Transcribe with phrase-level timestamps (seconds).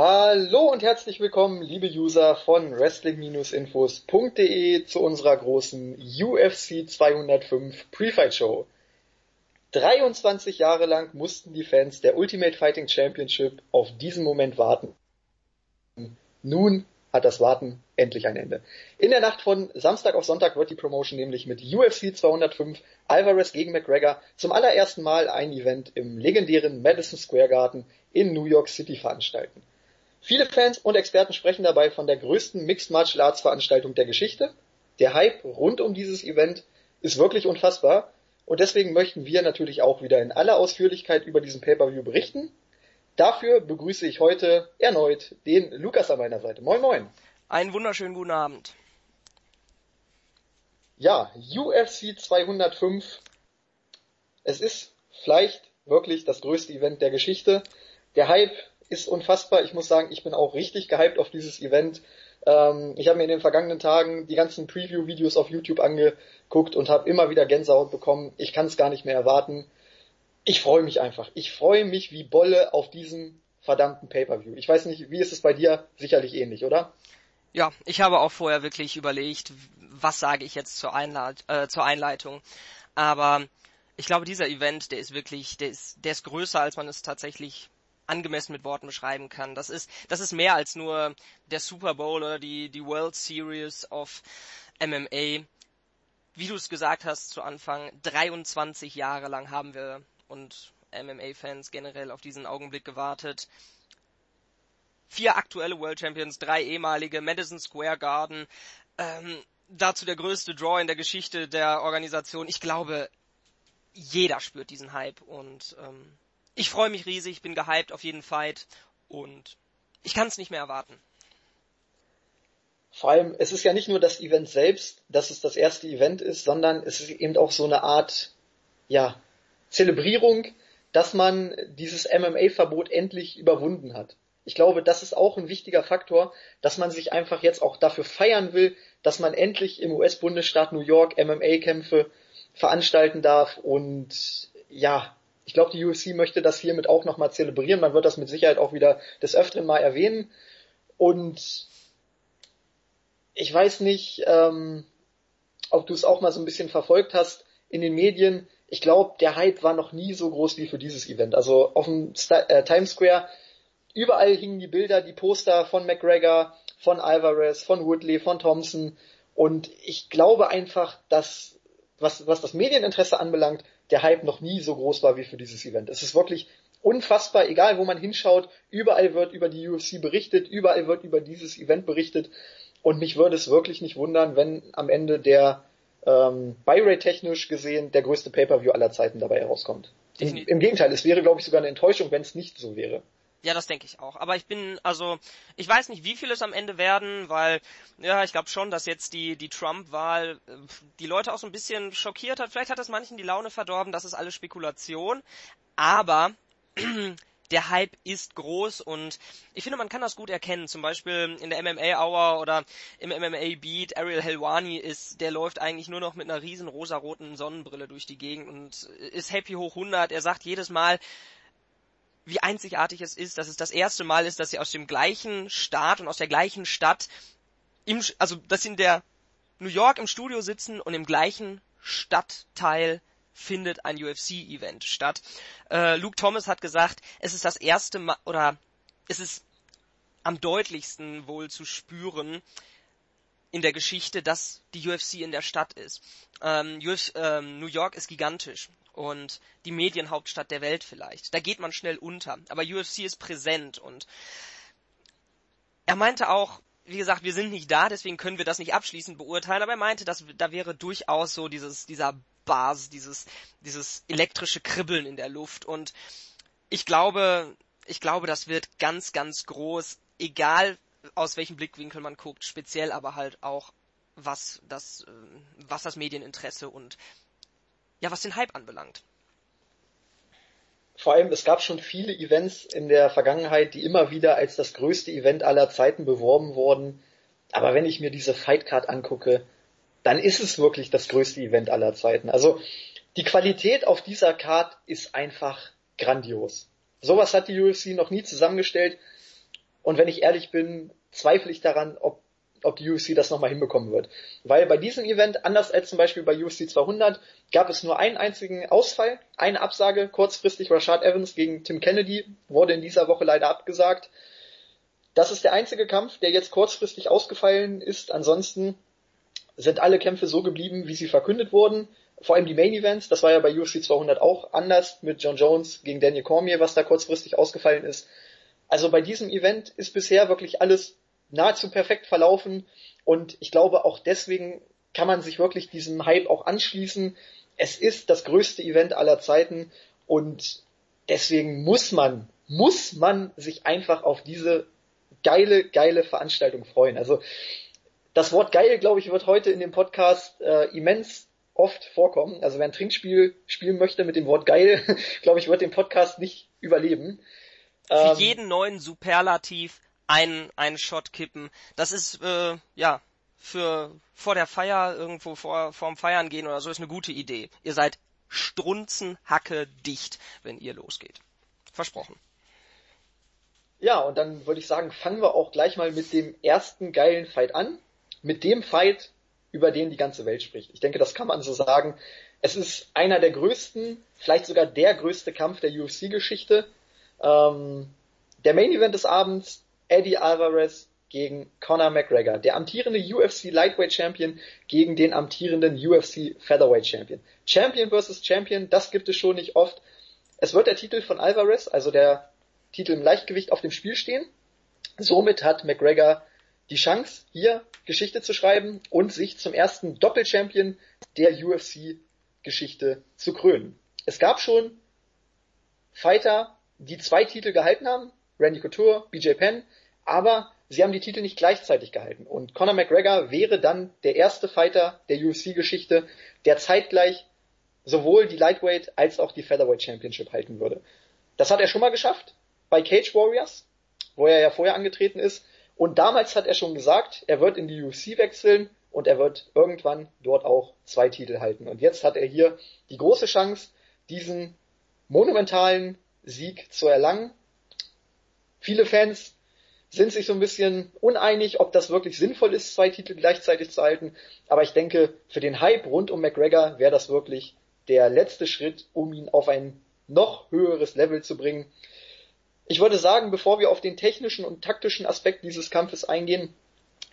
[0.00, 8.68] Hallo und herzlich willkommen, liebe User von Wrestling-Infos.de zu unserer großen UFC 205 Pre-Fight Show.
[9.72, 14.94] 23 Jahre lang mussten die Fans der Ultimate Fighting Championship auf diesen Moment warten.
[16.44, 18.62] Nun hat das Warten endlich ein Ende.
[18.98, 23.50] In der Nacht von Samstag auf Sonntag wird die Promotion nämlich mit UFC 205 Alvarez
[23.50, 28.68] gegen McGregor zum allerersten Mal ein Event im legendären Madison Square Garden in New York
[28.68, 29.60] City veranstalten.
[30.28, 34.52] Viele Fans und Experten sprechen dabei von der größten Mixed Martial Arts Veranstaltung der Geschichte.
[34.98, 36.64] Der Hype rund um dieses Event
[37.00, 38.12] ist wirklich unfassbar
[38.44, 42.52] und deswegen möchten wir natürlich auch wieder in aller Ausführlichkeit über diesen Pay-Per-View berichten.
[43.16, 46.60] Dafür begrüße ich heute erneut den Lukas an meiner Seite.
[46.60, 47.08] Moin moin.
[47.48, 48.74] Einen wunderschönen guten Abend.
[50.98, 53.22] Ja, UFC 205.
[54.44, 54.92] Es ist
[55.24, 57.62] vielleicht wirklich das größte Event der Geschichte.
[58.14, 58.52] Der Hype
[58.88, 59.62] ist unfassbar.
[59.62, 62.02] Ich muss sagen, ich bin auch richtig gehypt auf dieses Event.
[62.46, 66.88] Ähm, ich habe mir in den vergangenen Tagen die ganzen Preview-Videos auf YouTube angeguckt und
[66.88, 68.32] habe immer wieder Gänsehaut bekommen.
[68.36, 69.66] Ich kann es gar nicht mehr erwarten.
[70.44, 71.30] Ich freue mich einfach.
[71.34, 74.54] Ich freue mich wie Bolle auf diesen verdammten Pay-per-View.
[74.56, 75.86] Ich weiß nicht, wie ist es bei dir?
[75.98, 76.92] Sicherlich ähnlich, oder?
[77.52, 81.84] Ja, ich habe auch vorher wirklich überlegt, was sage ich jetzt zur, Einleit äh, zur
[81.84, 82.40] Einleitung.
[82.94, 83.44] Aber
[83.96, 87.02] ich glaube, dieser Event, der ist wirklich, der ist, der ist größer, als man es
[87.02, 87.68] tatsächlich
[88.08, 89.54] angemessen mit Worten beschreiben kann.
[89.54, 91.14] Das ist, das ist mehr als nur
[91.46, 94.22] der Super Bowl oder die, die World Series of
[94.80, 95.44] MMA.
[96.34, 102.10] Wie du es gesagt hast zu Anfang, 23 Jahre lang haben wir und MMA-Fans generell
[102.10, 103.48] auf diesen Augenblick gewartet
[105.08, 108.46] vier aktuelle World Champions, drei ehemalige, Madison Square Garden,
[108.98, 112.48] ähm, dazu der größte Draw in der Geschichte der Organisation.
[112.48, 113.08] Ich glaube,
[113.92, 116.12] jeder spürt diesen Hype und ähm,
[116.58, 118.66] ich freue mich riesig, bin gehypt auf jeden Fight
[119.08, 119.56] und
[120.02, 120.94] ich kann es nicht mehr erwarten.
[122.90, 126.20] Vor allem, es ist ja nicht nur das Event selbst, dass es das erste Event
[126.20, 128.32] ist, sondern es ist eben auch so eine Art,
[128.88, 129.20] ja,
[129.70, 130.46] Zelebrierung,
[130.92, 134.16] dass man dieses MMA-Verbot endlich überwunden hat
[134.48, 136.32] ich glaube, das ist auch ein wichtiger Faktor,
[136.62, 140.80] dass man sich einfach jetzt auch dafür feiern will, dass man endlich im US-Bundesstaat New
[140.80, 142.10] York MMA-Kämpfe
[142.54, 145.14] veranstalten darf und ja,
[145.48, 147.80] ich glaube, die UFC möchte das hiermit auch nochmal zelebrieren.
[147.80, 150.30] Man wird das mit Sicherheit auch wieder des Öfteren mal erwähnen.
[150.98, 151.66] Und
[153.32, 154.84] ich weiß nicht, ähm,
[155.70, 158.46] ob du es auch mal so ein bisschen verfolgt hast in den Medien.
[158.66, 161.34] Ich glaube, der Hype war noch nie so groß wie für dieses Event.
[161.34, 163.26] Also auf dem St äh, Times Square
[163.94, 168.98] Überall hingen die Bilder, die Poster von McGregor, von Alvarez, von Woodley, von Thompson.
[169.34, 171.58] Und ich glaube einfach, dass,
[171.98, 175.64] was, was das Medieninteresse anbelangt, der Hype noch nie so groß war wie für dieses
[175.64, 175.88] Event.
[175.88, 176.48] Es ist wirklich
[176.82, 181.58] unfassbar, egal wo man hinschaut, überall wird über die UFC berichtet, überall wird über dieses
[181.58, 182.30] Event berichtet.
[182.82, 185.64] Und mich würde es wirklich nicht wundern, wenn am Ende der
[186.06, 189.92] ähm, Buy-Rate technisch gesehen der größte Pay-Per-View aller Zeiten dabei herauskommt.
[190.18, 193.02] Im, Im Gegenteil, es wäre, glaube ich, sogar eine Enttäuschung, wenn es nicht so wäre.
[193.42, 194.16] Ja, das denke ich auch.
[194.16, 195.18] Aber ich bin, also,
[195.54, 197.60] ich weiß nicht, wie viele es am Ende werden, weil,
[197.98, 200.56] ja, ich glaube schon, dass jetzt die, die Trump-Wahl äh,
[200.98, 202.50] die Leute auch so ein bisschen schockiert hat.
[202.50, 205.22] Vielleicht hat das manchen die Laune verdorben, das ist alles Spekulation.
[205.76, 206.32] Aber
[207.52, 209.18] der Hype ist groß und
[209.54, 210.66] ich finde, man kann das gut erkennen.
[210.66, 212.64] Zum Beispiel in der MMA Hour oder
[212.98, 217.36] im MMA Beat, Ariel Helwani ist, der läuft eigentlich nur noch mit einer riesen rosaroten
[217.36, 218.82] Sonnenbrille durch die Gegend und
[219.12, 220.10] ist happy hoch 100.
[220.10, 220.98] Er sagt jedes Mal,
[222.28, 225.48] wie einzigartig es ist, dass es das erste Mal ist, dass sie aus dem gleichen
[225.48, 227.08] Staat und aus der gleichen Stadt,
[227.86, 229.02] im, also dass sie in der
[229.58, 233.00] New York im Studio sitzen und im gleichen Stadtteil
[233.32, 235.22] findet ein UFC-Event statt.
[235.70, 238.58] Äh, Luke Thomas hat gesagt, es ist das erste Mal, oder
[239.08, 239.42] es ist
[240.22, 242.42] am deutlichsten wohl zu spüren
[243.52, 246.02] in der Geschichte, dass die UFC in der Stadt ist.
[246.42, 251.32] Ähm, Uf, ähm, New York ist gigantisch und die Medienhauptstadt der Welt vielleicht.
[251.32, 252.36] Da geht man schnell unter.
[252.48, 254.06] Aber UFC ist präsent und
[255.86, 259.16] er meinte auch, wie gesagt, wir sind nicht da, deswegen können wir das nicht abschließend
[259.16, 262.14] beurteilen, aber er meinte, dass da wäre durchaus so dieses, dieser
[262.44, 263.26] Bas, dieses,
[263.60, 265.92] dieses elektrische Kribbeln in der Luft und
[266.68, 267.56] ich glaube,
[267.86, 270.76] ich glaube, das wird ganz, ganz groß, egal
[271.14, 273.72] aus welchem Blickwinkel man guckt, speziell aber halt auch
[274.16, 275.10] was das, äh,
[275.68, 276.98] was das Medieninteresse und
[278.00, 279.02] ja, was den Hype anbelangt.
[280.96, 284.74] Vor allem, es gab schon viele Events in der Vergangenheit, die immer wieder als das
[284.74, 287.02] größte Event aller Zeiten beworben wurden.
[287.52, 289.46] Aber wenn ich mir diese Fightcard angucke,
[290.02, 292.30] dann ist es wirklich das größte Event aller Zeiten.
[292.30, 292.60] Also
[293.16, 296.68] die Qualität auf dieser Card ist einfach grandios.
[297.00, 298.98] Sowas hat die UFC noch nie zusammengestellt.
[299.82, 302.20] Und wenn ich ehrlich bin, zweifle ich daran, ob
[302.64, 304.08] ob die UFC das nochmal hinbekommen wird.
[304.44, 307.20] Weil bei diesem Event, anders als zum Beispiel bei UFC 200,
[307.52, 312.74] gab es nur einen einzigen Ausfall, eine Absage, kurzfristig Rashad Evans gegen Tim Kennedy, wurde
[312.74, 314.10] in dieser Woche leider abgesagt.
[315.14, 318.12] Das ist der einzige Kampf, der jetzt kurzfristig ausgefallen ist.
[318.12, 318.76] Ansonsten
[319.56, 321.88] sind alle Kämpfe so geblieben, wie sie verkündet wurden.
[322.20, 325.36] Vor allem die Main Events, das war ja bei UFC 200 auch anders mit John
[325.36, 328.08] Jones gegen Daniel Cormier, was da kurzfristig ausgefallen ist.
[328.68, 330.96] Also bei diesem Event ist bisher wirklich alles
[331.30, 332.66] nahezu perfekt verlaufen
[333.04, 334.60] und ich glaube auch deswegen
[334.94, 337.16] kann man sich wirklich diesem Hype auch anschließen.
[337.56, 339.70] Es ist das größte Event aller Zeiten
[340.06, 340.62] und
[341.08, 344.66] deswegen muss man, muss man sich einfach auf diese
[345.22, 346.96] geile, geile Veranstaltung freuen.
[346.96, 347.20] Also
[348.14, 352.42] das Wort geil, glaube ich, wird heute in dem Podcast äh, immens oft vorkommen.
[352.42, 354.82] Also wer ein Trinkspiel spielen möchte mit dem Wort geil,
[355.22, 357.20] glaube ich, wird den Podcast nicht überleben.
[357.86, 361.50] Für ähm, jeden neuen Superlativ einen, einen Shot kippen.
[361.76, 363.00] Das ist, äh, ja,
[363.36, 367.50] für vor der Feier irgendwo vor vorm Feiern gehen oder so ist eine gute Idee.
[367.62, 371.20] Ihr seid strunzenhacke dicht, wenn ihr losgeht.
[371.72, 372.16] Versprochen.
[373.80, 377.26] Ja, und dann würde ich sagen, fangen wir auch gleich mal mit dem ersten geilen
[377.26, 377.78] Fight an.
[378.22, 379.12] Mit dem Fight,
[379.52, 380.70] über den die ganze Welt spricht.
[380.74, 381.96] Ich denke, das kann man so sagen.
[382.42, 386.66] Es ist einer der größten, vielleicht sogar der größte Kampf der UFC-Geschichte.
[387.20, 387.88] Ähm,
[388.44, 394.38] der Main Event des Abends, Eddie Alvarez gegen Conor McGregor, der amtierende UFC Lightweight Champion
[394.66, 397.20] gegen den amtierenden UFC Featherweight Champion.
[397.46, 399.80] Champion versus Champion, das gibt es schon nicht oft.
[400.36, 402.30] Es wird der Titel von Alvarez, also der
[402.72, 404.26] Titel im Leichtgewicht auf dem Spiel stehen.
[404.98, 406.22] Somit hat McGregor
[406.70, 410.76] die Chance, hier Geschichte zu schreiben und sich zum ersten Doppelchampion
[411.16, 413.78] der UFC-Geschichte zu krönen.
[414.04, 414.78] Es gab schon
[415.92, 419.62] Fighter, die zwei Titel gehalten haben, Randy Couture, BJ Penn,
[420.04, 422.26] aber sie haben die Titel nicht gleichzeitig gehalten.
[422.26, 426.06] Und Conor McGregor wäre dann der erste Fighter der UFC-Geschichte,
[426.44, 427.26] der zeitgleich
[427.84, 430.80] sowohl die Lightweight als auch die Featherweight Championship halten würde.
[431.36, 432.34] Das hat er schon mal geschafft
[432.68, 433.66] bei Cage Warriors,
[434.16, 435.44] wo er ja vorher angetreten ist.
[435.76, 439.50] Und damals hat er schon gesagt, er wird in die UFC wechseln und er wird
[439.54, 441.68] irgendwann dort auch zwei Titel halten.
[441.68, 442.58] Und jetzt hat er hier
[442.90, 443.68] die große Chance,
[444.10, 444.54] diesen
[445.08, 447.30] monumentalen Sieg zu erlangen.
[448.68, 449.34] Viele Fans
[449.88, 453.80] sind sich so ein bisschen uneinig, ob das wirklich sinnvoll ist, zwei Titel gleichzeitig zu
[453.80, 454.14] halten.
[454.46, 457.56] Aber ich denke, für den Hype rund um McGregor wäre das wirklich
[457.88, 461.64] der letzte Schritt, um ihn auf ein noch höheres Level zu bringen.
[462.66, 466.52] Ich würde sagen, bevor wir auf den technischen und taktischen Aspekt dieses Kampfes eingehen,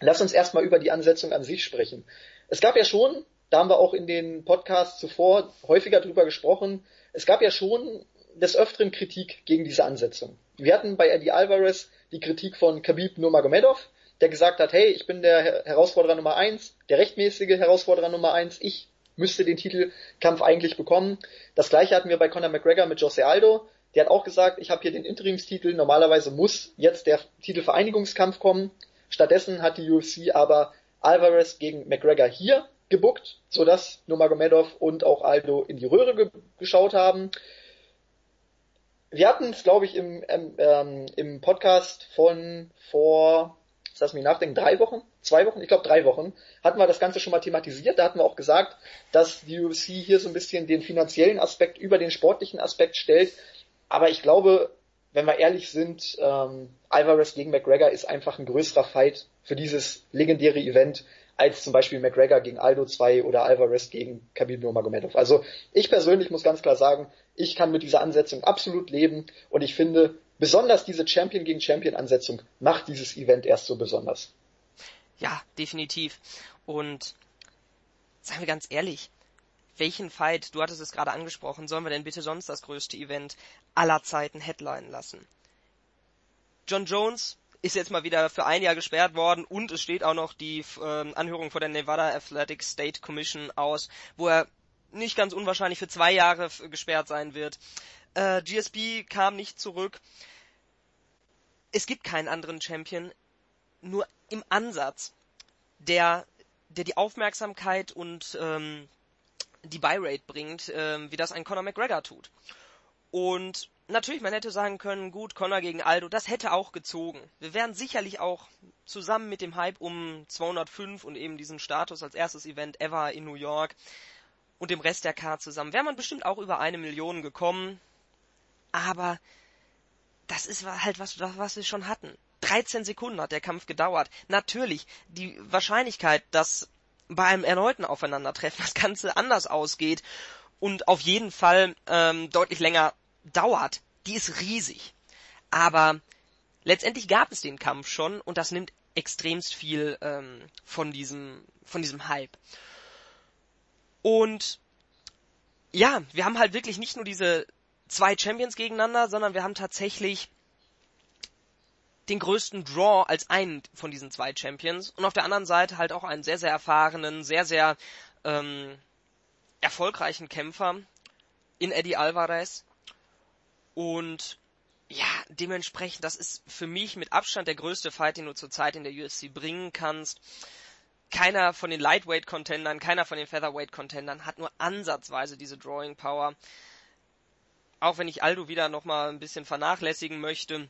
[0.02, 2.04] lass uns erstmal über die Ansetzung an sich sprechen.
[2.50, 6.86] Es gab ja schon, da haben wir auch in den Podcasts zuvor häufiger drüber gesprochen,
[7.14, 8.06] es gab ja schon
[8.36, 10.38] des Öfteren Kritik gegen diese Ansetzung.
[10.58, 13.90] Wir hatten bei Eddie Alvarez die Kritik von Khabib Nurmagomedov,
[14.22, 18.58] der gesagt hat, hey, ich bin der Herausforderer Nummer eins, der rechtmäßige Herausforderer Nummer eins,
[18.62, 21.18] ich müsste den Titelkampf eigentlich bekommen.
[21.56, 23.68] Das gleiche hatten wir bei Conor McGregor mit Jose Aldo.
[23.94, 28.72] Der hat auch gesagt, ich habe hier den Interimstitel, normalerweise muss jetzt der Titelvereinigungskampf kommen.
[29.10, 35.64] Stattdessen hat die UFC aber Alvarez gegen McGregor hier gebuckt, sodass Nurmagomedov und auch Aldo
[35.64, 37.32] in die Röhre ge geschaut haben
[39.16, 43.58] wir hatten es, glaube ich, im, ähm, im Podcast von vor,
[43.98, 47.22] lass mich nachdenken, drei Wochen, zwei Wochen, ich glaube drei Wochen, hatten wir das Ganze
[47.22, 47.98] schon mal thematisiert.
[47.98, 48.76] Da hatten wir auch gesagt,
[49.14, 53.32] dass die UFC hier so ein bisschen den finanziellen Aspekt über den sportlichen Aspekt stellt.
[53.88, 54.72] Aber ich glaube,
[55.14, 60.06] wenn wir ehrlich sind, ähm, Alvarez gegen McGregor ist einfach ein größerer Fight für dieses
[60.12, 61.06] legendäre Event
[61.38, 65.16] als zum Beispiel McGregor gegen Aldo 2 oder Alvarez gegen Khabib Nurmagomedov.
[65.16, 69.62] Also ich persönlich muss ganz klar sagen, ich kann mit dieser Ansetzung absolut leben und
[69.62, 74.34] ich finde, besonders diese Champion gegen Champion Ansetzung macht dieses Event erst so besonders.
[75.20, 76.20] Ja, definitiv.
[76.66, 77.16] Und
[78.22, 79.10] seien wir ganz ehrlich,
[79.78, 83.36] welchen Fight, du hattest es gerade angesprochen, sollen wir denn bitte sonst das größte Event
[83.76, 85.28] aller Zeiten headlinen lassen?
[86.68, 90.14] John Jones ist jetzt mal wieder für ein Jahr gesperrt worden und es steht auch
[90.14, 94.48] noch die äh, Anhörung vor der Nevada Athletic State Commission aus, wo er
[94.92, 97.58] nicht ganz unwahrscheinlich für zwei Jahre gesperrt sein wird.
[98.14, 100.00] Äh, GSP kam nicht zurück.
[101.72, 103.12] Es gibt keinen anderen Champion,
[103.82, 105.12] nur im Ansatz,
[105.80, 106.28] der,
[106.70, 108.88] der die Aufmerksamkeit und ähm,
[109.64, 112.30] die Buy-Rate bringt, ähm, wie das ein Conor McGregor tut.
[113.10, 117.20] Und natürlich, man hätte sagen können, gut, Conor gegen Aldo, das hätte auch gezogen.
[117.40, 118.48] Wir wären sicherlich auch
[118.86, 123.26] zusammen mit dem Hype um 205 und eben diesen Status als erstes Event ever in
[123.26, 123.76] New York
[124.60, 127.80] und dem Rest der Card zusammen, wäre man bestimmt auch über eine Million gekommen.
[128.72, 129.20] Aber
[130.28, 132.18] das ist halt was, was wir schon hatten.
[132.42, 134.10] 13 Sekunden hat der Kampf gedauert.
[134.28, 136.70] Natürlich, die Wahrscheinlichkeit, dass
[137.08, 140.04] bei einem erneuten Aufeinandertreffen das Ganze anders ausgeht
[140.60, 142.94] und auf jeden Fall ähm, deutlich länger
[143.34, 144.94] dauert, die ist riesig.
[145.52, 146.00] Aber
[146.64, 151.82] letztendlich gab es den Kampf schon und das nimmt extremst viel ähm, von diesem von
[151.82, 152.38] diesem Hype.
[154.02, 154.60] Und
[155.72, 157.46] ja, wir haben halt wirklich nicht nur diese
[157.88, 160.30] zwei Champions gegeneinander, sondern wir haben tatsächlich
[162.10, 165.92] den größten Draw als einen von diesen zwei Champions und auf der anderen Seite halt
[165.92, 167.78] auch einen sehr, sehr erfahrenen, sehr, sehr
[168.24, 168.78] ähm,
[169.62, 170.76] erfolgreichen Kämpfer
[171.58, 172.64] in Eddie Alvarez.
[173.76, 174.40] Und
[174.90, 178.84] ja, dementsprechend, das ist für mich mit Abstand der größte Fight, den du zurzeit in
[178.84, 180.20] der UFC bringen kannst.
[181.12, 186.36] Keiner von den Lightweight-Contendern, keiner von den Featherweight-Contendern hat nur ansatzweise diese Drawing Power.
[187.80, 190.70] Auch wenn ich Aldo wieder nochmal ein bisschen vernachlässigen möchte,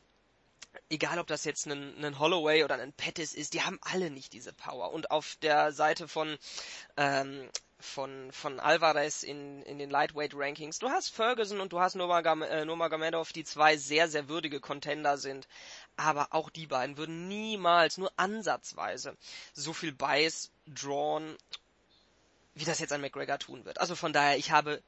[0.90, 4.32] egal ob das jetzt ein, ein Holloway oder ein Pettis ist, die haben alle nicht
[4.32, 4.92] diese Power.
[4.92, 6.36] Und auf der Seite von
[6.96, 7.48] ähm,
[7.78, 12.64] von von Alvarez in in den Lightweight Rankings, du hast Ferguson und du hast äh,
[12.64, 15.46] Nurmagomedov, die zwei sehr sehr würdige Contender sind,
[15.96, 19.16] aber auch die beiden würden niemals nur ansatzweise
[19.52, 21.36] so viel Bias drawn,
[22.54, 23.80] wie das jetzt ein McGregor tun wird.
[23.80, 24.82] Also von daher, ich habe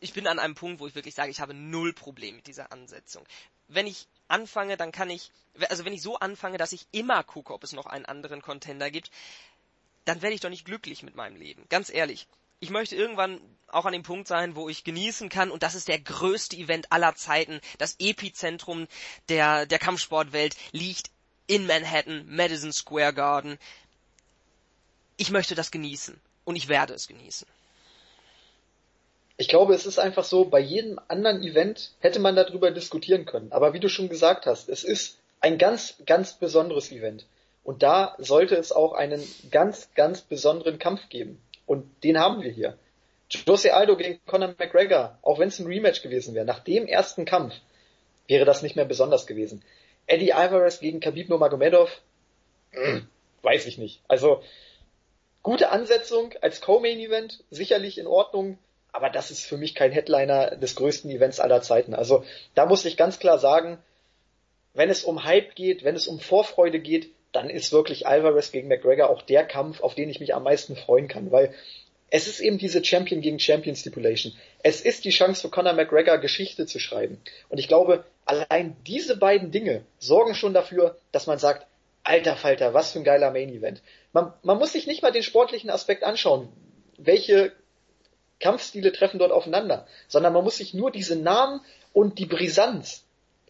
[0.00, 2.72] ich bin an einem Punkt, wo ich wirklich sage, ich habe null Problem mit dieser
[2.72, 3.24] Ansetzung.
[3.68, 5.30] Wenn ich anfange, dann kann ich,
[5.70, 8.90] also wenn ich so anfange, dass ich immer gucke, ob es noch einen anderen Contender
[8.90, 9.10] gibt,
[10.04, 11.64] dann werde ich doch nicht glücklich mit meinem Leben.
[11.68, 12.26] Ganz ehrlich.
[12.60, 15.88] Ich möchte irgendwann auch an dem Punkt sein, wo ich genießen kann und das ist
[15.88, 17.60] der größte Event aller Zeiten.
[17.78, 18.86] Das Epizentrum
[19.28, 21.10] der, der Kampfsportwelt liegt
[21.46, 23.58] in Manhattan, Madison Square Garden.
[25.16, 27.46] Ich möchte das genießen und ich werde es genießen.
[29.36, 33.50] Ich glaube, es ist einfach so, bei jedem anderen Event hätte man darüber diskutieren können.
[33.50, 37.26] Aber wie du schon gesagt hast, es ist ein ganz, ganz besonderes Event.
[37.64, 41.40] Und da sollte es auch einen ganz, ganz besonderen Kampf geben.
[41.66, 42.78] Und den haben wir hier.
[43.30, 47.24] Jose Aldo gegen Conor McGregor, auch wenn es ein Rematch gewesen wäre, nach dem ersten
[47.24, 47.54] Kampf
[48.28, 49.64] wäre das nicht mehr besonders gewesen.
[50.06, 51.90] Eddie Alvarez gegen Khabib Nurmagomedov,
[53.42, 54.02] weiß ich nicht.
[54.08, 54.42] Also
[55.42, 58.58] gute Ansetzung als Co-Main Event, sicherlich in Ordnung
[58.94, 61.94] aber das ist für mich kein Headliner des größten Events aller Zeiten.
[61.94, 63.78] Also da muss ich ganz klar sagen,
[64.72, 68.68] wenn es um Hype geht, wenn es um Vorfreude geht, dann ist wirklich Alvarez gegen
[68.68, 71.52] McGregor auch der Kampf, auf den ich mich am meisten freuen kann, weil
[72.10, 74.32] es ist eben diese Champion gegen Champion Stipulation.
[74.62, 77.20] Es ist die Chance für Conor McGregor Geschichte zu schreiben.
[77.48, 81.66] Und ich glaube, allein diese beiden Dinge sorgen schon dafür, dass man sagt,
[82.04, 83.82] alter Falter, was für ein geiler Main Event.
[84.12, 86.48] Man, man muss sich nicht mal den sportlichen Aspekt anschauen.
[86.98, 87.52] Welche
[88.38, 91.62] Kampfstile treffen dort aufeinander, sondern man muss sich nur diese Namen
[91.92, 93.04] und die Brisanz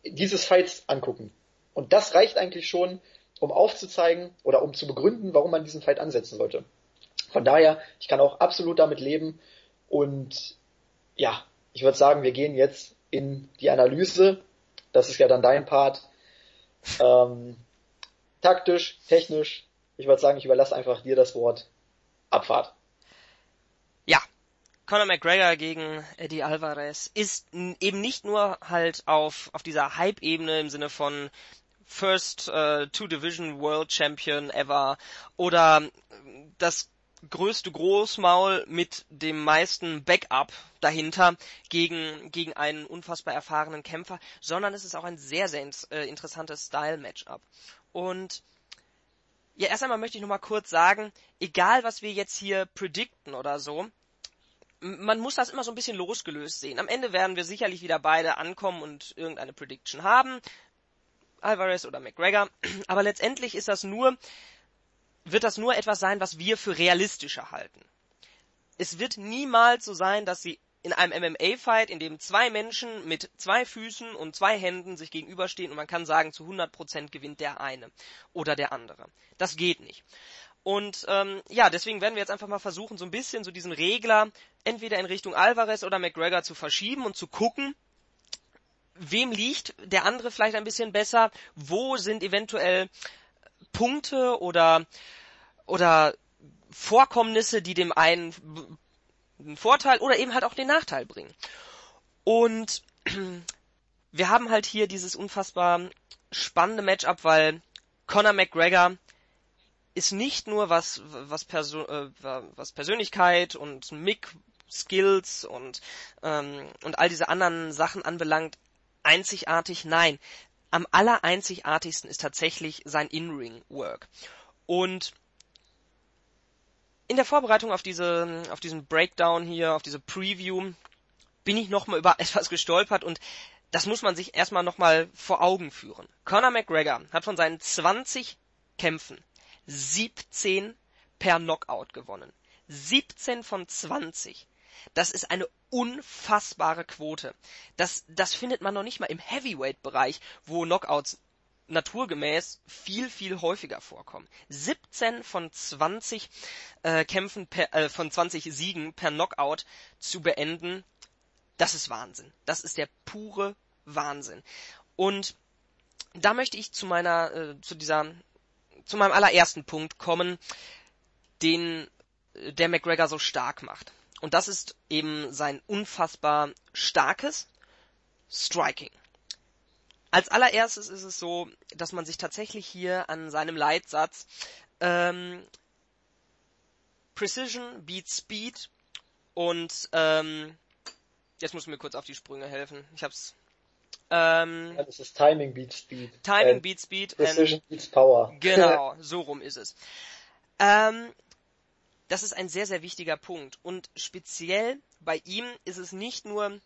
[0.05, 1.33] dieses Fights angucken.
[1.75, 3.01] Und das reicht eigentlich schon,
[3.41, 6.65] um aufzuzeigen oder um zu begründen, warum man diesen Fight ansetzen sollte.
[7.31, 9.41] Von daher, ich kann auch absolut damit leben
[9.89, 10.57] und
[11.17, 14.41] ja, ich würde sagen, wir gehen jetzt in die Analyse.
[14.93, 16.03] Das ist ja dann dein Part.
[17.01, 17.57] Ähm,
[18.41, 21.69] taktisch, technisch, ich würde sagen, ich überlasse einfach dir das Wort.
[22.31, 22.73] Abfahrt.
[24.87, 30.69] Conor McGregor gegen Eddie Alvarez ist eben nicht nur halt auf, auf dieser Hype-Ebene im
[30.69, 31.31] Sinne von
[31.87, 34.97] First uh, Two Division World Champion ever
[35.37, 35.83] oder
[36.59, 36.91] das
[37.31, 41.37] größte Großmaul mit dem meisten Backup dahinter
[41.69, 46.67] gegen, gegen einen unfassbar erfahrenen Kämpfer, sondern es ist auch ein sehr, sehr äh, interessantes
[46.67, 47.41] Style-Matchup.
[47.93, 48.43] Und
[49.57, 53.59] ja, erst einmal möchte ich nochmal kurz sagen, egal was wir jetzt hier predikten oder
[53.59, 53.89] so,
[54.81, 56.79] man muss das immer so ein bisschen losgelöst sehen.
[56.79, 60.41] Am Ende werden wir sicherlich wieder beide ankommen und irgendeine Prediction haben.
[61.45, 62.49] Alvarez oder McGregor.
[62.87, 64.17] Aber letztendlich ist das nur,
[65.25, 67.81] wird das nur etwas sein, was wir für realistischer halten.
[68.79, 73.31] Es wird niemals so sein, dass sie in einem MMA-Fight, in dem zwei Menschen mit
[73.39, 77.61] zwei Füßen und zwei Händen sich gegenüberstehen und man kann sagen, zu 100% gewinnt der
[77.61, 77.91] eine
[78.35, 79.07] oder der andere.
[79.39, 80.05] Das geht nicht.
[80.63, 83.73] Und ähm, ja, deswegen werden wir jetzt einfach mal versuchen, so ein bisschen so diesen
[83.73, 84.31] Regler
[84.65, 87.75] entweder in Richtung Alvarez oder McGregor zu verschieben und zu gucken,
[88.95, 92.89] wem liegt der andere vielleicht ein bisschen besser, wo sind eventuell
[93.73, 94.87] Punkte oder
[95.67, 96.15] oder
[96.71, 98.35] Vorkommnisse, die dem einen
[99.39, 101.35] einen Vorteil oder eben halt auch den Nachteil bringen.
[102.23, 102.83] Und
[104.13, 105.91] wir haben halt hier dieses unfassbar
[106.31, 107.61] spannende Matchup, weil
[108.07, 108.97] Conor McGregor
[109.95, 114.35] ist nicht nur was was, Perso äh, was Persönlichkeit und Mick
[114.71, 115.81] Skills und
[116.23, 118.59] ähm, und all diese anderen Sachen anbelangt
[119.05, 119.85] einzigartig.
[119.85, 120.19] Nein,
[120.71, 124.09] am allereinzigartigsten ist tatsächlich sein In-Ring-Work.
[124.67, 125.13] Und
[127.07, 130.73] in der Vorbereitung auf diese, auf diesen Breakdown hier, auf diese Preview,
[131.45, 133.21] bin ich nochmal über etwas gestolpert und
[133.71, 136.09] das muss man sich erstmal nochmal vor Augen führen.
[136.25, 138.39] Conor McGregor hat von seinen 20
[138.79, 139.23] Kämpfen
[139.67, 140.75] 17
[141.19, 142.33] per Knockout gewonnen.
[142.69, 144.47] 17 von 20.
[144.95, 147.35] Das ist eine unfassbare Quote.
[147.77, 151.19] Das, das findet man noch nicht mal im Heavyweight-Bereich, wo Knockouts
[151.67, 154.29] naturgemäß viel, viel häufiger vorkommen.
[154.49, 156.29] 17 von 20
[156.83, 159.65] äh, Kämpfen per, äh, von 20 Siegen per Knockout
[159.99, 160.85] zu beenden,
[161.57, 162.33] das ist Wahnsinn.
[162.45, 163.55] Das ist der pure
[163.85, 164.43] Wahnsinn.
[164.97, 165.37] Und
[166.15, 168.07] da möchte ich zu meiner, äh, zu dieser,
[168.85, 170.39] zu meinem allerersten Punkt kommen,
[171.43, 171.89] den
[172.35, 173.93] äh, der McGregor so stark macht.
[174.25, 177.47] Und das ist eben sein unfassbar starkes
[178.31, 178.89] Striking.
[180.13, 184.27] Als allererstes ist es so, dass man sich tatsächlich hier an seinem Leitsatz
[184.81, 185.43] ähm,
[187.15, 188.71] Precision beats Speed
[189.35, 190.57] und ähm,
[191.43, 192.83] jetzt muss mir kurz auf die Sprünge helfen.
[192.97, 193.35] Ich hab's.
[194.09, 196.23] Ähm, ja, das ist Timing beats Speed.
[196.23, 197.15] Timing beats Speed.
[197.15, 198.35] Precision beats Power.
[198.41, 199.77] Genau, so rum ist es.
[200.59, 201.13] Ähm,
[202.15, 203.59] das ist ein sehr, sehr wichtiger Punkt.
[203.65, 206.61] Und speziell bei ihm ist es nicht nur,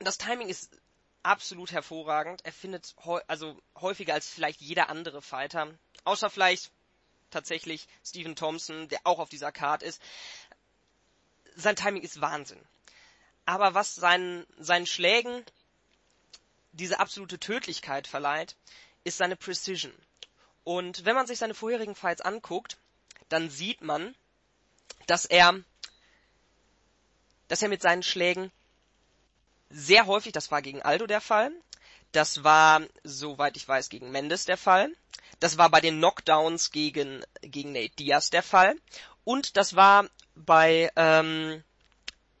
[0.00, 0.76] das Timing ist
[1.22, 2.44] absolut hervorragend.
[2.44, 2.96] Er findet
[3.28, 5.72] also häufiger als vielleicht jeder andere Fighter,
[6.02, 6.72] außer vielleicht
[7.30, 10.02] tatsächlich Stephen Thompson, der auch auf dieser Card ist.
[11.54, 12.60] Sein Timing ist Wahnsinn.
[13.44, 15.44] Aber was seinen, seinen Schlägen
[16.72, 18.56] diese absolute Tödlichkeit verleiht,
[19.04, 19.94] ist seine Precision.
[20.64, 22.78] Und wenn man sich seine vorherigen Fights anguckt,
[23.28, 24.16] dann sieht man,
[25.06, 25.58] dass er,
[27.48, 28.50] dass er mit seinen Schlägen
[29.70, 31.52] sehr häufig, das war gegen Aldo der Fall,
[32.12, 34.94] das war, soweit ich weiß, gegen Mendes der Fall,
[35.40, 38.76] das war bei den Knockdowns gegen, gegen Nate Diaz der Fall
[39.24, 41.62] und das war bei, ähm,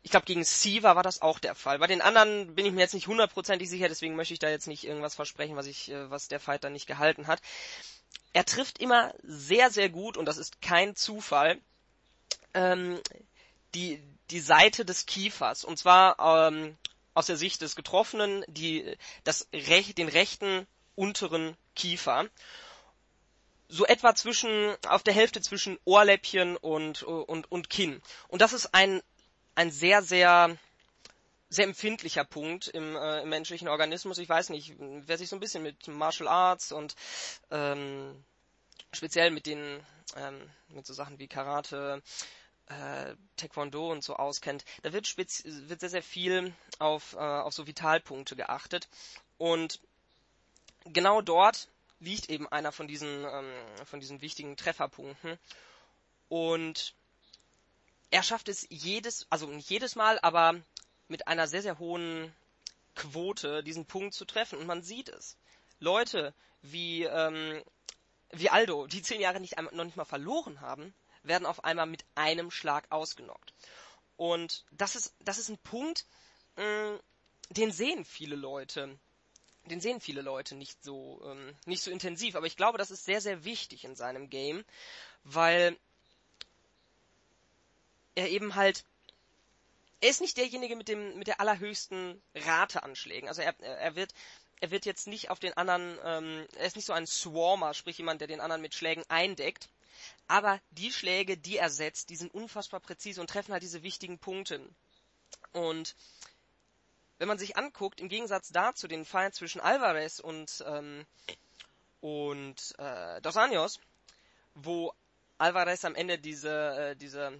[0.02, 1.78] ich glaube gegen Siva war das auch der Fall.
[1.78, 4.66] Bei den anderen bin ich mir jetzt nicht hundertprozentig sicher, deswegen möchte ich da jetzt
[4.66, 7.40] nicht irgendwas versprechen, was ich, äh, was der Fighter nicht gehalten hat.
[8.32, 11.58] Er trifft immer sehr, sehr gut und das ist kein Zufall
[12.54, 13.00] ähm,
[13.74, 15.64] die, die Seite des Kiefers.
[15.64, 16.76] Und zwar ähm,
[17.14, 22.26] aus der Sicht des Getroffenen die, das, den rechten unteren Kiefer.
[23.68, 28.02] So etwa zwischen, auf der Hälfte zwischen Ohrläppchen und, und, und Kinn.
[28.28, 29.00] Und das ist ein,
[29.54, 30.56] ein sehr, sehr,
[31.48, 34.18] sehr empfindlicher Punkt im, äh, im menschlichen Organismus.
[34.18, 36.94] Ich weiß nicht, wer sich so ein bisschen mit Martial Arts und
[37.50, 38.22] ähm,
[38.92, 39.80] speziell mit den
[40.16, 42.02] ähm, mit so Sachen wie Karate,
[42.72, 47.66] äh, Taekwondo und so auskennt, da wird, wird sehr, sehr viel auf, äh, auf so
[47.66, 48.88] Vitalpunkte geachtet.
[49.38, 49.80] Und
[50.84, 51.68] genau dort
[52.00, 53.52] liegt eben einer von diesen, ähm,
[53.84, 55.38] von diesen wichtigen Trefferpunkten.
[56.28, 56.94] Und
[58.10, 60.60] er schafft es jedes, also nicht jedes Mal, aber
[61.08, 62.34] mit einer sehr, sehr hohen
[62.94, 64.58] Quote diesen Punkt zu treffen.
[64.58, 65.36] Und man sieht es.
[65.78, 67.62] Leute wie, ähm,
[68.30, 72.04] wie Aldo, die zehn Jahre nicht, noch nicht mal verloren haben, werden auf einmal mit
[72.14, 73.54] einem Schlag ausgenockt.
[74.16, 76.06] Und das ist, das ist ein Punkt,
[76.56, 77.00] mh, mm,
[77.50, 78.98] den sehen viele Leute.
[79.66, 82.34] Den sehen viele Leute nicht so, ähm, nicht so intensiv.
[82.34, 84.64] Aber ich glaube, das ist sehr, sehr wichtig in seinem Game,
[85.24, 85.76] weil
[88.14, 88.84] er eben halt
[90.00, 93.28] er ist nicht derjenige mit dem mit der allerhöchsten Rate Anschlägen.
[93.28, 94.12] Also er, er wird
[94.62, 97.98] er wird jetzt nicht auf den anderen, ähm, er ist nicht so ein Swarmer, sprich
[97.98, 99.68] jemand, der den anderen mit Schlägen eindeckt,
[100.28, 104.18] aber die Schläge, die er setzt, die sind unfassbar präzise und treffen halt diese wichtigen
[104.18, 104.60] Punkte.
[105.52, 105.94] Und
[107.18, 111.06] wenn man sich anguckt, im Gegensatz dazu den Fall zwischen Alvarez und, ähm,
[112.00, 113.78] und äh, Dos Anjos,
[114.54, 114.92] wo
[115.38, 117.38] Alvarez am Ende diese, äh, diese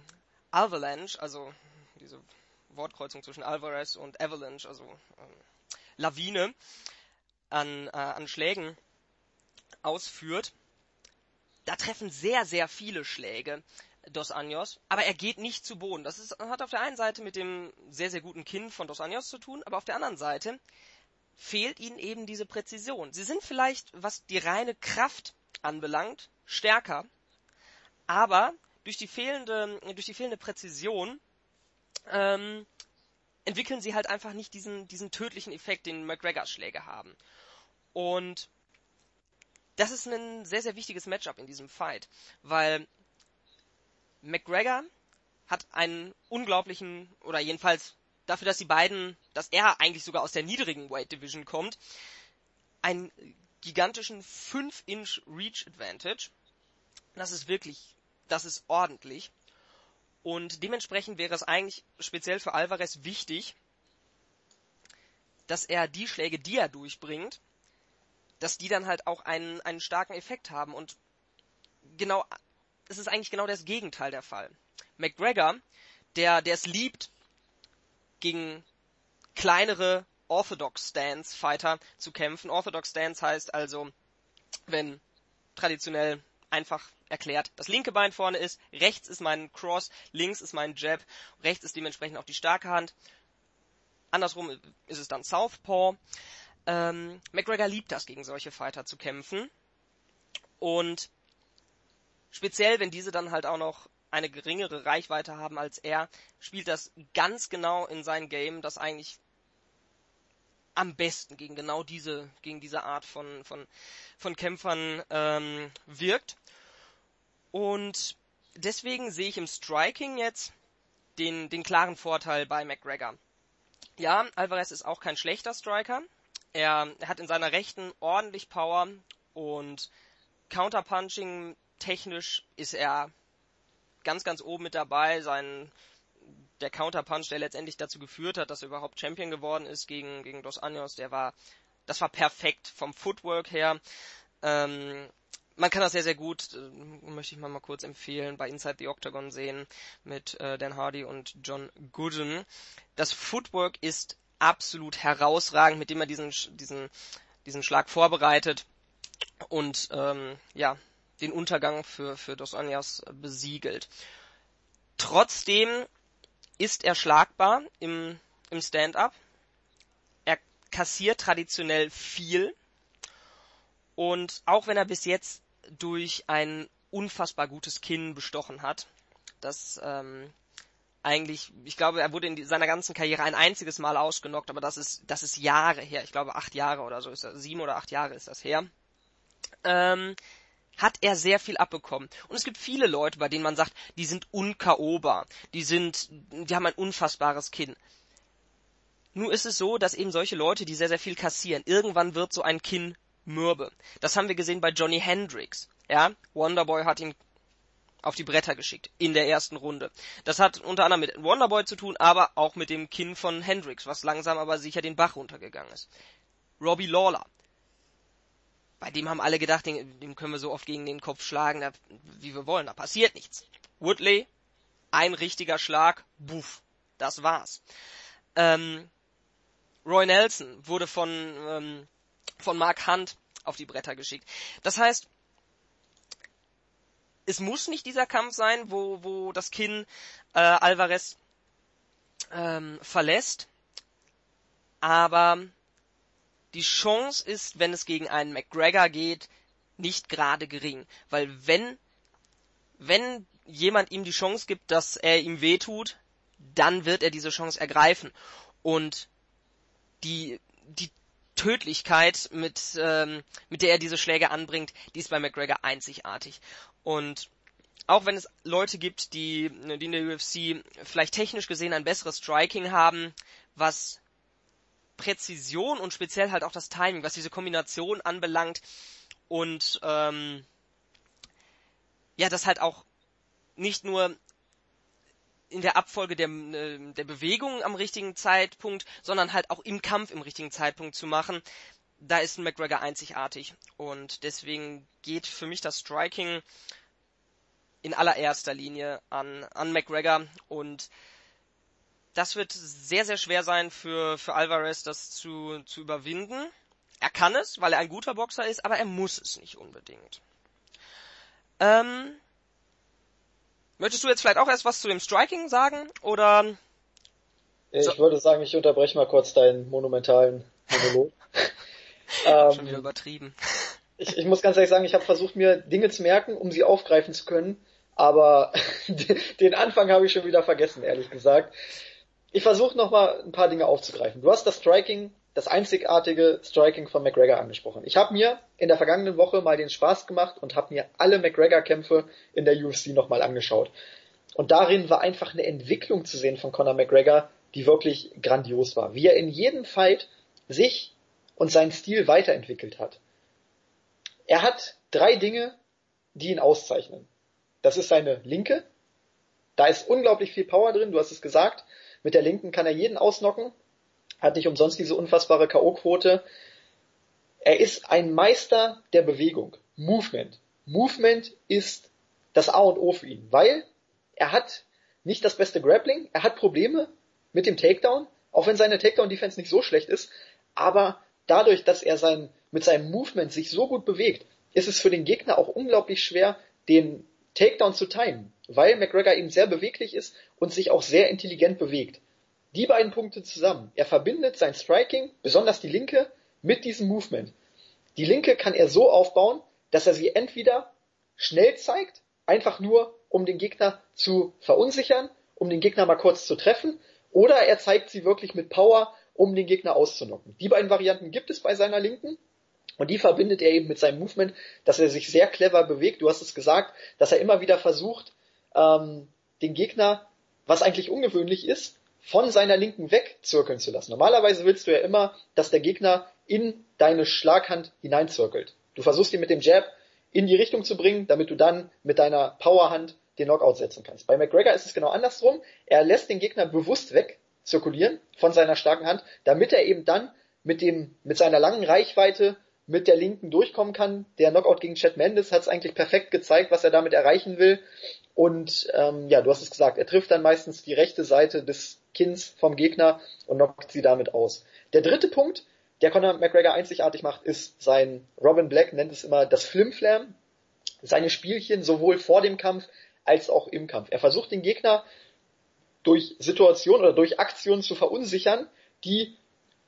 [0.51, 1.53] Avalanche, also
[1.99, 2.21] diese
[2.69, 5.35] Wortkreuzung zwischen Alvarez und Avalanche, also ähm,
[5.97, 6.53] Lawine
[7.49, 8.77] an, äh, an Schlägen
[9.81, 10.53] ausführt,
[11.65, 13.63] da treffen sehr, sehr viele Schläge
[14.11, 16.03] Dos Anjos, aber er geht nicht zu Boden.
[16.03, 18.99] Das ist, hat auf der einen Seite mit dem sehr, sehr guten Kinn von Dos
[18.99, 20.59] Anjos zu tun, aber auf der anderen Seite
[21.35, 23.13] fehlt ihnen eben diese Präzision.
[23.13, 27.05] Sie sind vielleicht, was die reine Kraft anbelangt, stärker,
[28.05, 31.19] aber durch die fehlende, durch die fehlende Präzision
[32.11, 32.65] ähm,
[33.45, 37.15] entwickeln sie halt einfach nicht diesen, diesen tödlichen Effekt, den McGregor-Schläge haben.
[37.93, 38.49] Und
[39.75, 42.07] das ist ein sehr, sehr wichtiges Matchup in diesem Fight,
[42.41, 42.87] weil
[44.21, 44.83] McGregor
[45.47, 50.43] hat einen unglaublichen, oder jedenfalls dafür, dass die beiden, dass er eigentlich sogar aus der
[50.43, 51.77] niedrigen Weight Division kommt,
[52.81, 53.11] einen
[53.61, 56.29] gigantischen 5-Inch Reach Advantage.
[57.15, 57.95] Das ist wirklich,
[58.27, 59.31] das ist ordentlich.
[60.21, 63.55] Und dementsprechend wäre es eigentlich speziell für Alvarez wichtig,
[65.47, 67.41] dass er die Schläge, die er durchbringt,
[68.43, 70.73] dass die dann halt auch einen, einen starken Effekt haben.
[70.73, 70.97] Und
[71.95, 72.25] genau,
[72.89, 74.51] es ist eigentlich genau das Gegenteil der Fall.
[74.97, 75.55] McGregor,
[76.17, 77.09] der, der es liebt,
[78.19, 78.61] gegen
[79.33, 82.49] kleinere Orthodox Stance Fighter zu kämpfen.
[82.49, 83.89] Orthodox Stance heißt also,
[84.65, 84.99] wenn
[85.55, 90.75] traditionell einfach erklärt, das linke Bein vorne ist, rechts ist mein Cross, links ist mein
[90.75, 90.99] Jab,
[91.43, 92.93] rechts ist dementsprechend auch die starke Hand.
[94.11, 94.49] Andersrum
[94.85, 95.97] ist es dann Southpaw.
[96.65, 99.49] Ähm, McGregor liebt das, gegen solche Fighter zu kämpfen.
[100.59, 101.09] Und
[102.31, 106.07] speziell, wenn diese dann halt auch noch eine geringere Reichweite haben als er,
[106.39, 109.17] spielt das ganz genau in sein Game, das eigentlich
[110.75, 113.67] am besten gegen genau diese, gegen diese Art von, von,
[114.17, 116.37] von Kämpfern ähm, wirkt.
[117.51, 118.15] Und
[118.55, 120.53] deswegen sehe ich im Striking jetzt
[121.17, 123.15] den, den klaren Vorteil bei McGregor.
[123.97, 126.01] Ja, Alvarez ist auch kein schlechter Striker.
[126.53, 128.87] Er, hat in seiner Rechten ordentlich Power
[129.33, 129.89] und
[130.49, 133.09] Counterpunching technisch ist er
[134.03, 135.21] ganz, ganz oben mit dabei.
[135.21, 135.71] Sein,
[136.61, 140.43] der Counterpunch, der letztendlich dazu geführt hat, dass er überhaupt Champion geworden ist gegen, gegen
[140.43, 141.33] Dos Anjos, der war,
[141.85, 143.79] das war perfekt vom Footwork her.
[144.41, 145.09] Ähm,
[145.55, 148.75] man kann das sehr, sehr gut, äh, möchte ich mal, mal kurz empfehlen, bei Inside
[148.79, 149.67] the Octagon sehen
[150.03, 152.45] mit äh, Dan Hardy und John Gooden.
[152.95, 156.89] Das Footwork ist absolut herausragend, mit dem er diesen, diesen,
[157.45, 158.65] diesen Schlag vorbereitet
[159.49, 160.77] und ähm, ja,
[161.21, 163.87] den Untergang für, für Dos Anjos besiegelt.
[164.97, 165.85] Trotzdem
[166.57, 168.19] ist er schlagbar im,
[168.49, 169.13] im Stand-up.
[170.25, 170.37] Er
[170.71, 172.55] kassiert traditionell viel.
[173.95, 175.41] Und auch wenn er bis jetzt
[175.77, 178.87] durch ein unfassbar gutes Kinn bestochen hat,
[179.41, 180.31] das ähm,
[181.03, 184.77] eigentlich, ich glaube, er wurde in seiner ganzen Karriere ein einziges Mal ausgenockt, aber das
[184.77, 186.03] ist, das ist Jahre her.
[186.03, 188.65] Ich glaube, acht Jahre oder so ist das, sieben oder acht Jahre ist das her.
[189.65, 190.15] Ähm,
[190.77, 192.09] hat er sehr viel abbekommen.
[192.29, 196.55] Und es gibt viele Leute, bei denen man sagt, die sind unkaober, die sind, die
[196.55, 197.75] haben ein unfassbares Kinn.
[199.13, 202.33] Nur ist es so, dass eben solche Leute, die sehr, sehr viel kassieren, irgendwann wird
[202.33, 203.71] so ein Kinn mürbe.
[203.99, 205.67] Das haben wir gesehen bei Johnny Hendricks.
[205.89, 207.13] Ja, Wonderboy hat ihn
[208.03, 209.91] auf die Bretter geschickt in der ersten Runde.
[210.23, 213.87] Das hat unter anderem mit Wonderboy zu tun, aber auch mit dem Kinn von Hendricks,
[213.87, 215.89] was langsam aber sicher den Bach runtergegangen ist.
[216.61, 217.25] Robbie Lawler
[218.83, 221.61] bei dem haben alle gedacht, den, dem können wir so oft gegen den Kopf schlagen,
[221.61, 221.71] da,
[222.19, 223.45] wie wir wollen, da passiert nichts.
[223.79, 224.27] Woodley,
[224.91, 226.61] ein richtiger Schlag, buff,
[226.97, 227.61] das war's.
[228.35, 228.89] Ähm,
[229.85, 231.87] Roy Nelson wurde von, ähm,
[232.39, 234.27] von Mark Hunt auf die Bretter geschickt.
[234.63, 235.07] Das heißt,
[237.25, 239.85] es muss nicht dieser Kampf sein, wo, wo das Kinn
[240.33, 241.17] äh, Alvarez
[242.31, 243.47] ähm, verlässt,
[244.81, 245.41] aber
[246.53, 249.29] die Chance ist, wenn es gegen einen McGregor geht,
[249.77, 250.85] nicht gerade gering.
[251.09, 251.77] Weil wenn,
[252.77, 255.97] wenn jemand ihm die Chance gibt, dass er ihm wehtut,
[256.37, 258.11] dann wird er diese Chance ergreifen.
[258.61, 259.07] Und
[260.03, 260.91] die, die
[261.35, 266.39] Tödlichkeit, mit, ähm, mit der er diese Schläge anbringt, die ist bei McGregor einzigartig.
[266.83, 267.29] Und
[267.87, 272.17] auch wenn es Leute gibt, die, die in der UFC vielleicht technisch gesehen ein besseres
[272.17, 273.13] Striking haben,
[273.55, 273.99] was
[274.97, 278.61] Präzision und speziell halt auch das Timing, was diese Kombination anbelangt
[279.27, 280.45] und ähm,
[282.15, 282.85] ja, das halt auch
[283.55, 284.15] nicht nur
[285.53, 290.11] in der Abfolge der, äh, der Bewegung am richtigen Zeitpunkt, sondern halt auch im Kampf
[290.11, 291.41] im richtigen Zeitpunkt zu machen.
[291.99, 296.41] Da ist ein McGregor einzigartig und deswegen geht für mich das Striking
[297.81, 300.89] in allererster Linie an, an McGregor und
[302.13, 306.45] das wird sehr, sehr schwer sein für, für Alvarez, das zu, zu überwinden.
[306.99, 310.21] Er kann es, weil er ein guter Boxer ist, aber er muss es nicht unbedingt.
[311.59, 312.15] Ähm,
[313.77, 316.45] möchtest du jetzt vielleicht auch erst was zu dem Striking sagen, oder?
[317.71, 317.97] Ich so.
[317.97, 321.11] würde sagen, ich unterbreche mal kurz deinen monumentalen Monolog.
[322.25, 323.35] ähm, Schon wieder übertrieben.
[323.95, 326.63] Ich, ich muss ganz ehrlich sagen, ich habe versucht, mir Dinge zu merken, um sie
[326.63, 327.63] aufgreifen zu können,
[327.95, 328.51] aber
[329.39, 331.53] den Anfang habe ich schon wieder vergessen, ehrlich gesagt.
[332.31, 334.23] Ich versuche nochmal ein paar Dinge aufzugreifen.
[334.23, 337.83] Du hast das Striking, das einzigartige Striking von McGregor angesprochen.
[337.85, 341.19] Ich habe mir in der vergangenen Woche mal den Spaß gemacht und habe mir alle
[341.19, 343.71] McGregor-Kämpfe in der UFC nochmal angeschaut.
[344.35, 348.93] Und darin war einfach eine Entwicklung zu sehen von Conor McGregor, die wirklich grandios war.
[348.93, 350.07] Wie er in jedem Fight
[350.47, 350.93] sich
[351.35, 352.99] und seinen Stil weiterentwickelt hat.
[354.25, 355.55] Er hat drei Dinge,
[356.13, 357.07] die ihn auszeichnen.
[357.61, 358.63] Das ist seine linke.
[359.55, 361.63] Da ist unglaublich viel Power drin, du hast es gesagt.
[362.03, 363.51] Mit der linken kann er jeden ausnocken.
[364.23, 366.21] Hat nicht umsonst diese unfassbare K.O.-Quote.
[367.41, 369.57] Er ist ein Meister der Bewegung.
[369.75, 370.39] Movement.
[370.65, 371.89] Movement ist
[372.31, 373.65] das A und O für ihn, weil
[374.15, 374.63] er hat
[375.03, 376.87] nicht das beste Grappling, er hat Probleme
[377.33, 380.09] mit dem Takedown, auch wenn seine Takedown-Defense nicht so schlecht ist,
[380.55, 384.89] aber dadurch, dass er sein, mit seinem Movement sich so gut bewegt, ist es für
[384.89, 386.37] den Gegner auch unglaublich schwer,
[386.69, 391.59] den Takedown zu timen, weil McGregor eben sehr beweglich ist und sich auch sehr intelligent
[391.59, 391.99] bewegt.
[392.55, 393.71] Die beiden Punkte zusammen.
[393.75, 396.11] Er verbindet sein Striking, besonders die linke,
[396.41, 397.33] mit diesem Movement.
[397.97, 400.71] Die linke kann er so aufbauen, dass er sie entweder
[401.15, 406.35] schnell zeigt, einfach nur um den Gegner zu verunsichern, um den Gegner mal kurz zu
[406.35, 406.79] treffen,
[407.11, 410.35] oder er zeigt sie wirklich mit Power, um den Gegner auszunocken.
[410.39, 412.17] Die beiden Varianten gibt es bei seiner Linken.
[412.77, 414.33] Und die verbindet er eben mit seinem Movement,
[414.65, 416.01] dass er sich sehr clever bewegt.
[416.01, 418.13] Du hast es gesagt, dass er immer wieder versucht,
[418.55, 419.07] ähm,
[419.43, 420.07] den Gegner,
[420.47, 423.91] was eigentlich ungewöhnlich ist, von seiner Linken wegzirkeln zu lassen.
[423.91, 428.53] Normalerweise willst du ja immer, dass der Gegner in deine Schlaghand hineinzirkelt.
[428.75, 429.65] Du versuchst ihn mit dem Jab
[430.11, 434.05] in die Richtung zu bringen, damit du dann mit deiner Powerhand den Knockout setzen kannst.
[434.05, 435.41] Bei McGregor ist es genau andersrum.
[435.65, 440.11] Er lässt den Gegner bewusst wegzirkulieren von seiner starken Hand, damit er eben dann
[440.43, 442.35] mit dem, mit seiner langen Reichweite
[442.65, 444.05] mit der Linken durchkommen kann.
[444.19, 447.59] Der Knockout gegen Chad Mendes hat es eigentlich perfekt gezeigt, was er damit erreichen will.
[448.15, 451.79] Und ähm, ja, du hast es gesagt, er trifft dann meistens die rechte Seite des
[451.93, 454.45] Kinns vom Gegner und knockt sie damit aus.
[454.73, 455.45] Der dritte Punkt,
[455.81, 460.13] der Conor McGregor einzigartig macht, ist sein, Robin Black nennt es immer das Flimflam,
[460.81, 462.65] seine Spielchen sowohl vor dem Kampf
[463.05, 463.89] als auch im Kampf.
[463.91, 464.83] Er versucht den Gegner
[465.83, 468.47] durch Situationen oder durch Aktionen zu verunsichern,
[468.83, 469.15] die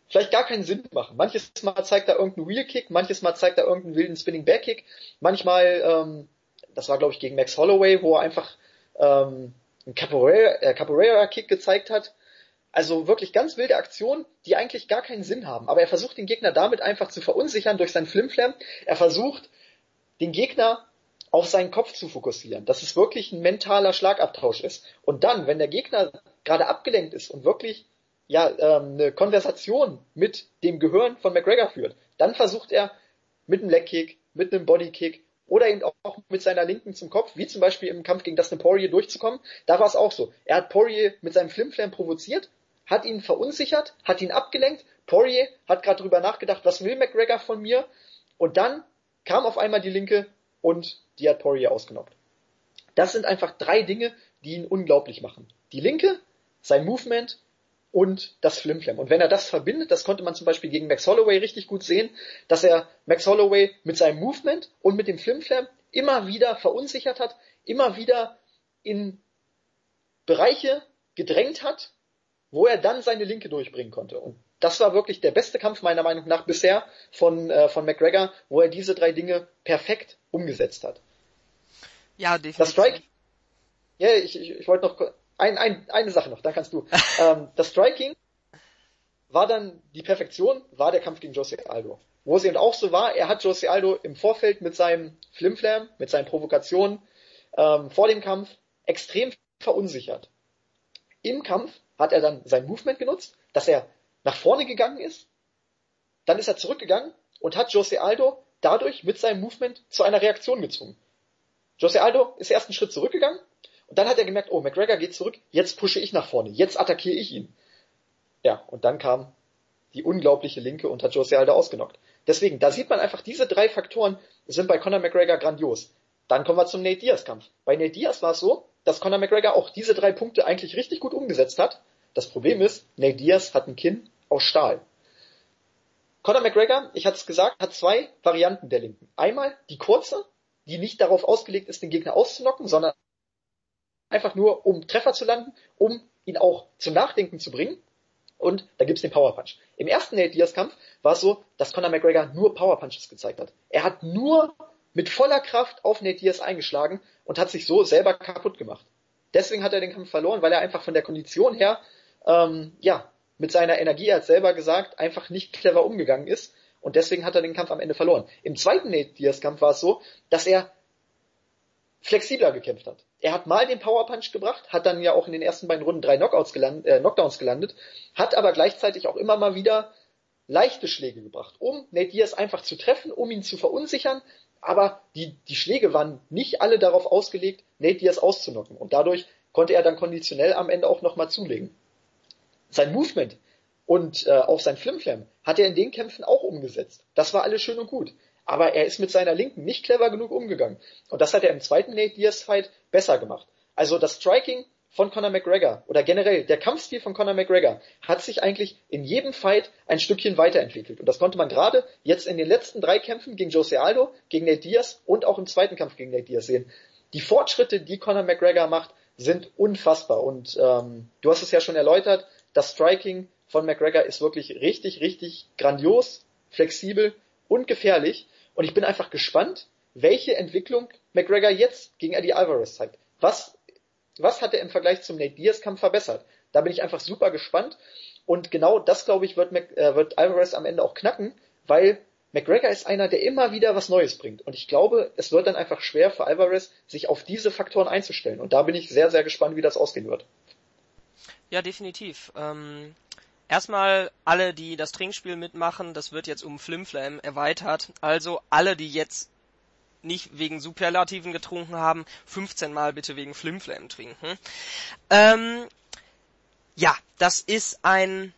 [0.10, 1.17] vielleicht gar keinen Sinn machen.
[1.17, 4.86] Manches Mal zeigt er irgendeinen Wheelkick, manches Mal zeigt er irgendeinen wilden Spinning Backkick,
[5.19, 6.27] manchmal, ähm,
[6.76, 8.56] das war glaube ich gegen Max Holloway, wo er einfach
[9.00, 9.54] ähm,
[9.86, 12.14] einen Capoeira, äh, gezeigt hat.
[12.72, 15.70] Also wirklich ganz wilde Aktionen, die eigentlich gar keinen Sinn haben.
[15.70, 18.54] Aber er versucht den Gegner damit einfach zu verunsichern durch seinen Flimflam.
[18.86, 19.50] Er versucht
[20.20, 20.86] den Gegner
[21.32, 24.86] auf seinen Kopf zu fokussieren, dass es wirklich ein mentaler Schlagabtausch ist.
[25.04, 26.12] Und dann, wenn der Gegner
[26.44, 27.86] gerade abgelenkt ist und wirklich
[28.28, 32.92] ja, ähm, eine Konversation mit dem Gehirn von McGregor führt, dann versucht er
[33.48, 37.47] mit einem Legkick, mit einem Bodykick oder eben auch mit seiner Linken zum Kopf, wie
[37.47, 39.39] zum Beispiel im Kampf gegen Dustin Poirier durchzukommen.
[39.65, 40.34] Da war es auch so.
[40.45, 42.49] Er hat Poirier mit seinem Flimflam provoziert,
[42.86, 44.86] hat ihn verunsichert, hat ihn abgelenkt.
[45.05, 47.86] Poirier hat gerade drüber nachgedacht, was will McGregor von mir?
[48.38, 48.84] Und dann
[49.23, 50.27] kam auf einmal die Linke
[50.62, 52.15] und die hat Poirier ausgenockt.
[52.95, 55.47] Das sind einfach drei Dinge, die ihn unglaublich machen.
[55.73, 56.19] Die Linke,
[56.62, 57.39] sein Movement
[57.95, 58.99] und das Flimflam.
[58.99, 61.81] Und wenn er das verbindet, das konnte man zum Beispiel gegen Max Holloway richtig gut
[61.81, 62.10] sehen,
[62.49, 67.38] dass er Max Holloway mit seinem Movement und mit dem Flimflam immer wieder verunsichert hat,
[67.63, 68.38] immer wieder
[68.84, 69.21] in
[70.25, 70.84] Bereiche
[71.15, 71.93] gedrängt hat,
[72.51, 74.19] wo er dann seine Linke durchbringen konnte.
[74.19, 78.34] Und das war wirklich der beste Kampf meiner Meinung nach bisher von, äh, von McGregor,
[78.49, 80.99] wo er diese drei Dinge perfekt umgesetzt hat.
[82.17, 82.58] Ja, definitiv.
[82.58, 83.03] Das Strike,
[83.99, 86.88] ja, ich, ich, ich wollte noch ein, ein, eine Sache noch, da kannst du.
[87.19, 88.15] ähm, das Striking
[89.30, 92.00] war dann die Perfektion, war der Kampf gegen Jose Aldo.
[92.24, 95.89] Wo es eben auch so war, er hat Jose Aldo im Vorfeld mit seinem Flimflam,
[96.00, 97.02] mit seinen Provokationen
[97.58, 98.50] ähm, vor dem Kampf
[98.86, 100.30] extrem verunsichert.
[101.21, 103.88] Im Kampf hat er dann sein Movement genutzt, dass er
[104.24, 105.28] nach vorne gegangen ist,
[106.26, 110.62] dann ist er zurückgegangen und hat Jose Aldo dadurch mit seinem Movement zu einer Reaktion
[110.62, 110.98] gezwungen.
[111.78, 113.39] Jose Aldo ist erst einen Schritt zurückgegangen,
[113.88, 116.80] und dann hat er gemerkt, oh, McGregor geht zurück, jetzt pushe ich nach vorne, jetzt
[116.80, 117.54] attackiere ich ihn.
[118.43, 119.32] Ja, und dann kam
[119.93, 121.98] die unglaubliche Linke und hat Jose Aldo ausgenockt.
[122.28, 124.17] Deswegen, da sieht man einfach, diese drei Faktoren
[124.48, 125.93] sind bei Conor McGregor grandios.
[126.28, 127.45] Dann kommen wir zum Nate Diaz Kampf.
[127.65, 131.00] Bei Nate Diaz war es so, dass Conor McGregor auch diese drei Punkte eigentlich richtig
[131.00, 131.82] gut umgesetzt hat.
[132.13, 134.82] Das Problem ist, Nate Diaz hat ein Kinn aus Stahl.
[136.24, 139.08] Conor McGregor, ich hatte es gesagt, hat zwei Varianten der Linken.
[139.15, 140.26] Einmal die kurze,
[140.65, 142.93] die nicht darauf ausgelegt ist, den Gegner auszunocken, sondern
[144.10, 147.78] einfach nur, um Treffer zu landen, um ihn auch zum Nachdenken zu bringen.
[148.38, 149.58] Und da gibt's den Power Punch.
[149.78, 153.39] Im ersten Nate Diaz Kampf war es so, dass Conor McGregor nur Power Punches gezeigt
[153.39, 153.54] hat.
[153.70, 154.54] Er hat nur
[154.94, 158.86] mit voller Kraft auf Nate Diaz eingeschlagen und hat sich so selber kaputt gemacht.
[159.34, 161.80] Deswegen hat er den Kampf verloren, weil er einfach von der Kondition her,
[162.26, 166.54] ähm, ja, mit seiner Energie, er hat selber gesagt, einfach nicht clever umgegangen ist.
[166.80, 168.28] Und deswegen hat er den Kampf am Ende verloren.
[168.44, 170.72] Im zweiten Nate Diaz Kampf war es so, dass er
[172.02, 173.04] flexibler gekämpft hat.
[173.26, 175.84] Er hat mal den Power Punch gebracht, hat dann ja auch in den ersten beiden
[175.84, 177.74] Runden drei Knockouts gelandet, äh, Knockdowns gelandet,
[178.14, 179.92] hat aber gleichzeitig auch immer mal wieder
[180.46, 184.22] leichte Schläge gebracht, um Nate Diaz einfach zu treffen, um ihn zu verunsichern,
[184.62, 188.78] aber die, die Schläge waren nicht alle darauf ausgelegt, Nate Diaz auszunocken.
[188.78, 191.76] Und dadurch konnte er dann konditionell am Ende auch nochmal zulegen.
[192.70, 193.38] Sein Movement
[193.88, 197.04] und äh, auch sein Flimflam hat er in den Kämpfen auch umgesetzt.
[197.16, 198.14] Das war alles schön und gut.
[198.45, 200.77] Aber er ist mit seiner Linken nicht clever genug umgegangen.
[201.10, 203.47] Und das hat er im zweiten Nate Diaz Fight besser gemacht.
[203.75, 208.41] Also das Striking von Conor McGregor oder generell der Kampfstil von Conor McGregor hat sich
[208.43, 211.01] eigentlich in jedem Fight ein Stückchen weiterentwickelt.
[211.01, 214.45] Und das konnte man gerade jetzt in den letzten drei Kämpfen gegen Jose Aldo, gegen
[214.45, 216.71] Nate Diaz und auch im zweiten Kampf gegen Nate Diaz sehen.
[217.13, 220.23] Die Fortschritte, die Conor McGregor macht, sind unfassbar.
[220.23, 225.01] Und ähm, du hast es ja schon erläutert, das Striking von McGregor ist wirklich richtig,
[225.01, 227.13] richtig grandios, flexibel
[227.47, 228.27] und gefährlich.
[228.56, 232.98] Und ich bin einfach gespannt, welche Entwicklung McGregor jetzt gegen Eddie Alvarez zeigt.
[233.20, 233.56] Was
[234.18, 236.26] was hat er im Vergleich zum Nate Diaz Kampf verbessert?
[236.52, 237.78] Da bin ich einfach super gespannt.
[238.26, 241.34] Und genau das, glaube ich, wird, Mac, äh, wird Alvarez am Ende auch knacken,
[241.68, 242.00] weil
[242.32, 244.41] McGregor ist einer, der immer wieder was Neues bringt.
[244.41, 248.39] Und ich glaube, es wird dann einfach schwer für Alvarez, sich auf diese Faktoren einzustellen.
[248.39, 250.26] Und da bin ich sehr, sehr gespannt, wie das ausgehen wird.
[251.50, 252.32] Ja, definitiv.
[252.36, 252.96] Ähm,
[253.47, 257.91] erstmal alle, die das Trinkspiel mitmachen, das wird jetzt um Flimflam erweitert.
[258.01, 259.29] Also alle, die jetzt
[260.01, 264.38] nicht wegen Superlativen getrunken haben, 15 Mal bitte wegen Flimflam trinken.
[265.10, 265.67] Ähm,
[266.75, 268.34] ja, das ist ein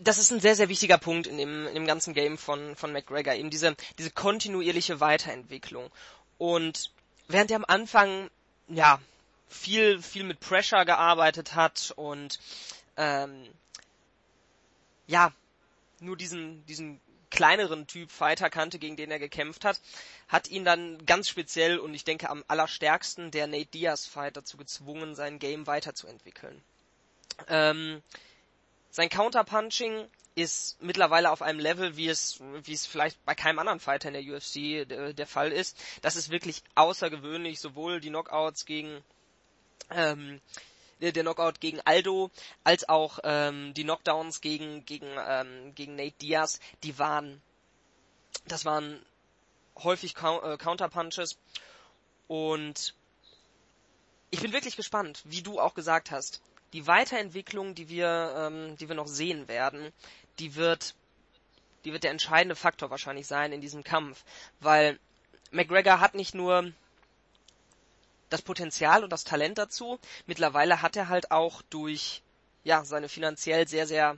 [0.00, 2.92] das ist ein sehr, sehr wichtiger Punkt in dem, in dem ganzen Game von, von
[2.92, 5.90] McGregor, eben diese, diese kontinuierliche Weiterentwicklung.
[6.38, 6.92] Und
[7.26, 8.30] während er am Anfang,
[8.68, 9.00] ja,
[9.48, 12.38] viel, viel mit Pressure gearbeitet hat und,
[12.98, 13.48] ähm,
[15.06, 15.32] ja,
[16.00, 19.80] nur diesen, diesen kleineren Typ Fighter kannte, gegen den er gekämpft hat,
[20.28, 24.56] hat ihn dann ganz speziell und ich denke am allerstärksten der Nate Diaz Fight dazu
[24.56, 26.60] gezwungen, sein Game weiterzuentwickeln.
[27.48, 28.02] Ähm,
[28.90, 33.80] sein Counterpunching ist mittlerweile auf einem Level, wie es, wie es vielleicht bei keinem anderen
[33.80, 35.76] Fighter in der UFC der, der Fall ist.
[36.02, 39.02] Das ist wirklich außergewöhnlich, sowohl die Knockouts gegen
[39.90, 40.40] ähm,
[41.00, 42.30] der, der Knockout gegen Aldo,
[42.64, 47.40] als auch ähm, die Knockdowns gegen, gegen, ähm, gegen Nate Diaz, die waren,
[48.46, 49.04] das waren
[49.82, 51.38] häufig äh, Counterpunches
[52.26, 52.94] und
[54.30, 56.42] ich bin wirklich gespannt, wie du auch gesagt hast.
[56.74, 59.90] Die Weiterentwicklung, die wir, ähm, die wir noch sehen werden,
[60.38, 60.94] die wird,
[61.84, 64.24] die wird der entscheidende Faktor wahrscheinlich sein in diesem Kampf,
[64.60, 64.98] weil
[65.50, 66.72] McGregor hat nicht nur
[68.28, 69.98] das Potenzial und das Talent dazu.
[70.26, 72.22] Mittlerweile hat er halt auch durch
[72.64, 74.16] ja, seine finanziell sehr, sehr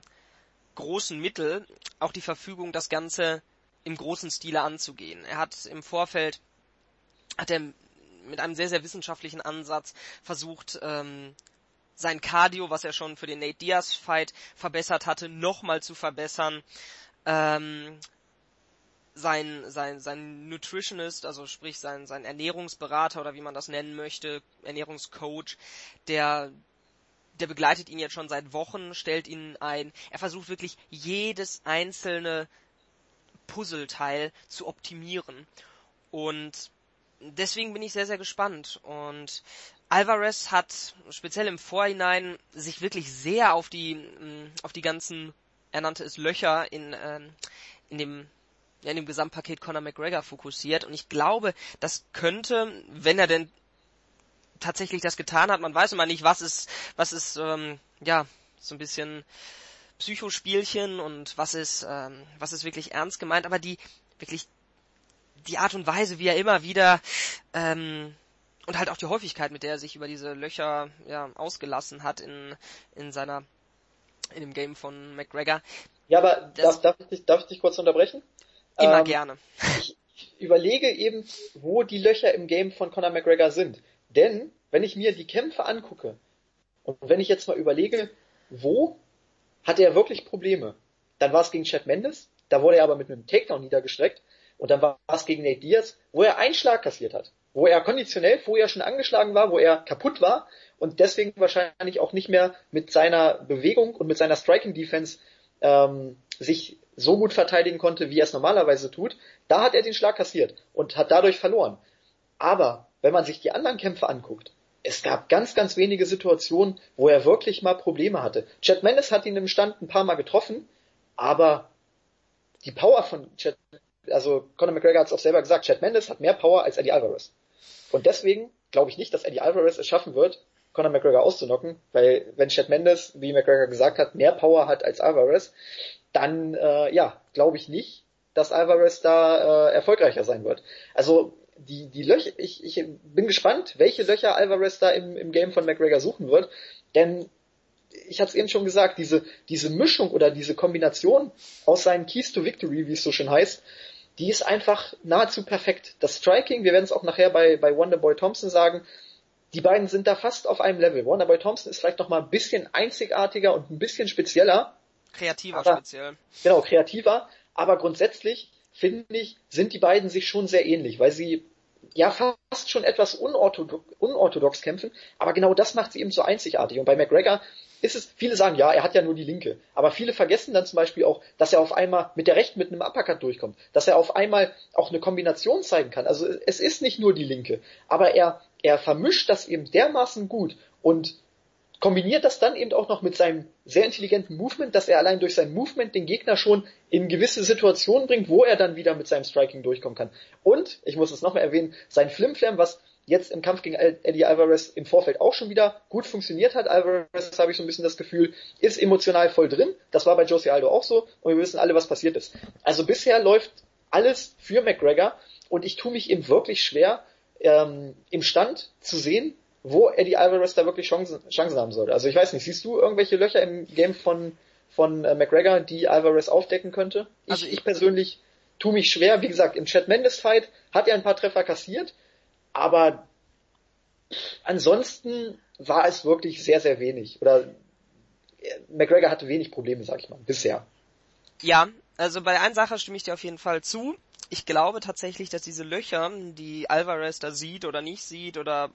[0.75, 1.65] großen Mittel
[1.99, 3.41] auch die Verfügung, das Ganze
[3.83, 5.23] im großen Stile anzugehen.
[5.25, 6.39] Er hat im Vorfeld
[7.37, 7.61] hat er
[8.25, 11.35] mit einem sehr, sehr wissenschaftlichen Ansatz versucht, ähm,
[11.95, 16.63] sein Cardio, was er schon für den Nate Diaz Fight verbessert hatte, nochmal zu verbessern.
[17.25, 17.99] Ähm,
[19.21, 24.41] sein, sein, sein Nutritionist, also sprich sein, sein Ernährungsberater oder wie man das nennen möchte,
[24.63, 25.57] Ernährungscoach,
[26.07, 26.51] der,
[27.35, 29.93] der begleitet ihn jetzt schon seit Wochen, stellt ihn ein.
[30.09, 32.47] Er versucht wirklich jedes einzelne
[33.47, 35.47] Puzzleteil zu optimieren.
[36.09, 36.71] Und
[37.19, 38.79] deswegen bin ich sehr, sehr gespannt.
[38.83, 39.43] Und
[39.89, 44.09] Alvarez hat speziell im Vorhinein sich wirklich sehr auf die,
[44.63, 45.33] auf die ganzen,
[45.71, 47.33] er nannte es Löcher in, ähm,
[47.89, 48.29] in dem
[48.83, 53.51] in dem Gesamtpaket Conor McGregor fokussiert und ich glaube, das könnte, wenn er denn
[54.59, 58.25] tatsächlich das getan hat, man weiß immer nicht, was ist, was ist, ähm, ja,
[58.59, 59.23] so ein bisschen
[59.99, 63.77] Psychospielchen und was ist, ähm, was ist wirklich ernst gemeint, aber die
[64.19, 64.47] wirklich
[65.47, 67.01] die Art und Weise, wie er immer wieder
[67.53, 68.15] ähm,
[68.67, 72.19] und halt auch die Häufigkeit, mit der er sich über diese Löcher ja, ausgelassen hat
[72.19, 72.55] in,
[72.95, 73.43] in seiner
[74.33, 75.61] in dem Game von McGregor.
[76.07, 78.21] Ja, aber darf, darf, ich dich, darf ich dich kurz unterbrechen?
[78.77, 79.37] Immer ähm, gerne.
[79.79, 79.97] Ich
[80.39, 83.81] überlege eben, wo die Löcher im Game von Conor McGregor sind.
[84.09, 86.17] Denn, wenn ich mir die Kämpfe angucke,
[86.83, 88.09] und wenn ich jetzt mal überlege,
[88.49, 88.97] wo
[89.63, 90.75] hat er wirklich Probleme?
[91.19, 94.21] Dann war es gegen Chad Mendes, da wurde er aber mit einem Takedown niedergestreckt.
[94.57, 97.31] Und dann war es gegen Nate Diaz, wo er einen Schlag kassiert hat.
[97.53, 100.47] Wo er konditionell vorher schon angeschlagen war, wo er kaputt war
[100.77, 105.17] und deswegen wahrscheinlich auch nicht mehr mit seiner Bewegung und mit seiner Striking Defense
[105.61, 109.15] ähm, sich so gut verteidigen konnte, wie er es normalerweise tut,
[109.47, 111.77] da hat er den Schlag kassiert und hat dadurch verloren.
[112.39, 114.51] Aber wenn man sich die anderen Kämpfe anguckt,
[114.83, 118.47] es gab ganz, ganz wenige Situationen, wo er wirklich mal Probleme hatte.
[118.61, 120.67] Chad Mendes hat ihn im Stand ein paar Mal getroffen,
[121.15, 121.69] aber
[122.65, 123.55] die Power von Chad,
[124.09, 126.91] also Conor McGregor hat es auch selber gesagt, Chad Mendes hat mehr Power als Eddie
[126.91, 127.31] Alvarez.
[127.91, 132.33] Und deswegen glaube ich nicht, dass Eddie Alvarez es schaffen wird, Conor McGregor auszunocken, weil
[132.35, 135.53] wenn Chad Mendes, wie McGregor gesagt hat, mehr Power hat als Alvarez,
[136.13, 138.03] dann äh, ja, glaube ich nicht,
[138.33, 140.63] dass Alvarez da äh, erfolgreicher sein wird.
[140.93, 145.51] Also die, die Löcher, ich, ich bin gespannt, welche Löcher Alvarez da im, im Game
[145.51, 146.49] von McGregor suchen wird,
[146.95, 147.29] denn
[148.07, 151.31] ich habe es eben schon gesagt, diese, diese Mischung oder diese Kombination
[151.65, 153.63] aus seinen Keys to Victory, wie es so schön heißt,
[154.17, 155.95] die ist einfach nahezu perfekt.
[155.99, 158.85] Das Striking, wir werden es auch nachher bei, bei Wonderboy Thompson sagen,
[159.53, 161.05] die beiden sind da fast auf einem Level.
[161.05, 164.77] Wonderboy Thompson ist vielleicht noch mal ein bisschen einzigartiger und ein bisschen spezieller.
[165.13, 166.17] Kreativer aber, speziell.
[166.43, 167.29] Genau, kreativer.
[167.53, 171.45] Aber grundsätzlich, finde ich, sind die beiden sich schon sehr ähnlich, weil sie
[171.93, 176.79] ja fast schon etwas unorthodox, unorthodox kämpfen, aber genau das macht sie eben so einzigartig.
[176.79, 177.41] Und bei McGregor
[177.81, 179.57] ist es, viele sagen, ja, er hat ja nur die linke.
[179.73, 182.71] Aber viele vergessen dann zum Beispiel auch, dass er auf einmal mit der rechten mit
[182.71, 183.57] einem Uppercut durchkommt.
[183.73, 186.05] Dass er auf einmal auch eine Kombination zeigen kann.
[186.05, 187.59] Also es ist nicht nur die linke.
[187.87, 191.15] Aber er, er vermischt das eben dermaßen gut und
[191.81, 195.35] kombiniert das dann eben auch noch mit seinem sehr intelligenten Movement, dass er allein durch
[195.35, 199.25] sein Movement den Gegner schon in gewisse Situationen bringt, wo er dann wieder mit seinem
[199.25, 200.11] Striking durchkommen kann.
[200.43, 204.69] Und, ich muss es nochmal erwähnen, sein Flimflam, was jetzt im Kampf gegen Eddie Alvarez
[204.69, 206.67] im Vorfeld auch schon wieder gut funktioniert hat.
[206.67, 209.73] Alvarez, habe ich so ein bisschen das Gefühl, ist emotional voll drin.
[209.89, 212.35] Das war bei Jose Aldo auch so und wir wissen alle, was passiert ist.
[212.61, 213.51] Also bisher läuft
[213.89, 215.15] alles für McGregor
[215.49, 217.03] und ich tue mich eben wirklich schwer,
[217.39, 219.33] ähm, im Stand zu sehen,
[219.63, 221.93] wo Eddie Alvarez da wirklich Chancen, Chancen haben sollte.
[221.93, 224.37] Also ich weiß nicht, siehst du irgendwelche Löcher im Game von,
[224.69, 227.07] von äh, McGregor, die Alvarez aufdecken könnte?
[227.25, 228.19] Ich, also ich persönlich
[228.59, 229.21] tue mich schwer.
[229.21, 231.93] Wie gesagt, im Chad Mendes Fight hat er ein paar Treffer kassiert,
[232.53, 233.07] aber
[234.43, 237.21] ansonsten war es wirklich sehr, sehr wenig.
[237.21, 237.43] Oder
[238.39, 240.65] äh, McGregor hatte wenig Probleme, sag ich mal, bisher.
[241.41, 243.95] Ja, also bei einer Sache stimme ich dir auf jeden Fall zu.
[244.29, 248.71] Ich glaube tatsächlich, dass diese Löcher, die Alvarez da sieht oder nicht sieht oder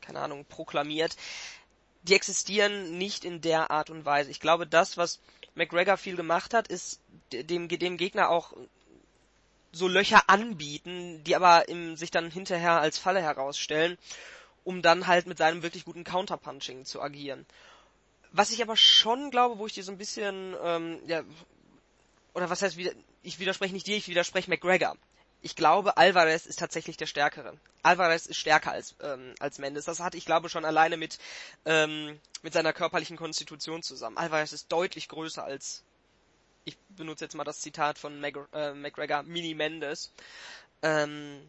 [0.00, 1.16] keine Ahnung, proklamiert,
[2.02, 4.30] die existieren nicht in der Art und Weise.
[4.30, 5.20] Ich glaube, das, was
[5.54, 7.00] McGregor viel gemacht hat, ist
[7.32, 8.54] dem, dem Gegner auch
[9.72, 13.98] so Löcher anbieten, die aber im, sich dann hinterher als Falle herausstellen,
[14.64, 17.46] um dann halt mit seinem wirklich guten Counterpunching zu agieren.
[18.32, 21.22] Was ich aber schon glaube, wo ich dir so ein bisschen, ähm, ja,
[22.34, 22.76] oder was heißt,
[23.22, 24.96] ich widerspreche nicht dir, ich widerspreche McGregor
[25.42, 27.54] ich glaube, Alvarez ist tatsächlich der Stärkere.
[27.82, 29.86] Alvarez ist stärker als, ähm, als Mendes.
[29.86, 31.18] Das hat, ich glaube, schon alleine mit,
[31.64, 34.18] ähm, mit seiner körperlichen Konstitution zusammen.
[34.18, 35.82] Alvarez ist deutlich größer als,
[36.64, 40.12] ich benutze jetzt mal das Zitat von Mag äh, McGregor, Mini Mendes.
[40.82, 41.48] Ähm,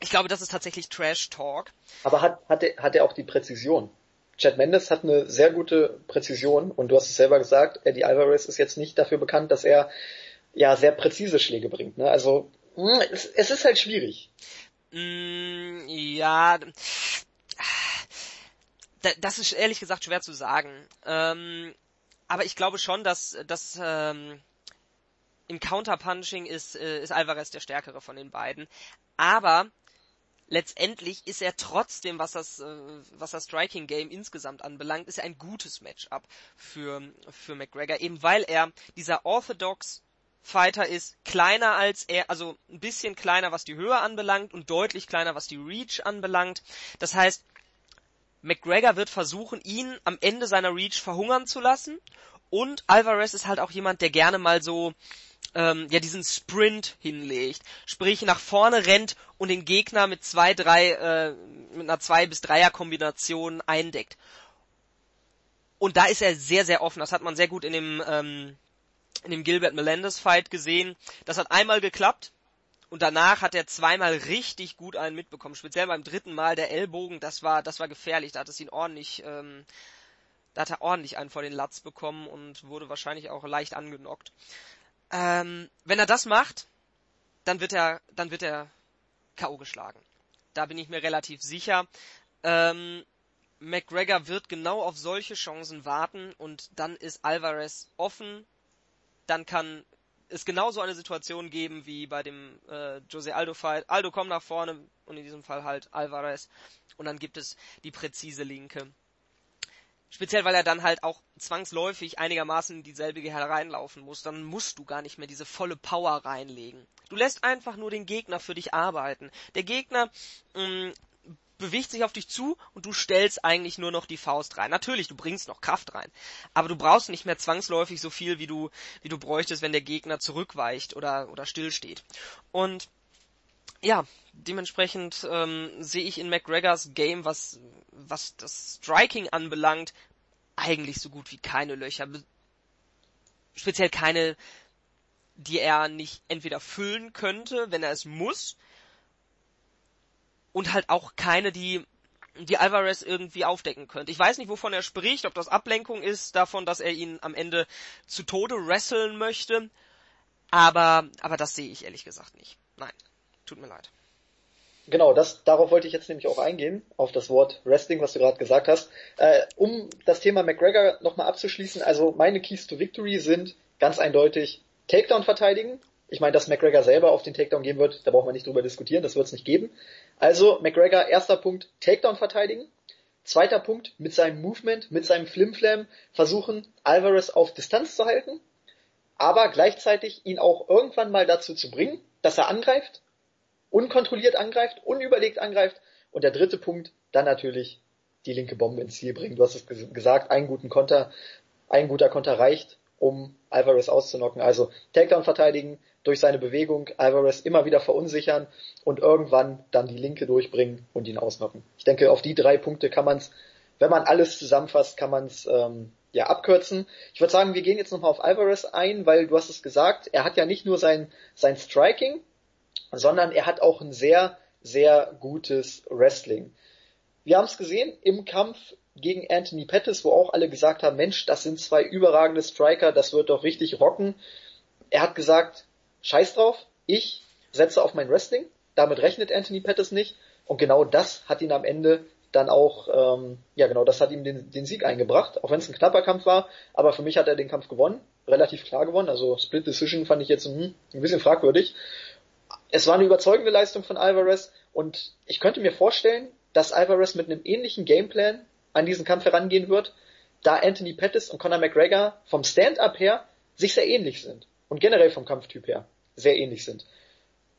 [0.00, 1.70] ich glaube, das ist tatsächlich Trash Talk.
[2.04, 3.90] Aber hat, hat, er, hat er auch die Präzision?
[4.38, 8.46] Chad Mendes hat eine sehr gute Präzision und du hast es selber gesagt, Eddie Alvarez
[8.46, 9.90] ist jetzt nicht dafür bekannt, dass er
[10.54, 11.98] ja sehr präzise Schläge bringt.
[11.98, 12.10] Ne?
[12.10, 14.30] Also es, es ist halt schwierig.
[14.90, 16.58] Mm, ja,
[19.20, 20.70] das ist ehrlich gesagt schwer zu sagen.
[21.04, 21.74] Ähm,
[22.28, 24.40] aber ich glaube schon, dass, dass ähm,
[25.48, 28.68] im Counterpunching ist, äh, ist Alvarez der stärkere von den beiden.
[29.16, 29.66] Aber
[30.46, 35.24] letztendlich ist er trotzdem, was das, äh, was das Striking Game insgesamt anbelangt, ist er
[35.24, 36.22] ein gutes Matchup
[36.56, 40.02] für, für McGregor, eben weil er dieser orthodox
[40.42, 45.06] Fighter ist kleiner als er, also ein bisschen kleiner, was die Höhe anbelangt und deutlich
[45.06, 46.62] kleiner, was die Reach anbelangt.
[46.98, 47.44] Das heißt,
[48.42, 51.98] McGregor wird versuchen, ihn am Ende seiner Reach verhungern zu lassen.
[52.50, 54.92] Und Alvarez ist halt auch jemand, der gerne mal so
[55.54, 60.90] ähm, ja diesen Sprint hinlegt, sprich nach vorne rennt und den Gegner mit zwei, drei,
[60.90, 61.34] äh,
[61.72, 64.16] mit einer zwei bis dreier Kombination eindeckt.
[65.78, 67.00] Und da ist er sehr, sehr offen.
[67.00, 68.56] Das hat man sehr gut in dem ähm,
[69.24, 70.96] in dem Gilbert Melendez Fight gesehen.
[71.24, 72.32] Das hat einmal geklappt
[72.92, 75.54] und danach hat er zweimal richtig gut einen mitbekommen.
[75.54, 78.32] Speziell beim dritten Mal der Ellbogen, das war, das war gefährlich.
[78.32, 79.64] Da hat es ihn ordentlich, ähm,
[80.54, 84.32] da hat er ordentlich einen vor den Latz bekommen und wurde wahrscheinlich auch leicht angenockt.
[85.10, 86.66] Ähm, wenn er das macht,
[87.44, 88.68] dann wird er, dann wird er
[89.36, 89.56] K.O.
[89.56, 90.00] geschlagen.
[90.52, 91.86] Da bin ich mir relativ sicher.
[92.42, 93.04] Ähm,
[93.58, 98.44] McGregor wird genau auf solche Chancen warten und dann ist Alvarez offen
[99.26, 99.84] dann kann
[100.28, 103.88] es genauso eine Situation geben wie bei dem äh, Jose Aldo Fight.
[103.88, 106.48] Aldo kommt nach vorne und in diesem Fall halt Alvarez
[106.96, 108.90] und dann gibt es die präzise Linke.
[110.10, 114.22] Speziell, weil er dann halt auch zwangsläufig einigermaßen in dieselbige hereinlaufen muss.
[114.22, 116.86] Dann musst du gar nicht mehr diese volle Power reinlegen.
[117.08, 119.30] Du lässt einfach nur den Gegner für dich arbeiten.
[119.54, 120.10] Der Gegner
[120.54, 120.92] mh, mm,
[121.62, 124.70] bewegt sich auf dich zu und du stellst eigentlich nur noch die Faust rein.
[124.70, 126.10] Natürlich, du bringst noch Kraft rein,
[126.52, 128.68] aber du brauchst nicht mehr zwangsläufig so viel, wie du,
[129.00, 132.04] wie du bräuchtest, wenn der Gegner zurückweicht oder, oder stillsteht.
[132.50, 132.88] Und
[133.80, 137.58] ja, dementsprechend ähm, sehe ich in McGregors Game, was,
[137.90, 139.94] was das Striking anbelangt,
[140.56, 142.06] eigentlich so gut wie keine Löcher.
[143.54, 144.36] Speziell keine
[145.36, 148.56] die er nicht entweder füllen könnte, wenn er es muss,
[150.52, 151.84] und halt auch keine, die
[152.36, 154.10] die Alvarez irgendwie aufdecken könnte.
[154.10, 157.34] Ich weiß nicht, wovon er spricht, ob das Ablenkung ist davon, dass er ihn am
[157.34, 157.66] Ende
[158.06, 159.68] zu Tode wresteln möchte,
[160.50, 162.56] aber aber das sehe ich ehrlich gesagt nicht.
[162.76, 162.92] Nein,
[163.44, 163.90] tut mir leid.
[164.88, 168.18] Genau, das, darauf wollte ich jetzt nämlich auch eingehen, auf das Wort Wrestling, was du
[168.18, 168.90] gerade gesagt hast.
[169.16, 174.60] Äh, um das Thema McGregor nochmal abzuschließen, also meine Keys to Victory sind ganz eindeutig
[174.88, 175.80] Takedown verteidigen.
[176.12, 178.62] Ich meine, dass McGregor selber auf den Takedown gehen wird, da braucht man nicht drüber
[178.62, 179.70] diskutieren, das wird es nicht geben.
[180.18, 182.68] Also McGregor, erster Punkt, Takedown verteidigen.
[183.24, 188.40] Zweiter Punkt, mit seinem Movement, mit seinem Flimflam versuchen, Alvarez auf Distanz zu halten,
[189.16, 193.00] aber gleichzeitig ihn auch irgendwann mal dazu zu bringen, dass er angreift
[193.72, 195.80] unkontrolliert angreift, unüberlegt angreift.
[196.12, 197.80] Und der dritte Punkt, dann natürlich
[198.26, 199.34] die linke Bombe ins Ziel bringen.
[199.34, 201.10] Du hast es gesagt, einen guten Konter,
[201.68, 204.40] ein guter Konter reicht, um Alvarez auszunocken.
[204.40, 208.46] Also Takedown verteidigen, durch seine Bewegung Alvarez immer wieder verunsichern
[208.84, 211.64] und irgendwann dann die linke durchbringen und ihn ausnocken.
[211.78, 213.32] Ich denke, auf die drei Punkte kann man es,
[213.80, 216.86] wenn man alles zusammenfasst, kann man es ähm, ja abkürzen.
[217.12, 220.08] Ich würde sagen, wir gehen jetzt nochmal auf Alvarez ein, weil du hast es gesagt,
[220.12, 222.20] er hat ja nicht nur sein, sein Striking,
[222.92, 226.52] sondern er hat auch ein sehr, sehr gutes Wrestling.
[227.24, 228.58] Wir haben es gesehen im Kampf
[228.96, 233.12] gegen Anthony Pettis, wo auch alle gesagt haben, Mensch, das sind zwei überragende Striker, das
[233.12, 234.14] wird doch richtig rocken.
[234.90, 235.64] Er hat gesagt,
[236.02, 237.22] scheiß drauf, ich
[237.52, 240.16] setze auf mein Wrestling, damit rechnet Anthony Pettis nicht.
[240.46, 244.24] Und genau das hat ihn am Ende dann auch, ähm, ja genau, das hat ihm
[244.24, 247.28] den, den Sieg eingebracht, auch wenn es ein knapper Kampf war, aber für mich hat
[247.28, 251.00] er den Kampf gewonnen, relativ klar gewonnen, also Split Decision fand ich jetzt hm, ein
[251.00, 251.74] bisschen fragwürdig.
[252.70, 254.50] Es war eine überzeugende Leistung von Alvarez.
[254.72, 259.68] Und ich könnte mir vorstellen, dass Alvarez mit einem ähnlichen Gameplan an diesen Kampf herangehen
[259.68, 259.94] wird,
[260.42, 263.24] da Anthony Pettis und Conor McGregor vom Stand-up her
[263.56, 266.84] sich sehr ähnlich sind und generell vom Kampftyp her sehr ähnlich sind.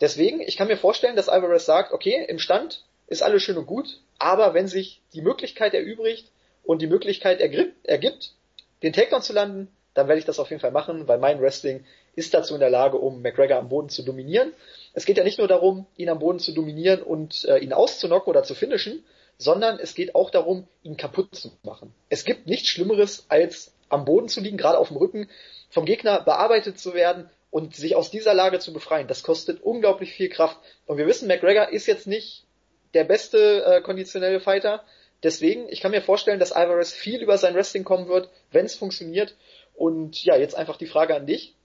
[0.02, 3.68] Deswegen, ich kann mir vorstellen, dass Alvarez sagt, okay, im Stand ist alles schön und
[3.68, 6.30] gut, aber wenn sich die Möglichkeit erübrigt
[6.64, 8.34] und die Möglichkeit ergibt,
[8.82, 11.86] den Takedown zu landen, dann werde ich das auf jeden Fall machen, weil mein Wrestling
[12.16, 14.54] ist dazu in der Lage, um McGregor am Boden zu dominieren
[14.94, 18.30] es geht ja nicht nur darum, ihn am Boden zu dominieren und äh, ihn auszunocken
[18.30, 19.04] oder zu finishen,
[19.44, 21.94] sondern es geht auch darum, ihn kaputt zu machen.
[22.10, 25.30] Es gibt nichts Schlimmeres, als am Boden zu liegen, gerade auf dem Rücken,
[25.70, 29.08] vom Gegner bearbeitet zu werden und sich aus dieser Lage zu befreien.
[29.08, 30.58] Das kostet unglaublich viel Kraft.
[30.86, 32.46] Und wir wissen, McGregor ist jetzt nicht
[32.94, 34.84] der beste äh, konditionelle Fighter.
[35.22, 38.76] Deswegen, ich kann mir vorstellen, dass Alvarez viel über sein Wrestling kommen wird, wenn es
[38.76, 39.36] funktioniert.
[39.76, 41.56] Und ja, jetzt einfach die Frage an dich.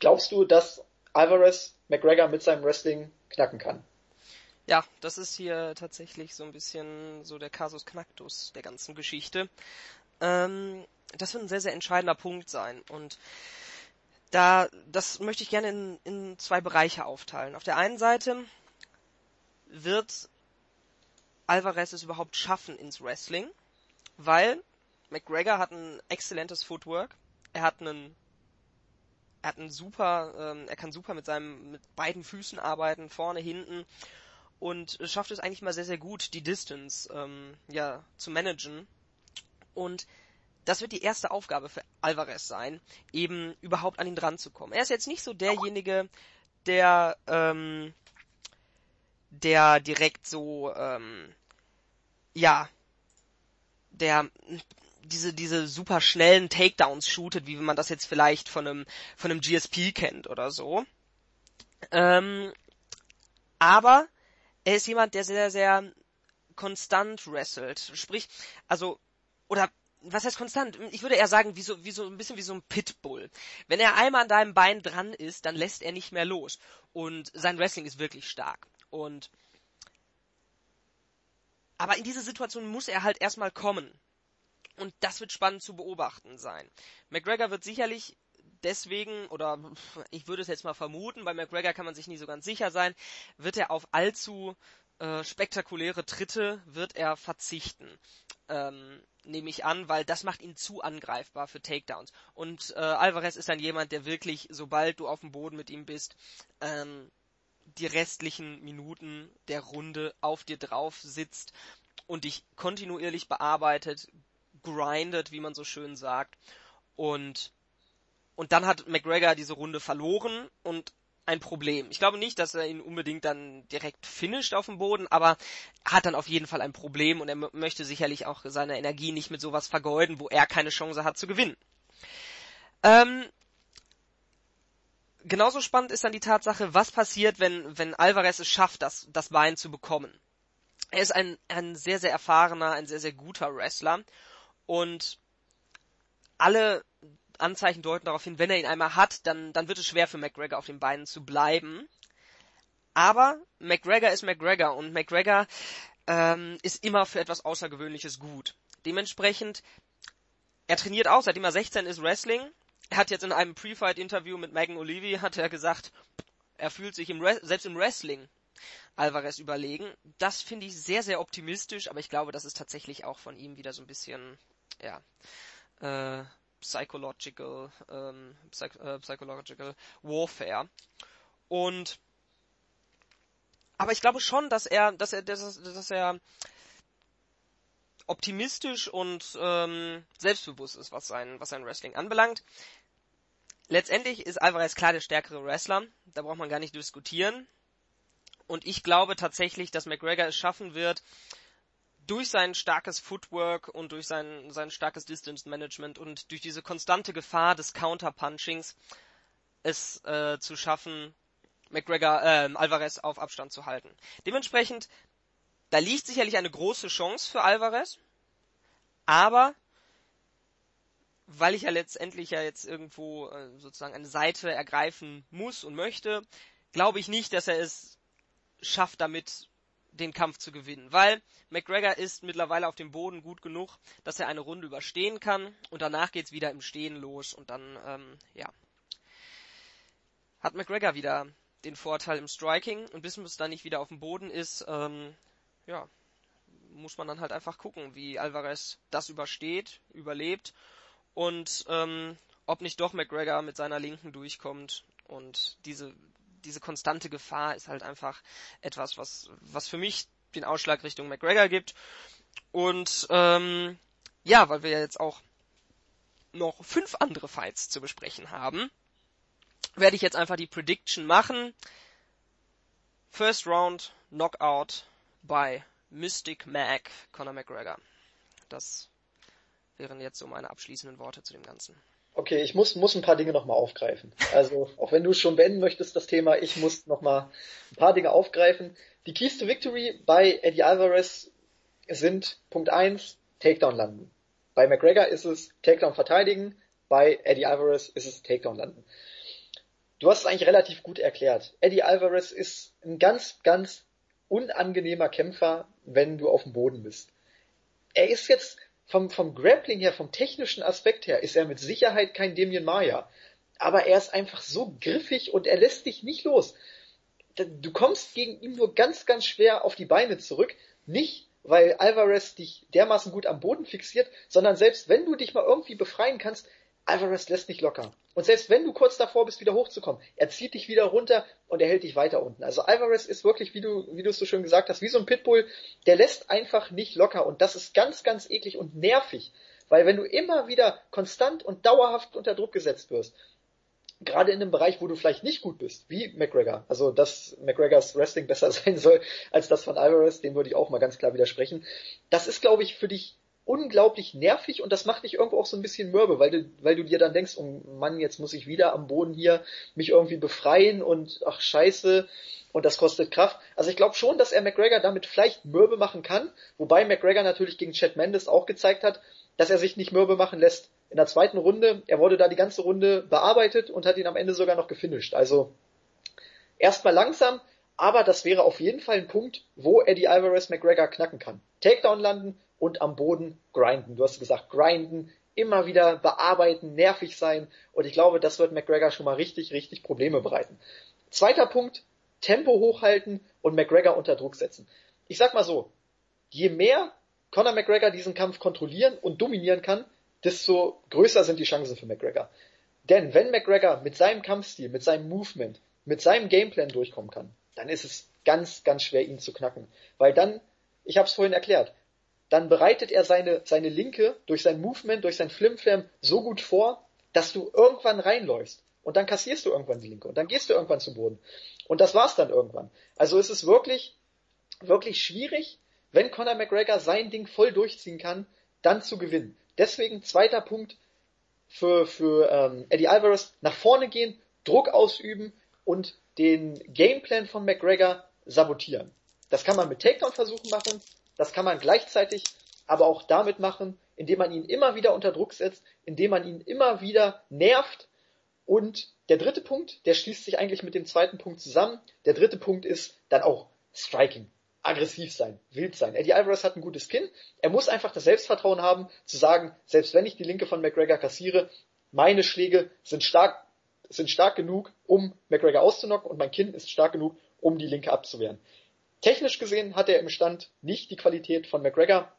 [0.00, 3.82] Glaubst du, dass Alvarez McGregor mit seinem Wrestling knacken kann.
[4.68, 9.48] Ja, das ist hier tatsächlich so ein bisschen so der Kasus Knacktus der ganzen Geschichte.
[10.20, 10.84] Ähm,
[11.16, 12.82] das wird ein sehr, sehr entscheidender Punkt sein.
[12.90, 13.18] Und
[14.30, 17.54] da, das möchte ich gerne in, in zwei Bereiche aufteilen.
[17.54, 18.44] Auf der einen Seite
[19.68, 20.28] wird
[21.46, 23.48] Alvarez es überhaupt schaffen ins Wrestling,
[24.18, 24.62] weil
[25.08, 27.16] McGregor hat ein exzellentes Footwork,
[27.54, 28.14] er hat einen
[29.40, 33.40] er hat einen super, ähm, er kann super mit seinem, mit beiden Füßen arbeiten, vorne,
[33.40, 33.86] hinten
[34.60, 38.86] und schafft es eigentlich mal sehr, sehr gut, die Distance ähm, ja zu managen.
[39.74, 40.06] Und
[40.64, 42.80] das wird die erste Aufgabe für Alvarez sein,
[43.12, 44.72] eben überhaupt an ihn dran zu kommen.
[44.72, 46.08] Er ist jetzt nicht so derjenige,
[46.66, 47.94] der ähm,
[49.30, 51.34] der direkt so ähm,
[52.34, 52.68] ja
[53.90, 54.30] der
[55.08, 58.86] diese, diese super schnellen Takedowns shootet, wie man das jetzt vielleicht von einem,
[59.16, 60.84] von einem GSP kennt oder so.
[61.90, 62.52] Ähm,
[63.58, 64.06] aber
[64.68, 65.90] er ist jemand, der sehr, sehr
[66.54, 67.90] konstant wrestelt.
[67.94, 68.28] Sprich,
[68.66, 69.00] also,
[69.48, 69.70] oder
[70.02, 70.78] was heißt konstant?
[70.90, 73.30] Ich würde eher sagen, wie so, wie so ein bisschen wie so ein Pitbull.
[73.66, 76.58] Wenn er einmal an deinem Bein dran ist, dann lässt er nicht mehr los.
[76.92, 78.66] Und sein Wrestling ist wirklich stark.
[78.90, 79.30] Und
[81.78, 83.90] aber in diese Situation muss er halt erstmal kommen.
[84.76, 86.70] Und das wird spannend zu beobachten sein.
[87.08, 88.18] McGregor wird sicherlich
[88.64, 89.58] deswegen, oder
[90.10, 92.70] ich würde es jetzt mal vermuten, bei McGregor kann man sich nie so ganz sicher
[92.70, 92.94] sein,
[93.36, 94.56] wird er auf allzu
[94.98, 97.88] äh, spektakuläre Tritte, wird er verzichten.
[98.48, 102.12] Ähm, nehme ich an, weil das macht ihn zu angreifbar für Takedowns.
[102.34, 105.84] Und äh, Alvarez ist dann jemand, der wirklich, sobald du auf dem Boden mit ihm
[105.84, 106.16] bist,
[106.60, 107.10] ähm,
[107.76, 111.52] die restlichen Minuten der Runde auf dir drauf sitzt
[112.06, 114.08] und dich kontinuierlich bearbeitet,
[114.62, 116.38] grindet, wie man so schön sagt.
[116.96, 117.52] Und,
[118.38, 120.92] und dann hat McGregor diese Runde verloren und
[121.26, 121.88] ein Problem.
[121.90, 125.36] Ich glaube nicht, dass er ihn unbedingt dann direkt finisht auf dem Boden, aber
[125.84, 129.32] hat dann auf jeden Fall ein Problem und er möchte sicherlich auch seine Energie nicht
[129.32, 131.56] mit sowas vergeuden, wo er keine Chance hat zu gewinnen.
[132.84, 133.26] Ähm,
[135.24, 139.30] genauso spannend ist dann die Tatsache, was passiert, wenn, wenn Alvarez es schafft, das, das
[139.30, 140.16] Bein zu bekommen.
[140.92, 144.04] Er ist ein, ein sehr, sehr erfahrener, ein sehr, sehr guter Wrestler
[144.66, 145.18] und
[146.38, 146.84] alle
[147.38, 150.18] Anzeichen deuten darauf hin, wenn er ihn einmal hat, dann, dann wird es schwer für
[150.18, 151.88] McGregor auf den Beinen zu bleiben.
[152.94, 155.46] Aber McGregor ist McGregor und McGregor
[156.06, 158.56] ähm, ist immer für etwas Außergewöhnliches gut.
[158.86, 159.62] Dementsprechend,
[160.66, 162.40] er trainiert auch, seitdem er 16 ist, Wrestling.
[162.90, 165.92] Er hat jetzt in einem Pre-Fight-Interview mit Megan O'Leary, hat er gesagt,
[166.56, 168.28] er fühlt sich im selbst im Wrestling
[168.96, 169.92] Alvarez überlegen.
[170.18, 173.56] Das finde ich sehr, sehr optimistisch, aber ich glaube, das ist tatsächlich auch von ihm
[173.56, 174.38] wieder so ein bisschen,
[174.82, 175.00] ja,
[175.80, 176.24] äh,
[176.60, 180.68] psychological, ähm, psych äh, psychological warfare.
[181.48, 181.98] Und
[183.78, 186.18] aber ich glaube schon, dass er, dass er, dass, dass er
[188.08, 192.42] optimistisch und ähm, selbstbewusst ist, was sein, was sein Wrestling anbelangt.
[193.68, 197.46] Letztendlich ist Alvarez klar der stärkere Wrestler, da braucht man gar nicht diskutieren.
[198.46, 201.02] Und ich glaube tatsächlich, dass McGregor es schaffen wird,
[202.08, 207.12] durch sein starkes Footwork und durch sein, sein starkes Distance Management und durch diese konstante
[207.12, 208.76] Gefahr des Counterpunchings
[209.62, 211.14] es äh, zu schaffen,
[211.70, 213.94] McGregor, äh, Alvarez auf Abstand zu halten.
[214.26, 214.88] Dementsprechend,
[215.70, 217.98] da liegt sicherlich eine große Chance für Alvarez,
[219.04, 219.54] aber
[221.26, 226.22] weil ich ja letztendlich ja jetzt irgendwo äh, sozusagen eine Seite ergreifen muss und möchte,
[226.72, 227.98] glaube ich nicht, dass er es
[228.62, 229.48] schafft, damit
[229.92, 231.20] den Kampf zu gewinnen, weil
[231.50, 235.54] McGregor ist mittlerweile auf dem Boden gut genug, dass er eine Runde überstehen kann.
[235.70, 237.32] Und danach geht's wieder im Stehen los.
[237.32, 238.52] Und dann, ähm, ja,
[240.40, 241.26] hat McGregor wieder
[241.64, 242.86] den Vorteil im Striking.
[242.90, 245.14] Und bis es dann nicht wieder auf dem Boden ist, ähm,
[245.66, 245.88] ja,
[246.70, 250.54] muss man dann halt einfach gucken, wie Alvarez das übersteht, überlebt.
[251.14, 252.16] Und ähm,
[252.46, 255.94] ob nicht doch McGregor mit seiner Linken durchkommt und diese
[256.44, 258.22] diese konstante Gefahr ist halt einfach
[258.60, 261.74] etwas, was, was für mich den Ausschlag Richtung McGregor gibt.
[262.52, 263.78] Und ähm,
[264.24, 265.20] ja, weil wir ja jetzt auch
[266.32, 268.70] noch fünf andere Fights zu besprechen haben,
[269.74, 271.54] werde ich jetzt einfach die Prediction machen.
[273.10, 274.84] First Round Knockout
[275.22, 277.78] by Mystic Mac Conor McGregor.
[278.48, 278.88] Das
[279.78, 281.80] wären jetzt so meine abschließenden Worte zu dem Ganzen.
[282.18, 284.12] Okay, ich muss, muss ein paar Dinge nochmal aufgreifen.
[284.34, 287.30] Also, auch wenn du schon beenden möchtest, das Thema, ich muss nochmal
[287.70, 288.76] ein paar Dinge aufgreifen.
[289.06, 291.30] Die Keys to Victory bei Eddie Alvarez
[291.86, 294.10] sind Punkt eins Takedown landen.
[294.54, 298.84] Bei McGregor ist es Takedown verteidigen, bei Eddie Alvarez ist es Takedown landen.
[300.00, 301.54] Du hast es eigentlich relativ gut erklärt.
[301.60, 303.84] Eddie Alvarez ist ein ganz, ganz
[304.28, 307.12] unangenehmer Kämpfer, wenn du auf dem Boden bist.
[307.94, 308.58] Er ist jetzt
[308.88, 313.08] vom, vom Grappling her, vom technischen Aspekt her, ist er mit Sicherheit kein Damien Maya.
[313.58, 316.54] Aber er ist einfach so griffig und er lässt dich nicht los.
[317.36, 320.54] Du kommst gegen ihn nur ganz, ganz schwer auf die Beine zurück.
[320.86, 325.44] Nicht, weil Alvarez dich dermaßen gut am Boden fixiert, sondern selbst wenn du dich mal
[325.44, 326.48] irgendwie befreien kannst,
[326.84, 327.92] Alvarez lässt nicht locker.
[328.18, 331.62] Und selbst wenn du kurz davor bist, wieder hochzukommen, er zieht dich wieder runter und
[331.62, 332.42] er hält dich weiter unten.
[332.42, 334.98] Also Alvarez ist wirklich, wie du, wie du es so schön gesagt hast, wie so
[334.98, 335.46] ein Pitbull,
[335.86, 337.26] der lässt einfach nicht locker.
[337.26, 339.30] Und das ist ganz, ganz eklig und nervig.
[339.68, 343.14] Weil wenn du immer wieder konstant und dauerhaft unter Druck gesetzt wirst,
[344.00, 347.94] gerade in einem Bereich, wo du vielleicht nicht gut bist, wie McGregor, also dass McGregors
[347.94, 349.00] Wrestling besser sein soll
[349.30, 351.64] als das von Alvarez, dem würde ich auch mal ganz klar widersprechen.
[352.10, 353.17] Das ist, glaube ich, für dich
[353.48, 356.76] unglaublich nervig und das macht dich irgendwo auch so ein bisschen mürbe, weil du, weil
[356.76, 359.42] du dir dann denkst, oh Mann, jetzt muss ich wieder am Boden hier
[359.74, 362.06] mich irgendwie befreien und ach scheiße
[362.52, 363.38] und das kostet Kraft.
[363.56, 367.56] Also ich glaube schon, dass er McGregor damit vielleicht mürbe machen kann, wobei McGregor natürlich
[367.56, 369.00] gegen Chad Mendes auch gezeigt hat,
[369.38, 370.68] dass er sich nicht mürbe machen lässt.
[370.90, 374.16] In der zweiten Runde, er wurde da die ganze Runde bearbeitet und hat ihn am
[374.16, 375.14] Ende sogar noch gefinisht.
[375.14, 375.52] Also
[376.58, 377.40] erstmal langsam,
[377.78, 381.40] aber das wäre auf jeden Fall ein Punkt, wo Eddie Alvarez McGregor knacken kann.
[381.60, 383.96] Takedown landen, und am Boden grinden.
[383.96, 388.90] Du hast gesagt, grinden, immer wieder bearbeiten, nervig sein und ich glaube, das wird McGregor
[388.90, 390.58] schon mal richtig, richtig Probleme bereiten.
[391.10, 391.84] Zweiter Punkt,
[392.20, 394.66] Tempo hochhalten und McGregor unter Druck setzen.
[395.06, 395.70] Ich sag mal so,
[396.30, 396.92] je mehr
[397.30, 399.84] Conor McGregor diesen Kampf kontrollieren und dominieren kann,
[400.24, 402.28] desto größer sind die Chancen für McGregor.
[402.84, 407.68] Denn wenn McGregor mit seinem Kampfstil, mit seinem Movement, mit seinem Gameplan durchkommen kann, dann
[407.68, 409.68] ist es ganz, ganz schwer, ihn zu knacken.
[409.98, 410.40] Weil dann,
[410.84, 411.74] ich habe es vorhin erklärt,
[412.30, 416.86] dann bereitet er seine, seine Linke durch sein Movement, durch sein Flimflam so gut vor,
[417.12, 418.62] dass du irgendwann reinläufst.
[418.82, 420.08] Und dann kassierst du irgendwann die Linke.
[420.08, 421.18] Und dann gehst du irgendwann zu Boden.
[421.66, 422.70] Und das war's dann irgendwann.
[422.96, 423.96] Also es ist wirklich,
[424.60, 425.58] wirklich schwierig,
[425.90, 428.26] wenn Conor McGregor sein Ding voll durchziehen kann,
[428.62, 429.36] dann zu gewinnen.
[429.56, 430.76] Deswegen zweiter Punkt
[431.48, 435.32] für, für ähm, Eddie Alvarez, nach vorne gehen, Druck ausüben
[435.68, 438.90] und den Gameplan von McGregor sabotieren.
[439.28, 440.80] Das kann man mit Takedown-Versuchen machen,
[441.18, 442.24] das kann man gleichzeitig
[442.66, 446.40] aber auch damit machen, indem man ihn immer wieder unter Druck setzt, indem man ihn
[446.40, 447.86] immer wieder nervt.
[448.46, 451.78] Und der dritte Punkt, der schließt sich eigentlich mit dem zweiten Punkt zusammen.
[452.06, 454.30] Der dritte Punkt ist dann auch Striking.
[454.62, 455.94] Aggressiv sein, wild sein.
[455.94, 457.10] Eddie Alvarez hat ein gutes Kinn.
[457.42, 460.96] Er muss einfach das Selbstvertrauen haben, zu sagen, selbst wenn ich die Linke von McGregor
[460.96, 461.50] kassiere,
[461.90, 463.44] meine Schläge sind stark,
[463.88, 467.92] sind stark genug, um McGregor auszunocken und mein Kinn ist stark genug, um die Linke
[467.92, 468.38] abzuwehren.
[469.00, 472.12] Technisch gesehen hat er im Stand nicht die Qualität von McGregor,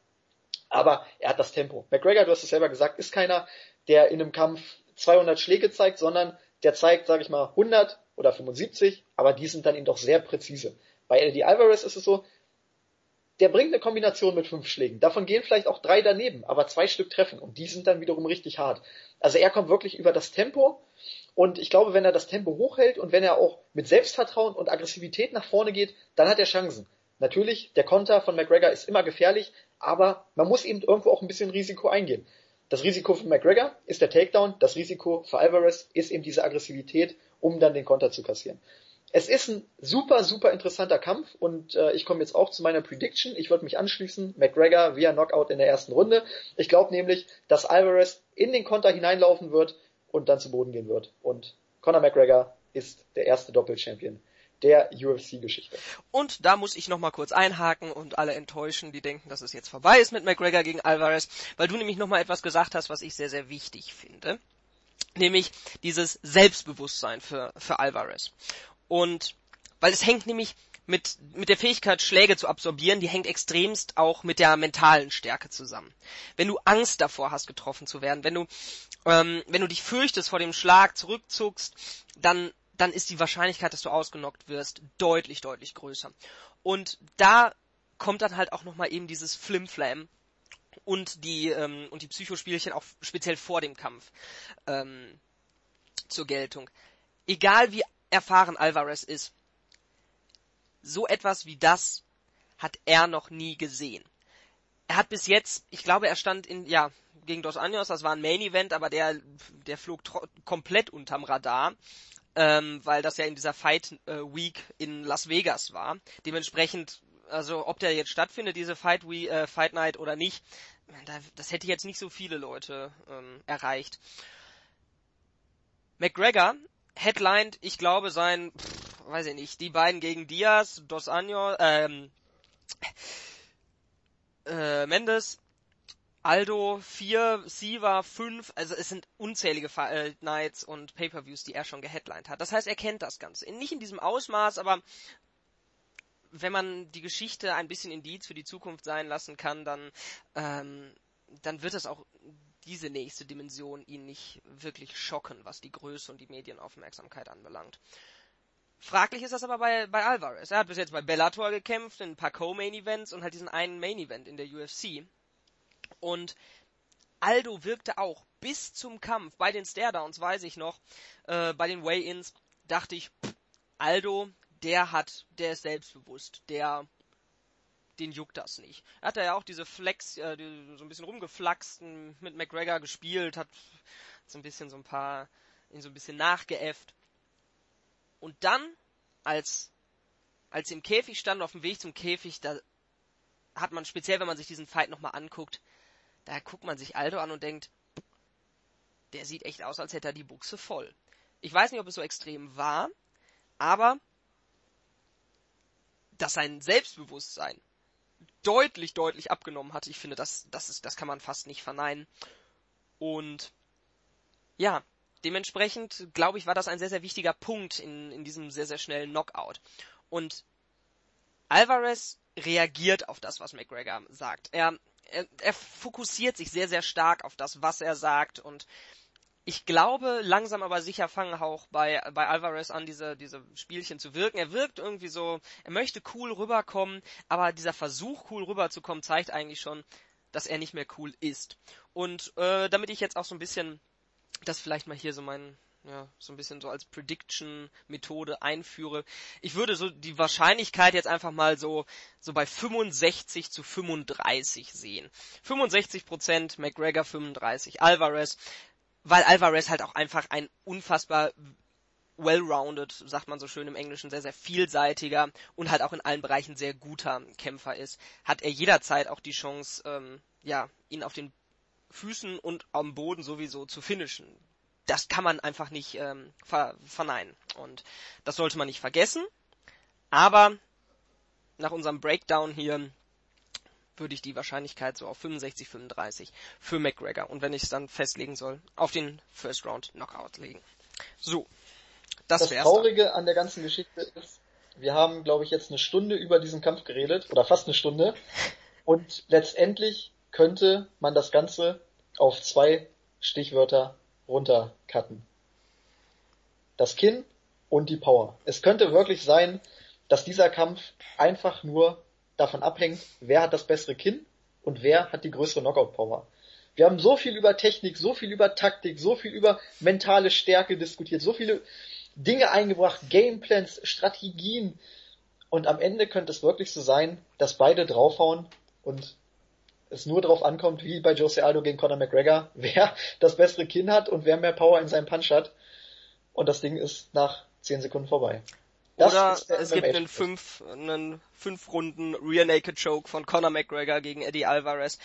[0.70, 1.86] aber er hat das Tempo.
[1.92, 3.48] McGregor, du hast es selber gesagt, ist keiner,
[3.88, 4.62] der in einem Kampf
[4.96, 9.66] 200 Schläge zeigt, sondern der zeigt, sage ich mal, 100 oder 75, aber die sind
[9.66, 10.78] dann eben doch sehr präzise.
[11.08, 12.24] Bei Eddie Alvarez ist es so,
[13.40, 15.00] der bringt eine Kombination mit fünf Schlägen.
[15.00, 18.26] Davon gehen vielleicht auch drei daneben, aber zwei Stück treffen und die sind dann wiederum
[18.26, 18.82] richtig hart.
[19.20, 20.82] Also er kommt wirklich über das Tempo
[21.36, 24.70] und ich glaube, wenn er das Tempo hochhält und wenn er auch mit Selbstvertrauen und
[24.70, 26.86] Aggressivität nach vorne geht, dann hat er Chancen.
[27.20, 31.28] Natürlich, der Konter von McGregor ist immer gefährlich, aber man muss eben irgendwo auch ein
[31.28, 32.26] bisschen Risiko eingehen.
[32.70, 37.16] Das Risiko für McGregor ist der Takedown, das Risiko für Alvarez ist eben diese Aggressivität,
[37.42, 38.60] um dann den Konter zu kassieren.
[39.12, 42.82] Es ist ein super, super interessanter Kampf und äh, ich komme jetzt auch zu meiner
[42.82, 43.36] Prediction.
[43.36, 44.36] Ich würde mich anschließen.
[44.38, 46.24] McGregor via Knockout in der ersten Runde.
[46.58, 49.76] Ich glaube nämlich, dass Alvarez in den Konter hineinlaufen wird
[50.12, 51.12] und dann zu Boden gehen wird.
[51.22, 54.20] Und Conor McGregor ist der erste Doppelchampion
[54.62, 55.78] der UFC-Geschichte.
[56.12, 59.70] Und da muss ich nochmal kurz einhaken und alle enttäuschen, die denken, dass es jetzt
[59.70, 63.16] vorbei ist mit McGregor gegen Alvarez, weil du nämlich nochmal etwas gesagt hast, was ich
[63.16, 64.38] sehr, sehr wichtig finde.
[65.16, 65.52] Nämlich
[65.82, 68.32] dieses Selbstbewusstsein für, für Alvarez.
[68.90, 69.36] Und
[69.80, 74.24] weil es hängt nämlich mit, mit der Fähigkeit, Schläge zu absorbieren, die hängt extremst auch
[74.24, 75.94] mit der mentalen Stärke zusammen.
[76.36, 78.48] Wenn du Angst davor hast, getroffen zu werden, wenn du,
[79.06, 81.74] ähm, wenn du dich fürchtest vor dem Schlag, zurückzuckst,
[82.18, 86.12] dann dann ist die Wahrscheinlichkeit, dass du ausgenockt wirst, deutlich, deutlich größer.
[86.64, 87.54] Und da
[87.98, 90.08] kommt dann halt auch nochmal eben dieses Flimflam
[90.86, 94.12] und die, ähm, und die Psychospielchen auch speziell vor dem Kampf
[94.66, 95.20] ähm,
[96.08, 96.70] zur Geltung.
[97.28, 99.34] Egal wie erfahren Alvarez ist,
[100.82, 102.04] so etwas wie das
[102.58, 104.04] hat er noch nie gesehen.
[104.88, 106.92] Er hat bis jetzt, ich glaube, er stand in, ja,
[107.26, 109.20] gegen Dos Anjos, das war ein Main Event, aber der,
[109.68, 110.02] der flog
[110.46, 111.76] komplett unterm Radar
[112.36, 115.98] ähm, weil das ja in dieser Fight äh, Week in Las Vegas war.
[116.26, 120.44] Dementsprechend, also ob der jetzt stattfindet, diese Fight, Week, äh, Fight Night oder nicht,
[121.36, 124.00] das hätte jetzt nicht so viele Leute ähm, erreicht.
[125.98, 126.56] McGregor
[127.00, 132.12] headlined, ich glaube, sein, pff, weiß ich nicht, die beiden gegen Diaz, Dos Anjos, ähm,
[134.46, 135.40] äh, Mendes
[136.22, 141.82] Aldo 4, Siva 5, also es sind unzählige äh, Nights und Pay-per-Views, die er schon
[141.82, 142.42] geheadlined hat.
[142.42, 143.50] Das heißt, er kennt das Ganze.
[143.54, 144.82] Nicht in diesem Ausmaß, aber
[146.32, 149.92] wenn man die Geschichte ein bisschen Indiz für die Zukunft sein lassen kann, dann,
[150.36, 150.94] ähm,
[151.42, 152.06] dann wird es auch
[152.70, 157.80] diese nächste Dimension ihn nicht wirklich schocken, was die Größe und die Medienaufmerksamkeit anbelangt.
[158.78, 160.52] Fraglich ist das aber bei, bei Alvarez.
[160.52, 163.80] Er hat bis jetzt bei Bellator gekämpft, in ein paar Co-Main-Events und halt diesen einen
[163.80, 165.04] Main-Event in der UFC.
[166.00, 166.36] Und
[167.20, 170.80] Aldo wirkte auch bis zum Kampf bei den Staredowns, weiß ich noch,
[171.24, 173.34] äh, bei den Weigh-ins, dachte ich, pff,
[173.80, 174.30] Aldo,
[174.62, 176.88] der hat, der ist selbstbewusst, der,
[178.00, 178.84] den juckt das nicht.
[179.02, 183.38] Er hat ja auch diese Flex, äh, die, so ein bisschen rumgeflaxt, mit McGregor gespielt,
[183.38, 183.48] hat
[184.28, 185.28] so ein bisschen so ein paar,
[185.72, 186.94] ihn so ein bisschen nachgeäfft.
[188.20, 188.76] Und dann,
[189.24, 189.72] als,
[190.50, 192.60] als sie im Käfig standen, auf dem Weg zum Käfig, da
[193.56, 195.62] hat man speziell, wenn man sich diesen Fight nochmal anguckt,
[196.26, 197.70] da guckt man sich Aldo an und denkt,
[199.14, 200.94] der sieht echt aus, als hätte er die Buchse voll.
[201.42, 202.90] Ich weiß nicht, ob es so extrem war,
[203.58, 203.98] aber
[206.12, 207.60] dass sein Selbstbewusstsein
[208.44, 212.08] deutlich, deutlich abgenommen hat, ich finde, das, das ist, das kann man fast nicht verneinen.
[212.98, 213.52] Und
[214.58, 214.84] ja,
[215.24, 218.78] dementsprechend glaube ich, war das ein sehr, sehr wichtiger Punkt in, in diesem sehr, sehr
[218.78, 219.62] schnellen Knockout.
[220.10, 220.44] Und
[221.50, 224.50] Alvarez reagiert auf das, was McGregor sagt.
[224.52, 224.78] Er
[225.12, 228.66] er, er fokussiert sich sehr, sehr stark auf das, was er sagt und
[229.50, 234.14] ich glaube, langsam aber sicher fangen auch bei, bei Alvarez an, diese, diese Spielchen zu
[234.14, 234.38] wirken.
[234.38, 239.60] Er wirkt irgendwie so, er möchte cool rüberkommen, aber dieser Versuch, cool rüberzukommen, zeigt eigentlich
[239.60, 239.84] schon,
[240.32, 241.58] dass er nicht mehr cool ist.
[241.94, 243.80] Und äh, damit ich jetzt auch so ein bisschen
[244.46, 249.04] das vielleicht mal hier so mein, ja, so ein bisschen so als Prediction-Methode einführe.
[249.42, 251.86] Ich würde so die Wahrscheinlichkeit jetzt einfach mal so,
[252.20, 255.10] so bei 65 zu 35 sehen.
[255.44, 258.38] 65 Prozent, McGregor 35, Alvarez,
[259.04, 261.32] weil Alvarez halt auch einfach ein unfassbar
[262.18, 266.22] well-rounded, sagt man so schön im Englischen, sehr, sehr vielseitiger und halt auch in allen
[266.22, 271.14] Bereichen sehr guter Kämpfer ist, hat er jederzeit auch die Chance, ähm, ja, ihn auf
[271.14, 271.32] den
[271.92, 274.28] Füßen und am Boden sowieso zu finishen.
[274.86, 277.36] Das kann man einfach nicht ähm, ver verneinen.
[277.56, 277.84] Und
[278.26, 279.24] das sollte man nicht vergessen.
[280.10, 280.58] Aber
[281.58, 282.92] nach unserem Breakdown hier
[284.00, 287.30] würde ich die Wahrscheinlichkeit so auf 65, 35 für McGregor.
[287.30, 290.62] Und wenn ich es dann festlegen soll, auf den First Round Knockout legen.
[291.20, 291.46] So.
[292.28, 293.14] Das, das Traurige dann.
[293.14, 294.40] an der ganzen Geschichte ist,
[294.78, 298.14] wir haben, glaube ich, jetzt eine Stunde über diesen Kampf geredet, oder fast eine Stunde.
[298.86, 301.82] Und letztendlich könnte man das Ganze
[302.18, 302.88] auf zwei
[303.20, 303.96] Stichwörter
[304.28, 305.26] runtercutten.
[306.78, 307.26] Das Kinn
[307.70, 308.38] und die Power.
[308.46, 309.60] Es könnte wirklich sein,
[310.08, 310.82] dass dieser Kampf
[311.18, 312.02] einfach nur
[312.40, 314.26] davon abhängt, wer hat das bessere Kinn
[314.64, 316.26] und wer hat die größere Knockout-Power.
[316.76, 320.78] Wir haben so viel über Technik, so viel über Taktik, so viel über mentale Stärke
[320.78, 321.62] diskutiert, so viele
[322.16, 324.80] Dinge eingebracht, Gameplans, Strategien.
[325.50, 328.46] Und am Ende könnte es wirklich so sein, dass beide draufhauen
[328.84, 329.16] und
[329.90, 333.92] es nur darauf ankommt, wie bei Jose Aldo gegen Conor McGregor, wer das bessere Kinn
[333.92, 335.52] hat und wer mehr Power in seinem Punch hat.
[336.34, 338.42] Und das Ding ist nach 10 Sekunden vorbei.
[339.00, 344.22] Oder es gibt einen fünf, einen fünf Runden Rear Naked Choke von Conor McGregor gegen
[344.22, 345.00] Eddie Alvarez.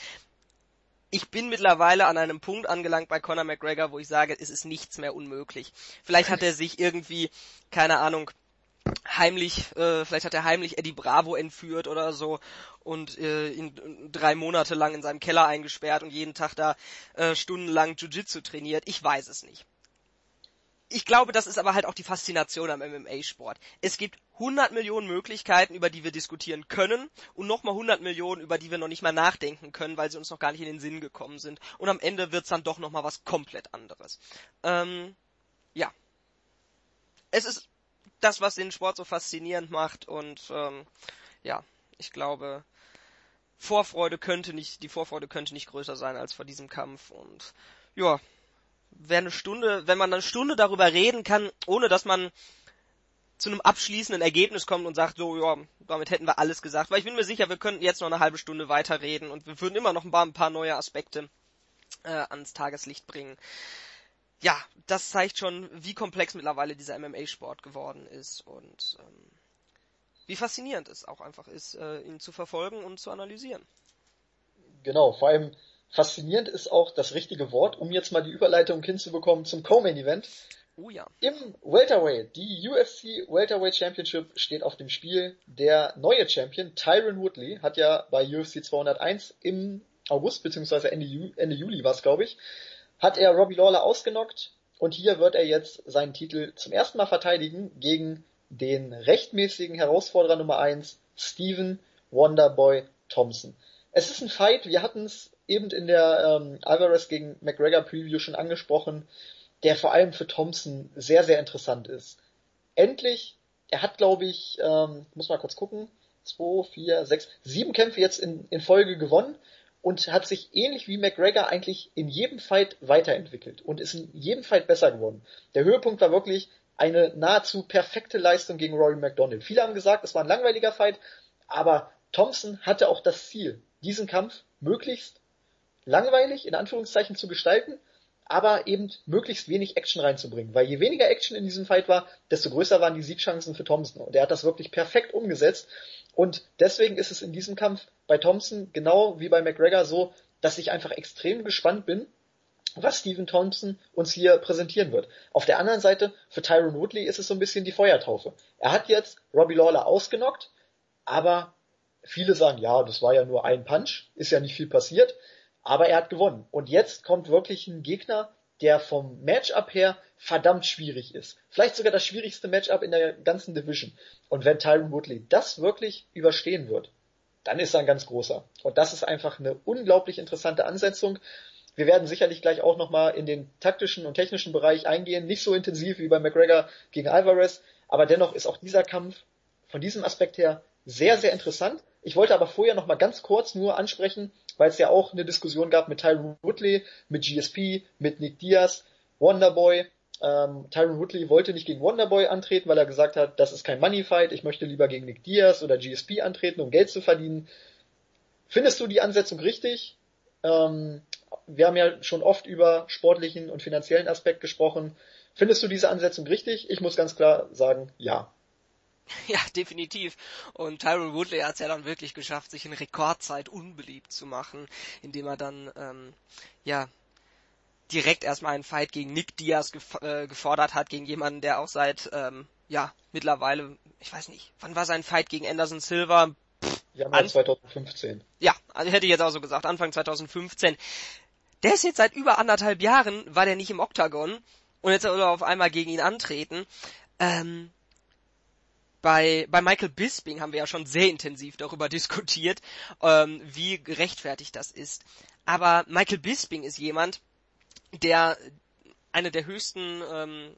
[1.10, 4.64] Ich bin mittlerweile an einem Punkt angelangt bei Conor McGregor, wo ich sage, es ist
[4.64, 5.72] nichts mehr unmöglich.
[6.02, 7.30] Vielleicht hat er sich irgendwie,
[7.70, 8.32] keine Ahnung,
[9.06, 12.40] heimlich, äh, vielleicht hat er heimlich Eddie Bravo entführt oder so
[12.80, 16.74] und äh, ihn drei Monate lang in seinem Keller eingesperrt und jeden Tag da
[17.14, 18.82] äh, stundenlang Jiu-Jitsu trainiert.
[18.86, 19.64] Ich weiß es nicht
[20.88, 23.58] ich glaube, das ist aber halt auch die Faszination am MMA-Sport.
[23.80, 28.58] Es gibt 100 Millionen Möglichkeiten, über die wir diskutieren können und nochmal 100 Millionen, über
[28.58, 30.80] die wir noch nicht mal nachdenken können, weil sie uns noch gar nicht in den
[30.80, 31.60] Sinn gekommen sind.
[31.78, 34.18] Und am Ende wird's dann doch nochmal was komplett anderes.
[34.62, 35.16] Ähm,
[35.72, 35.90] ja.
[37.30, 37.68] Es ist
[38.20, 40.86] das, was den Sport so faszinierend macht und ähm,
[41.42, 41.64] ja,
[41.98, 42.64] ich glaube,
[43.58, 47.54] Vorfreude könnte nicht, die Vorfreude könnte nicht größer sein als vor diesem Kampf und
[47.94, 48.20] ja,
[48.94, 52.30] wäre eine Stunde, wenn man eine Stunde darüber reden kann, ohne dass man
[53.38, 56.90] zu einem abschließenden Ergebnis kommt und sagt, so, ja, damit hätten wir alles gesagt.
[56.90, 59.60] Weil ich bin mir sicher, wir könnten jetzt noch eine halbe Stunde weiterreden und wir
[59.60, 61.28] würden immer noch ein paar, ein paar neue Aspekte
[62.04, 63.36] äh, ans Tageslicht bringen.
[64.42, 69.30] Ja, das zeigt schon, wie komplex mittlerweile dieser MMA-Sport geworden ist und ähm,
[70.26, 73.66] wie faszinierend es auch einfach ist, äh, ihn zu verfolgen und zu analysieren.
[74.82, 75.54] Genau, vor allem
[75.94, 80.28] Faszinierend ist auch das richtige Wort, um jetzt mal die Überleitung hinzubekommen zum Co-Main Event.
[80.76, 81.06] Oh ja.
[81.20, 85.36] Im Welterweight, die UFC Welterweight Championship steht auf dem Spiel.
[85.46, 91.30] Der neue Champion, Tyron Woodley, hat ja bei UFC 201 im August, beziehungsweise Ende, Ju
[91.36, 92.38] Ende Juli war es, glaube ich,
[92.98, 97.06] hat er Robbie Lawler ausgenockt und hier wird er jetzt seinen Titel zum ersten Mal
[97.06, 101.78] verteidigen gegen den rechtmäßigen Herausforderer Nummer 1, Steven
[102.10, 103.54] Wonderboy Thompson.
[103.92, 108.18] Es ist ein Fight, wir hatten es eben in der ähm, Alvarez gegen McGregor Preview
[108.18, 109.06] schon angesprochen,
[109.62, 112.18] der vor allem für Thompson sehr, sehr interessant ist.
[112.74, 113.36] Endlich,
[113.70, 115.88] er hat glaube ich, ähm, muss mal kurz gucken,
[116.24, 119.36] zwei, vier, sechs, sieben Kämpfe jetzt in, in Folge gewonnen
[119.82, 124.42] und hat sich ähnlich wie McGregor eigentlich in jedem Fight weiterentwickelt und ist in jedem
[124.42, 125.22] Fight besser geworden.
[125.54, 129.44] Der Höhepunkt war wirklich eine nahezu perfekte Leistung gegen Rory McDonald.
[129.44, 130.98] Viele haben gesagt, es war ein langweiliger Fight,
[131.46, 135.20] aber Thompson hatte auch das Ziel, diesen Kampf möglichst
[135.84, 137.78] langweilig, in Anführungszeichen, zu gestalten,
[138.26, 140.54] aber eben möglichst wenig Action reinzubringen.
[140.54, 144.02] Weil je weniger Action in diesem Fight war, desto größer waren die Siegchancen für Thompson.
[144.02, 145.68] Und er hat das wirklich perfekt umgesetzt.
[146.14, 150.58] Und deswegen ist es in diesem Kampf bei Thompson genau wie bei McGregor so, dass
[150.58, 152.06] ich einfach extrem gespannt bin,
[152.76, 155.08] was Stephen Thompson uns hier präsentieren wird.
[155.32, 158.32] Auf der anderen Seite, für Tyron Woodley ist es so ein bisschen die Feuertaufe.
[158.58, 160.50] Er hat jetzt Robbie Lawler ausgenockt,
[161.04, 161.54] aber
[162.02, 165.14] viele sagen, ja, das war ja nur ein Punch, ist ja nicht viel passiert.
[165.64, 166.46] Aber er hat gewonnen.
[166.50, 171.36] Und jetzt kommt wirklich ein Gegner, der vom Matchup her verdammt schwierig ist.
[171.50, 173.92] Vielleicht sogar das schwierigste Matchup in der ganzen Division.
[174.28, 176.90] Und wenn Tyron Woodley das wirklich überstehen wird,
[177.42, 178.44] dann ist er ein ganz großer.
[178.62, 181.18] Und das ist einfach eine unglaublich interessante Ansetzung.
[181.76, 185.26] Wir werden sicherlich gleich auch nochmal in den taktischen und technischen Bereich eingehen.
[185.26, 187.62] Nicht so intensiv wie bei McGregor gegen Alvarez.
[187.88, 189.16] Aber dennoch ist auch dieser Kampf
[189.68, 191.82] von diesem Aspekt her sehr, sehr interessant.
[192.04, 195.70] Ich wollte aber vorher nochmal ganz kurz nur ansprechen, weil es ja auch eine Diskussion
[195.70, 198.84] gab mit Tyron Woodley, mit GSP, mit Nick Diaz,
[199.18, 199.86] Wonderboy.
[200.22, 203.80] Ähm, Tyron Woodley wollte nicht gegen Wonderboy antreten, weil er gesagt hat, das ist kein
[203.80, 207.48] Money Fight, ich möchte lieber gegen Nick Diaz oder GSP antreten, um Geld zu verdienen.
[208.48, 209.96] Findest du die Ansetzung richtig?
[210.42, 211.00] Ähm,
[211.46, 214.94] wir haben ja schon oft über sportlichen und finanziellen Aspekt gesprochen.
[215.34, 216.70] Findest du diese Ansetzung richtig?
[216.70, 218.30] Ich muss ganz klar sagen, ja.
[219.28, 220.16] Ja, definitiv.
[220.52, 224.66] Und Tyrone Woodley hat es ja dann wirklich geschafft, sich in Rekordzeit unbeliebt zu machen,
[225.02, 226.14] indem er dann ähm,
[226.64, 226.88] ja
[227.92, 231.68] direkt erstmal einen Fight gegen Nick Diaz gef äh, gefordert hat, gegen jemanden, der auch
[231.68, 236.34] seit ähm, ja mittlerweile, ich weiß nicht, wann war sein Fight gegen Anderson Silva?
[236.94, 238.22] Januar 2015.
[238.38, 240.76] Ja, also hätte ich jetzt auch so gesagt, Anfang 2015.
[241.62, 244.38] Der ist jetzt seit über anderthalb Jahren, war der nicht im Oktagon
[244.80, 246.66] und jetzt soll er auf einmal gegen ihn antreten.
[247.18, 247.70] Ähm,
[249.04, 252.62] bei, bei Michael Bisping haben wir ja schon sehr intensiv darüber diskutiert,
[253.02, 255.04] ähm, wie gerechtfertigt das ist.
[255.44, 257.20] Aber Michael Bisping ist jemand,
[258.02, 258.38] der
[259.12, 260.56] eine der höchsten ähm,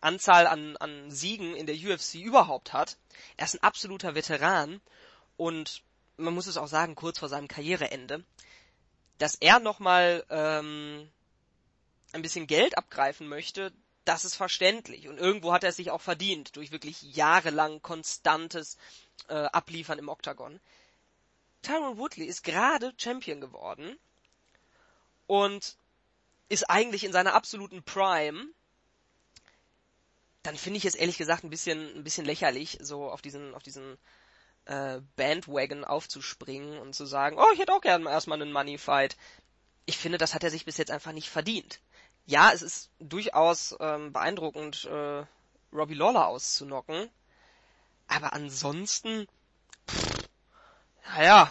[0.00, 2.96] Anzahl an, an Siegen in der UFC überhaupt hat.
[3.36, 4.80] Er ist ein absoluter Veteran
[5.36, 5.84] und
[6.16, 8.24] man muss es auch sagen, kurz vor seinem Karriereende,
[9.18, 11.08] dass er nochmal ähm,
[12.12, 13.72] ein bisschen Geld abgreifen möchte,
[14.08, 15.08] das ist verständlich.
[15.08, 18.76] Und irgendwo hat er es sich auch verdient, durch wirklich jahrelang konstantes
[19.28, 20.60] äh, Abliefern im Oktagon.
[21.62, 23.98] Tyron Woodley ist gerade Champion geworden
[25.26, 25.76] und
[26.48, 28.48] ist eigentlich in seiner absoluten Prime
[30.48, 33.62] dann finde ich es ehrlich gesagt ein bisschen, ein bisschen lächerlich, so auf diesen, auf
[33.62, 33.98] diesen
[34.64, 39.18] äh, Bandwagon aufzuspringen und zu sagen, oh, ich hätte auch gerne erstmal einen Money Fight.
[39.84, 41.80] Ich finde, das hat er sich bis jetzt einfach nicht verdient.
[42.28, 45.24] Ja, es ist durchaus ähm, beeindruckend, äh,
[45.72, 47.10] Robbie Lawler auszunocken,
[48.06, 49.26] aber ansonsten,
[49.88, 50.28] pff,
[51.04, 51.50] naja,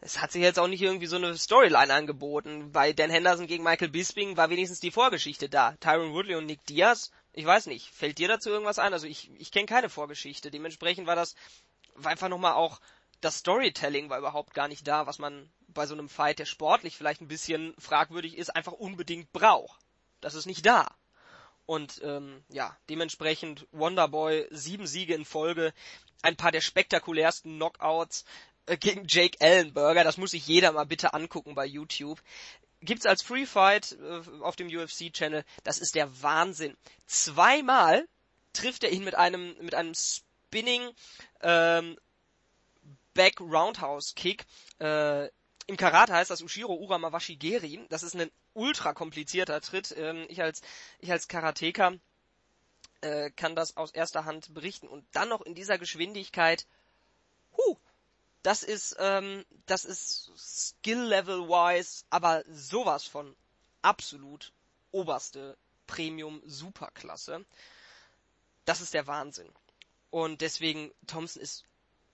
[0.00, 2.72] es hat sich jetzt auch nicht irgendwie so eine Storyline angeboten.
[2.72, 5.76] Bei Dan Henderson gegen Michael Bisping war wenigstens die Vorgeschichte da.
[5.80, 8.92] Tyron Woodley und Nick Diaz ich weiß nicht, fällt dir dazu irgendwas ein?
[8.92, 10.50] Also ich, ich kenne keine Vorgeschichte.
[10.50, 11.34] Dementsprechend war das
[11.94, 12.80] war einfach nochmal auch
[13.20, 16.96] das Storytelling war überhaupt gar nicht da, was man bei so einem Fight, der sportlich
[16.96, 19.78] vielleicht ein bisschen fragwürdig ist, einfach unbedingt braucht.
[20.20, 20.86] Das ist nicht da.
[21.66, 25.72] Und ähm, ja, dementsprechend Wonderboy, sieben Siege in Folge,
[26.22, 28.24] ein paar der spektakulärsten Knockouts
[28.66, 32.20] äh, gegen Jake Ellenberger, das muss sich jeder mal bitte angucken bei YouTube
[32.82, 35.44] gibt's als Free Fight äh, auf dem UFC Channel.
[35.64, 36.76] Das ist der Wahnsinn.
[37.06, 38.06] Zweimal
[38.52, 40.90] trifft er ihn mit einem mit einem Spinning
[41.42, 41.98] ähm,
[43.14, 44.44] Back Roundhouse Kick.
[44.78, 45.28] Äh,
[45.66, 47.86] Im Karate heißt das Ushiro Uramawashi Geri.
[47.90, 49.94] Das ist ein ultra komplizierter Tritt.
[49.96, 50.62] Ähm, ich als
[50.98, 51.92] ich als Karateka
[53.02, 56.66] äh, kann das aus erster Hand berichten und dann noch in dieser Geschwindigkeit.
[57.56, 57.76] Huh,
[58.42, 63.36] das ist, ähm, das ist Skill-Level-wise, aber sowas von
[63.82, 64.52] absolut
[64.92, 65.56] oberste
[65.86, 67.44] Premium-Superklasse.
[68.64, 69.50] Das ist der Wahnsinn.
[70.10, 71.64] Und deswegen, Thompson ist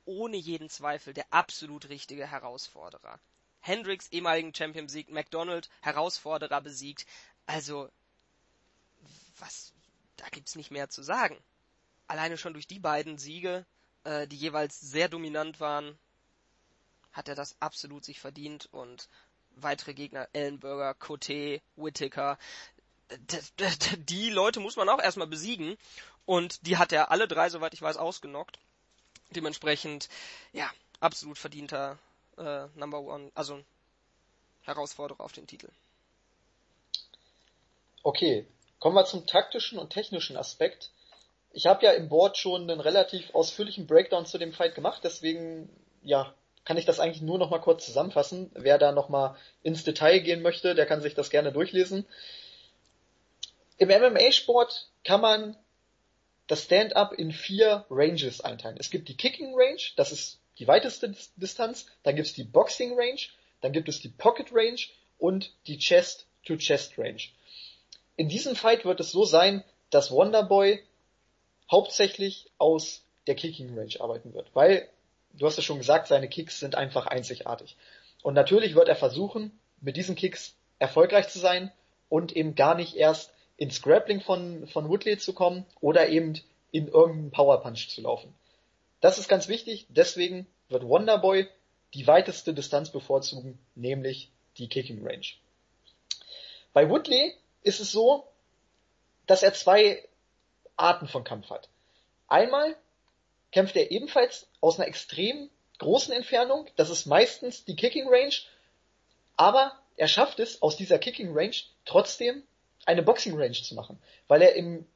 [0.04, 3.18] ohne jeden Zweifel der absolut richtige Herausforderer.
[3.66, 7.06] Hendricks, ehemaligen Champion besiegt, McDonald, Herausforderer besiegt.
[7.46, 7.90] Also,
[9.38, 9.72] was,
[10.16, 11.36] da gibt's nicht mehr zu sagen.
[12.06, 13.66] Alleine schon durch die beiden Siege,
[14.04, 15.98] äh, die jeweils sehr dominant waren,
[17.12, 19.08] hat er das absolut sich verdient und
[19.56, 22.38] weitere Gegner, Ellenberger, Cote, Whittaker,
[23.98, 25.76] die Leute muss man auch erstmal besiegen
[26.24, 28.58] und die hat er alle drei, soweit ich weiß, ausgenockt.
[29.30, 30.08] Dementsprechend,
[30.52, 31.98] ja, absolut verdienter
[32.38, 33.62] äh, Number One, also
[34.62, 35.68] Herausforderer auf den Titel.
[38.02, 38.46] Okay,
[38.78, 40.90] kommen wir zum taktischen und technischen Aspekt.
[41.52, 45.68] Ich habe ja im Board schon einen relativ ausführlichen Breakdown zu dem Fight gemacht, deswegen
[46.02, 46.34] ja,
[46.64, 48.50] kann ich das eigentlich nur noch mal kurz zusammenfassen.
[48.54, 52.06] Wer da noch mal ins Detail gehen möchte, der kann sich das gerne durchlesen.
[53.78, 55.56] Im MMA-Sport kann man
[56.46, 58.76] das Stand-up in vier Ranges einteilen.
[58.78, 62.98] Es gibt die Kicking Range, das ist die weiteste Distanz, dann gibt es die Boxing
[62.98, 63.20] Range,
[63.60, 64.80] dann gibt es die Pocket Range
[65.18, 67.22] und die Chest-to-Chest Range.
[68.16, 70.82] In diesem Fight wird es so sein, dass Wonderboy
[71.70, 74.88] hauptsächlich aus der Kicking Range arbeiten wird, weil
[75.32, 77.76] du hast es schon gesagt, seine Kicks sind einfach einzigartig.
[78.22, 81.72] Und natürlich wird er versuchen, mit diesen Kicks erfolgreich zu sein
[82.08, 86.40] und eben gar nicht erst ins Grappling von, von Woodley zu kommen oder eben
[86.70, 88.34] in irgendeinen Powerpunch zu laufen.
[89.00, 91.48] Das ist ganz wichtig, deswegen wird Wonderboy
[91.94, 95.26] die weiteste Distanz bevorzugen, nämlich die Kicking Range.
[96.72, 98.26] Bei Woodley ist es so,
[99.26, 100.06] dass er zwei
[100.76, 101.68] Arten von Kampf hat.
[102.28, 102.76] Einmal
[103.52, 106.68] kämpft er ebenfalls aus einer extrem großen Entfernung.
[106.76, 108.34] Das ist meistens die Kicking Range.
[109.36, 112.42] Aber er schafft es, aus dieser Kicking Range trotzdem
[112.84, 113.98] eine Boxing Range zu machen.
[114.28, 114.86] Weil er im,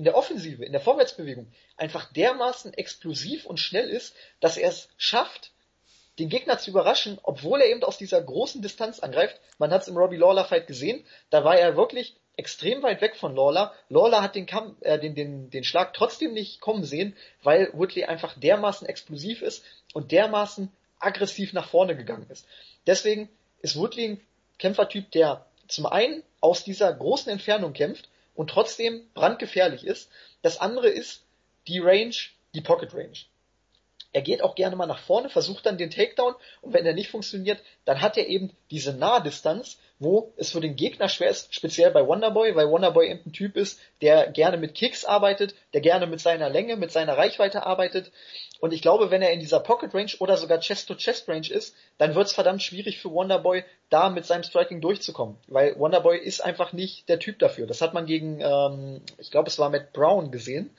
[0.00, 4.88] in der Offensive, in der Vorwärtsbewegung einfach dermaßen explosiv und schnell ist, dass er es
[4.96, 5.50] schafft,
[6.18, 9.38] den Gegner zu überraschen, obwohl er eben aus dieser großen Distanz angreift.
[9.58, 13.14] Man hat es im Robbie Lawler Fight gesehen, da war er wirklich extrem weit weg
[13.14, 13.74] von Lawler.
[13.90, 18.04] Lawler hat den, Kampf, äh, den, den, den Schlag trotzdem nicht kommen sehen, weil Woodley
[18.04, 22.46] einfach dermaßen explosiv ist und dermaßen aggressiv nach vorne gegangen ist.
[22.86, 23.28] Deswegen
[23.60, 24.20] ist Woodley ein
[24.58, 30.10] Kämpfertyp, der zum einen aus dieser großen Entfernung kämpft und trotzdem brandgefährlich ist.
[30.42, 31.24] Das andere ist
[31.68, 32.14] die Range,
[32.54, 33.18] die Pocket Range.
[34.12, 37.10] Er geht auch gerne mal nach vorne, versucht dann den Takedown und wenn der nicht
[37.10, 41.90] funktioniert, dann hat er eben diese Nahdistanz, wo es für den Gegner schwer ist, speziell
[41.90, 46.06] bei Wonderboy, weil Wonderboy eben ein Typ ist, der gerne mit Kicks arbeitet, der gerne
[46.06, 48.10] mit seiner Länge, mit seiner Reichweite arbeitet.
[48.60, 52.14] Und ich glaube, wenn er in dieser Pocket Range oder sogar Chest-to-Chest Range ist, dann
[52.14, 55.36] wird es verdammt schwierig für Wonderboy, da mit seinem Striking durchzukommen.
[55.48, 57.66] Weil Wonderboy ist einfach nicht der Typ dafür.
[57.66, 60.74] Das hat man gegen, ähm, ich glaube, es war Matt Brown gesehen.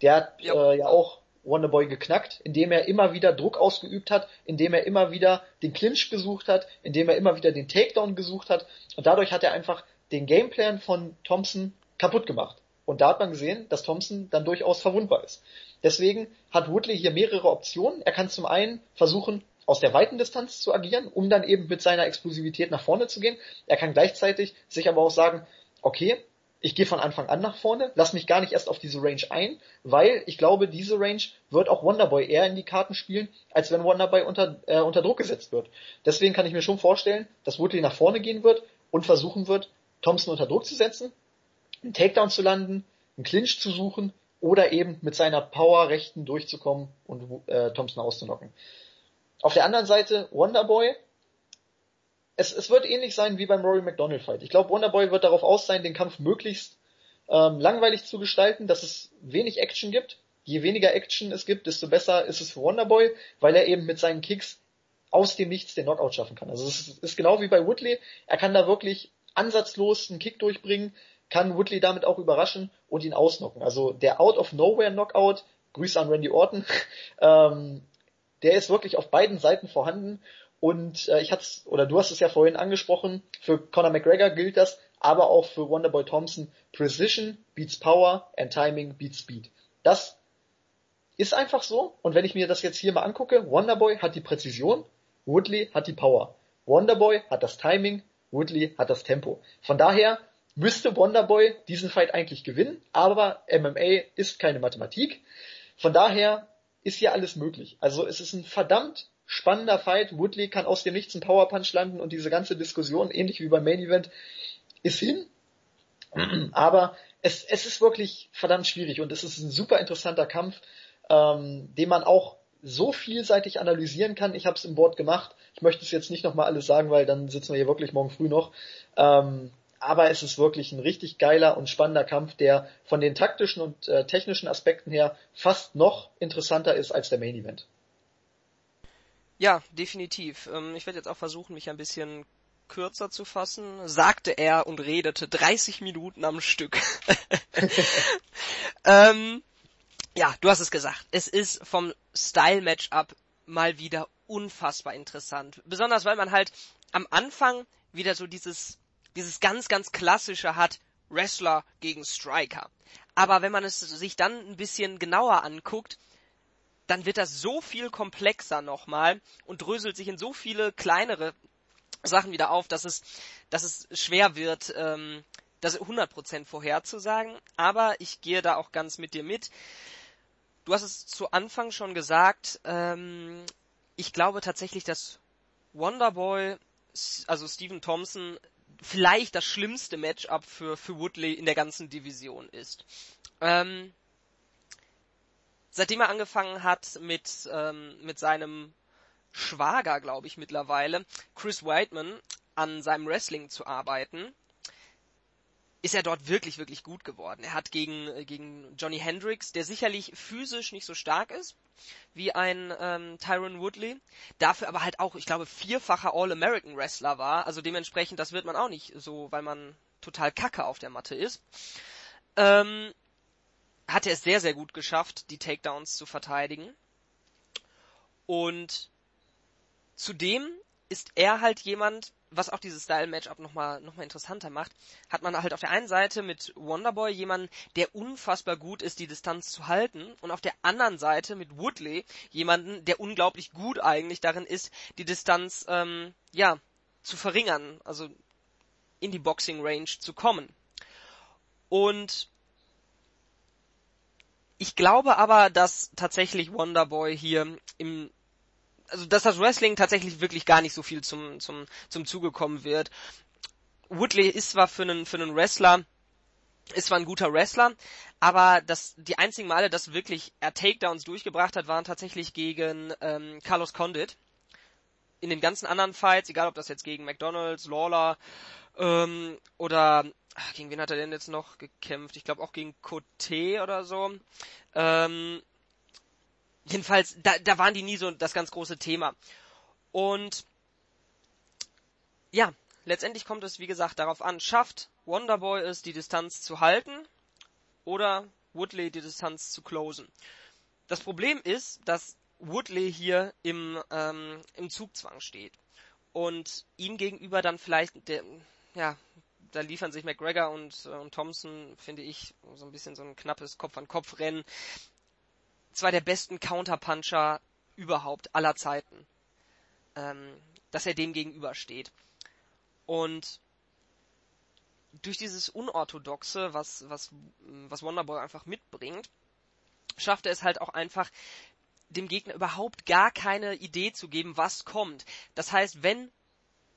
[0.00, 4.28] Der hat ja, äh, ja auch Wonderboy geknackt, indem er immer wieder Druck ausgeübt hat,
[4.44, 8.50] indem er immer wieder den Clinch gesucht hat, indem er immer wieder den Takedown gesucht
[8.50, 8.66] hat
[8.96, 12.56] und dadurch hat er einfach den Gameplan von Thompson kaputt gemacht.
[12.86, 15.42] Und da hat man gesehen, dass Thompson dann durchaus verwundbar ist.
[15.82, 18.02] Deswegen hat Woodley hier mehrere Optionen.
[18.02, 21.80] Er kann zum einen versuchen, aus der weiten Distanz zu agieren, um dann eben mit
[21.80, 23.36] seiner Explosivität nach vorne zu gehen.
[23.66, 25.46] Er kann gleichzeitig sich aber auch sagen,
[25.80, 26.18] okay,
[26.64, 29.20] ich gehe von Anfang an nach vorne, lass mich gar nicht erst auf diese Range
[29.28, 33.70] ein, weil ich glaube, diese Range wird auch Wonderboy eher in die Karten spielen, als
[33.70, 35.68] wenn Wonderboy unter, äh, unter Druck gesetzt wird.
[36.06, 39.68] Deswegen kann ich mir schon vorstellen, dass Woodley nach vorne gehen wird und versuchen wird,
[40.00, 41.12] Thompson unter Druck zu setzen,
[41.82, 42.86] einen Takedown zu landen,
[43.18, 48.54] einen Clinch zu suchen oder eben mit seiner Power rechten durchzukommen und äh, Thompson auszunocken.
[49.42, 50.94] Auf der anderen Seite Wonderboy
[52.36, 54.42] es, es wird ähnlich sein wie beim Rory McDonald Fight.
[54.42, 56.78] Ich glaube, Wonderboy wird darauf aus sein, den Kampf möglichst
[57.28, 60.18] ähm, langweilig zu gestalten, dass es wenig Action gibt.
[60.42, 63.10] Je weniger Action es gibt, desto besser ist es für Wonderboy,
[63.40, 64.60] weil er eben mit seinen Kicks
[65.10, 66.50] aus dem Nichts den Knockout schaffen kann.
[66.50, 67.98] Also es ist genau wie bei Woodley.
[68.26, 70.94] Er kann da wirklich ansatzlos einen Kick durchbringen,
[71.30, 73.62] kann Woodley damit auch überraschen und ihn ausnocken.
[73.62, 76.64] Also der Out of Nowhere Knockout, Grüße an Randy Orton,
[77.20, 77.82] ähm,
[78.42, 80.20] der ist wirklich auf beiden Seiten vorhanden
[80.64, 84.56] und äh, ich hatte oder du hast es ja vorhin angesprochen, für Conor McGregor gilt
[84.56, 89.50] das, aber auch für Wonderboy Thompson, Precision beats Power and Timing beats Speed.
[89.82, 90.18] Das
[91.18, 91.98] ist einfach so.
[92.00, 94.86] Und wenn ich mir das jetzt hier mal angucke, Wonderboy hat die Präzision,
[95.26, 96.34] Woodley hat die Power.
[96.64, 99.42] Wonderboy hat das Timing, Woodley hat das Tempo.
[99.60, 100.18] Von daher
[100.54, 105.20] müsste Wonderboy diesen Fight eigentlich gewinnen, aber MMA ist keine Mathematik.
[105.76, 106.48] Von daher
[106.84, 107.76] ist hier alles möglich.
[107.80, 110.16] Also es ist ein verdammt spannender Fight.
[110.16, 113.64] Woodley kann aus dem Nichts einen Powerpunch landen und diese ganze Diskussion, ähnlich wie beim
[113.64, 114.10] Main Event,
[114.82, 115.26] ist hin.
[116.52, 120.60] Aber es, es ist wirklich verdammt schwierig und es ist ein super interessanter Kampf,
[121.08, 124.34] ähm, den man auch so vielseitig analysieren kann.
[124.34, 125.34] Ich habe es im Board gemacht.
[125.54, 128.10] Ich möchte es jetzt nicht nochmal alles sagen, weil dann sitzen wir hier wirklich morgen
[128.10, 128.52] früh noch.
[128.96, 133.62] Ähm, aber es ist wirklich ein richtig geiler und spannender Kampf, der von den taktischen
[133.62, 137.66] und äh, technischen Aspekten her fast noch interessanter ist als der Main Event.
[139.44, 140.48] Ja, definitiv.
[140.50, 142.24] Ähm, ich werde jetzt auch versuchen, mich ein bisschen
[142.66, 146.80] kürzer zu fassen, sagte er und redete 30 Minuten am Stück.
[148.84, 149.42] ähm,
[150.16, 151.04] ja, du hast es gesagt.
[151.10, 153.14] Es ist vom Style-Matchup
[153.44, 155.60] mal wieder unfassbar interessant.
[155.66, 156.50] Besonders weil man halt
[156.92, 158.78] am Anfang wieder so dieses,
[159.14, 160.80] dieses ganz, ganz klassische hat,
[161.10, 162.70] Wrestler gegen Striker.
[163.14, 165.98] Aber wenn man es sich dann ein bisschen genauer anguckt,
[166.86, 171.34] dann wird das so viel komplexer nochmal und dröselt sich in so viele kleinere
[172.02, 173.02] Sachen wieder auf, dass es,
[173.50, 175.24] dass es schwer wird, ähm,
[175.60, 177.36] das 100% vorherzusagen.
[177.56, 179.50] Aber ich gehe da auch ganz mit dir mit.
[180.64, 182.60] Du hast es zu Anfang schon gesagt.
[182.64, 183.44] Ähm,
[183.96, 185.18] ich glaube tatsächlich, dass
[185.72, 186.56] Wonderboy,
[187.26, 188.38] also Stephen Thompson,
[188.82, 192.84] vielleicht das schlimmste Matchup für, für Woodley in der ganzen Division ist.
[193.40, 193.92] Ähm,
[195.74, 198.72] seitdem er angefangen hat mit, ähm, mit seinem
[199.32, 202.18] Schwager, glaube ich mittlerweile, Chris Whiteman,
[202.54, 204.32] an seinem Wrestling zu arbeiten,
[205.82, 207.42] ist er dort wirklich, wirklich gut geworden.
[207.42, 211.56] Er hat gegen, gegen Johnny Hendricks, der sicherlich physisch nicht so stark ist
[212.14, 213.96] wie ein ähm, Tyron Woodley,
[214.38, 217.48] dafür aber halt auch, ich glaube, vierfacher All-American Wrestler war.
[217.48, 221.16] Also dementsprechend, das wird man auch nicht so, weil man total kacke auf der Matte
[221.16, 221.42] ist.
[222.36, 222.94] Ähm,
[223.88, 226.74] hat er es sehr, sehr gut geschafft, die Takedowns zu verteidigen.
[228.26, 228.88] Und
[229.96, 230.48] zudem
[230.88, 234.72] ist er halt jemand, was auch dieses Style-Matchup nochmal noch mal interessanter macht,
[235.08, 239.06] hat man halt auf der einen Seite mit Wonderboy jemanden, der unfassbar gut ist, die
[239.06, 244.20] Distanz zu halten, und auf der anderen Seite mit Woodley jemanden, der unglaublich gut eigentlich
[244.20, 246.58] darin ist, die Distanz ähm, ja
[247.02, 248.08] zu verringern, also
[249.00, 250.48] in die Boxing Range zu kommen.
[251.68, 252.28] Und
[254.64, 258.10] ich glaube aber, dass tatsächlich Wonderboy hier im
[258.88, 262.64] also dass das Wrestling tatsächlich wirklich gar nicht so viel zum zum zum Zuge kommen
[262.64, 262.90] wird.
[263.90, 265.84] Woodley ist zwar für einen für einen Wrestler
[266.74, 267.72] ist zwar ein guter Wrestler,
[268.20, 273.40] aber das, die einzigen Male, dass wirklich er Takedowns durchgebracht hat, waren tatsächlich gegen ähm,
[273.44, 274.16] Carlos Condit.
[275.20, 278.16] In den ganzen anderen Fights, egal ob das jetzt gegen McDonalds, Lawler
[278.78, 280.06] ähm, oder
[280.54, 282.16] gegen wen hat er denn jetzt noch gekämpft?
[282.16, 284.12] Ich glaube auch gegen Cote oder so.
[284.74, 285.42] Ähm,
[286.64, 289.14] jedenfalls, da, da waren die nie so das ganz große Thema.
[289.92, 290.44] Und
[292.32, 292.52] ja,
[292.84, 297.06] letztendlich kommt es, wie gesagt, darauf an, schafft Wonderboy es, die Distanz zu halten
[297.84, 300.08] oder Woodley die Distanz zu closen.
[300.88, 305.52] Das Problem ist, dass Woodley hier im, ähm, im Zugzwang steht
[306.12, 308.22] und ihm gegenüber dann vielleicht der,
[308.74, 308.96] ja,
[309.54, 313.16] da liefern sich McGregor und, äh, und Thompson, finde ich, so ein bisschen so ein
[313.16, 314.44] knappes Kopf-an-Kopf-Rennen.
[315.72, 317.40] Zwei der besten Counterpuncher
[317.76, 319.06] überhaupt aller Zeiten.
[319.96, 320.40] Ähm,
[320.70, 321.92] dass er dem gegenübersteht.
[322.84, 323.40] Und
[325.02, 327.10] durch dieses Unorthodoxe, was, was,
[327.68, 329.08] was Wonderboy einfach mitbringt,
[329.96, 331.10] schafft er es halt auch einfach,
[331.90, 335.04] dem Gegner überhaupt gar keine Idee zu geben, was kommt.
[335.36, 336.10] Das heißt, wenn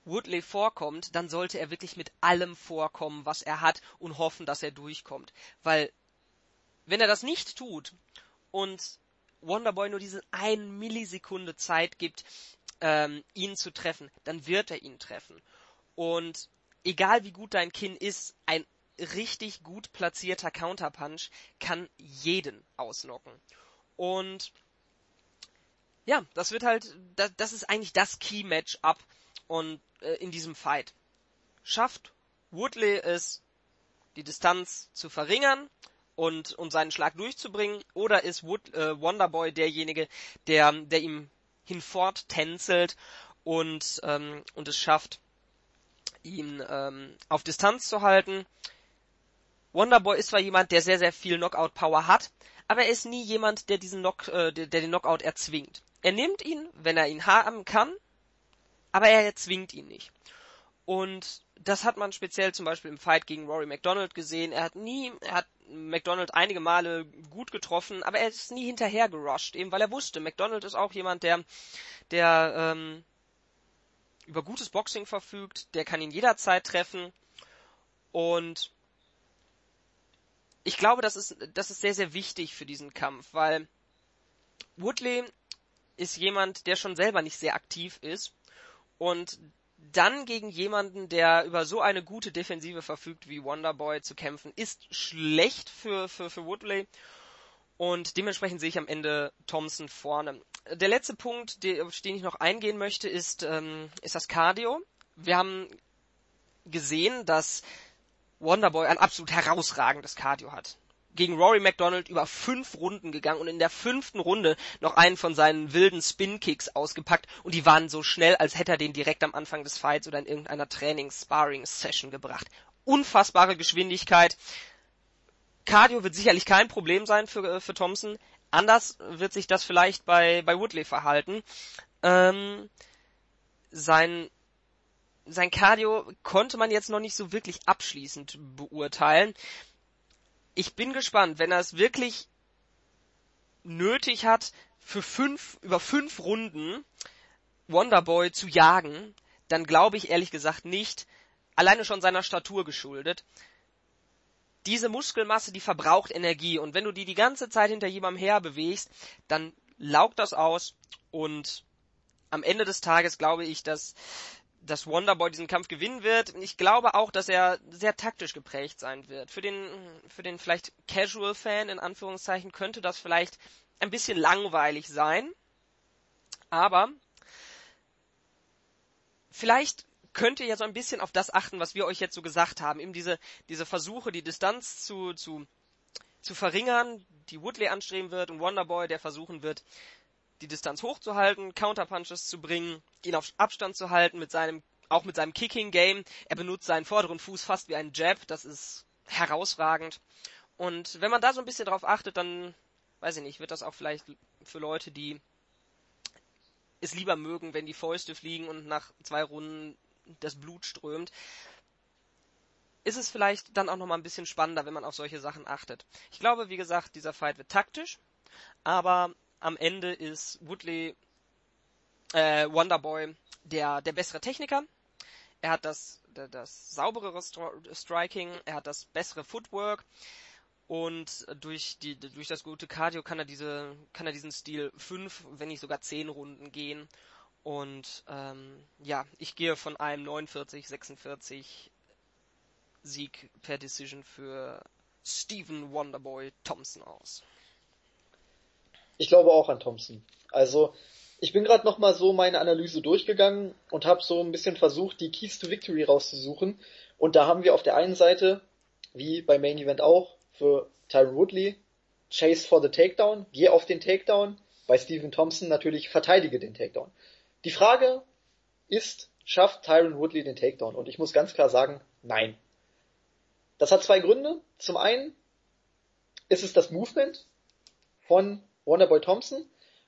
[0.07, 4.63] Woodley vorkommt, dann sollte er wirklich mit allem vorkommen, was er hat und hoffen, dass
[4.63, 5.33] er durchkommt.
[5.63, 5.91] Weil,
[6.85, 7.93] wenn er das nicht tut
[8.51, 8.99] und
[9.41, 12.23] Wonderboy nur diese eine Millisekunde Zeit gibt,
[12.81, 15.41] ähm, ihn zu treffen, dann wird er ihn treffen.
[15.95, 16.49] Und
[16.83, 18.65] egal wie gut dein Kinn ist, ein
[18.99, 21.29] richtig gut platzierter Counterpunch
[21.59, 23.31] kann jeden ausnocken.
[23.95, 24.51] Und
[26.05, 28.97] ja, das wird halt, das, das ist eigentlich das Key-Match-up
[29.47, 30.93] und äh, in diesem Fight.
[31.63, 32.13] Schafft
[32.51, 33.41] Woodley es,
[34.15, 35.69] die Distanz zu verringern
[36.15, 40.07] und, und seinen Schlag durchzubringen, oder ist Wood, äh, Wonderboy derjenige,
[40.47, 41.29] der, der ihm
[41.63, 42.95] hinfort tänzelt
[43.43, 45.19] und, ähm, und es schafft,
[46.23, 48.45] ihn ähm, auf Distanz zu halten.
[49.73, 52.31] Wonderboy ist zwar jemand, der sehr, sehr viel Knockout-Power hat,
[52.67, 55.83] aber er ist nie jemand, der diesen Knock, äh, der, der den Knockout erzwingt.
[56.01, 57.93] Er nimmt ihn, wenn er ihn haben kann,
[58.91, 60.11] aber er erzwingt ihn nicht.
[60.85, 64.51] Und das hat man speziell zum Beispiel im Fight gegen Rory McDonald gesehen.
[64.51, 69.09] Er hat nie, er hat McDonald einige Male gut getroffen, aber er ist nie hinterher
[69.09, 71.43] gerusht, eben weil er wusste, McDonald ist auch jemand, der,
[72.11, 73.03] der ähm,
[74.27, 77.11] über gutes Boxing verfügt, der kann ihn jederzeit treffen
[78.11, 78.71] und
[80.63, 83.67] ich glaube, das ist, das ist sehr, sehr wichtig für diesen Kampf, weil
[84.75, 85.23] Woodley
[85.97, 88.33] ist jemand, der schon selber nicht sehr aktiv ist
[88.97, 89.39] und
[89.77, 94.93] dann gegen jemanden, der über so eine gute Defensive verfügt wie Wonderboy zu kämpfen, ist
[94.93, 96.87] schlecht für, für, für Woodley
[97.77, 100.41] und dementsprechend sehe ich am Ende Thompson vorne.
[100.71, 104.81] Der letzte Punkt, auf den ich noch eingehen möchte, ist, ähm, ist das Cardio.
[105.15, 105.67] Wir haben
[106.65, 107.61] gesehen, dass
[108.39, 110.77] Wonderboy ein absolut herausragendes Cardio hat.
[111.17, 115.35] Gegen Rory McDonald über fünf Runden gegangen und in der fünften Runde noch einen von
[115.35, 119.35] seinen wilden Spin-Kicks ausgepackt und die waren so schnell, als hätte er den direkt am
[119.35, 122.47] Anfang des Fights oder in irgendeiner Trainings-Sparring-Session gebracht.
[122.85, 124.37] Unfassbare Geschwindigkeit.
[125.65, 128.17] Cardio wird sicherlich kein Problem sein für, äh, für Thompson.
[128.51, 131.43] Anders wird sich das vielleicht bei, bei Woodley verhalten.
[132.03, 132.69] Ähm,
[133.71, 134.29] sein,
[135.25, 139.33] sein Cardio konnte man jetzt noch nicht so wirklich abschließend beurteilen.
[140.57, 142.27] Ich bin gespannt, wenn er es wirklich
[143.61, 146.83] nötig hat, für fünf, über fünf Runden
[147.67, 149.13] Wonderboy zu jagen,
[149.49, 151.05] dann glaube ich ehrlich gesagt nicht,
[151.55, 153.23] alleine schon seiner Statur geschuldet,
[154.65, 156.57] diese Muskelmasse, die verbraucht Energie.
[156.57, 158.89] Und wenn du die die ganze Zeit hinter jemandem her bewegst,
[159.27, 160.73] dann laugt das aus.
[161.11, 161.65] Und
[162.31, 163.93] am Ende des Tages glaube ich, dass
[164.67, 166.35] dass Wonderboy diesen Kampf gewinnen wird.
[166.41, 169.31] Ich glaube auch, dass er sehr taktisch geprägt sein wird.
[169.31, 169.69] Für den,
[170.07, 173.37] für den vielleicht Casual Fan in Anführungszeichen könnte das vielleicht
[173.79, 175.31] ein bisschen langweilig sein.
[176.49, 176.89] Aber
[179.31, 182.21] vielleicht könnt ihr ja so ein bisschen auf das achten, was wir euch jetzt so
[182.21, 182.79] gesagt haben.
[182.79, 183.19] Eben diese,
[183.49, 185.45] diese Versuche, die Distanz zu, zu,
[186.21, 189.63] zu verringern, die Woodley anstreben wird und Wonderboy, der versuchen wird,
[190.41, 195.15] die Distanz hochzuhalten, Counterpunches zu bringen, ihn auf Abstand zu halten mit seinem, auch mit
[195.15, 196.03] seinem Kicking Game.
[196.29, 199.99] Er benutzt seinen vorderen Fuß fast wie einen Jab, das ist herausragend.
[200.57, 202.53] Und wenn man da so ein bisschen drauf achtet, dann,
[202.99, 204.05] weiß ich nicht, wird das auch vielleicht
[204.43, 205.21] für Leute, die
[206.81, 209.77] es lieber mögen, wenn die Fäuste fliegen und nach zwei Runden
[210.19, 211.11] das Blut strömt.
[212.83, 215.85] ist es vielleicht dann auch nochmal ein bisschen spannender, wenn man auf solche Sachen achtet.
[216.11, 217.99] Ich glaube, wie gesagt, dieser Fight wird taktisch,
[218.63, 220.95] aber am Ende ist Woodley,
[222.13, 224.63] äh, Wonderboy der, der bessere Techniker.
[225.41, 227.21] Er hat das, das, sauberere
[227.73, 229.85] Striking, er hat das bessere Footwork
[230.67, 235.25] und durch die, durch das gute Cardio kann er diese, kann er diesen Stil fünf,
[235.31, 236.89] wenn nicht sogar zehn Runden gehen.
[237.43, 241.71] Und ähm, ja, ich gehe von einem 49, 46
[242.83, 244.61] Sieg per Decision für
[245.05, 247.21] Stephen Wonderboy Thompson aus.
[248.97, 250.03] Ich glaube auch an Thompson.
[250.31, 250.73] Also
[251.19, 254.99] ich bin gerade noch mal so meine Analyse durchgegangen und habe so ein bisschen versucht,
[254.99, 256.59] die Keys to Victory rauszusuchen.
[256.97, 258.41] Und da haben wir auf der einen Seite,
[258.93, 261.55] wie beim Main Event auch, für Tyron Woodley,
[262.11, 264.37] Chase for the Takedown, geh auf den Takedown.
[264.67, 266.91] Bei Stephen Thompson natürlich verteidige den Takedown.
[267.45, 268.03] Die Frage
[268.67, 270.75] ist, schafft Tyron Woodley den Takedown?
[270.75, 272.37] Und ich muss ganz klar sagen, nein.
[273.57, 274.39] Das hat zwei Gründe.
[274.59, 275.15] Zum einen
[276.29, 277.25] ist es das Movement
[278.07, 279.45] von Wonderboy Thompson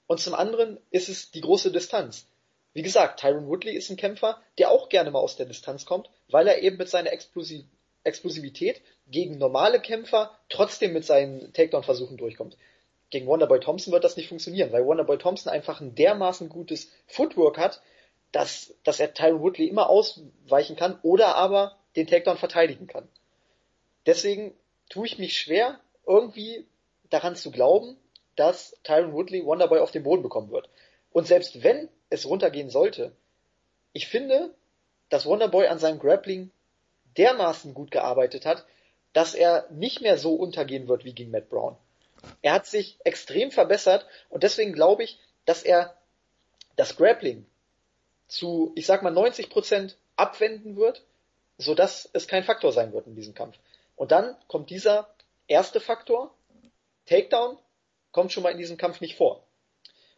[0.07, 2.25] und zum anderen ist es die große Distanz.
[2.73, 6.09] Wie gesagt, Tyron Woodley ist ein Kämpfer, der auch gerne mal aus der Distanz kommt,
[6.29, 7.65] weil er eben mit seiner Explosi
[8.03, 12.57] Explosivität gegen normale Kämpfer trotzdem mit seinen Takedown-Versuchen durchkommt.
[13.09, 17.57] Gegen Wonderboy Thompson wird das nicht funktionieren, weil Wonderboy Thompson einfach ein dermaßen gutes Footwork
[17.57, 17.81] hat,
[18.31, 23.07] dass, dass er Tyron Woodley immer ausweichen kann oder aber den Takedown verteidigen kann.
[24.05, 24.53] Deswegen
[24.89, 26.65] tue ich mich schwer, irgendwie
[27.09, 27.97] daran zu glauben,
[28.39, 30.69] dass Tyron Woodley Wonderboy auf den Boden bekommen wird.
[31.11, 33.11] Und selbst wenn es runtergehen sollte,
[33.91, 34.55] ich finde,
[35.09, 36.49] dass Wonderboy an seinem Grappling
[37.17, 38.65] dermaßen gut gearbeitet hat,
[39.11, 41.75] dass er nicht mehr so untergehen wird wie gegen Matt Brown.
[42.41, 45.97] Er hat sich extrem verbessert und deswegen glaube ich, dass er
[46.77, 47.45] das Grappling
[48.29, 51.03] zu, ich sag mal, 90 Prozent abwenden wird,
[51.57, 53.57] sodass es kein Faktor sein wird in diesem Kampf.
[53.97, 55.13] Und dann kommt dieser
[55.47, 56.33] erste Faktor,
[57.05, 57.57] Takedown,
[58.11, 59.45] kommt schon mal in diesem Kampf nicht vor.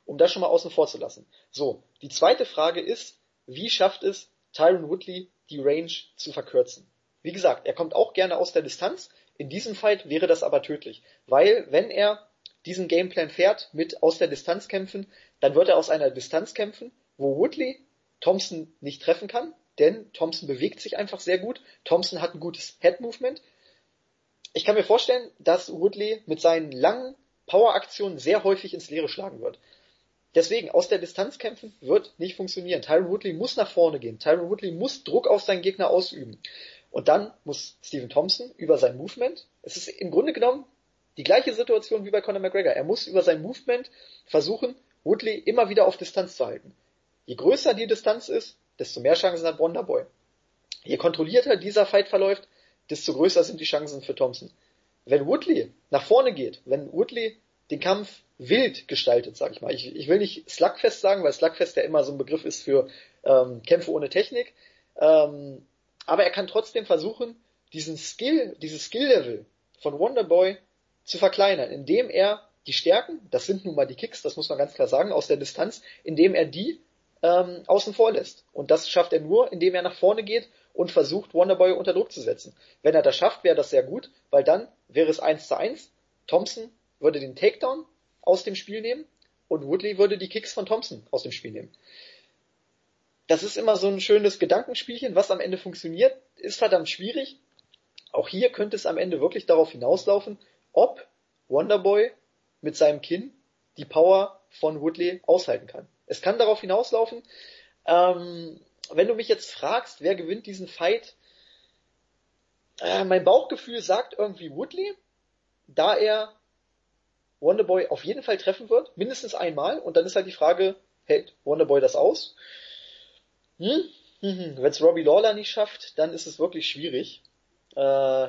[0.06, 1.26] Um das schon mal außen vor zu lassen.
[1.52, 6.90] So, die zweite Frage ist, wie schafft es Tyron Woodley, die Range zu verkürzen?
[7.22, 9.10] Wie gesagt, er kommt auch gerne aus der Distanz.
[9.38, 12.28] In diesem Fight wäre das aber tödlich, weil wenn er
[12.66, 16.92] diesen Gameplan fährt mit aus der Distanz kämpfen, dann wird er aus einer Distanz kämpfen,
[17.18, 17.80] wo Woodley
[18.20, 21.62] Thompson nicht treffen kann, denn Thompson bewegt sich einfach sehr gut.
[21.84, 23.42] Thompson hat ein gutes Head Movement.
[24.54, 27.16] Ich kann mir vorstellen, dass Woodley mit seinen langen
[27.52, 29.60] Power-Aktionen sehr häufig ins Leere schlagen wird.
[30.36, 32.82] Deswegen, aus der Distanz kämpfen wird nicht funktionieren.
[32.82, 34.20] Tyron Woodley muss nach vorne gehen.
[34.20, 36.40] Tyron Woodley muss Druck auf seinen Gegner ausüben.
[36.92, 40.64] Und dann muss Stephen Thompson über sein Movement, es ist im Grunde genommen
[41.18, 42.72] die gleiche Situation wie bei Conor McGregor.
[42.72, 43.92] Er muss über sein Movement
[44.28, 44.74] versuchen,
[45.04, 46.74] Woodley immer wieder auf Distanz zu halten.
[47.26, 50.06] Je größer die Distanz ist, desto mehr Chancen hat Wonderboy.
[50.86, 52.48] Je kontrollierter dieser Fight verläuft,
[52.90, 54.52] desto größer sind die Chancen für Thompson.
[55.06, 57.38] Wenn Woodley nach vorne geht, wenn Woodley
[57.70, 59.74] den Kampf wild gestaltet, sag ich mal.
[59.74, 62.88] Ich, ich will nicht Slugfest sagen, weil Slugfest ja immer so ein Begriff ist für
[63.24, 64.54] ähm, Kämpfe ohne Technik.
[65.00, 65.66] Ähm,
[66.06, 67.36] aber er kann trotzdem versuchen,
[67.74, 69.46] diesen Skill, dieses Skill-Level
[69.80, 70.58] von Wonderboy
[71.04, 74.58] zu verkleinern, indem er die Stärken, das sind nun mal die Kicks, das muss man
[74.58, 76.80] ganz klar sagen, aus der Distanz, indem er die
[77.24, 78.46] ähm, außen vor lässt.
[78.54, 82.12] Und das schafft er nur, indem er nach vorne geht und versucht, Wonderboy unter Druck
[82.12, 82.56] zu setzen.
[82.82, 85.92] Wenn er das schafft, wäre das sehr gut, weil dann wäre es eins zu eins.
[86.28, 86.70] Thompson
[87.00, 87.86] würde den Takedown
[88.22, 89.06] aus dem Spiel nehmen
[89.48, 91.72] und Woodley würde die Kicks von Thompson aus dem Spiel nehmen
[93.32, 97.38] das ist immer so ein schönes Gedankenspielchen, was am Ende funktioniert, ist verdammt schwierig.
[98.12, 100.38] Auch hier könnte es am Ende wirklich darauf hinauslaufen,
[100.74, 101.08] ob
[101.48, 102.12] Wonderboy
[102.60, 103.32] mit seinem Kinn
[103.78, 105.88] die Power von Woodley aushalten kann.
[106.08, 107.24] Es kann darauf hinauslaufen,
[107.86, 108.60] ähm,
[108.94, 111.16] wenn du mich jetzt fragst, wer gewinnt diesen Fight,
[112.80, 114.94] äh, mein Bauchgefühl sagt irgendwie Woodley,
[115.68, 116.34] da er
[117.40, 121.34] Wonderboy auf jeden Fall treffen wird, mindestens einmal, und dann ist halt die Frage, hält
[121.44, 122.36] Wonderboy das aus?
[123.58, 123.84] Hm?
[124.22, 127.24] Hm, Wenn es Robbie Lawler nicht schafft, dann ist es wirklich schwierig.
[127.76, 128.28] Äh,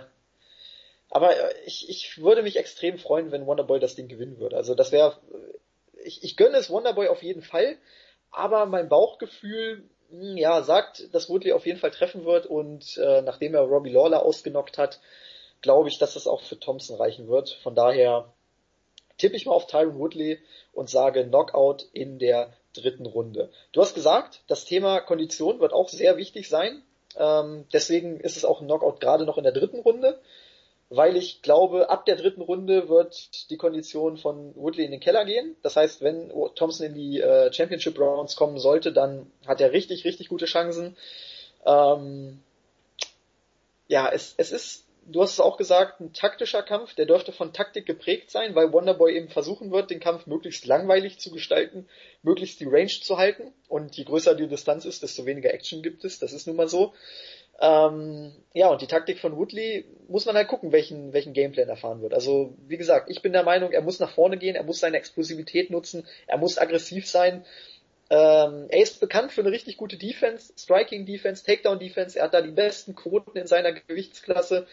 [1.11, 4.57] aber ich, ich würde mich extrem freuen, wenn Wonderboy das Ding gewinnen würde.
[4.57, 5.19] Also das wäre,
[6.03, 7.77] ich, ich gönne es Wonderboy auf jeden Fall,
[8.31, 13.23] aber mein Bauchgefühl, hm, ja, sagt, dass Woodley auf jeden Fall treffen wird und äh,
[13.23, 15.01] nachdem er Robbie Lawler ausgenockt hat,
[15.63, 17.51] glaube ich, dass das auch für Thompson reichen wird.
[17.63, 18.33] Von daher
[19.17, 20.39] tippe ich mal auf Tyron Woodley
[20.73, 23.51] und sage Knockout in der dritten Runde.
[23.73, 26.83] Du hast gesagt, das Thema Kondition wird auch sehr wichtig sein.
[27.17, 30.21] Ähm, deswegen ist es auch ein Knockout gerade noch in der dritten Runde,
[30.95, 35.25] weil ich glaube, ab der dritten Runde wird die Kondition von Woodley in den Keller
[35.25, 35.57] gehen.
[35.63, 40.05] Das heißt, wenn Thompson in die äh, Championship Rounds kommen sollte, dann hat er richtig,
[40.05, 40.97] richtig gute Chancen.
[41.65, 42.41] Ähm,
[43.89, 47.55] ja, es, es ist, du hast es auch gesagt, ein taktischer Kampf, der dürfte von
[47.55, 51.89] Taktik geprägt sein, weil Wonderboy eben versuchen wird, den Kampf möglichst langweilig zu gestalten,
[52.23, 53.53] möglichst die Range zu halten.
[53.69, 56.19] Und je größer die Distanz ist, desto weniger Action gibt es.
[56.19, 56.93] Das ist nun mal so.
[57.63, 61.77] Ähm, ja, und die Taktik von Woodley muss man halt gucken, welchen, welchen Gameplan er
[61.77, 62.13] fahren wird.
[62.13, 64.97] Also, wie gesagt, ich bin der Meinung, er muss nach vorne gehen, er muss seine
[64.97, 67.45] Explosivität nutzen, er muss aggressiv sein.
[68.11, 72.35] Ähm, er ist bekannt für eine richtig gute Defense, Striking Defense, Takedown Defense, er hat
[72.35, 74.67] da die besten Quoten in seiner Gewichtsklasse,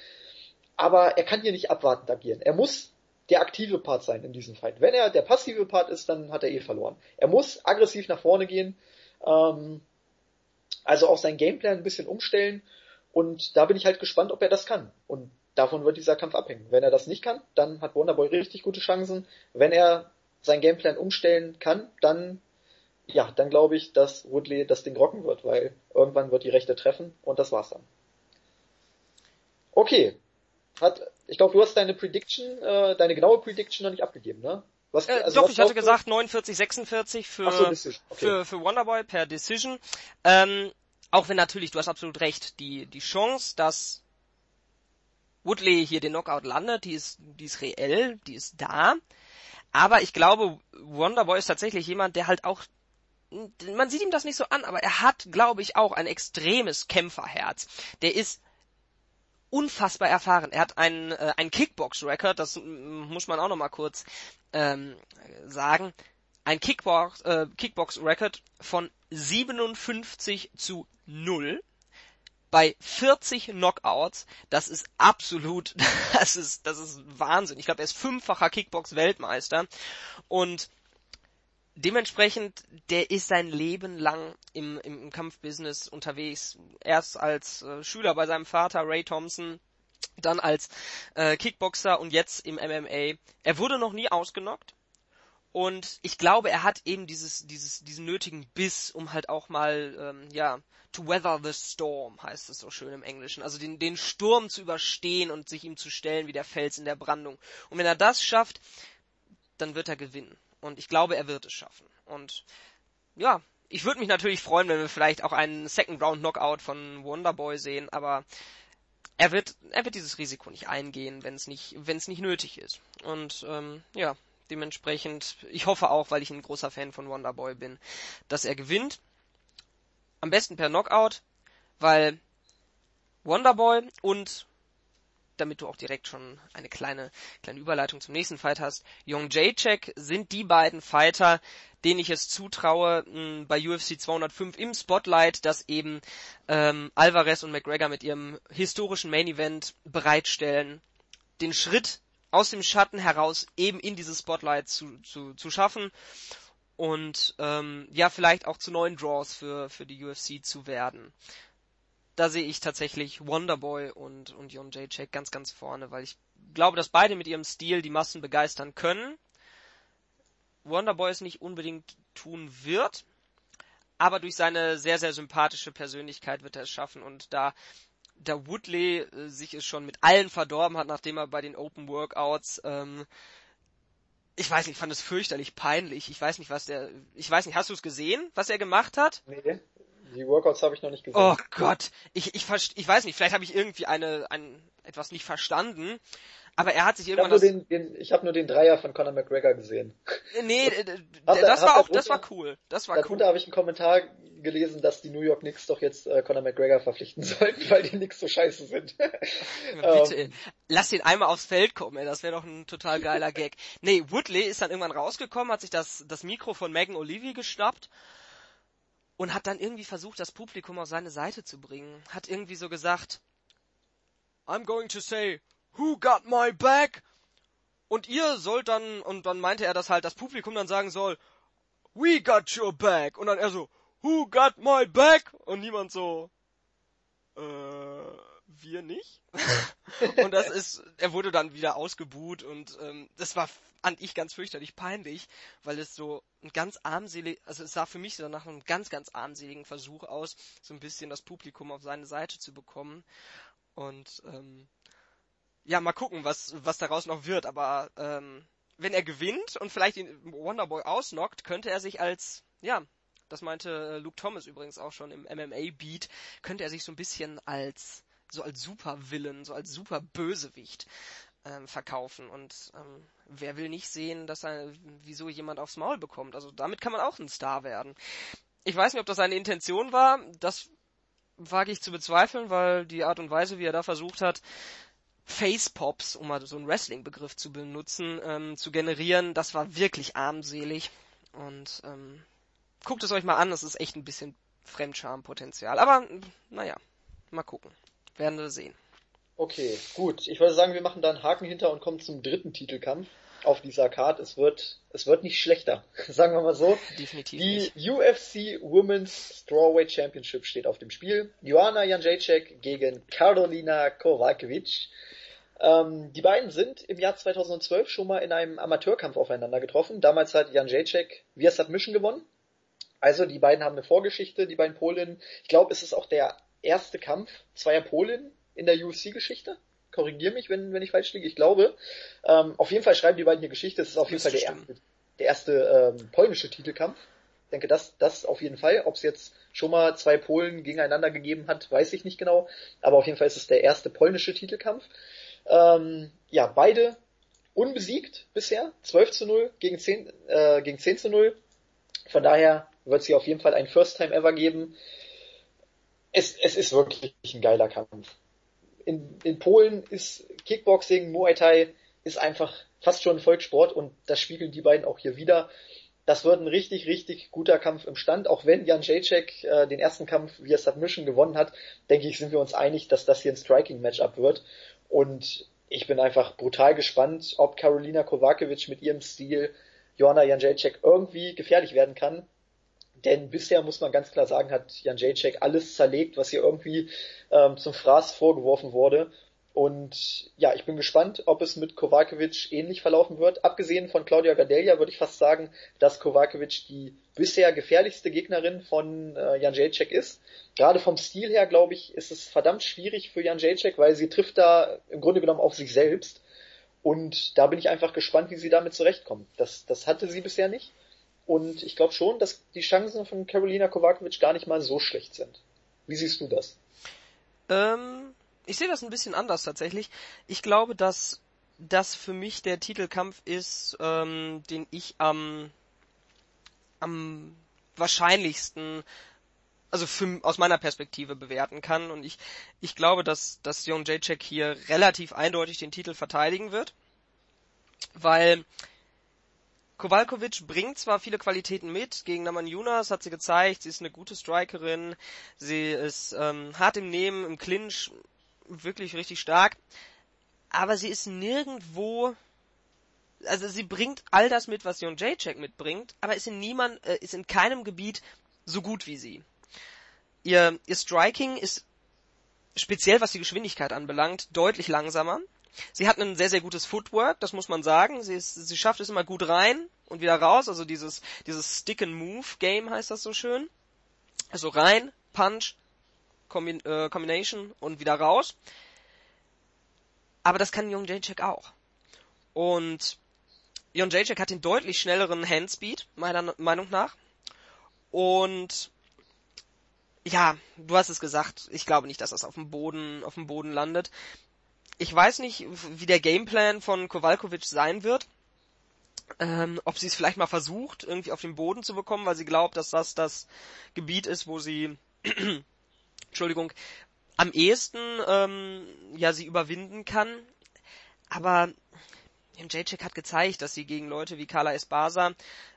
[0.76, 2.42] aber er kann hier nicht abwartend agieren.
[2.42, 2.92] Er muss
[3.30, 4.82] der aktive Part sein in diesem Fight.
[4.82, 6.96] Wenn er der passive Part ist, dann hat er eh verloren.
[7.18, 8.76] Er muss aggressiv nach vorne gehen,
[9.24, 9.82] ähm,
[10.84, 12.64] also auch sein Gameplan ein bisschen umstellen
[13.12, 14.92] und da bin ich halt gespannt, ob er das kann.
[15.08, 16.68] Und davon wird dieser Kampf abhängen.
[16.70, 19.26] Wenn er das nicht kann, dann hat Wonderboy richtig gute Chancen.
[19.54, 20.12] Wenn er
[20.42, 22.42] sein Gameplan umstellen kann, dann
[23.12, 26.76] ja, dann glaube ich, dass Woodley das Ding rocken wird, weil irgendwann wird die Rechte
[26.76, 27.82] treffen und das war's dann.
[29.72, 30.16] Okay.
[30.80, 34.64] Hat, ich glaube, du hast deine Prediction, äh, deine genaue Prediction noch nicht abgegeben, ne?
[34.92, 37.94] Was, äh, also doch, ich hatte gesagt 49, 46 für, so, okay.
[38.12, 39.78] für, für Wonderboy per Decision.
[40.24, 40.72] Ähm,
[41.12, 44.04] auch wenn natürlich, du hast absolut recht, die, die Chance, dass
[45.44, 48.96] Woodley hier den Knockout landet, die ist, die ist reell, die ist da.
[49.72, 52.64] Aber ich glaube, Wonderboy ist tatsächlich jemand, der halt auch,
[53.76, 56.88] man sieht ihm das nicht so an, aber er hat, glaube ich, auch ein extremes
[56.88, 57.68] Kämpferherz.
[58.02, 58.42] Der ist
[59.50, 60.52] unfassbar erfahren.
[60.52, 64.06] Er hat einen, äh, einen Kickbox-Record, das muss man auch noch mal kurz
[64.54, 64.96] ähm,
[65.48, 65.94] sagen.
[66.44, 71.62] Ein Kickbox, äh, Kickbox-Record von 57 zu 0
[72.52, 75.76] bei 40 Knockouts, das ist absolut,
[76.14, 77.60] das ist, das ist Wahnsinn.
[77.60, 79.68] Ich glaube, er ist fünffacher Kickbox-Weltmeister
[80.28, 80.70] und
[81.76, 86.58] dementsprechend, der ist sein Leben lang im, im Kampfbusiness unterwegs.
[86.82, 89.60] Erst als äh, Schüler bei seinem Vater Ray Thompson,
[90.18, 90.70] dann als
[91.16, 93.18] äh, Kickboxer und jetzt im MMA.
[93.44, 94.74] Er wurde noch nie ausgenockt.
[95.52, 99.96] Und ich glaube, er hat eben dieses, dieses, diesen nötigen Biss, um halt auch mal,
[100.00, 100.60] ähm, ja,
[100.92, 103.44] to weather the storm, heißt es so schön im Englischen.
[103.44, 106.86] Also den, den Sturm zu überstehen und sich ihm zu stellen wie der Fels in
[106.86, 107.38] der Brandung.
[107.70, 108.62] Und wenn er das schafft,
[109.58, 110.38] dann wird er gewinnen.
[110.62, 111.88] Und ich glaube, er wird es schaffen.
[112.06, 112.44] Und
[113.16, 117.04] ja, ich würde mich natürlich freuen, wenn wir vielleicht auch einen Second Round Knockout von
[117.04, 118.26] Wonderboy sehen, aber
[119.18, 122.58] er wird, er wird dieses Risiko nicht eingehen, wenn es nicht, wenn es nicht nötig
[122.58, 122.80] ist.
[123.04, 124.16] Und ähm, ja,
[124.50, 127.80] dementsprechend, ich hoffe auch, weil ich ein großer Fan von Wonderboy bin,
[128.28, 129.00] dass er gewinnt.
[130.22, 131.22] Am besten per Knockout,
[131.80, 132.20] weil
[133.24, 134.48] Wonderboy und
[135.40, 137.12] damit du auch direkt schon eine kleine,
[137.44, 138.84] kleine Überleitung zum nächsten Fight hast.
[139.08, 141.40] Young Jacek sind die beiden Fighter,
[141.84, 143.04] denen ich es zutraue,
[143.48, 146.02] bei UFC 205 im Spotlight, dass eben
[146.48, 150.82] ähm, Alvarez und McGregor mit ihrem historischen Main Event bereitstellen,
[151.42, 152.02] den Schritt
[152.32, 155.92] aus dem Schatten heraus eben in dieses Spotlight zu, zu, zu schaffen
[156.76, 161.14] und ähm, ja vielleicht auch zu neuen Draws für, für die UFC zu werden
[162.20, 166.18] da sehe ich tatsächlich Wonderboy und, und Jon Jacek ganz, ganz vorne, weil ich
[166.54, 169.18] glaube, dass beide mit ihrem Stil die Massen begeistern können.
[170.66, 173.06] Wonderboy es nicht unbedingt tun wird,
[173.98, 177.54] aber durch seine sehr, sehr sympathische Persönlichkeit wird er es schaffen und da
[178.20, 181.88] da Woodley äh, sich es schon mit allen verdorben hat, nachdem er bei den Open
[181.88, 183.06] Workouts ähm,
[184.40, 186.10] ich weiß nicht, ich fand es fürchterlich peinlich.
[186.10, 188.98] Ich weiß nicht, was der, ich weiß nicht, hast du es gesehen, was er gemacht
[188.98, 189.22] hat?
[189.26, 189.60] Nee.
[190.16, 191.22] Die Workouts habe ich noch nicht gesehen.
[191.22, 195.26] Oh Gott, ich, ich, ich weiß nicht, vielleicht habe ich irgendwie eine, ein, etwas nicht
[195.26, 196.00] verstanden,
[196.56, 197.32] aber er hat sich irgendwann...
[197.32, 199.94] Ich habe nur, den, den, hab nur den Dreier von Conor McGregor gesehen.
[200.38, 200.84] Äh, nee, äh,
[201.26, 202.58] das war auch, das war cool.
[202.70, 203.28] Das war darunter cool.
[203.28, 204.02] habe ich einen Kommentar
[204.42, 207.90] gelesen, dass die New York Knicks doch jetzt äh, Conor McGregor verpflichten sollten, weil die
[207.90, 208.98] Knicks so scheiße sind.
[208.98, 210.34] Bitte, ähm,
[210.68, 213.56] lass den einmal aufs Feld kommen, ey, das wäre doch ein total geiler Gag.
[213.82, 217.90] Nee, Woodley ist dann irgendwann rausgekommen, hat sich das, das Mikro von Megan O'Leary geschnappt
[219.18, 222.02] und hat dann irgendwie versucht, das Publikum auf seine Seite zu bringen.
[222.10, 223.20] Hat irgendwie so gesagt,
[224.48, 225.42] I'm going to say,
[225.78, 227.04] who got my back?
[227.88, 231.18] Und ihr sollt dann, und dann meinte er, dass halt das Publikum dann sagen soll,
[231.96, 233.18] we got your back.
[233.18, 233.70] Und dann er so,
[234.02, 235.34] who got my back?
[235.46, 236.30] Und niemand so,
[237.36, 237.42] äh,
[238.62, 239.22] wir nicht.
[240.18, 243.50] und das ist, er wurde dann wieder ausgebuht und ähm, das war
[243.82, 245.28] an ich ganz fürchterlich peinlich,
[245.64, 248.90] weil es so ein ganz armselig, also es sah für mich so nach einem ganz,
[248.90, 253.04] ganz armseligen Versuch aus, so ein bisschen das Publikum auf seine Seite zu bekommen.
[253.76, 254.68] Und ähm,
[255.70, 258.44] ja, mal gucken, was, was daraus noch wird, aber ähm,
[258.78, 262.82] wenn er gewinnt und vielleicht den Wonderboy ausnockt, könnte er sich als, ja,
[263.28, 266.10] das meinte Luke Thomas übrigens auch schon im MMA-Beat,
[266.42, 270.88] könnte er sich so ein bisschen als so als Supervillain, so als super Bösewicht
[271.46, 272.30] ähm, verkaufen.
[272.32, 274.74] Und ähm, wer will nicht sehen, dass er,
[275.04, 276.34] wieso jemand aufs Maul bekommt?
[276.34, 277.94] Also damit kann man auch ein Star werden.
[278.64, 280.20] Ich weiß nicht, ob das seine Intention war.
[280.40, 280.70] Das
[281.38, 284.42] wage ich zu bezweifeln, weil die Art und Weise, wie er da versucht hat,
[285.30, 290.90] Facepops, um mal so einen Wrestling-Begriff zu benutzen, ähm, zu generieren, das war wirklich armselig.
[291.34, 292.22] Und ähm,
[292.84, 294.36] guckt es euch mal an, das ist echt ein bisschen
[294.66, 295.80] Fremdscham-Potenzial.
[295.80, 296.06] Aber
[296.50, 296.76] naja,
[297.32, 297.72] mal gucken.
[298.18, 298.74] Werden wir sehen.
[299.38, 300.28] Okay, gut.
[300.28, 303.08] Ich würde sagen, wir machen da einen Haken hinter und kommen zum dritten Titelkampf
[303.44, 304.20] auf dieser Card.
[304.20, 306.78] Es wird, es wird nicht schlechter, sagen wir mal so.
[306.98, 307.90] Definitiv Die nicht.
[307.90, 311.32] UFC Women's Strawweight Championship steht auf dem Spiel.
[311.42, 314.90] Joanna Janjacek gegen Karolina Kovacevic.
[315.62, 320.02] Ähm, die beiden sind im Jahr 2012 schon mal in einem Amateurkampf aufeinander getroffen.
[320.02, 322.24] Damals hat Janjacek via Submission gewonnen.
[323.02, 325.22] Also die beiden haben eine Vorgeschichte, die beiden Polinnen.
[325.44, 329.58] Ich glaube, es ist auch der erste Kampf zweier Polinnen in der UFC-Geschichte.
[329.92, 331.28] Korrigier mich, wenn, wenn ich falsch liege.
[331.28, 331.76] Ich glaube.
[332.24, 333.82] Ähm, auf jeden Fall schreiben die beiden hier Geschichte.
[333.82, 334.76] Es ist auf jeden Fall der erste,
[335.18, 336.98] der erste ähm, polnische Titelkampf.
[337.46, 338.84] Ich denke, das, das auf jeden Fall.
[338.86, 342.48] Ob es jetzt schon mal zwei Polen gegeneinander gegeben hat, weiß ich nicht genau.
[342.82, 344.84] Aber auf jeden Fall ist es der erste polnische Titelkampf.
[345.46, 346.98] Ähm, ja, beide
[347.54, 348.72] unbesiegt bisher.
[348.84, 351.36] 12 zu 0 gegen 10, äh, gegen 10 zu 0.
[352.08, 354.76] Von daher wird es hier auf jeden Fall ein First Time Ever geben.
[356.12, 358.16] Es, es ist wirklich ein geiler Kampf
[358.90, 361.70] in, in Polen ist Kickboxing, Muay Thai
[362.04, 365.50] ist einfach fast schon ein Volkssport und das spiegeln die beiden auch hier wieder.
[366.08, 368.28] Das wird ein richtig, richtig guter Kampf im Stand.
[368.28, 371.54] Auch wenn Jan Jacek äh, den ersten Kampf via Submission gewonnen hat,
[371.92, 374.44] denke ich, sind wir uns einig, dass das hier ein Striking-Matchup wird.
[374.90, 379.54] Und ich bin einfach brutal gespannt, ob Karolina Kovacevic mit ihrem Stil
[379.98, 382.26] Joanna Janjacek irgendwie gefährlich werden kann.
[383.06, 386.90] Denn bisher muss man ganz klar sagen, hat Jan Jacek alles zerlegt, was hier irgendwie
[387.32, 389.12] ähm, zum Fraß vorgeworfen wurde.
[389.54, 393.44] Und ja, ich bin gespannt, ob es mit Kovacevic ähnlich verlaufen wird.
[393.44, 395.50] Abgesehen von Claudia Gadelia würde ich fast sagen,
[395.80, 400.22] dass Kovacevic die bisher gefährlichste Gegnerin von äh, Jan Jacek ist.
[400.56, 404.08] Gerade vom Stil her, glaube ich, ist es verdammt schwierig für Jan Jacek, weil sie
[404.08, 406.22] trifft da im Grunde genommen auf sich selbst.
[406.84, 409.28] Und da bin ich einfach gespannt, wie sie damit zurechtkommt.
[409.36, 410.72] Das, das hatte sie bisher nicht.
[411.26, 415.16] Und ich glaube schon, dass die Chancen von Karolina Kovacevic gar nicht mal so schlecht
[415.16, 415.42] sind.
[415.86, 416.58] Wie siehst du das?
[417.50, 418.14] Ähm,
[418.50, 419.90] ich sehe das ein bisschen anders tatsächlich.
[420.28, 421.22] Ich glaube, dass
[421.60, 425.52] das für mich der Titelkampf ist, ähm, den ich am,
[426.80, 427.36] am
[427.76, 428.84] wahrscheinlichsten
[429.72, 431.92] also für, aus meiner Perspektive bewerten kann.
[431.92, 432.18] Und ich,
[432.60, 436.74] ich glaube, dass, dass Jon Jacek hier relativ eindeutig den Titel verteidigen wird.
[437.94, 438.46] Weil
[439.78, 443.92] Kowalkovic bringt zwar viele Qualitäten mit, gegen Naman Yunas hat sie gezeigt, sie ist eine
[443.92, 444.96] gute Strikerin,
[445.38, 447.92] sie ist ähm, hart im Nehmen, im Clinch,
[448.50, 449.58] wirklich richtig stark,
[450.50, 452.16] aber sie ist nirgendwo,
[453.26, 456.98] also sie bringt all das mit, was Jon Jacek mitbringt, aber ist in niemand, äh,
[456.98, 458.02] ist in keinem Gebiet
[458.46, 459.24] so gut wie sie.
[460.24, 461.66] Ihr, ihr Striking ist
[462.56, 465.20] speziell was die Geschwindigkeit anbelangt, deutlich langsamer.
[465.74, 468.04] Sie hat ein sehr, sehr gutes Footwork, das muss man sagen.
[468.04, 470.48] Sie, ist, sie schafft es immer gut rein und wieder raus.
[470.48, 473.50] Also dieses, dieses Stick-and-Move-Game heißt das so schön.
[474.30, 475.56] Also rein, Punch,
[476.30, 478.36] Kombi äh, Combination und wieder raus.
[480.24, 481.52] Aber das kann Young Jacek auch.
[482.34, 482.98] Und
[483.76, 486.96] Young Jacek hat den deutlich schnelleren Handspeed, meiner Meinung nach.
[487.92, 488.72] Und
[490.06, 493.28] ja, du hast es gesagt, ich glaube nicht, dass das auf dem Boden, auf dem
[493.28, 493.92] Boden landet
[494.80, 495.46] ich weiß nicht,
[495.78, 498.08] wie der Gameplan von Kowalkovic sein wird.
[499.20, 502.26] Ähm, ob sie es vielleicht mal versucht, irgendwie auf den Boden zu bekommen, weil sie
[502.26, 503.28] glaubt, dass das das
[503.74, 504.78] Gebiet ist, wo sie,
[506.10, 506.52] Entschuldigung,
[507.18, 510.08] am ehesten ähm, ja sie überwinden kann.
[511.10, 511.52] Aber
[512.38, 515.14] Jacek hat gezeigt, dass sie gegen Leute wie Carla Esparza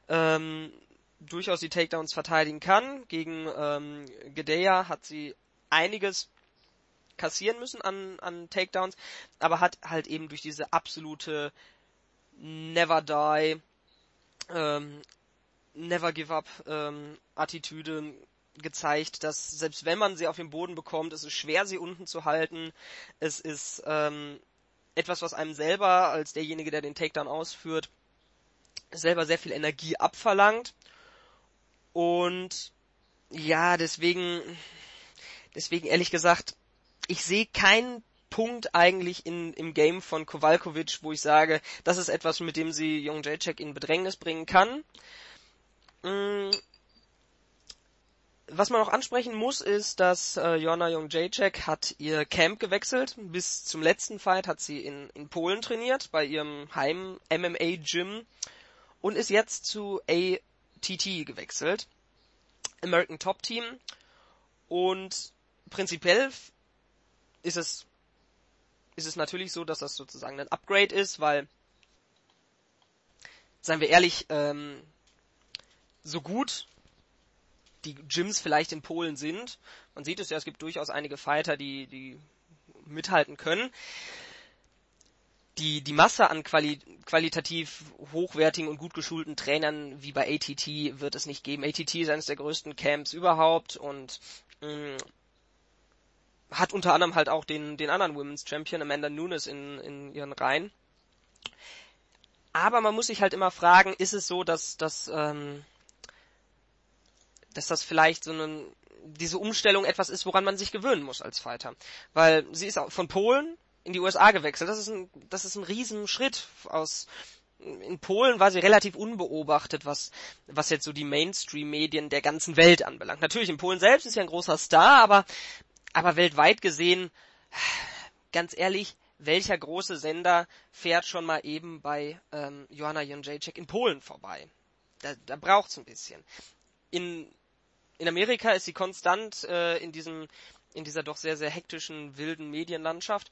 [0.08, 0.72] ähm,
[1.20, 3.06] durchaus die Takedowns verteidigen kann.
[3.08, 5.34] Gegen ähm, Gedeya hat sie
[5.70, 6.28] einiges
[7.16, 8.96] kassieren müssen an, an Takedowns,
[9.38, 11.52] aber hat halt eben durch diese absolute
[12.38, 13.60] Never Die,
[14.48, 15.02] ähm,
[15.74, 18.12] Never Give Up ähm, Attitüde
[18.62, 22.06] gezeigt, dass selbst wenn man sie auf den Boden bekommt, es ist schwer, sie unten
[22.06, 22.72] zu halten.
[23.20, 24.38] Es ist ähm,
[24.94, 27.90] etwas, was einem selber als derjenige, der den Takedown ausführt,
[28.90, 30.74] selber sehr viel Energie abverlangt.
[31.92, 32.72] Und
[33.30, 34.40] ja, deswegen,
[35.54, 36.54] deswegen ehrlich gesagt,
[37.08, 42.08] ich sehe keinen Punkt eigentlich in, im Game von Kowalkovic, wo ich sage, das ist
[42.08, 44.84] etwas, mit dem sie Jung Jacek in Bedrängnis bringen kann.
[48.54, 53.14] Was man noch ansprechen muss, ist, dass äh, Joanna Jędrzejczyk hat ihr Camp gewechselt.
[53.16, 58.26] Bis zum letzten Fight hat sie in, in Polen trainiert, bei ihrem Heim-MMA-Gym
[59.00, 61.86] und ist jetzt zu ATT gewechselt,
[62.82, 63.64] American Top Team.
[64.68, 65.32] Und
[65.70, 66.30] prinzipiell
[67.42, 67.86] ist es,
[68.96, 71.48] ist es natürlich so, dass das sozusagen ein Upgrade ist, weil,
[73.62, 74.82] seien wir ehrlich, ähm,
[76.04, 76.66] so gut
[77.84, 79.58] die Gyms vielleicht in Polen sind.
[79.94, 82.18] Man sieht es ja, es gibt durchaus einige Fighter, die, die
[82.86, 83.70] mithalten können.
[85.58, 90.66] Die, die Masse an quali qualitativ hochwertigen und gut geschulten Trainern wie bei ATT
[91.00, 91.62] wird es nicht geben.
[91.64, 94.18] ATT ist eines der größten Camps überhaupt und
[94.62, 94.96] mh, mm,
[96.50, 100.32] hat unter anderem halt auch den, den anderen Women's Champion Amanda Nunes in, in ihren
[100.32, 100.70] Reihen.
[102.52, 105.64] Aber man muss sich halt immer fragen, ist es so, dass, dass ähm,
[107.52, 108.64] dass das vielleicht so eine,
[109.04, 111.74] diese Umstellung etwas ist, woran man sich gewöhnen muss als Fighter.
[112.12, 114.70] Weil sie ist von Polen in die USA gewechselt.
[114.70, 117.06] Das ist ein, das ist ein Riesenschritt aus,
[117.58, 120.10] in Polen war sie relativ unbeobachtet, was,
[120.46, 123.20] was jetzt so die Mainstream-Medien der ganzen Welt anbelangt.
[123.20, 125.24] Natürlich, in Polen selbst ist ja ein großer Star, aber,
[125.92, 127.10] aber weltweit gesehen,
[128.32, 134.00] ganz ehrlich, welcher große Sender fährt schon mal eben bei ähm, Joanna Jędrzejczyk in Polen
[134.02, 134.48] vorbei?
[135.00, 136.24] Da, da braucht's ein bisschen.
[136.90, 137.32] In
[137.98, 140.28] in Amerika ist sie konstant äh, in diesem
[140.74, 143.30] in dieser doch sehr sehr hektischen wilden Medienlandschaft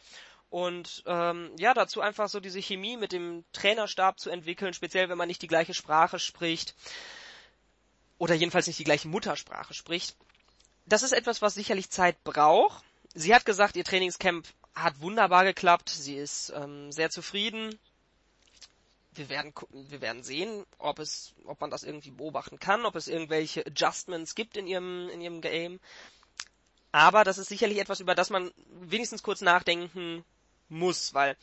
[0.51, 5.19] und ähm, ja dazu einfach so diese Chemie mit dem Trainerstab zu entwickeln, speziell wenn
[5.19, 6.75] man nicht die gleiche Sprache spricht
[8.19, 10.17] oder jedenfalls nicht die gleiche Muttersprache spricht.
[10.87, 12.85] Das ist etwas, was sicherlich Zeit braucht.
[13.15, 15.89] Sie hat gesagt, ihr Trainingscamp hat wunderbar geklappt.
[15.89, 17.79] Sie ist ähm, sehr zufrieden
[19.21, 23.07] wir werden wir werden sehen, ob es, ob man das irgendwie beobachten kann, ob es
[23.07, 25.79] irgendwelche Adjustments gibt in ihrem in ihrem Game.
[26.91, 30.25] Aber das ist sicherlich etwas, über das man wenigstens kurz nachdenken
[30.69, 31.37] muss, weil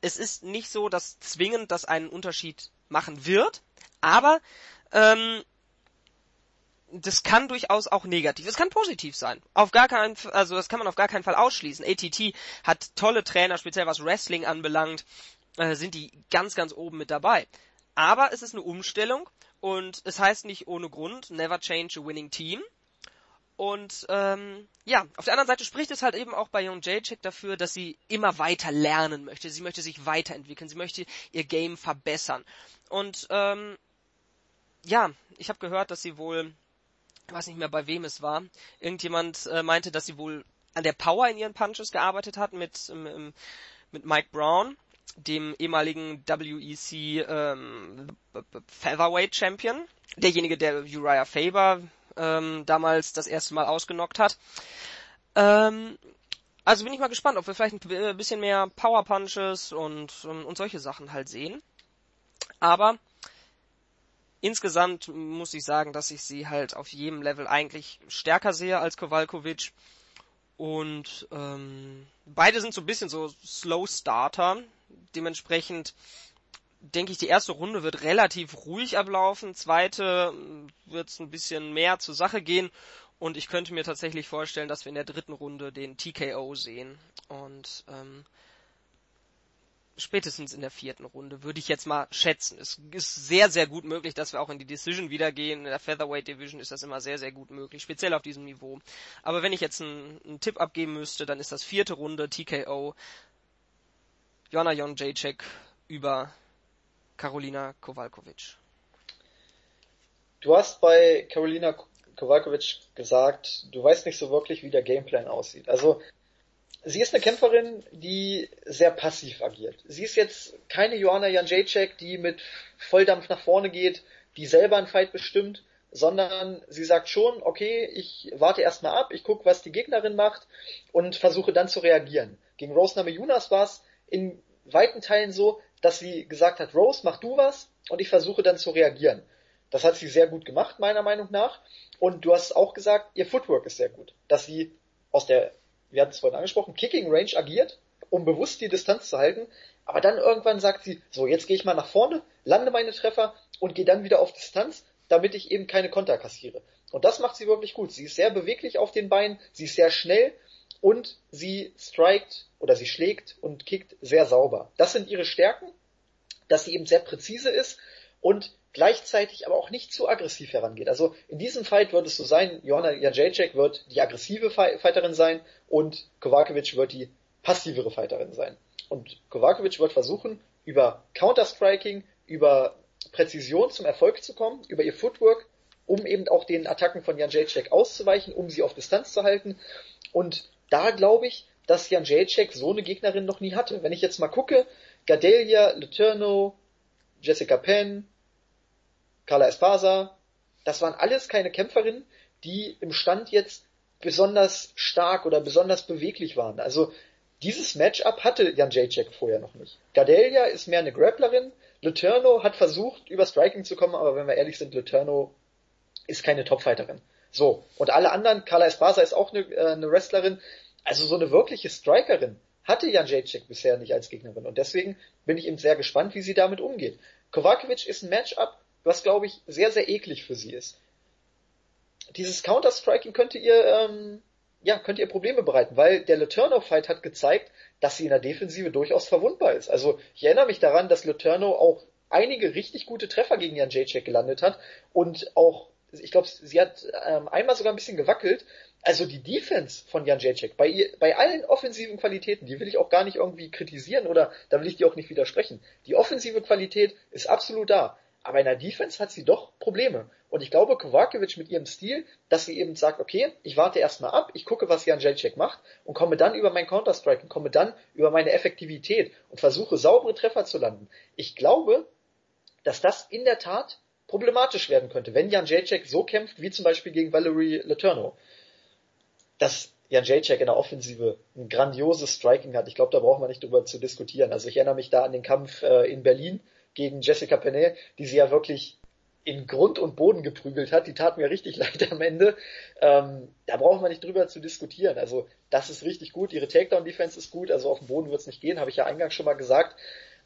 [0.00, 3.62] es ist nicht so, dass zwingend das einen Unterschied machen wird,
[4.00, 4.40] aber
[4.92, 5.44] ähm,
[6.92, 8.48] das kann durchaus auch negativ.
[8.48, 9.40] Es kann positiv sein.
[9.54, 11.84] Auf gar keinen, also das kann man auf gar keinen Fall ausschließen.
[11.84, 12.34] ATT
[12.64, 15.04] hat tolle Trainer, speziell was Wrestling anbelangt
[15.56, 17.46] äh, sind die ganz, ganz oben mit dabei.
[17.94, 19.28] Aber es ist eine Umstellung
[19.60, 22.62] und es heißt nicht ohne Grund, never change a winning team.
[23.56, 27.20] Und ähm, ja, auf der anderen Seite spricht es halt eben auch bei Young Jacek
[27.20, 29.50] dafür, dass sie immer weiter lernen möchte.
[29.50, 32.42] Sie möchte sich weiterentwickeln, sie möchte ihr Game verbessern.
[32.88, 33.76] Und ähm,
[34.86, 36.54] ja, ich habe gehört, dass sie wohl,
[37.26, 38.42] ich weiß nicht mehr bei wem es war,
[38.78, 42.88] irgendjemand äh, meinte, dass sie wohl an der Power in ihren Punches gearbeitet hat mit,
[42.88, 43.34] ähm,
[43.90, 44.78] mit Mike Brown
[45.16, 48.08] dem ehemaligen WEC ähm,
[48.68, 51.80] Featherweight Champion, derjenige, der Uriah Faber
[52.16, 54.38] ähm, damals das erste Mal ausgenockt hat.
[55.34, 55.98] Ähm,
[56.64, 60.44] also bin ich mal gespannt, ob wir vielleicht ein bisschen mehr Power Punches und, und,
[60.44, 61.62] und solche Sachen halt sehen.
[62.60, 62.98] Aber
[64.40, 68.96] insgesamt muss ich sagen, dass ich sie halt auf jedem Level eigentlich stärker sehe als
[68.96, 69.72] Kowalkovic.
[70.60, 74.62] Und ähm, beide sind so ein bisschen so Slow Starter.
[75.14, 75.94] Dementsprechend
[76.80, 79.54] denke ich, die erste Runde wird relativ ruhig ablaufen.
[79.54, 82.70] Zweite äh, wird es ein bisschen mehr zur Sache gehen.
[83.18, 86.98] Und ich könnte mir tatsächlich vorstellen, dass wir in der dritten Runde den TKO sehen.
[87.28, 88.26] Und ähm,
[90.00, 92.58] spätestens in der vierten Runde, würde ich jetzt mal schätzen.
[92.58, 95.60] Es ist sehr, sehr gut möglich, dass wir auch in die Decision wieder gehen.
[95.60, 98.80] In der Featherweight Division ist das immer sehr, sehr gut möglich, speziell auf diesem Niveau.
[99.22, 102.94] Aber wenn ich jetzt einen, einen Tipp abgeben müsste, dann ist das vierte Runde TKO
[104.50, 105.44] Jona Jędrzejczyk
[105.86, 106.34] über
[107.16, 108.56] Karolina Kowalkovic.
[110.40, 111.76] Du hast bei Karolina
[112.16, 115.68] Kowalkovic gesagt, du weißt nicht so wirklich, wie der Gameplan aussieht.
[115.68, 116.00] Also
[116.84, 119.76] sie ist eine Kämpferin, die sehr passiv agiert.
[119.86, 122.40] Sie ist jetzt keine Joanna Janjacek, die mit
[122.78, 124.02] Volldampf nach vorne geht,
[124.36, 129.24] die selber einen Fight bestimmt, sondern sie sagt schon, okay, ich warte erstmal ab, ich
[129.24, 130.46] gucke, was die Gegnerin macht
[130.92, 132.38] und versuche dann zu reagieren.
[132.56, 137.18] Gegen Rose Namajunas war es in weiten Teilen so, dass sie gesagt hat, Rose, mach
[137.18, 139.22] du was und ich versuche dann zu reagieren.
[139.70, 141.60] Das hat sie sehr gut gemacht, meiner Meinung nach.
[141.98, 144.14] Und du hast auch gesagt, ihr Footwork ist sehr gut.
[144.28, 144.72] Dass sie
[145.12, 145.52] aus der
[145.90, 147.78] wir hatten es vorhin angesprochen, Kicking Range agiert,
[148.10, 149.46] um bewusst die Distanz zu halten,
[149.84, 153.34] aber dann irgendwann sagt sie, so, jetzt gehe ich mal nach vorne, lande meine Treffer
[153.58, 156.62] und gehe dann wieder auf Distanz, damit ich eben keine Konter kassiere.
[156.92, 157.92] Und das macht sie wirklich gut.
[157.92, 160.32] Sie ist sehr beweglich auf den Beinen, sie ist sehr schnell
[160.80, 164.70] und sie strikt oder sie schlägt und kickt sehr sauber.
[164.76, 165.70] Das sind ihre Stärken,
[166.48, 167.78] dass sie eben sehr präzise ist
[168.20, 170.88] und gleichzeitig aber auch nicht zu aggressiv herangeht.
[170.88, 175.40] Also in diesem Fight wird es so sein, Johanna Jacek wird die aggressive Fighterin sein
[175.68, 177.10] und Kovacevic wird die
[177.42, 178.56] passivere Fighterin sein.
[178.88, 182.76] Und Kovacevic wird versuchen, über Counter-Striking, über
[183.12, 185.46] Präzision zum Erfolg zu kommen, über ihr Footwork,
[185.86, 187.30] um eben auch den Attacken von Jan
[187.70, 189.58] auszuweichen, um sie auf Distanz zu halten.
[190.12, 193.82] Und da glaube ich, dass Jan so eine Gegnerin noch nie hatte.
[193.82, 194.66] Wenn ich jetzt mal gucke,
[195.06, 196.56] Gadelia, Leturno,
[197.20, 198.08] Jessica Penn,
[199.30, 200.18] Carla Espasa,
[200.64, 202.04] das waren alles keine Kämpferinnen,
[202.42, 203.64] die im Stand jetzt
[204.00, 206.58] besonders stark oder besonders beweglich waren.
[206.58, 206.92] Also
[207.40, 209.78] dieses Matchup hatte Jan Jacek vorher noch nicht.
[209.94, 214.34] Gadelia ist mehr eine Grapplerin, Leturno hat versucht, über Striking zu kommen, aber wenn wir
[214.34, 215.32] ehrlich sind, Leturno
[216.08, 217.00] ist keine Topfighterin.
[217.30, 220.40] So, und alle anderen, Carla Espasa ist auch eine, äh, eine Wrestlerin,
[220.82, 225.38] also so eine wirkliche Strikerin hatte Jan Jacek bisher nicht als Gegnerin und deswegen bin
[225.38, 226.98] ich eben sehr gespannt, wie sie damit umgeht.
[227.30, 230.78] Kovacevic ist ein Matchup, was glaube ich sehr, sehr eklig für sie ist.
[232.16, 234.22] Dieses Counter-Striking könnte ihr, ähm,
[234.62, 237.50] ja, könnte ihr Probleme bereiten, weil der Leturno-Fight hat gezeigt,
[237.80, 239.70] dass sie in der Defensive durchaus verwundbar ist.
[239.70, 244.04] Also ich erinnere mich daran, dass Leturno auch einige richtig gute Treffer gegen Jan Jacek
[244.04, 244.58] gelandet hat
[244.92, 248.44] und auch, ich glaube, sie hat ähm, einmal sogar ein bisschen gewackelt.
[248.82, 252.78] Also die Defense von Jan Jacek, bei, ihr, bei allen offensiven Qualitäten, die will ich
[252.78, 255.60] auch gar nicht irgendwie kritisieren oder da will ich dir auch nicht widersprechen.
[255.86, 257.98] Die offensive Qualität ist absolut da.
[258.22, 260.10] Aber in der Defense hat sie doch Probleme.
[260.28, 264.12] Und ich glaube, Kovacevic mit ihrem Stil, dass sie eben sagt, okay, ich warte erstmal
[264.12, 267.50] ab, ich gucke, was Jan Jacek macht und komme dann über mein Counter-Strike und komme
[267.50, 270.88] dann über meine Effektivität und versuche saubere Treffer zu landen.
[271.16, 271.86] Ich glaube,
[272.62, 276.64] dass das in der Tat problematisch werden könnte, wenn Jan Jacek so kämpft, wie zum
[276.64, 278.16] Beispiel gegen Valerie Letourneau.
[279.38, 283.28] Dass Jan Jacek in der Offensive ein grandioses Striking hat, ich glaube, da brauchen wir
[283.28, 284.32] nicht drüber zu diskutieren.
[284.32, 286.40] Also ich erinnere mich da an den Kampf äh, in Berlin,
[286.74, 288.78] gegen Jessica Penney, die sie ja wirklich
[289.24, 290.86] in Grund und Boden geprügelt hat.
[290.86, 292.36] Die tat mir richtig leid am Ende.
[292.80, 294.98] Ähm, da brauchen wir nicht drüber zu diskutieren.
[294.98, 296.32] Also das ist richtig gut.
[296.32, 297.50] Ihre Takedown-Defense ist gut.
[297.50, 299.76] Also auf dem Boden wird es nicht gehen, habe ich ja eingangs schon mal gesagt.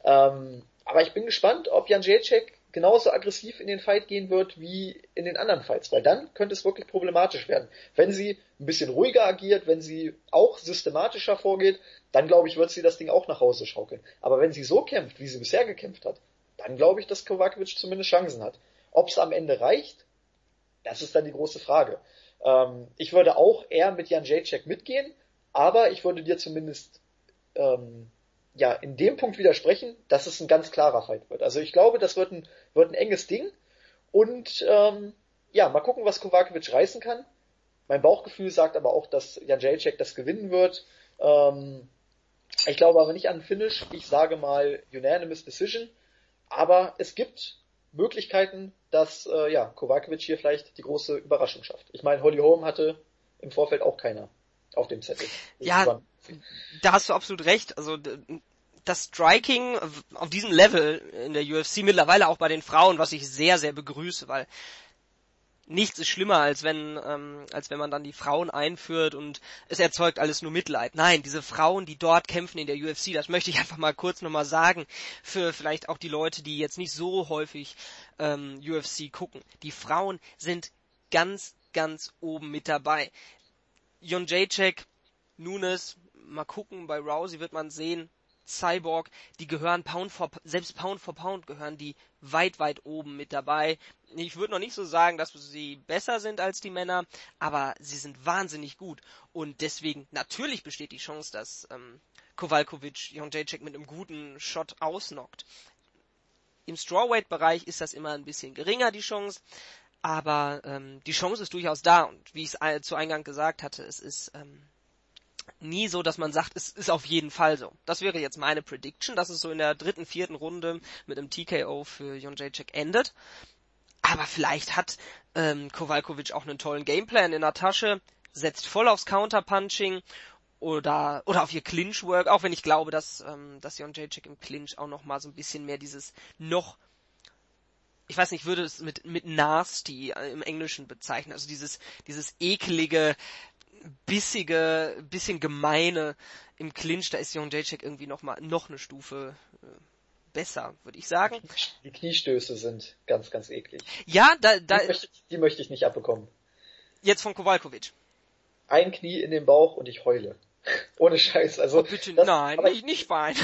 [0.03, 4.59] Ähm, aber ich bin gespannt, ob Jan Jacek genauso aggressiv in den Fight gehen wird
[4.59, 7.69] wie in den anderen Fights, weil dann könnte es wirklich problematisch werden.
[7.95, 11.79] Wenn sie ein bisschen ruhiger agiert, wenn sie auch systematischer vorgeht,
[12.11, 14.01] dann glaube ich, wird sie das Ding auch nach Hause schaukeln.
[14.21, 16.19] Aber wenn sie so kämpft, wie sie bisher gekämpft hat,
[16.65, 18.59] dann glaube ich, dass Kovacevic zumindest Chancen hat.
[18.91, 20.05] Ob es am Ende reicht,
[20.83, 21.99] das ist dann die große Frage.
[22.43, 25.13] Ähm, ich würde auch eher mit Jan Jacek mitgehen,
[25.53, 27.01] aber ich würde dir zumindest
[27.53, 28.09] ähm,
[28.55, 31.43] ja in dem Punkt widersprechen, dass es ein ganz klarer Fight wird.
[31.43, 33.51] Also ich glaube, das wird ein, wird ein enges Ding
[34.11, 35.13] und ähm,
[35.51, 37.25] ja, mal gucken, was Kovacevic reißen kann.
[37.87, 40.83] Mein Bauchgefühl sagt aber auch, dass Jan Jacek das gewinnen wird.
[41.19, 41.87] Ähm,
[42.65, 43.85] ich glaube aber nicht an Finish.
[43.91, 45.89] Ich sage mal Unanimous Decision.
[46.49, 47.57] Aber es gibt
[47.91, 51.87] Möglichkeiten, dass äh, ja, Kovacevic hier vielleicht die große Überraschung schafft.
[51.91, 52.99] Ich meine, Holly Holm hatte
[53.39, 54.29] im Vorfeld auch keiner
[54.75, 55.27] auf dem Zettel.
[55.59, 56.01] Ja,
[56.81, 57.77] da hast du absolut recht.
[57.77, 57.97] Also
[58.83, 59.77] das Striking
[60.13, 63.73] auf diesem Level in der UFC mittlerweile auch bei den Frauen, was ich sehr, sehr
[63.73, 64.47] begrüße, weil
[65.67, 69.79] nichts ist schlimmer, als wenn, ähm, als wenn man dann die Frauen einführt und es
[69.79, 70.95] erzeugt alles nur Mitleid.
[70.95, 74.21] Nein, diese Frauen, die dort kämpfen in der UFC, das möchte ich einfach mal kurz
[74.21, 74.85] nochmal sagen,
[75.23, 77.75] für vielleicht auch die Leute, die jetzt nicht so häufig
[78.19, 79.41] ähm, UFC gucken.
[79.63, 80.71] Die Frauen sind
[81.11, 83.11] ganz, ganz oben mit dabei.
[84.01, 84.85] Jon Jacek,
[85.37, 88.09] Nunes, mal gucken, bei Rousey wird man sehen,
[88.47, 89.09] Cyborg,
[89.39, 93.79] die gehören Pound for, selbst Pound for Pound gehören die weit, weit oben mit dabei.
[94.17, 97.05] Ich würde noch nicht so sagen, dass sie besser sind als die Männer,
[97.39, 99.01] aber sie sind wahnsinnig gut.
[99.33, 101.99] Und deswegen, natürlich besteht die Chance, dass ähm,
[102.35, 105.45] Kowalkovic Jon Jacek mit einem guten Shot ausnockt.
[106.65, 109.41] Im Strawweight-Bereich ist das immer ein bisschen geringer, die Chance.
[110.01, 112.03] Aber ähm, die Chance ist durchaus da.
[112.03, 114.61] Und wie ich es zu Eingang gesagt hatte, es ist ähm,
[115.59, 117.71] nie so, dass man sagt, es ist auf jeden Fall so.
[117.85, 121.29] Das wäre jetzt meine Prediction, dass es so in der dritten, vierten Runde mit einem
[121.29, 123.13] TKO für Jon Jacek endet.
[124.11, 124.97] Aber vielleicht hat
[125.33, 128.01] ähm, Kowalkovic auch einen tollen Gameplan in der Tasche,
[128.33, 130.01] setzt voll aufs Counterpunching
[130.59, 134.39] oder oder auf ihr Clinchwork, auch wenn ich glaube, dass ähm, dass Jon Jacek im
[134.39, 136.77] Clinch auch noch mal so ein bisschen mehr dieses noch
[138.07, 142.35] ich weiß nicht, würde es mit mit nasty äh, im Englischen bezeichnen, also dieses dieses
[142.39, 143.15] eklige
[144.05, 146.15] bissige, bisschen gemeine
[146.57, 149.67] im Clinch, da ist Jon Jacek irgendwie noch mal noch eine Stufe äh,
[150.35, 151.41] besser, würde ich sagen.
[151.83, 153.81] Die Kniestöße sind ganz, ganz eklig.
[154.05, 156.27] Ja, da, da die, möchte, die möchte ich nicht abbekommen.
[157.01, 157.93] Jetzt von Kowalkovic.
[158.67, 160.35] Ein Knie in den Bauch und ich heule.
[160.99, 161.59] Ohne Scheiß.
[161.59, 163.39] Also, oh, bitte, das, nein, aber nicht, nicht weinen.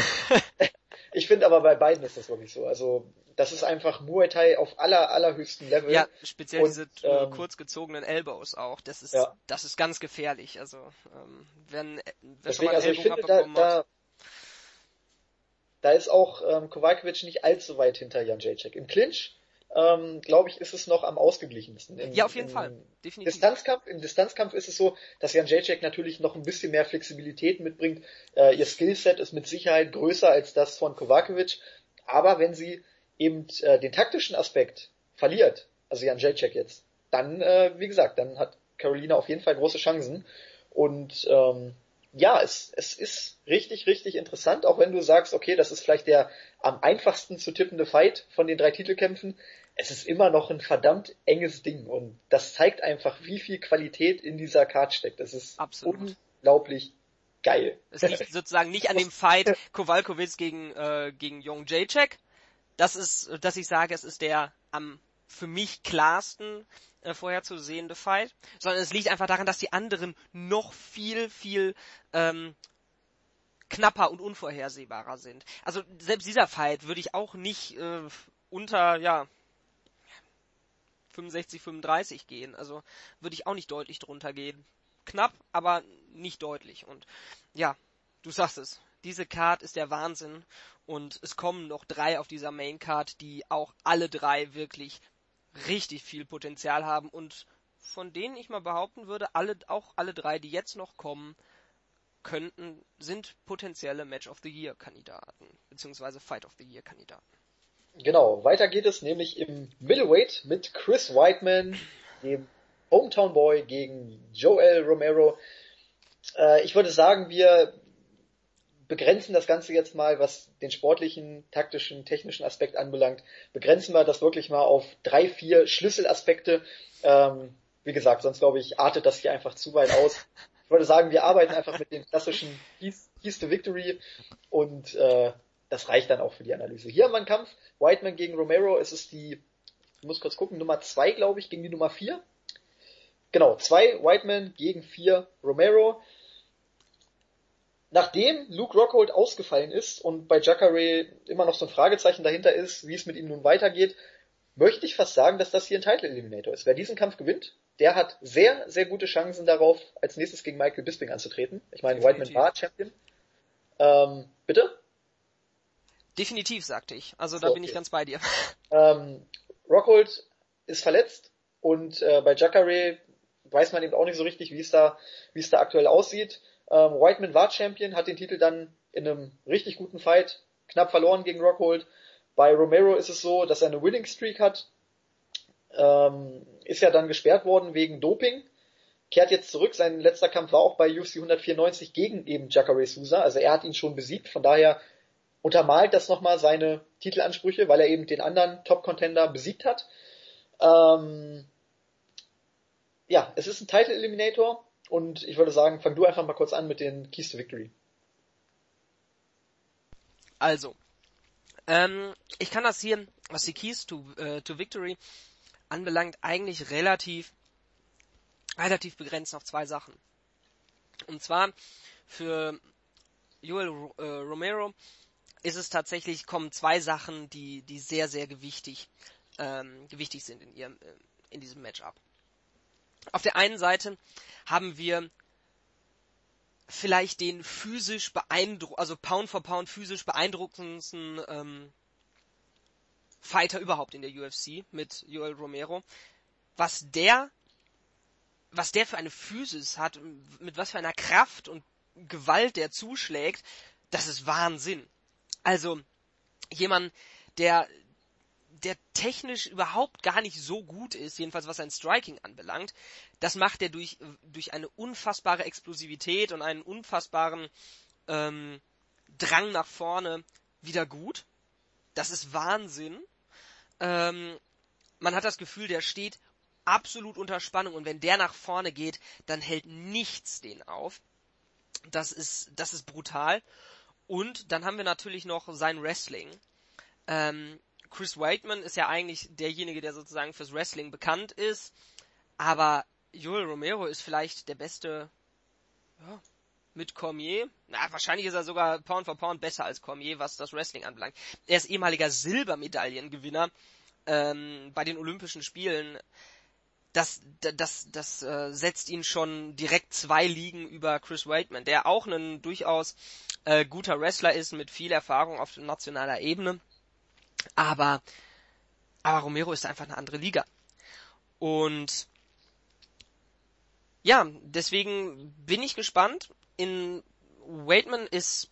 [1.13, 2.65] ich finde aber bei beiden ist das wirklich so.
[2.65, 3.05] Also
[3.35, 5.91] das ist einfach Muay Thai auf aller allerhöchstem Level.
[5.91, 8.81] Ja, speziell und, diese äh, ähm, kurz gezogenen Elbows auch.
[8.81, 9.35] Das ist ja.
[9.47, 10.59] das ist ganz gefährlich.
[10.59, 10.77] Also
[11.13, 12.13] ähm, wenn wer
[12.43, 13.85] Deswegen, schon mal also ich finde, da, da,
[15.81, 18.75] da ist auch ähm, Kovacevic nicht allzu weit hinter Jan Jacek.
[18.75, 19.35] Im Clinch
[19.75, 21.97] ähm, glaube ich, ist es noch am ausgeglichensten.
[21.97, 22.73] Im, ja, auf jeden Fall.
[23.05, 23.33] Definitiv.
[23.33, 27.61] Distanzkampf, Im Distanzkampf ist es so, dass Jan Jacek natürlich noch ein bisschen mehr Flexibilität
[27.61, 28.03] mitbringt.
[28.35, 31.59] Äh, ihr Skillset ist mit Sicherheit größer als das von Kovacevic.
[32.05, 32.83] Aber wenn sie
[33.17, 38.37] eben äh, den taktischen Aspekt verliert, also Jan Jacek jetzt, dann, äh, wie gesagt, dann
[38.37, 40.25] hat Carolina auf jeden Fall große Chancen.
[40.69, 41.75] Und ähm,
[42.13, 46.07] ja, es, es ist richtig, richtig interessant, auch wenn du sagst, okay, das ist vielleicht
[46.07, 46.29] der
[46.59, 49.37] am einfachsten zu tippende Fight von den drei Titelkämpfen.
[49.75, 54.21] Es ist immer noch ein verdammt enges Ding und das zeigt einfach, wie viel Qualität
[54.21, 55.19] in dieser Card steckt.
[55.19, 56.15] Das ist Absolut.
[56.41, 56.93] unglaublich
[57.43, 57.77] geil.
[57.89, 62.17] Es liegt sozusagen nicht an dem Fight Kowalkowitz gegen, äh, gegen Young Jacek.
[62.75, 66.65] Das ist, dass ich sage, es ist der am für mich klarsten
[67.01, 71.75] äh, vorherzusehende Fight, sondern es liegt einfach daran, dass die anderen noch viel, viel
[72.13, 72.55] ähm,
[73.69, 75.45] knapper und unvorhersehbarer sind.
[75.63, 78.01] Also selbst dieser Fight würde ich auch nicht äh,
[78.49, 79.27] unter, ja,
[81.11, 82.55] 65, 35 gehen.
[82.55, 82.83] Also
[83.19, 84.63] würde ich auch nicht deutlich drunter gehen.
[85.05, 85.83] Knapp, aber
[86.13, 86.85] nicht deutlich.
[86.85, 87.05] Und
[87.53, 87.75] ja,
[88.21, 88.79] du sagst es.
[89.03, 90.45] Diese Card ist der Wahnsinn.
[90.85, 95.01] Und es kommen noch drei auf dieser Main Card, die auch alle drei wirklich
[95.67, 97.45] richtig viel Potenzial haben und
[97.77, 101.35] von denen ich mal behaupten würde, alle, auch alle drei, die jetzt noch kommen,
[102.23, 107.25] könnten, sind potenzielle Match of the Year Kandidaten, beziehungsweise Fight of the Year Kandidaten.
[107.95, 111.77] Genau, weiter geht es nämlich im Middleweight mit Chris Whiteman,
[112.23, 112.47] dem
[112.89, 115.37] Hometown Boy gegen Joel Romero.
[116.37, 117.73] Äh, ich würde sagen, wir
[118.91, 123.23] begrenzen das Ganze jetzt mal, was den sportlichen, taktischen, technischen Aspekt anbelangt,
[123.53, 126.61] begrenzen wir das wirklich mal auf drei, vier Schlüsselaspekte.
[127.01, 127.55] Ähm,
[127.85, 130.17] wie gesagt, sonst glaube ich, artet das hier einfach zu weit aus.
[130.65, 132.49] Ich würde sagen, wir arbeiten einfach mit den klassischen
[132.81, 133.97] Keys to Victory
[134.49, 135.31] und äh,
[135.69, 136.89] das reicht dann auch für die Analyse.
[136.89, 137.49] Hier haben wir einen Kampf,
[137.79, 139.41] Whiteman gegen Romero, es ist die,
[140.01, 142.21] ich muss kurz gucken, Nummer zwei, glaube ich, gegen die Nummer vier.
[143.31, 146.01] Genau, zwei Whiteman gegen vier Romero
[147.91, 152.87] nachdem Luke Rockhold ausgefallen ist und bei Jacare immer noch so ein Fragezeichen dahinter ist,
[152.87, 153.95] wie es mit ihm nun weitergeht,
[154.55, 156.65] möchte ich fast sagen, dass das hier ein Title Eliminator ist.
[156.65, 160.83] Wer diesen Kampf gewinnt, der hat sehr, sehr gute Chancen darauf, als nächstes gegen Michael
[160.83, 161.61] Bisping anzutreten.
[161.71, 162.91] Ich meine, Whiteman war Champion.
[163.79, 164.77] Ähm, bitte?
[166.17, 167.13] Definitiv, sagte ich.
[167.17, 168.19] Also da so, bin ich ganz bei dir.
[168.69, 169.25] Ähm,
[169.69, 170.25] Rockhold
[170.67, 172.97] ist verletzt und äh, bei Jacare
[173.45, 174.97] weiß man eben auch nicht so richtig, wie es da,
[175.33, 176.41] wie es da aktuell aussieht.
[176.71, 181.23] Ähm, Whiteman war Champion, hat den Titel dann in einem richtig guten Fight knapp verloren
[181.23, 181.85] gegen Rockhold.
[182.35, 184.67] Bei Romero ist es so, dass er eine Winning Streak hat.
[185.77, 188.43] Ähm, ist ja dann gesperrt worden wegen Doping.
[189.09, 189.75] Kehrt jetzt zurück.
[189.75, 193.21] Sein letzter Kampf war auch bei UFC 194 gegen eben Jacare Souza.
[193.21, 194.29] Also er hat ihn schon besiegt.
[194.29, 194.79] Von daher
[195.41, 199.87] untermalt das nochmal seine Titelansprüche, weil er eben den anderen Top-Contender besiegt hat.
[200.61, 201.45] Ähm,
[203.07, 204.63] ja, es ist ein Title Eliminator.
[204.91, 207.71] Und ich würde sagen, fang du einfach mal kurz an mit den Keys to Victory.
[210.37, 210.75] Also,
[211.65, 214.97] ähm, ich kann das hier, was die Keys to, äh, to Victory
[215.69, 217.31] anbelangt, eigentlich relativ,
[218.57, 219.93] relativ begrenzt auf zwei Sachen.
[221.07, 221.53] Und zwar
[222.05, 222.59] für
[223.39, 224.73] Joel äh, Romero
[225.41, 228.89] ist es tatsächlich, kommen zwei Sachen, die, die sehr, sehr gewichtig,
[229.37, 230.93] ähm, gewichtig sind in ihrem, äh,
[231.29, 231.95] in diesem Matchup.
[233.11, 233.97] Auf der einen Seite
[234.45, 235.09] haben wir
[236.67, 241.73] vielleicht den physisch beeindruck, also Pound for Pound physisch beeindruckendsten ähm,
[243.19, 245.83] Fighter überhaupt in der UFC mit Joel Romero.
[246.57, 247.29] Was der,
[248.51, 249.99] was der für eine Physis hat,
[250.39, 251.63] mit was für einer Kraft und
[251.95, 253.43] Gewalt der zuschlägt,
[253.89, 254.87] das ist Wahnsinn.
[255.43, 255.79] Also
[256.51, 256.93] jemand,
[257.37, 257.67] der
[258.63, 262.73] der technisch überhaupt gar nicht so gut ist, jedenfalls was sein Striking anbelangt.
[263.19, 267.49] Das macht er durch, durch eine unfassbare Explosivität und einen unfassbaren
[268.07, 268.61] ähm,
[269.17, 270.23] Drang nach vorne
[270.61, 271.25] wieder gut.
[271.93, 272.99] Das ist Wahnsinn.
[273.79, 274.37] Ähm,
[274.99, 276.19] man hat das Gefühl, der steht
[276.65, 281.01] absolut unter Spannung und wenn der nach vorne geht, dann hält nichts den auf.
[281.89, 283.41] Das ist, das ist brutal.
[284.07, 286.29] Und dann haben wir natürlich noch sein Wrestling.
[287.07, 287.59] Ähm,
[287.91, 291.73] Chris Waitman ist ja eigentlich derjenige, der sozusagen fürs Wrestling bekannt ist,
[292.37, 295.09] aber Joel Romero ist vielleicht der beste,
[295.99, 296.21] ja,
[296.73, 297.49] mit Cormier.
[297.67, 301.15] Na, wahrscheinlich ist er sogar Pound for Pound besser als Cormier, was das Wrestling anbelangt.
[301.45, 303.51] Er ist ehemaliger Silbermedaillengewinner
[304.05, 305.99] ähm, bei den Olympischen Spielen.
[306.93, 311.85] Das, das, das, das äh, setzt ihn schon direkt zwei Ligen über Chris Waitman, der
[311.85, 312.95] auch ein durchaus
[313.45, 316.59] äh, guter Wrestler ist mit viel Erfahrung auf nationaler Ebene.
[317.55, 318.01] Aber,
[319.03, 320.45] aber Romero ist einfach eine andere Liga.
[321.39, 322.07] Und
[324.03, 326.33] ja, deswegen bin ich gespannt.
[326.57, 327.03] In
[327.45, 328.49] Waitman ist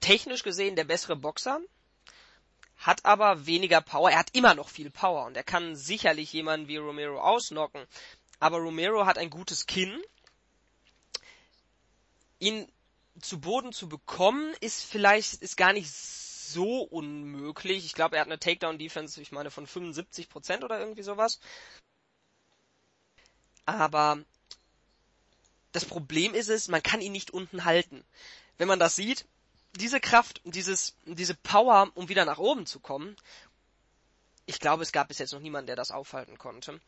[0.00, 1.60] technisch gesehen der bessere Boxer,
[2.76, 4.10] hat aber weniger Power.
[4.10, 7.86] Er hat immer noch viel Power und er kann sicherlich jemanden wie Romero ausnocken.
[8.40, 10.02] Aber Romero hat ein gutes Kinn.
[12.38, 12.70] Ihn
[13.20, 15.90] zu Boden zu bekommen, ist vielleicht, ist gar nicht
[16.54, 17.84] so unmöglich.
[17.84, 21.40] Ich glaube, er hat eine Takedown-Defense, ich meine, von 75% oder irgendwie sowas.
[23.66, 24.18] Aber
[25.72, 28.04] das Problem ist es, man kann ihn nicht unten halten.
[28.58, 29.26] Wenn man das sieht,
[29.76, 33.16] diese Kraft, dieses, diese Power, um wieder nach oben zu kommen,
[34.46, 36.80] ich glaube, es gab bis jetzt noch niemanden, der das aufhalten konnte.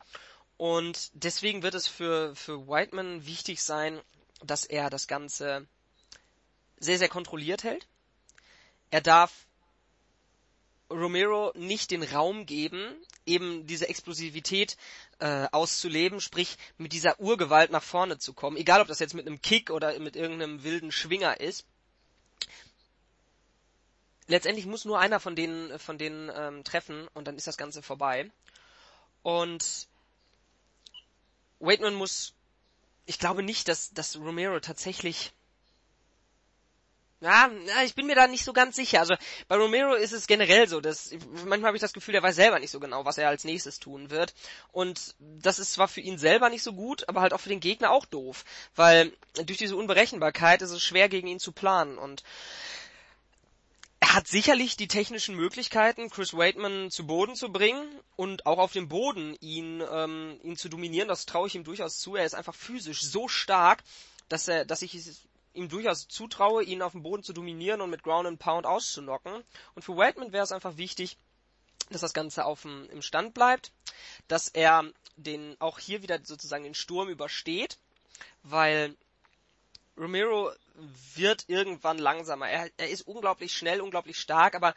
[0.57, 3.99] Und deswegen wird es für, für Whiteman wichtig sein,
[4.43, 5.67] dass er das Ganze
[6.77, 7.87] sehr, sehr kontrolliert hält.
[8.89, 9.46] Er darf
[10.89, 12.95] Romero nicht den Raum geben,
[13.25, 14.77] eben diese Explosivität
[15.19, 19.27] äh, auszuleben, sprich mit dieser Urgewalt nach vorne zu kommen, egal ob das jetzt mit
[19.27, 21.65] einem Kick oder mit irgendeinem wilden Schwinger ist.
[24.27, 27.81] Letztendlich muss nur einer von denen von denen ähm, treffen und dann ist das Ganze
[27.81, 28.29] vorbei.
[29.23, 29.87] Und
[31.59, 32.33] Waitman muss,
[33.05, 35.31] ich glaube nicht, dass dass Romero tatsächlich
[37.19, 37.49] ja,
[37.83, 38.99] ich bin mir da nicht so ganz sicher.
[38.99, 39.15] Also
[39.47, 41.11] bei Romero ist es generell so, dass
[41.45, 43.79] manchmal habe ich das Gefühl, er weiß selber nicht so genau, was er als nächstes
[43.79, 44.35] tun wird.
[44.71, 47.59] Und das ist zwar für ihn selber nicht so gut, aber halt auch für den
[47.59, 48.45] Gegner auch doof,
[48.75, 49.11] weil
[49.45, 52.23] durch diese Unberechenbarkeit ist es schwer gegen ihn zu planen und
[53.99, 57.83] er hat sicherlich die technischen Möglichkeiten, Chris Waitman zu Boden zu bringen
[58.15, 61.07] und auch auf dem Boden ihn, ähm, ihn zu dominieren.
[61.07, 62.15] Das traue ich ihm durchaus zu.
[62.15, 63.83] Er ist einfach physisch so stark,
[64.29, 64.95] dass er, dass ich
[65.57, 69.43] ihm durchaus zutraue, ihn auf dem Boden zu dominieren und mit Ground and Pound auszunocken.
[69.75, 71.17] Und für Whiteman wäre es einfach wichtig,
[71.89, 73.71] dass das Ganze auf dem, im Stand bleibt,
[74.27, 74.85] dass er
[75.15, 77.77] den auch hier wieder sozusagen den Sturm übersteht,
[78.43, 78.95] weil
[79.97, 80.51] Romero
[81.15, 82.47] wird irgendwann langsamer.
[82.49, 84.75] Er, er ist unglaublich schnell, unglaublich stark, aber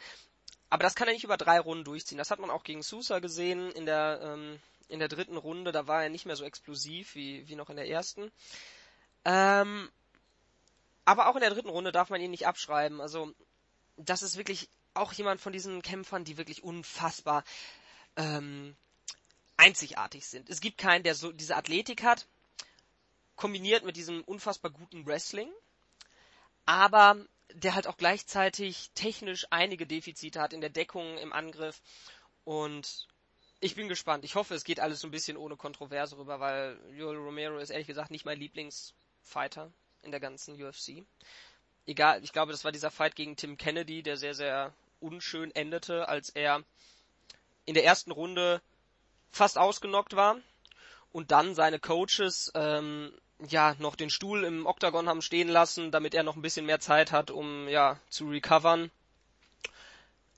[0.73, 2.16] aber das kann er nicht über drei Runden durchziehen.
[2.16, 5.73] Das hat man auch gegen Sousa gesehen in der ähm, in der dritten Runde.
[5.73, 8.31] Da war er nicht mehr so explosiv wie wie noch in der ersten.
[9.24, 9.90] Ähm,
[11.11, 13.01] aber auch in der dritten Runde darf man ihn nicht abschreiben.
[13.01, 13.35] Also,
[13.97, 17.43] das ist wirklich auch jemand von diesen Kämpfern, die wirklich unfassbar
[18.15, 18.77] ähm,
[19.57, 20.49] einzigartig sind.
[20.49, 22.28] Es gibt keinen, der so diese Athletik hat,
[23.35, 25.51] kombiniert mit diesem unfassbar guten Wrestling,
[26.65, 27.16] aber
[27.55, 31.82] der halt auch gleichzeitig technisch einige Defizite hat in der Deckung, im Angriff
[32.45, 33.09] und
[33.59, 34.24] ich bin gespannt.
[34.24, 37.70] Ich hoffe, es geht alles so ein bisschen ohne Kontroverse rüber, weil Joel Romero ist
[37.70, 41.05] ehrlich gesagt nicht mein Lieblingsfighter in der ganzen UFC.
[41.86, 46.09] Egal, ich glaube, das war dieser Fight gegen Tim Kennedy, der sehr, sehr unschön endete,
[46.09, 46.62] als er
[47.64, 48.60] in der ersten Runde
[49.31, 50.36] fast ausgenockt war
[51.12, 53.12] und dann seine Coaches ähm,
[53.48, 56.81] ja noch den Stuhl im Oktagon haben stehen lassen, damit er noch ein bisschen mehr
[56.81, 58.90] Zeit hat, um ja zu recovern.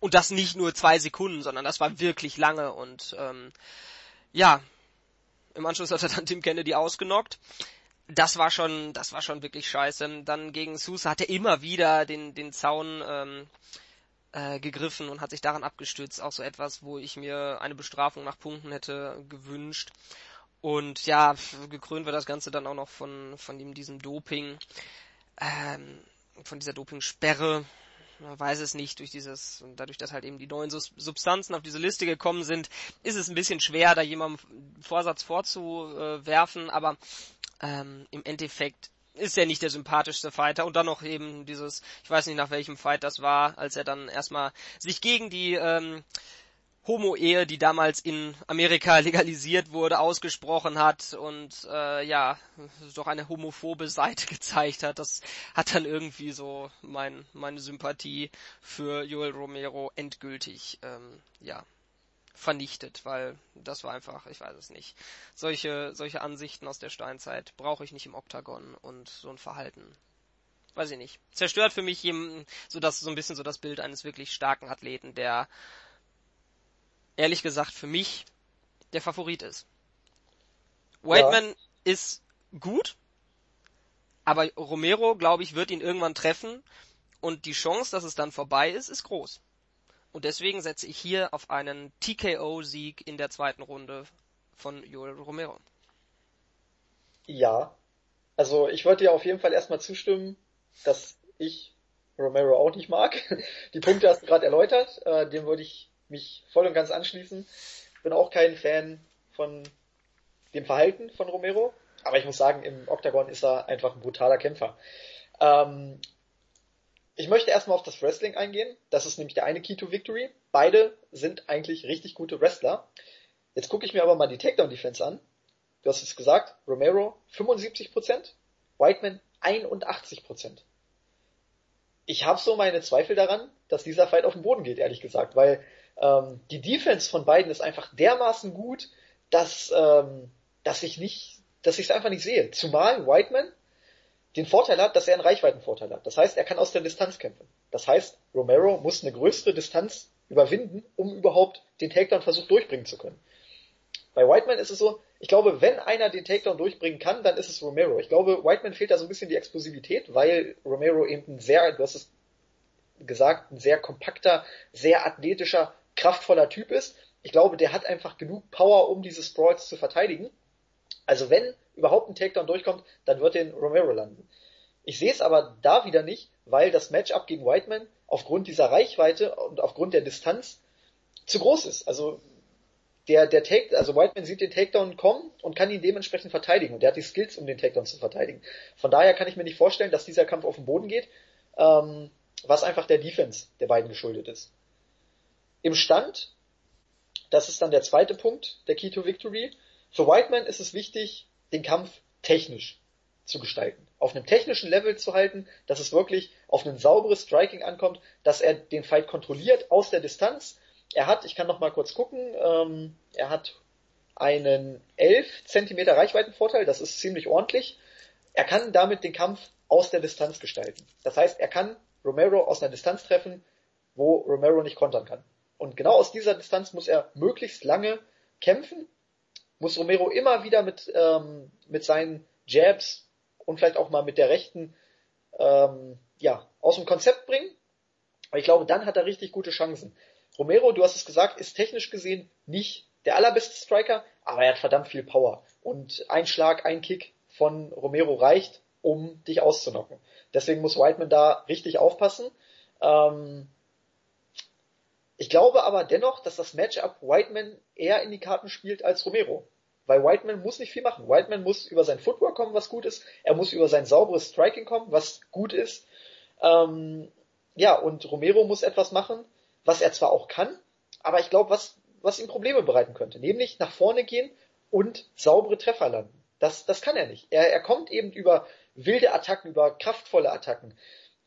[0.01, 3.52] Und das nicht nur zwei Sekunden, sondern das war wirklich lange und ähm,
[4.32, 4.60] ja,
[5.55, 7.39] im Anschluss hat er dann Tim Kennedy ausgenockt
[8.09, 10.23] das war schon, das war schon wirklich scheiße.
[10.24, 13.47] Dann gegen Sousa hat er immer wieder den, den Zaun ähm,
[14.33, 16.20] äh, gegriffen und hat sich daran abgestützt.
[16.20, 19.91] Auch so etwas, wo ich mir eine Bestrafung nach Punkten hätte gewünscht.
[20.61, 21.35] Und ja,
[21.70, 24.59] gekrönt wird das Ganze dann auch noch von, von ihm, diesem Doping,
[25.41, 25.99] ähm,
[26.45, 27.65] von dieser Dopingsperre.
[28.23, 31.78] Man weiß es nicht, durch dieses, dadurch, dass halt eben die neuen Substanzen auf diese
[31.78, 32.69] Liste gekommen sind,
[33.03, 34.39] ist es ein bisschen schwer, da jemandem
[34.81, 36.97] Vorsatz vorzuwerfen, aber
[37.61, 40.65] ähm, im Endeffekt ist er nicht der sympathischste Fighter.
[40.65, 43.85] Und dann noch eben dieses, ich weiß nicht nach welchem Fight das war, als er
[43.85, 46.03] dann erstmal sich gegen die ähm,
[46.87, 52.39] Homo-Ehe, die damals in Amerika legalisiert wurde, ausgesprochen hat und äh, ja,
[52.95, 54.99] doch eine homophobe Seite gezeigt hat.
[54.99, 55.21] Das
[55.55, 58.31] hat dann irgendwie so mein, meine Sympathie
[58.61, 61.65] für Joel Romero endgültig ähm, ja
[62.35, 64.97] vernichtet, weil das war einfach, ich weiß es nicht.
[65.35, 69.85] Solche, solche Ansichten aus der Steinzeit brauche ich nicht im Oktagon und so ein Verhalten.
[70.75, 71.21] Weiß ich nicht.
[71.33, 72.03] Zerstört für mich
[72.69, 75.49] so das, so ein bisschen so das Bild eines wirklich starken Athleten, der
[77.16, 78.24] ehrlich gesagt für mich
[78.93, 79.66] der Favorit ist.
[81.02, 81.55] Whiteman ja.
[81.84, 82.22] ist
[82.59, 82.97] gut,
[84.24, 86.62] Aber Romero, glaube ich, wird ihn irgendwann treffen
[87.20, 89.40] und die Chance, dass es dann vorbei ist, ist groß.
[90.12, 94.05] Und deswegen setze ich hier auf einen TKO-Sieg in der zweiten Runde
[94.56, 95.59] von Joel Romero.
[97.26, 97.74] Ja,
[98.36, 100.36] also ich würde dir auf jeden Fall erstmal zustimmen,
[100.84, 101.74] dass ich
[102.18, 103.16] Romero auch nicht mag.
[103.74, 107.44] Die Punkte hast du gerade erläutert, äh, dem würde ich mich voll und ganz anschließen.
[108.05, 109.01] Bin auch kein Fan
[109.32, 109.64] von
[110.55, 111.74] dem Verhalten von Romero,
[112.05, 114.76] aber ich muss sagen, im Octagon ist er einfach ein brutaler Kämpfer.
[115.40, 116.01] Ähm,
[117.16, 118.76] ich möchte erstmal auf das Wrestling eingehen.
[118.90, 120.30] Das ist nämlich der eine Key to Victory.
[120.51, 122.89] Beide sind eigentlich richtig gute Wrestler.
[123.55, 125.20] Jetzt gucke ich mir aber mal die Takedown Defense an.
[125.82, 128.32] Du hast es gesagt, Romero 75%,
[128.78, 130.59] Whiteman 81%.
[132.06, 135.36] Ich habe so meine Zweifel daran, dass dieser Fight auf den Boden geht, ehrlich gesagt,
[135.36, 135.62] weil
[136.01, 138.89] ähm, die Defense von beiden ist einfach dermaßen gut,
[139.31, 140.31] dass, ähm,
[140.64, 142.51] dass ich nicht, dass ich es einfach nicht sehe.
[142.51, 143.51] Zumal Whiteman
[144.36, 146.06] den Vorteil hat, dass er einen Reichweitenvorteil hat.
[146.06, 147.47] Das heißt, er kann aus der Distanz kämpfen.
[147.70, 153.19] Das heißt, Romero muss eine größere Distanz überwinden, um überhaupt den Takedown-Versuch durchbringen zu können.
[154.14, 157.48] Bei Whiteman ist es so, ich glaube, wenn einer den Takedown durchbringen kann, dann ist
[157.48, 157.98] es Romero.
[157.98, 161.73] Ich glaube, Whiteman fehlt da so ein bisschen die Explosivität, weil Romero eben ein sehr,
[161.73, 162.10] du hast es
[163.01, 166.97] gesagt, ein sehr kompakter, sehr athletischer, kraftvoller Typ ist.
[167.23, 170.31] Ich glaube, der hat einfach genug Power, um diese Sprawls zu verteidigen.
[171.06, 174.28] Also wenn überhaupt ein Takedown durchkommt, dann wird den Romero landen.
[174.85, 179.35] Ich sehe es aber da wieder nicht, weil das Matchup gegen Whiteman aufgrund dieser Reichweite
[179.36, 180.60] und aufgrund der Distanz
[181.27, 181.86] zu groß ist.
[181.86, 182.20] Also
[183.09, 186.74] der, der Take, also Whiteman sieht den Takedown kommen und kann ihn dementsprechend verteidigen.
[186.74, 188.43] Und der hat die Skills, um den Takedown zu verteidigen.
[188.77, 191.09] Von daher kann ich mir nicht vorstellen, dass dieser Kampf auf den Boden geht,
[191.56, 192.10] ähm,
[192.44, 194.52] was einfach der Defense der beiden geschuldet ist.
[195.62, 196.34] Im Stand,
[197.30, 199.52] das ist dann der zweite Punkt der Key to Victory.
[199.90, 201.90] Für Whiteman ist es wichtig, den Kampf
[202.22, 202.80] technisch
[203.24, 203.86] zu gestalten.
[203.98, 208.40] Auf einem technischen Level zu halten, dass es wirklich auf ein sauberes Striking ankommt, dass
[208.40, 210.59] er den Fight kontrolliert aus der Distanz.
[210.94, 213.55] Er hat, ich kann noch mal kurz gucken, ähm, er hat
[214.14, 217.78] einen 11 cm Reichweitenvorteil, das ist ziemlich ordentlich.
[218.34, 220.84] Er kann damit den Kampf aus der Distanz gestalten.
[221.02, 223.44] Das heißt, er kann Romero aus einer Distanz treffen,
[223.94, 225.24] wo Romero nicht kontern kann.
[225.62, 228.01] Und genau aus dieser Distanz muss er möglichst lange
[228.40, 228.89] kämpfen
[229.62, 233.09] muss Romero immer wieder mit, ähm, mit seinen Jabs
[233.47, 234.74] und vielleicht auch mal mit der rechten
[235.39, 237.48] ähm, ja, aus dem Konzept bringen.
[238.30, 239.97] Aber ich glaube, dann hat er richtig gute Chancen.
[240.36, 244.59] Romero, du hast es gesagt, ist technisch gesehen nicht der allerbeste Striker, aber er hat
[244.59, 245.44] verdammt viel Power.
[245.62, 249.98] Und ein Schlag, ein Kick von Romero reicht, um dich auszunocken.
[250.34, 252.30] Deswegen muss Whiteman da richtig aufpassen.
[252.80, 253.48] Ähm,
[255.16, 259.47] ich glaube aber dennoch, dass das Matchup Whiteman eher in die Karten spielt als Romero.
[259.86, 261.09] Weil Whiteman muss nicht viel machen.
[261.09, 263.05] Whiteman muss über sein Footwork kommen, was gut ist.
[263.24, 265.86] Er muss über sein sauberes Striking kommen, was gut ist.
[266.40, 267.10] Ähm,
[267.55, 269.24] ja, und Romero muss etwas machen,
[269.64, 270.59] was er zwar auch kann,
[271.01, 273.18] aber ich glaube, was, was ihm Probleme bereiten könnte.
[273.18, 274.30] Nämlich nach vorne gehen
[274.70, 276.22] und saubere Treffer landen.
[276.39, 277.28] Das, das kann er nicht.
[277.30, 280.76] Er, er kommt eben über wilde Attacken, über kraftvolle Attacken.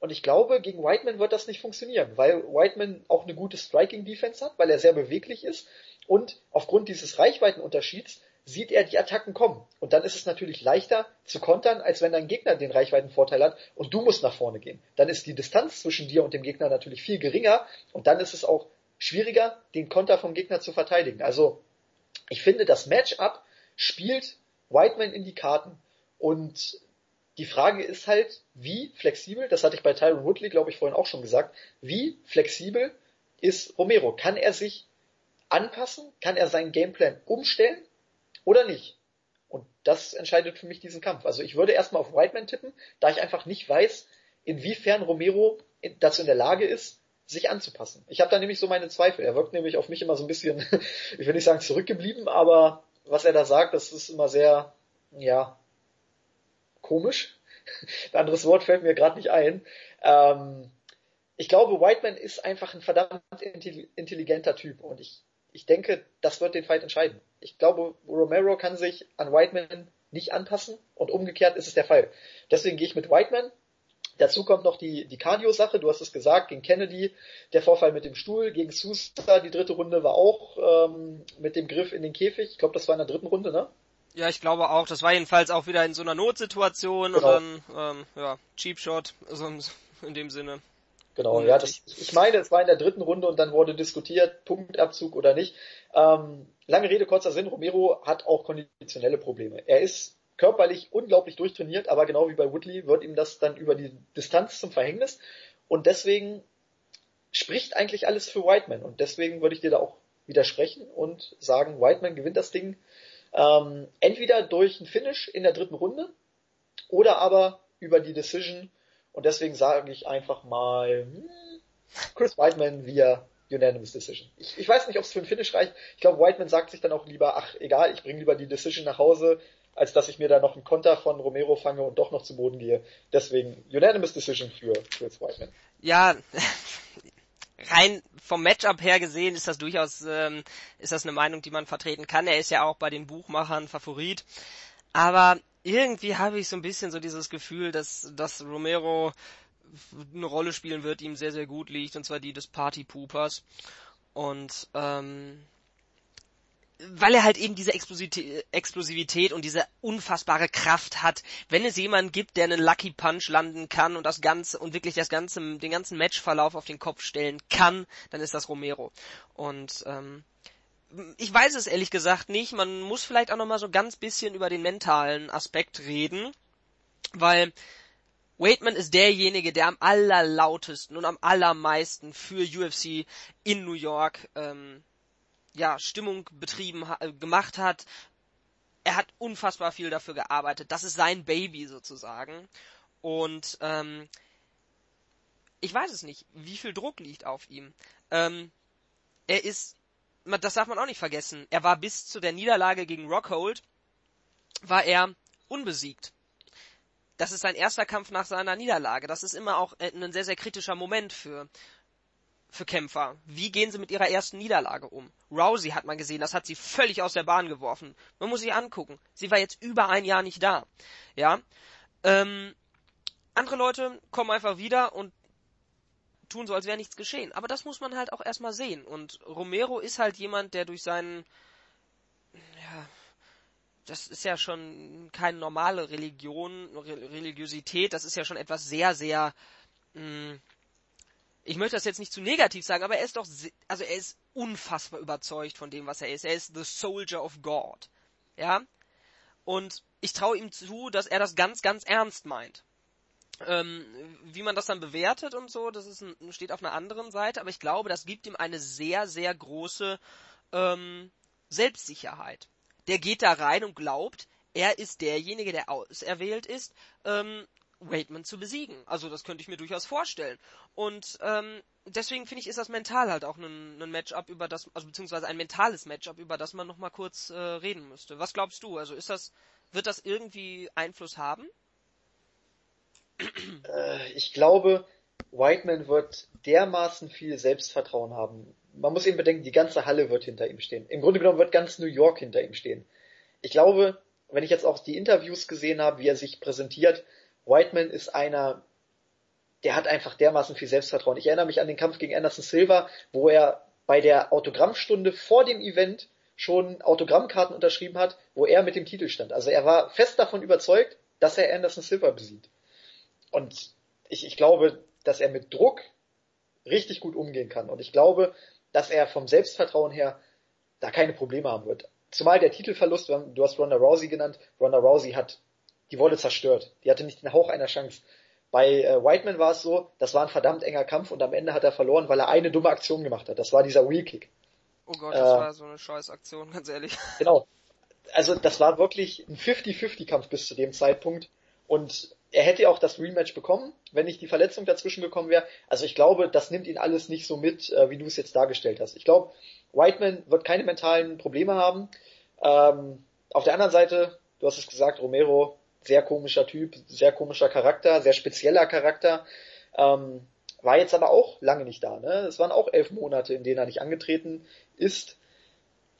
[0.06, 4.45] Und ich glaube, gegen Whiteman wird das nicht funktionieren, weil Whiteman auch eine gute Striking-Defense
[4.45, 5.68] hat, weil er sehr beweglich ist
[6.06, 9.65] und aufgrund dieses Reichweitenunterschieds sieht er die Attacken kommen.
[9.80, 13.57] Und dann ist es natürlich leichter zu kontern, als wenn dein Gegner den Reichweitenvorteil hat
[13.73, 14.80] und du musst nach vorne gehen.
[14.95, 18.36] Dann ist die Distanz zwischen dir und dem Gegner natürlich viel geringer und dann ist
[18.36, 18.68] es auch
[18.99, 21.23] schwieriger, den Konter vom Gegner zu verteidigen.
[21.23, 21.64] Also
[22.30, 23.41] ich finde, das Matchup
[23.76, 24.38] spielt
[24.69, 25.80] Whiteman in die Karten.
[26.19, 26.80] Und
[27.37, 30.95] die Frage ist halt, wie flexibel, das hatte ich bei Tyron Woodley, glaube ich, vorhin
[30.95, 32.91] auch schon gesagt, wie flexibel
[33.41, 34.13] ist Romero?
[34.13, 34.85] Kann er sich
[35.49, 36.11] anpassen?
[36.21, 37.77] Kann er seinen Gameplan umstellen
[38.45, 38.97] oder nicht?
[39.49, 41.25] Und das entscheidet für mich diesen Kampf.
[41.25, 44.07] Also ich würde erstmal auf Whiteman tippen, da ich einfach nicht weiß,
[44.43, 45.57] inwiefern Romero
[45.99, 48.05] dazu in der Lage ist, sich anzupassen.
[48.07, 49.25] Ich habe da nämlich so meine Zweifel.
[49.25, 50.59] Er wirkt nämlich auf mich immer so ein bisschen,
[51.17, 54.73] ich will nicht sagen zurückgeblieben, aber was er da sagt, das ist immer sehr,
[55.11, 55.57] ja,
[56.85, 57.35] komisch.
[58.13, 59.65] Ein anderes Wort fällt mir gerade nicht ein.
[60.03, 60.69] Ähm,
[61.35, 63.21] ich glaube, Whiteman ist einfach ein verdammt
[63.95, 65.21] intelligenter Typ und ich,
[65.51, 67.19] ich denke, das wird den Fight entscheiden.
[67.41, 72.09] Ich glaube, Romero kann sich an Whiteman nicht anpassen und umgekehrt ist es der Fall.
[72.51, 73.51] Deswegen gehe ich mit Whiteman.
[74.17, 77.13] Dazu kommt noch die, die Cardio-Sache, du hast es gesagt, gegen Kennedy,
[77.51, 81.67] der Vorfall mit dem Stuhl, gegen Sousa, die dritte Runde war auch ähm, mit dem
[81.67, 82.51] Griff in den Käfig.
[82.51, 83.67] Ich glaube, das war in der dritten Runde, ne?
[84.15, 84.87] Ja, ich glaube auch.
[84.87, 87.35] Das war jedenfalls auch wieder in so einer Notsituation genau.
[87.35, 89.51] und dann, ähm, ja, Cheap Shot, also
[90.01, 90.61] in dem Sinne.
[91.15, 94.43] Genau, ja, das, ich meine, es war in der dritten Runde und dann wurde diskutiert,
[94.45, 95.55] Punktabzug oder nicht.
[95.93, 99.63] Ähm, lange Rede, kurzer Sinn, Romero hat auch konditionelle Probleme.
[99.65, 103.75] Er ist körperlich unglaublich durchtrainiert, aber genau wie bei Woodley wird ihm das dann über
[103.75, 105.19] die Distanz zum Verhängnis.
[105.69, 106.43] Und deswegen
[107.31, 108.81] spricht eigentlich alles für Whiteman.
[108.81, 112.77] Und deswegen würde ich dir da auch widersprechen und sagen, Whiteman gewinnt das Ding
[113.35, 116.09] ähm, entweder durch ein Finish in der dritten Runde
[116.87, 118.71] oder aber über die Decision.
[119.11, 121.29] Und deswegen sage ich einfach mal hm,
[122.15, 124.29] Chris Whiteman via Unanimous Decision.
[124.37, 125.73] Ich, ich weiß nicht, ob es für ein Finish reicht.
[125.95, 128.85] Ich glaube, Whiteman sagt sich dann auch lieber, ach egal, ich bringe lieber die Decision
[128.85, 129.39] nach Hause,
[129.75, 132.35] als dass ich mir da noch einen Konter von Romero fange und doch noch zu
[132.37, 132.83] Boden gehe.
[133.13, 135.49] Deswegen Unanimous Decision für Chris Whiteman.
[135.81, 136.15] Ja,
[137.71, 140.43] rein vom Matchup her gesehen ist das durchaus ähm,
[140.79, 142.27] ist das eine Meinung, die man vertreten kann.
[142.27, 144.25] Er ist ja auch bei den Buchmachern Favorit,
[144.93, 149.11] aber irgendwie habe ich so ein bisschen so dieses Gefühl, dass dass Romero
[150.13, 152.83] eine Rolle spielen wird, die ihm sehr sehr gut liegt, und zwar die des Party
[152.83, 153.43] Poopers
[154.13, 155.41] und ähm,
[156.80, 161.23] weil er halt eben diese Explosivität und diese unfassbare Kraft hat.
[161.47, 164.95] Wenn es jemanden gibt, der einen Lucky Punch landen kann und das Ganze und wirklich
[164.95, 168.91] das ganze, den ganzen Matchverlauf auf den Kopf stellen kann, dann ist das Romero.
[169.34, 170.23] Und ähm,
[171.18, 172.52] ich weiß es ehrlich gesagt nicht.
[172.53, 176.31] Man muss vielleicht auch noch mal so ganz bisschen über den mentalen Aspekt reden,
[177.14, 177.53] weil
[178.38, 183.06] Waitman ist derjenige, der am allerlautesten und am allermeisten für UFC
[183.45, 184.84] in New York ähm,
[185.56, 187.86] ja, Stimmung betrieben, äh, gemacht hat.
[188.84, 190.72] Er hat unfassbar viel dafür gearbeitet.
[190.72, 192.48] Das ist sein Baby sozusagen.
[193.02, 194.07] Und ähm,
[195.61, 197.73] ich weiß es nicht, wie viel Druck liegt auf ihm.
[198.11, 198.52] Ähm,
[199.27, 199.77] er ist,
[200.23, 203.64] das darf man auch nicht vergessen, er war bis zu der Niederlage gegen Rockhold,
[204.61, 205.15] war er
[205.48, 206.14] unbesiegt.
[207.18, 209.07] Das ist sein erster Kampf nach seiner Niederlage.
[209.07, 211.49] Das ist immer auch äh, ein sehr, sehr kritischer Moment für,
[212.56, 213.18] für Kämpfer.
[213.26, 215.11] Wie gehen sie mit ihrer ersten Niederlage um?
[215.30, 217.95] Rousey hat man gesehen, das hat sie völlig aus der Bahn geworfen.
[218.19, 218.98] Man muss sich angucken.
[219.14, 220.65] Sie war jetzt über ein Jahr nicht da.
[221.15, 221.40] Ja.
[222.03, 222.56] Ähm,
[223.34, 225.11] andere Leute kommen einfach wieder und
[226.30, 227.34] tun so, als wäre nichts geschehen.
[227.34, 228.86] Aber das muss man halt auch erstmal sehen.
[228.86, 231.26] Und Romero ist halt jemand, der durch seinen,
[232.34, 232.88] ja,
[233.86, 239.34] das ist ja schon keine normale Religion, Religiosität, das ist ja schon etwas sehr, sehr,
[239.94, 240.41] mh, hm,
[241.45, 243.27] ich möchte das jetzt nicht zu negativ sagen, aber er ist doch,
[243.67, 246.26] also er ist unfassbar überzeugt von dem, was er ist.
[246.26, 247.89] Er ist the Soldier of God.
[248.35, 248.61] Ja?
[249.43, 252.63] Und ich traue ihm zu, dass er das ganz, ganz ernst meint.
[253.45, 253.85] Ähm,
[254.23, 257.41] wie man das dann bewertet und so, das ist ein, steht auf einer anderen Seite,
[257.41, 259.99] aber ich glaube, das gibt ihm eine sehr, sehr große
[260.51, 261.11] ähm,
[261.49, 262.49] Selbstsicherheit.
[262.88, 266.73] Der geht da rein und glaubt, er ist derjenige, der auserwählt ist,
[267.03, 267.45] ähm,
[267.89, 268.75] Waitman zu besiegen.
[268.85, 270.37] Also das könnte ich mir durchaus vorstellen.
[270.73, 274.69] Und ähm, deswegen finde ich, ist das mental halt auch ein, ein Matchup, über das,
[274.73, 278.19] also beziehungsweise ein mentales Matchup, über das man nochmal kurz äh, reden müsste.
[278.19, 278.77] Was glaubst du?
[278.77, 279.31] Also ist das,
[279.71, 281.47] wird das irgendwie Einfluss haben?
[283.19, 284.85] Äh, ich glaube,
[285.31, 288.55] Whiteman wird dermaßen viel Selbstvertrauen haben.
[288.73, 290.85] Man muss eben bedenken, die ganze Halle wird hinter ihm stehen.
[290.89, 292.85] Im Grunde genommen wird ganz New York hinter ihm stehen.
[293.41, 297.03] Ich glaube, wenn ich jetzt auch die Interviews gesehen habe, wie er sich präsentiert,
[297.45, 298.63] Whiteman ist einer,
[299.63, 301.17] der hat einfach dermaßen viel Selbstvertrauen.
[301.17, 305.45] Ich erinnere mich an den Kampf gegen Anderson Silva, wo er bei der Autogrammstunde vor
[305.45, 309.31] dem Event schon Autogrammkarten unterschrieben hat, wo er mit dem Titel stand.
[309.31, 312.49] Also er war fest davon überzeugt, dass er Anderson Silva besiegt.
[313.31, 313.73] Und
[314.09, 315.81] ich, ich glaube, dass er mit Druck
[316.65, 317.69] richtig gut umgehen kann.
[317.69, 318.34] Und ich glaube,
[318.72, 320.19] dass er vom Selbstvertrauen her
[320.80, 321.88] da keine Probleme haben wird.
[322.11, 325.39] Zumal der Titelverlust, du hast Ronda Rousey genannt, Ronda Rousey hat
[325.91, 326.73] die wurde zerstört.
[326.83, 328.01] Die hatte nicht den Hauch einer Chance.
[328.51, 331.53] Bei äh, Whiteman war es so, das war ein verdammt enger Kampf und am Ende
[331.53, 333.37] hat er verloren, weil er eine dumme Aktion gemacht hat.
[333.37, 334.29] Das war dieser Wheel Kick.
[334.85, 336.97] Oh Gott, das äh, war so eine scheiß Aktion, ganz ehrlich.
[337.19, 337.47] Genau.
[338.13, 341.29] Also das war wirklich ein 50-50-Kampf bis zu dem Zeitpunkt.
[341.67, 345.43] Und er hätte auch das Rematch bekommen, wenn nicht die Verletzung dazwischen gekommen wäre.
[345.67, 348.35] Also ich glaube, das nimmt ihn alles nicht so mit, äh, wie du es jetzt
[348.35, 348.95] dargestellt hast.
[348.95, 349.31] Ich glaube,
[349.73, 351.89] Whiteman wird keine mentalen Probleme haben.
[352.41, 353.03] Ähm,
[353.33, 358.01] auf der anderen Seite, du hast es gesagt, Romero sehr komischer Typ, sehr komischer Charakter,
[358.01, 359.25] sehr spezieller Charakter.
[359.77, 360.27] Ähm,
[360.61, 361.99] war jetzt aber auch lange nicht da.
[361.99, 362.25] Ne?
[362.27, 364.45] Es waren auch elf Monate, in denen er nicht angetreten
[364.77, 365.17] ist.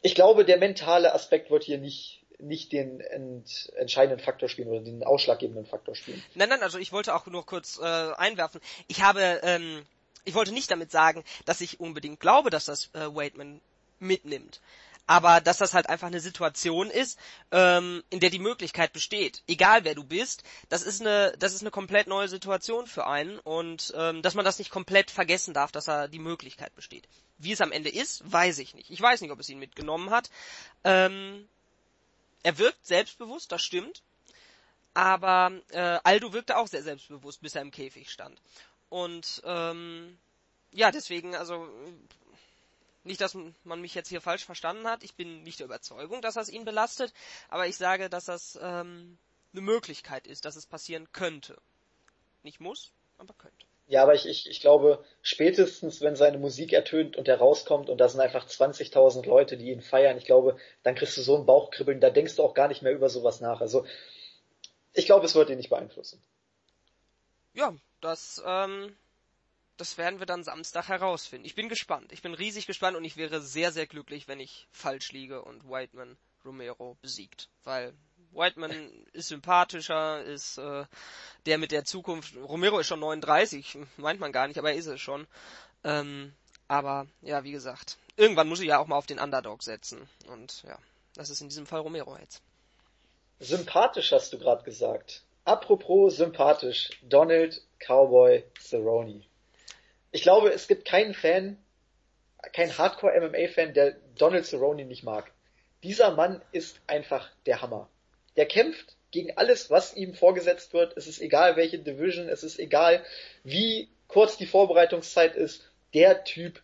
[0.02, 4.82] Ich glaube, der mentale Aspekt wird hier nicht nicht den ent entscheidenden Faktor spielen oder
[4.82, 6.22] den ausschlaggebenden Faktor spielen.
[6.36, 8.60] Nein, nein, also ich wollte auch nur kurz äh, einwerfen.
[8.88, 9.86] Ich habe, ähm,
[10.26, 13.62] ich wollte nicht damit sagen, dass ich unbedingt glaube, dass das äh, Waitman
[14.00, 14.60] mitnimmt
[15.08, 17.20] aber dass das halt einfach eine Situation ist,
[17.52, 21.62] ähm, in der die Möglichkeit besteht, egal wer du bist, das ist eine, das ist
[21.62, 25.72] eine komplett neue Situation für einen und ähm, dass man das nicht komplett vergessen darf,
[25.72, 27.08] dass da die Möglichkeit besteht.
[27.38, 28.90] Wie es am Ende ist, weiß ich nicht.
[28.90, 30.30] Ich weiß nicht, ob es ihn mitgenommen hat.
[30.84, 31.48] Ähm,
[32.44, 34.02] er wirkt selbstbewusst, das stimmt.
[34.94, 38.42] Aber äh, Aldo wirkte auch sehr selbstbewusst, bis er im Käfig stand.
[38.90, 40.18] Und ähm,
[40.72, 41.68] ja, deswegen, also
[43.06, 45.04] nicht, dass man mich jetzt hier falsch verstanden hat.
[45.04, 47.14] Ich bin nicht der Überzeugung, dass das ihn belastet,
[47.50, 49.18] aber ich sage, dass das ähm,
[49.54, 51.58] eine Möglichkeit ist, dass es passieren könnte.
[52.44, 53.66] Nicht muss, aber könnte.
[53.88, 58.00] Ja, aber ich, ich, ich glaube, spätestens wenn seine Musik ertönt und er rauskommt und
[58.00, 61.46] da sind einfach 20.000 Leute, die ihn feiern, ich glaube, dann kriegst du so ein
[61.46, 63.62] Bauchkribbeln, da denkst du auch gar nicht mehr über sowas nach.
[63.62, 63.86] Also,
[64.94, 66.20] ich glaube, es wird ihn nicht beeinflussen.
[67.54, 68.96] Ja, das, ähm,
[69.78, 71.46] das werden wir dann Samstag herausfinden.
[71.46, 72.12] Ich bin gespannt.
[72.12, 75.70] Ich bin riesig gespannt und ich wäre sehr, sehr glücklich, wenn ich falsch liege und
[75.70, 77.50] Whiteman Romero besiegt.
[77.64, 77.94] Weil
[78.32, 80.86] Whiteman ist sympathischer, ist äh,
[81.46, 82.36] der mit der Zukunft.
[82.36, 85.28] Romero ist schon 39, meint man gar nicht, aber er ist es schon.
[85.84, 86.34] Ähm,
[86.68, 90.08] aber ja, wie gesagt, irgendwann muss ich ja auch mal auf den Underdog setzen.
[90.28, 90.78] Und ja,
[91.16, 92.42] das ist in diesem Fall Romero jetzt.
[93.40, 95.24] Sympathisch hast du gerade gesagt.
[95.44, 99.22] Apropos sympathisch, Donald Cowboy Cerrone.
[100.16, 101.58] Ich glaube, es gibt keinen Fan,
[102.54, 105.30] kein Hardcore-MMA-Fan, der Donald Cerrone nicht mag.
[105.84, 107.90] Dieser Mann ist einfach der Hammer.
[108.38, 110.96] Der kämpft gegen alles, was ihm vorgesetzt wird.
[110.96, 113.04] Es ist egal, welche Division, es ist egal,
[113.44, 115.70] wie kurz die Vorbereitungszeit ist.
[115.94, 116.62] Der Typ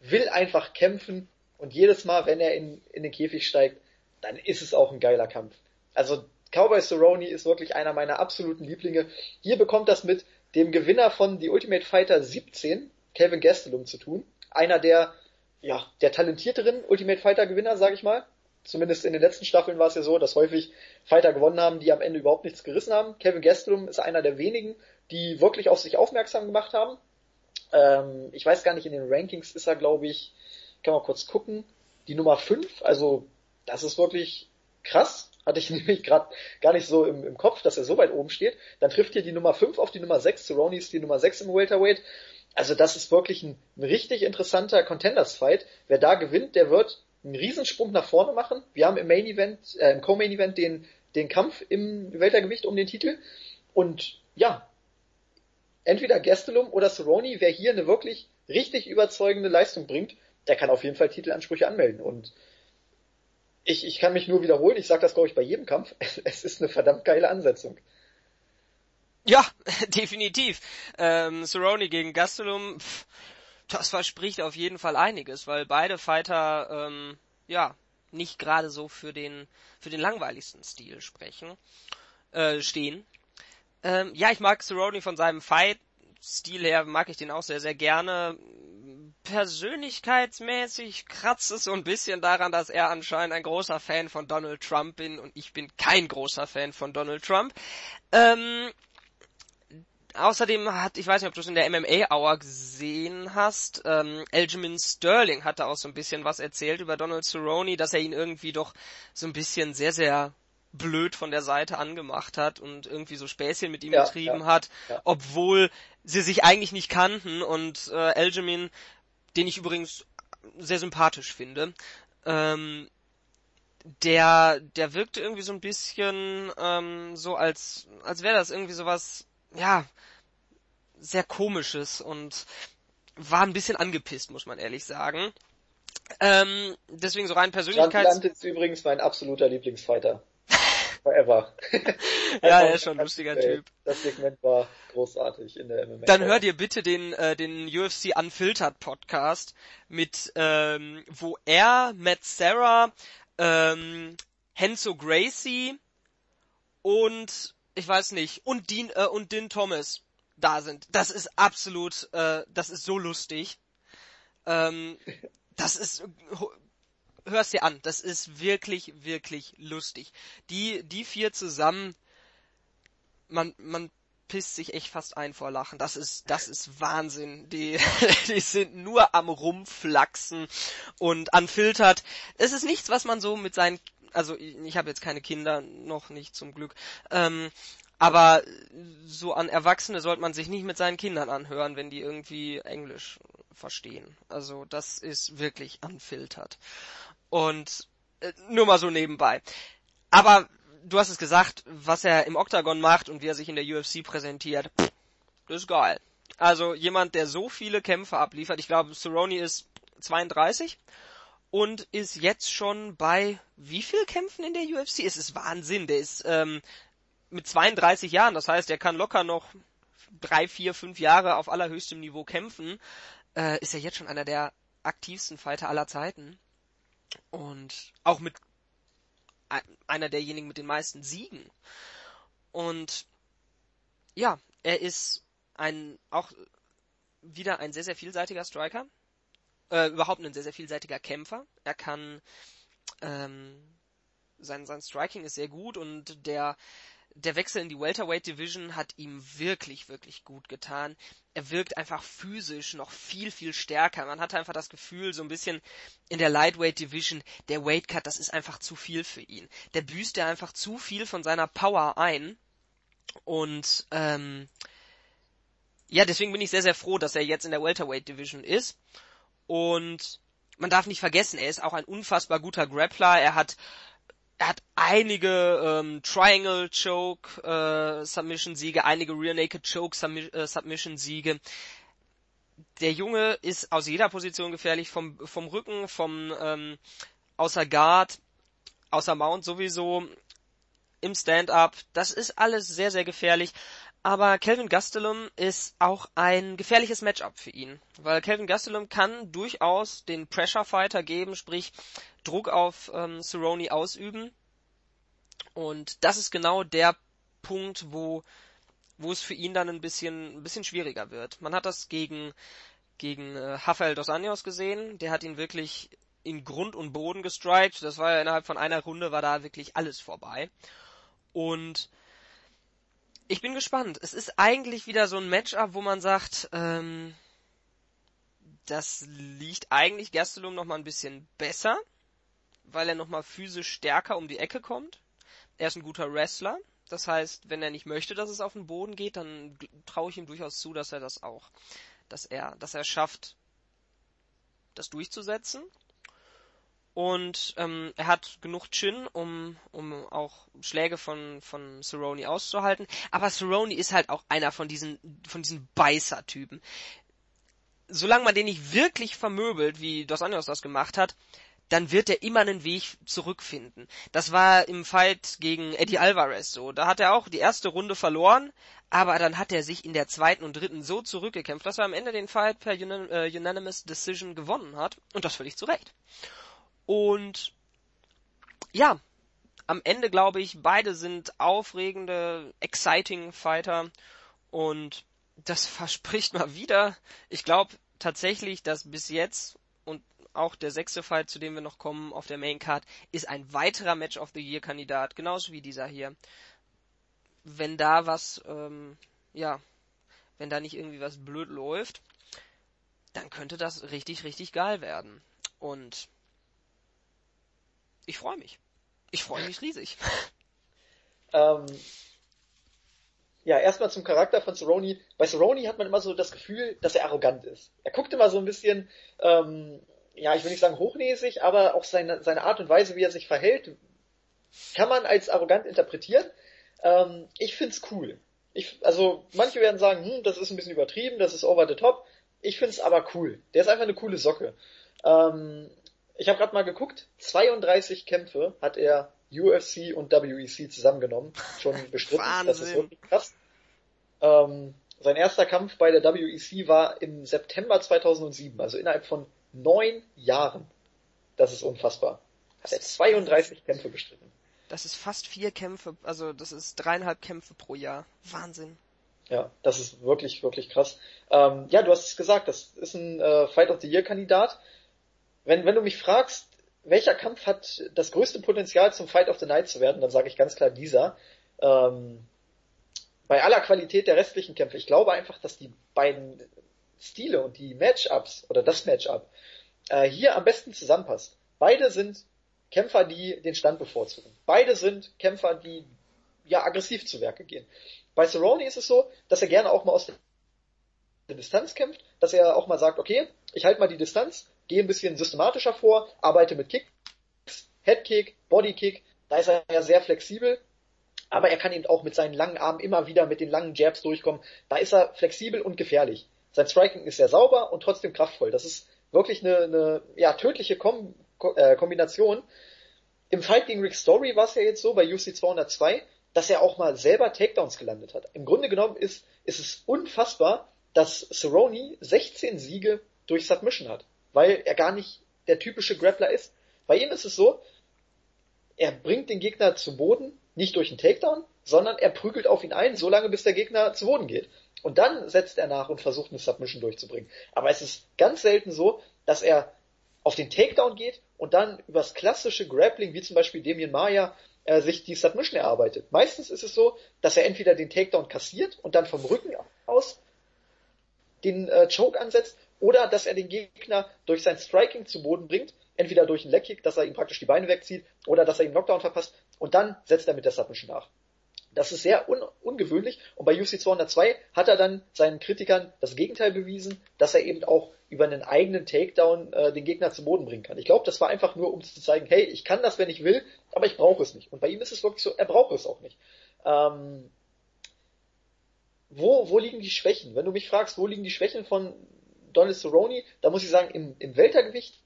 [0.00, 3.80] will einfach kämpfen und jedes Mal, wenn er in, in den Käfig steigt,
[4.22, 5.54] dann ist es auch ein geiler Kampf.
[5.94, 9.06] Also Cowboy Cerrone ist wirklich einer meiner absoluten Lieblinge.
[9.40, 14.24] Hier bekommt das mit dem Gewinner von The Ultimate Fighter 17, Kevin Gastelum, zu tun.
[14.50, 15.12] Einer der,
[15.60, 18.24] ja, der talentierteren Ultimate Fighter Gewinner, sage ich mal.
[18.64, 20.72] Zumindest in den letzten Staffeln war es ja so, dass häufig
[21.04, 23.18] Fighter gewonnen haben, die am Ende überhaupt nichts gerissen haben.
[23.18, 24.76] Kevin Gastelum ist einer der wenigen,
[25.10, 26.98] die wirklich auf sich aufmerksam gemacht haben.
[27.72, 30.32] Ähm, ich weiß gar nicht, in den Rankings ist er, glaube ich,
[30.82, 31.64] kann man kurz gucken,
[32.08, 32.82] die Nummer 5.
[32.82, 33.26] Also
[33.66, 34.47] das ist wirklich
[34.88, 35.30] krass.
[35.46, 36.26] Hatte ich nämlich gerade
[36.60, 38.56] gar nicht so im, im, Kopf, dass er so weit oben steht.
[38.80, 40.46] Dann trifft hier die Nummer 5 auf die Nummer 6.
[40.46, 42.02] Cerrone ist die Nummer 6 im Welterweight.
[42.54, 45.66] Also das ist wirklich ein, ein richtig interessanter Contenders-Fight.
[45.86, 48.62] Wer da gewinnt, der wird einen Riesensprung nach vorne machen.
[48.74, 52.76] Wir haben im Main Event, äh, im Co-Main Event den, den Kampf im Weltergewicht um
[52.76, 53.18] den Titel.
[53.74, 54.68] Und ja,
[55.84, 60.14] entweder Gastelum oder Cerrone, wer hier eine wirklich richtig überzeugende Leistung bringt,
[60.46, 62.00] der kann auf jeden Fall Titelansprüche anmelden.
[62.00, 62.32] Und
[63.68, 66.44] ich, ich kann mich nur wiederholen, ich sage das glaube ich bei jedem Kampf, es
[66.44, 67.76] ist eine verdammt geile Ansetzung.
[69.24, 69.46] Ja,
[69.88, 70.60] definitiv.
[70.96, 73.06] Ähm, Cerrone gegen Gastelum, pff,
[73.68, 77.74] das verspricht auf jeden Fall einiges, weil beide Fighter ähm, ja
[78.10, 79.46] nicht gerade so für den
[79.80, 81.58] für den langweiligsten Stil sprechen
[82.32, 83.04] äh, stehen.
[83.82, 87.74] Ähm, ja, ich mag Cerrone von seinem Fight-Stil her, mag ich den auch sehr sehr
[87.74, 88.38] gerne.
[89.28, 94.62] Persönlichkeitsmäßig kratzt es so ein bisschen daran, dass er anscheinend ein großer Fan von Donald
[94.62, 97.52] Trump bin und ich bin kein großer Fan von Donald Trump.
[98.10, 98.70] Ähm,
[100.14, 104.24] außerdem hat, ich weiß nicht, ob du es in der MMA Hour gesehen hast, ähm,
[104.30, 108.14] Elgin Sterling hatte auch so ein bisschen was erzählt über Donald Cerrone, dass er ihn
[108.14, 108.72] irgendwie doch
[109.12, 110.32] so ein bisschen sehr, sehr
[110.72, 114.46] blöd von der Seite angemacht hat und irgendwie so Späßchen mit ihm ja, getrieben ja,
[114.46, 115.00] hat, ja.
[115.04, 115.70] obwohl
[116.04, 118.70] sie sich eigentlich nicht kannten und äh, Elgin,
[119.38, 120.04] den ich übrigens
[120.58, 121.72] sehr sympathisch finde,
[122.26, 122.90] ähm,
[124.02, 129.26] der, der wirkte irgendwie so ein bisschen ähm, so, als, als wäre das irgendwie sowas,
[129.54, 129.84] ja,
[130.98, 132.46] sehr komisches und
[133.14, 135.32] war ein bisschen angepisst, muss man ehrlich sagen.
[136.18, 138.08] Ähm, deswegen so rein Persönlichkeit.
[138.10, 140.20] John ist übrigens mein absoluter Lieblingsfighter.
[141.02, 141.54] Forever.
[142.42, 143.66] ja, er ist schon ein lustiger ey, Typ.
[143.84, 146.06] Das Segment war großartig in der MMA.
[146.06, 149.54] Dann hör dir bitte den, äh, den UFC Unfiltered Podcast
[149.88, 152.92] mit, ähm, wo er, Matt Sarah,
[153.38, 154.16] ähm,
[154.52, 155.78] Henzo Gracie
[156.82, 160.02] und ich weiß nicht, und Dean, äh, und Din Thomas
[160.36, 160.86] da sind.
[160.90, 163.58] Das ist absolut, äh, das ist so lustig.
[164.46, 164.98] Ähm,
[165.56, 166.04] das ist,
[167.30, 170.12] hörst dir an, das ist wirklich, wirklich lustig.
[170.50, 171.94] Die, die vier zusammen,
[173.28, 173.90] man, man
[174.28, 175.78] pisst sich echt fast ein vor Lachen.
[175.78, 177.48] Das ist, das ist Wahnsinn.
[177.48, 177.78] Die,
[178.28, 180.48] die sind nur am rumflaxen
[180.98, 182.04] und anfiltert.
[182.36, 183.80] Es ist nichts, was man so mit seinen
[184.12, 186.74] also ich habe jetzt keine Kinder, noch nicht zum Glück.
[187.10, 187.50] Ähm,
[187.98, 188.42] aber
[189.06, 193.18] so an Erwachsene sollte man sich nicht mit seinen Kindern anhören, wenn die irgendwie Englisch
[193.52, 194.16] verstehen.
[194.28, 196.58] Also das ist wirklich unfiltert.
[197.30, 197.88] Und
[198.20, 199.42] äh, nur mal so nebenbei.
[200.10, 200.48] Aber
[200.84, 203.64] du hast es gesagt, was er im Octagon macht und wie er sich in der
[203.64, 204.90] UFC präsentiert, pff,
[205.46, 206.00] das ist geil.
[206.36, 209.66] Also jemand, der so viele Kämpfe abliefert, ich glaube, Cerrone ist
[210.00, 210.78] 32
[211.50, 215.00] und ist jetzt schon bei wie viel Kämpfen in der UFC?
[215.00, 215.86] Es ist Wahnsinn.
[215.86, 216.60] Der ist ähm,
[217.30, 219.46] mit 32 Jahren, das heißt, er kann locker noch
[220.20, 222.80] drei, vier, fünf Jahre auf allerhöchstem Niveau kämpfen,
[223.36, 224.52] äh, ist er jetzt schon einer der
[224.82, 226.38] aktivsten Fighter aller Zeiten.
[227.30, 228.34] Und auch mit
[229.86, 231.50] einer derjenigen mit den meisten Siegen.
[232.52, 233.06] Und
[234.14, 235.24] ja, er ist
[235.54, 236.32] ein auch
[237.22, 238.86] wieder ein sehr, sehr vielseitiger Striker.
[239.70, 241.46] Äh, überhaupt ein sehr, sehr vielseitiger Kämpfer.
[241.64, 242.20] Er kann
[243.00, 243.62] ähm,
[244.38, 246.56] sein, sein Striking ist sehr gut und der
[247.24, 250.96] der Wechsel in die Welterweight Division hat ihm wirklich, wirklich gut getan.
[251.34, 254.06] Er wirkt einfach physisch noch viel, viel stärker.
[254.06, 255.60] Man hat einfach das Gefühl, so ein bisschen
[256.08, 259.48] in der Lightweight Division, der Weight Cut, das ist einfach zu viel für ihn.
[259.74, 262.38] Der büßt ja einfach zu viel von seiner Power ein.
[263.24, 264.48] Und ähm,
[265.88, 268.78] ja, deswegen bin ich sehr, sehr froh, dass er jetzt in der Welterweight Division ist.
[269.46, 270.20] Und
[270.56, 273.20] man darf nicht vergessen, er ist auch ein unfassbar guter Grappler.
[273.20, 273.56] Er hat
[274.38, 279.96] er hat einige ähm, Triangle Choke äh, Submission Siege, einige Rear Naked Choke
[280.32, 281.40] äh, Submission Siege.
[282.80, 286.78] Der Junge ist aus jeder Position gefährlich, vom vom Rücken, vom ähm,
[287.36, 288.18] außer Guard,
[288.90, 290.04] außer Mount sowieso,
[291.00, 291.76] im Stand-up.
[291.92, 293.52] Das ist alles sehr sehr gefährlich.
[294.02, 300.04] Aber Kelvin Gastelum ist auch ein gefährliches Matchup für ihn, weil Kelvin Gastelum kann durchaus
[300.04, 301.72] den Pressure Fighter geben, sprich
[302.24, 304.30] Druck auf ähm, Cerrone ausüben.
[305.52, 306.96] Und das ist genau der
[307.42, 308.22] Punkt, wo,
[308.98, 311.40] wo es für ihn dann ein bisschen, ein bisschen schwieriger wird.
[311.40, 312.32] Man hat das gegen,
[312.98, 314.98] gegen äh, Rafael Dos Anjos gesehen.
[314.98, 315.90] Der hat ihn wirklich
[316.22, 317.82] in Grund und Boden gestrikt.
[317.82, 320.50] Das war ja innerhalb von einer Runde war da wirklich alles vorbei.
[321.32, 321.90] Und
[323.28, 323.98] ich bin gespannt.
[324.02, 327.14] Es ist eigentlich wieder so ein Matchup, wo man sagt, ähm,
[328.66, 331.78] das liegt eigentlich Gastelum noch mal ein bisschen besser
[332.72, 335.00] weil er nochmal physisch stärker um die Ecke kommt.
[335.56, 336.58] Er ist ein guter Wrestler.
[336.88, 340.16] Das heißt, wenn er nicht möchte, dass es auf den Boden geht, dann traue ich
[340.16, 341.50] ihm durchaus zu, dass er das auch,
[342.08, 343.36] dass er, dass er schafft,
[344.74, 345.62] das durchzusetzen.
[346.98, 352.88] Und ähm, er hat genug Chin, um, um auch Schläge von, von Cerrone auszuhalten.
[353.12, 354.98] Aber Cerrone ist halt auch einer von diesen,
[355.28, 356.60] von diesen Beißer-Typen.
[357.86, 361.14] Solange man den nicht wirklich vermöbelt, wie Dos Anjos das gemacht hat,
[361.68, 363.86] dann wird er immer einen Weg zurückfinden.
[364.10, 366.72] Das war im Fight gegen Eddie Alvarez so.
[366.72, 368.52] Da hat er auch die erste Runde verloren,
[368.90, 371.92] aber dann hat er sich in der zweiten und dritten so zurückgekämpft, dass er am
[371.92, 374.96] Ende den Fight per äh, Unanimous Decision gewonnen hat.
[375.14, 375.94] Und das völlig zu Recht.
[376.88, 377.52] Und
[378.72, 378.98] ja,
[379.66, 383.90] am Ende glaube ich, beide sind aufregende, exciting Fighter
[384.50, 385.04] und
[385.36, 386.96] das verspricht mal wieder.
[387.28, 389.58] Ich glaube tatsächlich, dass bis jetzt
[390.32, 393.52] auch der sechste Fight, zu dem wir noch kommen auf der Main Card, ist ein
[393.52, 396.16] weiterer Match of the Year Kandidat, genauso wie dieser hier.
[397.44, 398.96] Wenn da was, ähm,
[399.34, 399.60] ja,
[400.38, 402.00] wenn da nicht irgendwie was blöd läuft,
[403.12, 405.20] dann könnte das richtig, richtig geil werden.
[405.58, 406.08] Und
[408.08, 408.58] ich freue mich.
[409.10, 409.96] Ich freue mich riesig.
[411.32, 411.66] Ähm,
[413.44, 414.98] ja, erstmal zum Charakter von Cerrone.
[415.18, 417.70] Bei Cerrone hat man immer so das Gefühl, dass er arrogant ist.
[417.84, 418.88] Er guckt immer so ein bisschen,
[419.20, 419.80] ähm,
[420.14, 423.10] ja, ich will nicht sagen hochnäsig, aber auch seine, seine Art und Weise, wie er
[423.10, 423.76] sich verhält,
[424.74, 426.24] kann man als arrogant interpretieren.
[426.82, 428.18] Ähm, ich find's cool.
[428.54, 431.76] Ich, also manche werden sagen, hm, das ist ein bisschen übertrieben, das ist over the
[431.76, 432.06] top.
[432.40, 433.42] Ich find's aber cool.
[433.52, 434.54] Der ist einfach eine coole Socke.
[435.04, 435.70] Ähm,
[436.18, 442.24] ich habe gerade mal geguckt, 32 Kämpfe hat er UFC und WEC zusammengenommen, schon bestritten.
[442.44, 443.32] das ist wirklich krass.
[444.20, 450.02] Ähm, sein erster Kampf bei der WEC war im September 2007, also innerhalb von neun
[450.16, 450.66] Jahren.
[451.36, 452.20] Das ist unfassbar.
[452.64, 454.32] Hat er 32 Kämpfe bestritten.
[454.68, 458.06] Das ist fast vier Kämpfe, also das ist dreieinhalb Kämpfe pro Jahr.
[458.24, 458.76] Wahnsinn.
[459.28, 460.98] Ja, das ist wirklich, wirklich krass.
[461.30, 464.58] Ähm, ja, du hast es gesagt, das ist ein äh, Fight of the Year Kandidat.
[465.48, 466.46] Wenn, wenn du mich fragst,
[466.84, 470.28] welcher Kampf hat das größte Potenzial zum Fight of the Night zu werden, dann sage
[470.28, 471.16] ich ganz klar dieser.
[471.62, 472.28] Ähm,
[473.28, 476.38] bei aller Qualität der restlichen Kämpfe, ich glaube einfach, dass die beiden
[477.00, 479.26] Stile und die Matchups oder das Matchup
[479.88, 481.34] äh, hier am besten zusammenpasst.
[481.58, 482.22] Beide sind
[482.70, 484.30] Kämpfer, die den Stand bevorzugen.
[484.44, 485.86] Beide sind Kämpfer, die
[486.44, 487.66] ja aggressiv zu Werke gehen.
[488.14, 490.12] Bei Cerrone ist es so, dass er gerne auch mal aus
[491.28, 494.82] der Distanz kämpft, dass er auch mal sagt, okay, ich halte mal die Distanz, gehe
[494.82, 496.86] ein bisschen systematischer vor, arbeite mit Kicks,
[497.82, 500.58] Headkick, Bodykick, da ist er ja sehr flexibel,
[501.30, 504.02] aber er kann eben auch mit seinen langen Armen immer wieder mit den langen Jabs
[504.02, 504.40] durchkommen.
[504.68, 506.26] Da ist er flexibel und gefährlich.
[506.52, 508.50] Sein Striking ist sehr sauber und trotzdem kraftvoll.
[508.50, 512.42] Das ist wirklich eine, eine ja, tödliche Kom Ko äh, Kombination.
[513.30, 516.02] Im Fight gegen Rick Story war es ja jetzt so, bei UC 202,
[516.34, 518.24] dass er auch mal selber Takedowns gelandet hat.
[518.32, 524.62] Im Grunde genommen ist, ist es unfassbar, dass Cerrone 16 Siege durch Submission hat, weil
[524.64, 526.52] er gar nicht der typische Grappler ist.
[526.86, 527.60] Bei ihm ist es so,
[528.76, 532.72] er bringt den Gegner zu Boden, nicht durch einen Takedown, sondern er prügelt auf ihn
[532.72, 534.48] ein, solange bis der Gegner zu Boden geht.
[534.82, 537.28] Und dann setzt er nach und versucht eine Submission durchzubringen.
[537.52, 539.72] Aber es ist ganz selten so, dass er
[540.22, 544.80] auf den Takedown geht und dann übers klassische Grappling, wie zum Beispiel Damien Maya, äh,
[544.80, 546.12] sich die Submission erarbeitet.
[546.12, 549.54] Meistens ist es so, dass er entweder den Takedown kassiert und dann vom Rücken
[549.86, 550.20] aus
[551.44, 555.74] den äh, Choke ansetzt oder dass er den Gegner durch sein Striking zu Boden bringt,
[555.96, 558.72] entweder durch einen Leckkick, dass er ihm praktisch die Beine wegzieht oder dass er ihm
[558.72, 561.08] Knockdown verpasst und dann setzt er mit der Submission nach.
[561.72, 566.16] Das ist sehr un ungewöhnlich und bei UFC 202 hat er dann seinen Kritikern das
[566.16, 570.46] Gegenteil bewiesen, dass er eben auch über einen eigenen Takedown äh, den Gegner zu Boden
[570.46, 570.78] bringen kann.
[570.78, 573.22] Ich glaube, das war einfach nur, um zu zeigen, hey, ich kann das, wenn ich
[573.22, 574.50] will, aber ich brauche es nicht.
[574.50, 576.16] Und bei ihm ist es wirklich so, er braucht es auch nicht.
[576.64, 577.30] Ähm,
[579.10, 580.34] wo, wo liegen die Schwächen?
[580.34, 581.94] Wenn du mich fragst, wo liegen die Schwächen von
[582.52, 585.00] Donald Cerrone, da muss ich sagen, im, im Weltergewicht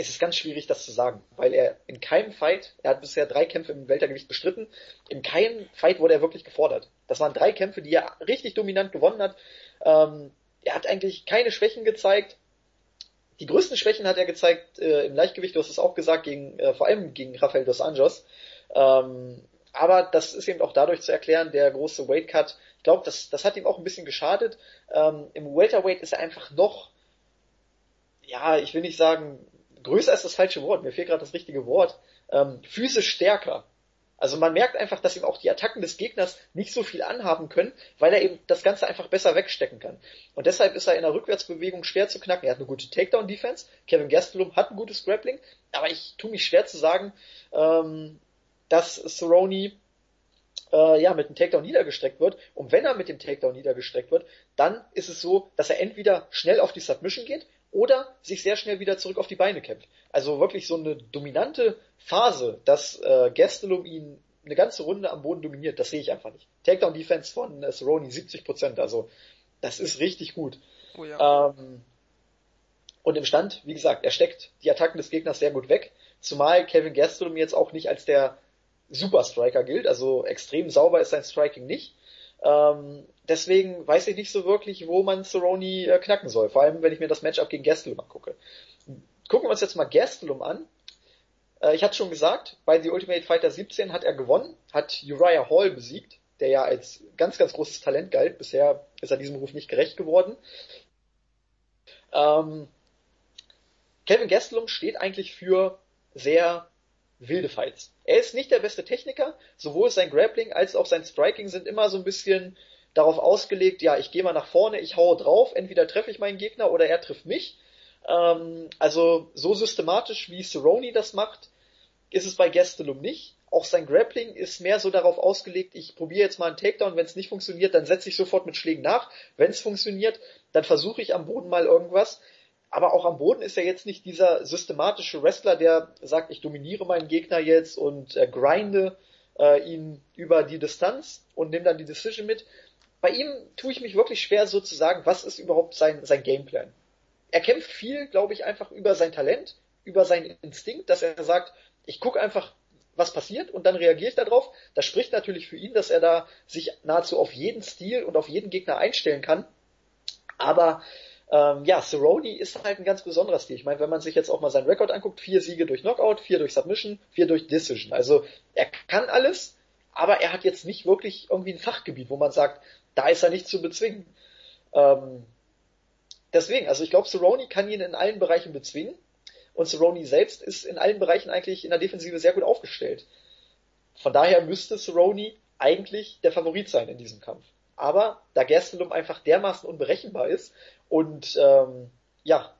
[0.00, 3.26] es ist ganz schwierig, das zu sagen, weil er in keinem Fight, er hat bisher
[3.26, 4.68] drei Kämpfe im Weltergewicht bestritten,
[5.08, 6.88] in keinem Fight wurde er wirklich gefordert.
[7.08, 9.36] Das waren drei Kämpfe, die er richtig dominant gewonnen hat.
[9.84, 10.30] Ähm,
[10.62, 12.36] er hat eigentlich keine Schwächen gezeigt.
[13.40, 16.56] Die größten Schwächen hat er gezeigt äh, im Leichtgewicht, du hast es auch gesagt, gegen,
[16.60, 18.24] äh, vor allem gegen Rafael dos Anjos.
[18.76, 22.56] Ähm, aber das ist eben auch dadurch zu erklären, der große Weight Cut.
[22.78, 24.58] Ich glaube, das, das hat ihm auch ein bisschen geschadet.
[24.92, 26.90] Ähm, Im Welterweight ist er einfach noch,
[28.22, 29.38] ja, ich will nicht sagen,
[29.82, 31.98] größer ist das falsche Wort, mir fehlt gerade das richtige Wort,
[32.30, 33.64] ähm, physisch stärker.
[34.18, 37.48] Also man merkt einfach, dass ihm auch die Attacken des Gegners nicht so viel anhaben
[37.48, 39.98] können, weil er eben das Ganze einfach besser wegstecken kann.
[40.34, 42.46] Und deshalb ist er in der Rückwärtsbewegung schwer zu knacken.
[42.46, 45.38] Er hat eine gute Takedown-Defense, Kevin Gastelum hat ein gutes Grappling,
[45.70, 47.12] aber ich tue mich schwer zu sagen,
[47.52, 48.18] ähm,
[48.68, 49.72] dass Cerrone
[50.72, 52.36] äh, ja, mit dem Takedown niedergestreckt wird.
[52.54, 54.26] Und wenn er mit dem Takedown niedergestreckt wird,
[54.56, 58.56] dann ist es so, dass er entweder schnell auf die Submission geht oder sich sehr
[58.56, 59.88] schnell wieder zurück auf die Beine kämpft.
[60.10, 65.42] Also wirklich so eine dominante Phase, dass äh, Gastelum ihn eine ganze Runde am Boden
[65.42, 66.46] dominiert, das sehe ich einfach nicht.
[66.64, 69.10] Takedown Defense von äh, Cerrone 70% also
[69.60, 70.58] das ist richtig gut.
[70.96, 71.48] Oh ja.
[71.50, 71.82] ähm,
[73.02, 76.66] und im Stand, wie gesagt, er steckt die Attacken des Gegners sehr gut weg, zumal
[76.66, 78.38] Kevin Gastelum jetzt auch nicht als der
[78.90, 81.94] Super Striker gilt, also extrem sauber ist sein Striking nicht.
[82.42, 86.48] Ähm, deswegen weiß ich nicht so wirklich, wo man Cerrone äh, knacken soll.
[86.48, 88.36] Vor allem, wenn ich mir das Matchup gegen Gastelum angucke.
[89.28, 90.66] Gucken wir uns jetzt mal Gastelum an.
[91.60, 95.50] Äh, ich hatte schon gesagt, bei The Ultimate Fighter 17 hat er gewonnen, hat Uriah
[95.50, 98.38] Hall besiegt, der ja als ganz, ganz großes Talent galt.
[98.38, 100.36] Bisher ist er diesem Ruf nicht gerecht geworden.
[102.12, 102.68] Ähm,
[104.06, 105.78] Kevin Gastelum steht eigentlich für
[106.14, 106.68] sehr
[107.18, 107.92] wilde Fights.
[108.04, 111.90] Er ist nicht der beste Techniker, sowohl sein Grappling als auch sein Striking sind immer
[111.90, 112.56] so ein bisschen
[112.94, 116.38] darauf ausgelegt, ja, ich gehe mal nach vorne, ich haue drauf, entweder treffe ich meinen
[116.38, 117.58] Gegner oder er trifft mich.
[118.08, 121.50] Ähm, also so systematisch wie Cerrone das macht,
[122.10, 123.34] ist es bei Gastelum nicht.
[123.50, 127.06] Auch sein Grappling ist mehr so darauf ausgelegt, ich probiere jetzt mal einen Takedown, wenn
[127.06, 129.10] es nicht funktioniert, dann setze ich sofort mit Schlägen nach.
[129.36, 130.20] Wenn es funktioniert,
[130.52, 132.20] dann versuche ich am Boden mal irgendwas
[132.70, 136.84] aber auch am Boden ist er jetzt nicht dieser systematische Wrestler, der sagt, ich dominiere
[136.84, 138.98] meinen Gegner jetzt und äh, grinde
[139.38, 142.44] äh, ihn über die Distanz und nehme dann die Decision mit.
[143.00, 146.22] Bei ihm tue ich mich wirklich schwer so zu sagen, was ist überhaupt sein, sein
[146.22, 146.72] Gameplan.
[147.30, 151.52] Er kämpft viel, glaube ich, einfach über sein Talent, über seinen Instinkt, dass er sagt,
[151.86, 152.54] ich gucke einfach,
[152.96, 154.50] was passiert und dann reagiere ich darauf.
[154.74, 158.28] Das spricht natürlich für ihn, dass er da sich nahezu auf jeden Stil und auf
[158.28, 159.46] jeden Gegner einstellen kann.
[160.36, 160.82] Aber
[161.30, 163.56] ähm, ja, Cerrone ist halt ein ganz besonderer Stil.
[163.56, 166.20] Ich meine, wenn man sich jetzt auch mal seinen Rekord anguckt, vier Siege durch Knockout,
[166.20, 167.92] vier durch Submission, vier durch Decision.
[167.92, 168.24] Also
[168.54, 169.56] er kann alles,
[169.92, 172.62] aber er hat jetzt nicht wirklich irgendwie ein Fachgebiet, wo man sagt,
[172.94, 174.06] da ist er nicht zu bezwingen.
[174.72, 175.24] Ähm,
[176.32, 178.94] deswegen, also ich glaube, Cerrone kann ihn in allen Bereichen bezwingen
[179.52, 183.06] und Cerrone selbst ist in allen Bereichen eigentlich in der Defensive sehr gut aufgestellt.
[183.96, 187.44] Von daher müsste Cerrone eigentlich der Favorit sein in diesem Kampf.
[187.76, 190.52] Aber da Gastelum einfach dermaßen unberechenbar ist
[190.88, 191.90] und ähm,
[192.24, 192.54] ja,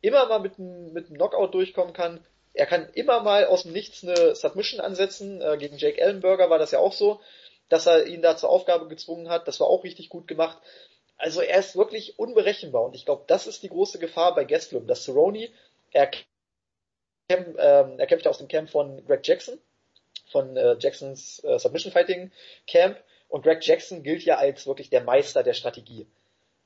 [0.00, 2.24] immer mal mit einem mit einem Knockout durchkommen kann.
[2.52, 5.40] Er kann immer mal aus dem Nichts eine Submission ansetzen.
[5.40, 7.20] Äh, gegen Jake Ellenberger war das ja auch so,
[7.68, 9.48] dass er ihn da zur Aufgabe gezwungen hat.
[9.48, 10.58] Das war auch richtig gut gemacht.
[11.16, 14.86] Also er ist wirklich unberechenbar und ich glaube, das ist die große Gefahr bei Gastelum,
[14.86, 15.48] dass Cerrone,
[15.92, 16.10] er,
[17.28, 19.58] kämp, ähm, er kämpft ja aus dem Camp von Greg Jackson,
[20.30, 22.32] von äh, Jacksons äh, Submission Fighting
[22.66, 26.06] Camp und Greg Jackson gilt ja als wirklich der Meister der Strategie.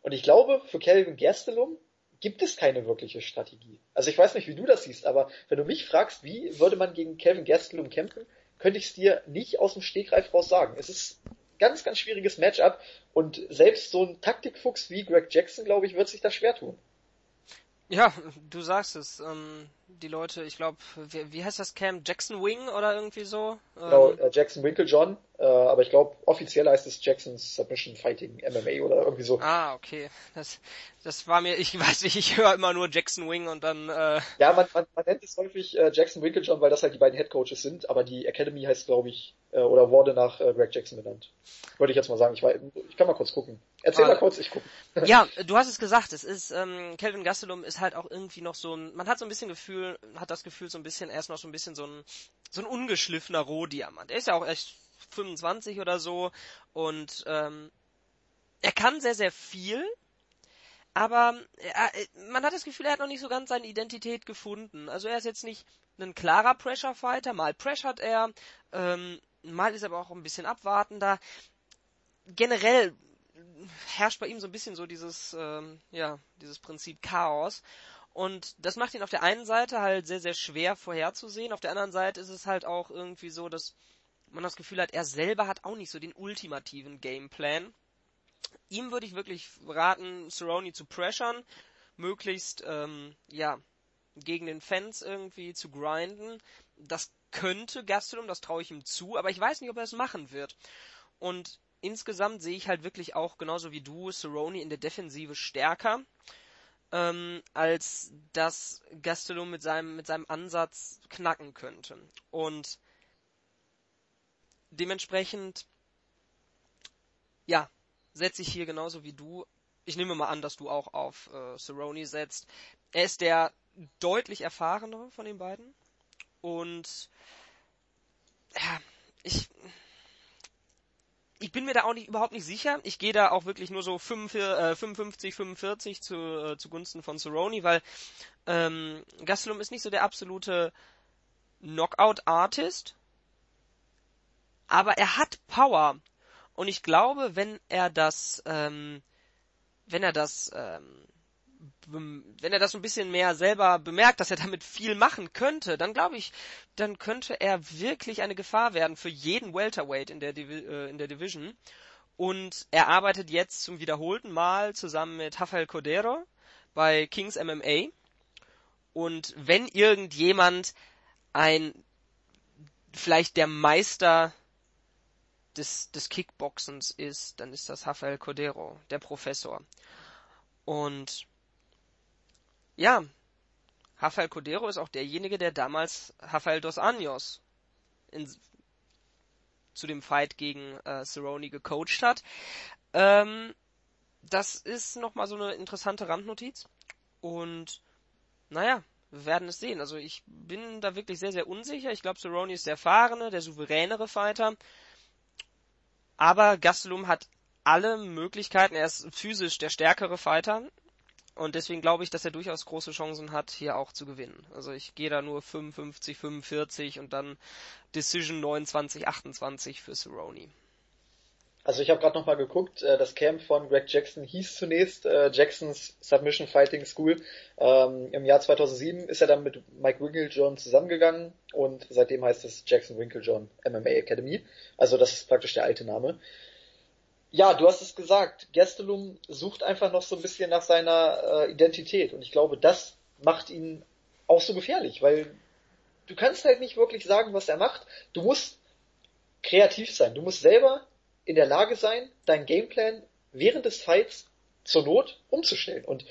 [0.02, 1.76] Und ich glaube, für Kelvin Gastelum
[2.20, 3.78] gibt es keine wirkliche Strategie.
[3.94, 6.76] Also ich weiß nicht, wie du das siehst, aber wenn du mich fragst, wie würde
[6.76, 8.26] man gegen Kelvin Gastelum kämpfen,
[8.58, 10.74] könnte ich es dir nicht aus dem Stegreif raus sagen.
[10.78, 11.20] Es ist
[11.58, 12.80] ganz, ganz schwieriges Matchup
[13.12, 16.78] und selbst so ein Taktikfuchs wie Greg Jackson, glaube ich, wird sich da schwer tun.
[17.88, 18.12] Ja,
[18.50, 19.20] du sagst es.
[19.20, 22.06] Ähm, die Leute, ich glaube, wie, wie, heißt das Camp?
[22.06, 23.58] Jackson Wing oder irgendwie so?
[23.74, 28.42] Genau, ähm, äh, Jackson Winklejohn, äh, aber ich glaube, offiziell heißt es Jackson's Submission Fighting
[28.46, 29.40] MMA oder irgendwie so.
[29.40, 30.10] Ah, okay.
[30.34, 30.60] Das,
[31.02, 33.88] das war mir, ich weiß nicht, ich höre immer nur Jackson Wing und dann.
[33.88, 34.20] Äh...
[34.38, 37.16] Ja, man, man, man nennt es häufig äh, Jackson Winklejohn, weil das halt die beiden
[37.16, 40.74] Head Coaches sind, aber die Academy heißt, glaube ich, äh, oder wurde nach äh, Greg
[40.74, 41.32] Jackson benannt.
[41.78, 42.34] Würde ich jetzt mal sagen.
[42.34, 42.52] Ich, war,
[42.88, 43.58] ich kann mal kurz gucken.
[43.88, 44.68] Erzähl mal kurz, ich gucke.
[45.04, 48.54] Ja, du hast es gesagt, es ist, ähm, Kelvin Gastelum ist halt auch irgendwie noch
[48.54, 51.20] so ein, man hat so ein bisschen Gefühl, hat das Gefühl so ein bisschen, er
[51.20, 52.04] ist noch so ein bisschen so ein,
[52.50, 54.10] so ein ungeschliffener Rohdiamant.
[54.10, 54.74] Er ist ja auch echt
[55.10, 56.30] 25 oder so
[56.74, 57.70] und ähm,
[58.60, 59.82] er kann sehr, sehr viel,
[60.92, 61.90] aber er,
[62.30, 64.88] man hat das Gefühl, er hat noch nicht so ganz seine Identität gefunden.
[64.90, 65.64] Also er ist jetzt nicht
[65.98, 68.30] ein klarer Pressure Fighter, mal pressured er,
[68.72, 71.18] ähm, mal ist er aber auch ein bisschen abwartender.
[72.26, 72.94] Generell
[73.96, 77.62] herrscht bei ihm so ein bisschen so dieses, ähm, ja, dieses Prinzip Chaos.
[78.12, 81.52] Und das macht ihn auf der einen Seite halt sehr, sehr schwer vorherzusehen.
[81.52, 83.74] Auf der anderen Seite ist es halt auch irgendwie so, dass
[84.30, 87.72] man das Gefühl hat, er selber hat auch nicht so den ultimativen Gameplan.
[88.68, 91.42] Ihm würde ich wirklich raten, Cerrone zu pressern,
[91.96, 93.58] möglichst, ähm, ja,
[94.16, 96.40] gegen den Fans irgendwie zu grinden.
[96.76, 99.92] Das könnte Gastelum, das traue ich ihm zu, aber ich weiß nicht, ob er es
[99.92, 100.56] machen wird.
[101.18, 106.00] Und insgesamt sehe ich halt wirklich auch genauso wie du Cerrone in der Defensive stärker,
[106.92, 111.98] ähm, als dass Gastelum mit seinem, mit seinem Ansatz knacken könnte.
[112.30, 112.78] Und
[114.70, 115.66] dementsprechend,
[117.46, 117.70] ja,
[118.14, 119.46] setze ich hier genauso wie du.
[119.84, 122.46] Ich nehme mal an, dass du auch auf äh, Cerrone setzt.
[122.92, 123.52] Er ist der
[124.00, 125.74] deutlich erfahrenere von den beiden.
[126.40, 127.08] Und
[128.54, 128.80] ja,
[129.22, 129.48] ich,
[131.40, 132.80] ich bin mir da auch nicht, überhaupt nicht sicher.
[132.82, 137.62] Ich gehe da auch wirklich nur so 55, 45 äh, zu, äh, zugunsten von Cerrone,
[137.62, 137.80] weil
[138.46, 140.72] ähm, Gastelum ist nicht so der absolute
[141.60, 142.96] Knockout-Artist,
[144.66, 145.98] aber er hat Power.
[146.54, 149.02] Und ich glaube, wenn er das, ähm,
[149.86, 151.06] wenn er das ähm,
[151.86, 155.94] wenn er das ein bisschen mehr selber bemerkt, dass er damit viel machen könnte, dann
[155.94, 156.32] glaube ich,
[156.76, 160.98] dann könnte er wirklich eine Gefahr werden für jeden Welterweight in der, Divi äh, in
[160.98, 161.56] der Division.
[162.16, 166.24] Und er arbeitet jetzt zum wiederholten Mal zusammen mit Rafael Cordero
[166.74, 167.88] bei Kings MMA.
[168.92, 170.74] Und wenn irgendjemand
[171.32, 171.72] ein,
[172.92, 174.32] vielleicht der Meister
[175.56, 179.60] des, des Kickboxens ist, dann ist das Rafael Cordero, der Professor.
[180.64, 181.26] Und
[182.78, 183.02] ja,
[183.98, 187.42] Rafael Cordero ist auch derjenige, der damals Rafael dos Anjos
[188.12, 188.32] in,
[189.74, 192.22] zu dem Fight gegen äh, Cerrone gecoacht hat.
[192.92, 193.52] Ähm,
[194.22, 196.68] das ist nochmal so eine interessante Randnotiz.
[197.20, 197.82] Und
[198.48, 199.80] naja, wir werden es sehen.
[199.80, 201.90] Also ich bin da wirklich sehr, sehr unsicher.
[201.90, 204.54] Ich glaube, Cerrone ist der erfahrene, der souveränere Fighter.
[206.16, 207.28] Aber Gastelum hat
[207.64, 208.76] alle Möglichkeiten.
[208.76, 210.62] Er ist physisch der stärkere Fighter.
[211.38, 214.44] Und deswegen glaube ich, dass er durchaus große Chancen hat, hier auch zu gewinnen.
[214.56, 217.38] Also ich gehe da nur 55, 45 und dann
[217.94, 220.48] Decision 29, 28 für Cerrone.
[221.62, 225.30] Also ich habe gerade nochmal geguckt, äh, das Camp von Greg Jackson hieß zunächst äh,
[225.30, 227.22] Jacksons Submission Fighting School.
[227.56, 232.64] Ähm, Im Jahr 2007 ist er dann mit Mike Winklejohn zusammengegangen und seitdem heißt es
[232.66, 234.44] Jackson Winklejohn MMA Academy.
[234.76, 236.18] Also das ist praktisch der alte Name.
[237.30, 238.48] Ja, du hast es gesagt.
[238.52, 242.96] Gestelum sucht einfach noch so ein bisschen nach seiner äh, Identität und ich glaube, das
[243.22, 243.84] macht ihn
[244.26, 245.34] auch so gefährlich, weil
[246.06, 247.86] du kannst halt nicht wirklich sagen, was er macht.
[248.12, 248.58] Du musst
[249.42, 250.14] kreativ sein.
[250.14, 250.86] Du musst selber
[251.24, 254.26] in der Lage sein, deinen Gameplan während des Fights
[254.64, 255.84] zur Not umzustellen.
[255.84, 256.04] Und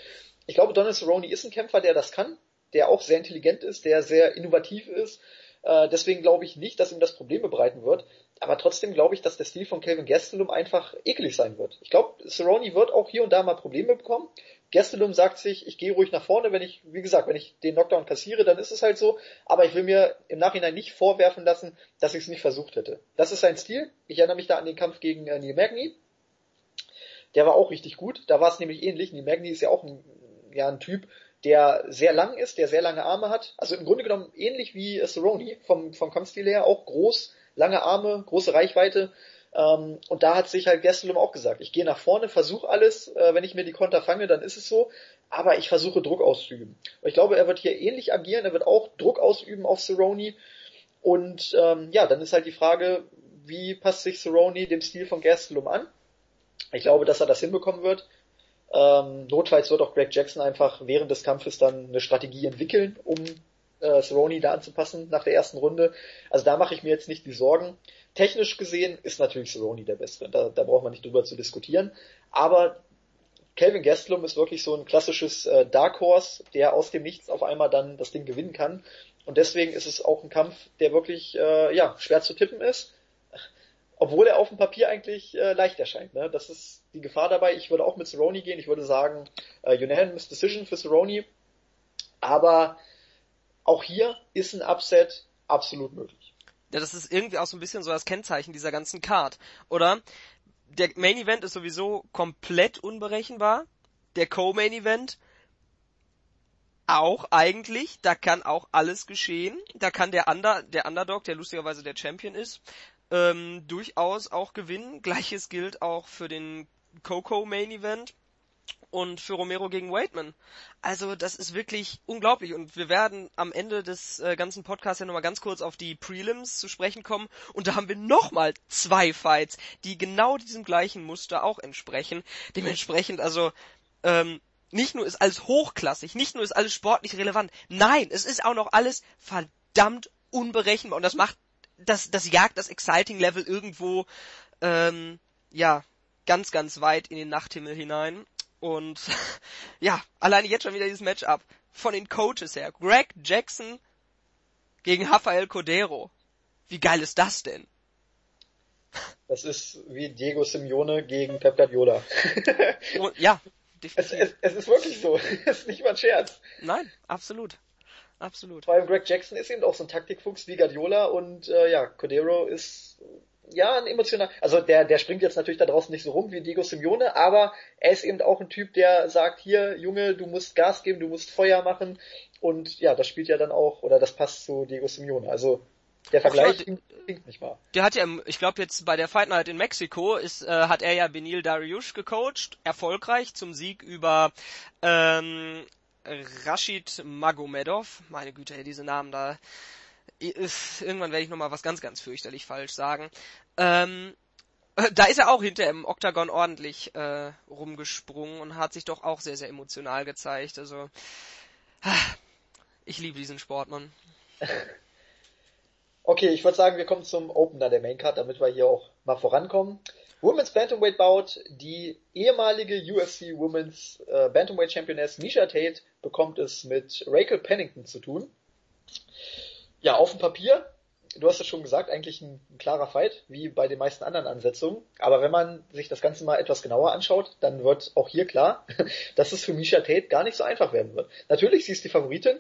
[0.46, 2.38] ich glaube, Donald Cerrone ist ein Kämpfer, der das kann,
[2.74, 5.20] der auch sehr intelligent ist, der sehr innovativ ist.
[5.64, 8.06] Äh, deswegen glaube ich nicht, dass ihm das Probleme bereiten wird
[8.40, 11.78] aber trotzdem glaube ich, dass der Stil von Calvin Gastelum einfach eklig sein wird.
[11.82, 14.28] Ich glaube, Cerrone wird auch hier und da mal Probleme bekommen.
[14.72, 17.76] Gastelum sagt sich, ich gehe ruhig nach vorne, wenn ich, wie gesagt, wenn ich den
[17.76, 21.46] Knockdown kassiere, dann ist es halt so, aber ich will mir im Nachhinein nicht vorwerfen
[21.46, 23.00] lassen, dass ich es nicht versucht hätte.
[23.16, 23.90] Das ist sein Stil.
[24.08, 25.96] Ich erinnere mich da an den Kampf gegen äh, Neil Magny.
[27.36, 28.24] Der war auch richtig gut.
[28.28, 29.14] Da war es nämlich ähnlich.
[29.14, 30.04] Neil Magny ist ja auch ein,
[30.54, 31.08] ja, ein Typ,
[31.44, 33.54] der sehr lang ist, der sehr lange Arme hat.
[33.58, 38.24] Also im Grunde genommen ähnlich wie Cerrone vom, vom Kampfstil her, auch groß, lange Arme,
[38.26, 39.12] große Reichweite.
[39.54, 43.08] Ähm, und da hat sich halt Gastelum auch gesagt, ich gehe nach vorne, versuche alles,
[43.16, 44.90] äh, wenn ich mir die Konter fange, dann ist es so,
[45.30, 46.78] aber ich versuche Druck auszuüben.
[47.02, 50.34] Und ich glaube, er wird hier ähnlich agieren, er wird auch Druck ausüben auf Cerrone.
[51.02, 53.04] Und ähm, ja, dann ist halt die Frage,
[53.46, 55.88] wie passt sich Cerrone dem Stil von Gastelum an?
[56.74, 58.08] Ich glaube, dass er das hinbekommen wird.
[58.74, 63.16] Ähm, notfalls wird auch Greg Jackson einfach während des Kampfes dann eine Strategie entwickeln, um
[63.80, 65.94] äh, Cerrone da anzupassen nach der ersten Runde.
[66.30, 67.78] Also da mache ich mir jetzt nicht die Sorgen.
[68.16, 70.30] Technisch gesehen ist natürlich Cerrone der Beste.
[70.30, 71.92] Da, da braucht man nicht drüber zu diskutieren.
[72.32, 72.78] Aber
[73.56, 77.44] Kelvin Gastelum ist wirklich so ein klassisches äh, Dark Horse, der aus dem Nichts auf
[77.44, 78.84] einmal dann das Ding gewinnen kann.
[79.26, 82.94] Und deswegen ist es auch ein Kampf, der wirklich äh, ja, schwer zu tippen ist.
[84.00, 86.14] Obwohl er auf dem Papier eigentlich äh, leicht erscheint.
[86.14, 86.30] Ne?
[86.30, 87.56] Das ist die Gefahr dabei.
[87.56, 88.60] Ich würde auch mit Cerrone gehen.
[88.60, 89.28] Ich würde sagen,
[89.64, 91.26] äh, Unanimous Decision für Cerrone.
[92.22, 92.78] Aber
[93.64, 96.34] auch hier ist ein Upset absolut möglich.
[96.74, 100.02] Ja, das ist irgendwie auch so ein bisschen so das Kennzeichen dieser ganzen Card, oder?
[100.70, 103.66] Der Main Event ist sowieso komplett unberechenbar.
[104.16, 105.18] Der Co-Main Event
[106.88, 109.58] auch eigentlich, da kann auch alles geschehen.
[109.76, 112.62] Da kann der, Under, der Underdog, der lustigerweise der Champion ist,
[113.12, 115.02] ähm, durchaus auch gewinnen.
[115.02, 116.68] Gleiches gilt auch für den
[117.04, 118.14] Coco Main Event
[118.90, 120.34] und für Romero gegen Waitman.
[120.82, 125.06] Also das ist wirklich unglaublich und wir werden am Ende des äh, ganzen Podcasts ja
[125.06, 129.14] nochmal ganz kurz auf die Prelims zu sprechen kommen und da haben wir nochmal zwei
[129.14, 132.24] Fights, die genau diesem gleichen Muster auch entsprechen.
[132.56, 133.52] Dementsprechend also
[134.04, 138.44] ähm, nicht nur ist alles hochklassig, nicht nur ist alles sportlich relevant, nein, es ist
[138.44, 141.38] auch noch alles verdammt unberechenbar und das macht
[141.78, 144.06] das das jagt das Exciting Level irgendwo
[144.62, 145.20] ähm,
[145.52, 145.84] ja
[146.26, 148.26] ganz ganz weit in den Nachthimmel hinein
[148.60, 149.00] und
[149.80, 151.42] ja, alleine jetzt schon wieder dieses Matchup
[151.72, 152.72] von den Coaches her.
[152.72, 153.80] Greg Jackson
[154.84, 156.12] gegen Rafael Cordero.
[156.68, 157.68] Wie geil ist das denn?
[159.28, 162.04] Das ist wie Diego Simeone gegen Pep Guardiola.
[163.18, 163.40] ja,
[163.96, 165.20] es, es, es, ist wirklich so.
[165.46, 166.40] Es ist nicht mal ein Scherz.
[166.62, 167.58] Nein, absolut.
[168.20, 168.66] Absolut.
[168.66, 171.86] Vor allem Greg Jackson ist eben auch so ein Taktikfuchs wie Guardiola und äh, ja,
[171.86, 173.00] Cordero ist
[173.54, 176.42] ja, ein emotional, also der, der springt jetzt natürlich da draußen nicht so rum wie
[176.42, 180.56] Diego Simeone, aber er ist eben auch ein Typ, der sagt, hier, Junge, du musst
[180.56, 182.00] Gas geben, du musst Feuer machen
[182.42, 185.62] und ja, das spielt ja dann auch, oder das passt zu Diego Simeone, also
[186.12, 187.60] der Vergleich ja, klingt nicht wahr.
[187.74, 190.82] Der hat ja, ich glaube jetzt bei der Fight Night in Mexiko ist, äh, hat
[190.82, 194.32] er ja Benil Dariush gecoacht, erfolgreich zum Sieg über
[194.82, 195.66] ähm,
[196.46, 198.02] Rashid Magomedov.
[198.10, 199.38] Meine Güte, diese Namen da
[200.20, 203.10] irgendwann werde ich nochmal was ganz, ganz fürchterlich falsch sagen.
[203.58, 204.16] Ähm,
[204.94, 209.22] da ist er auch hinter im Oktagon ordentlich äh, rumgesprungen und hat sich doch auch
[209.22, 210.60] sehr, sehr emotional gezeigt.
[210.60, 210.90] Also,
[212.86, 213.92] ich liebe diesen Sportmann.
[216.10, 219.18] Okay, ich würde sagen, wir kommen zum Opener der Maincard, damit wir hier auch mal
[219.18, 219.78] vorankommen.
[220.22, 227.04] Women's Bantamweight Bout, die ehemalige UFC Women's äh, Bantamweight Championess Misha Tate bekommt es mit
[227.08, 228.30] Rachel Pennington zu tun
[229.82, 230.66] ja, auf dem Papier,
[231.16, 234.28] du hast es schon gesagt, eigentlich ein, ein, klarer Fight, wie bei den meisten anderen
[234.28, 234.82] Ansetzungen.
[235.00, 238.66] Aber wenn man sich das Ganze mal etwas genauer anschaut, dann wird auch hier klar,
[239.16, 241.10] dass es für Misha Tate gar nicht so einfach werden wird.
[241.30, 242.40] Natürlich, sie ist die Favoritin,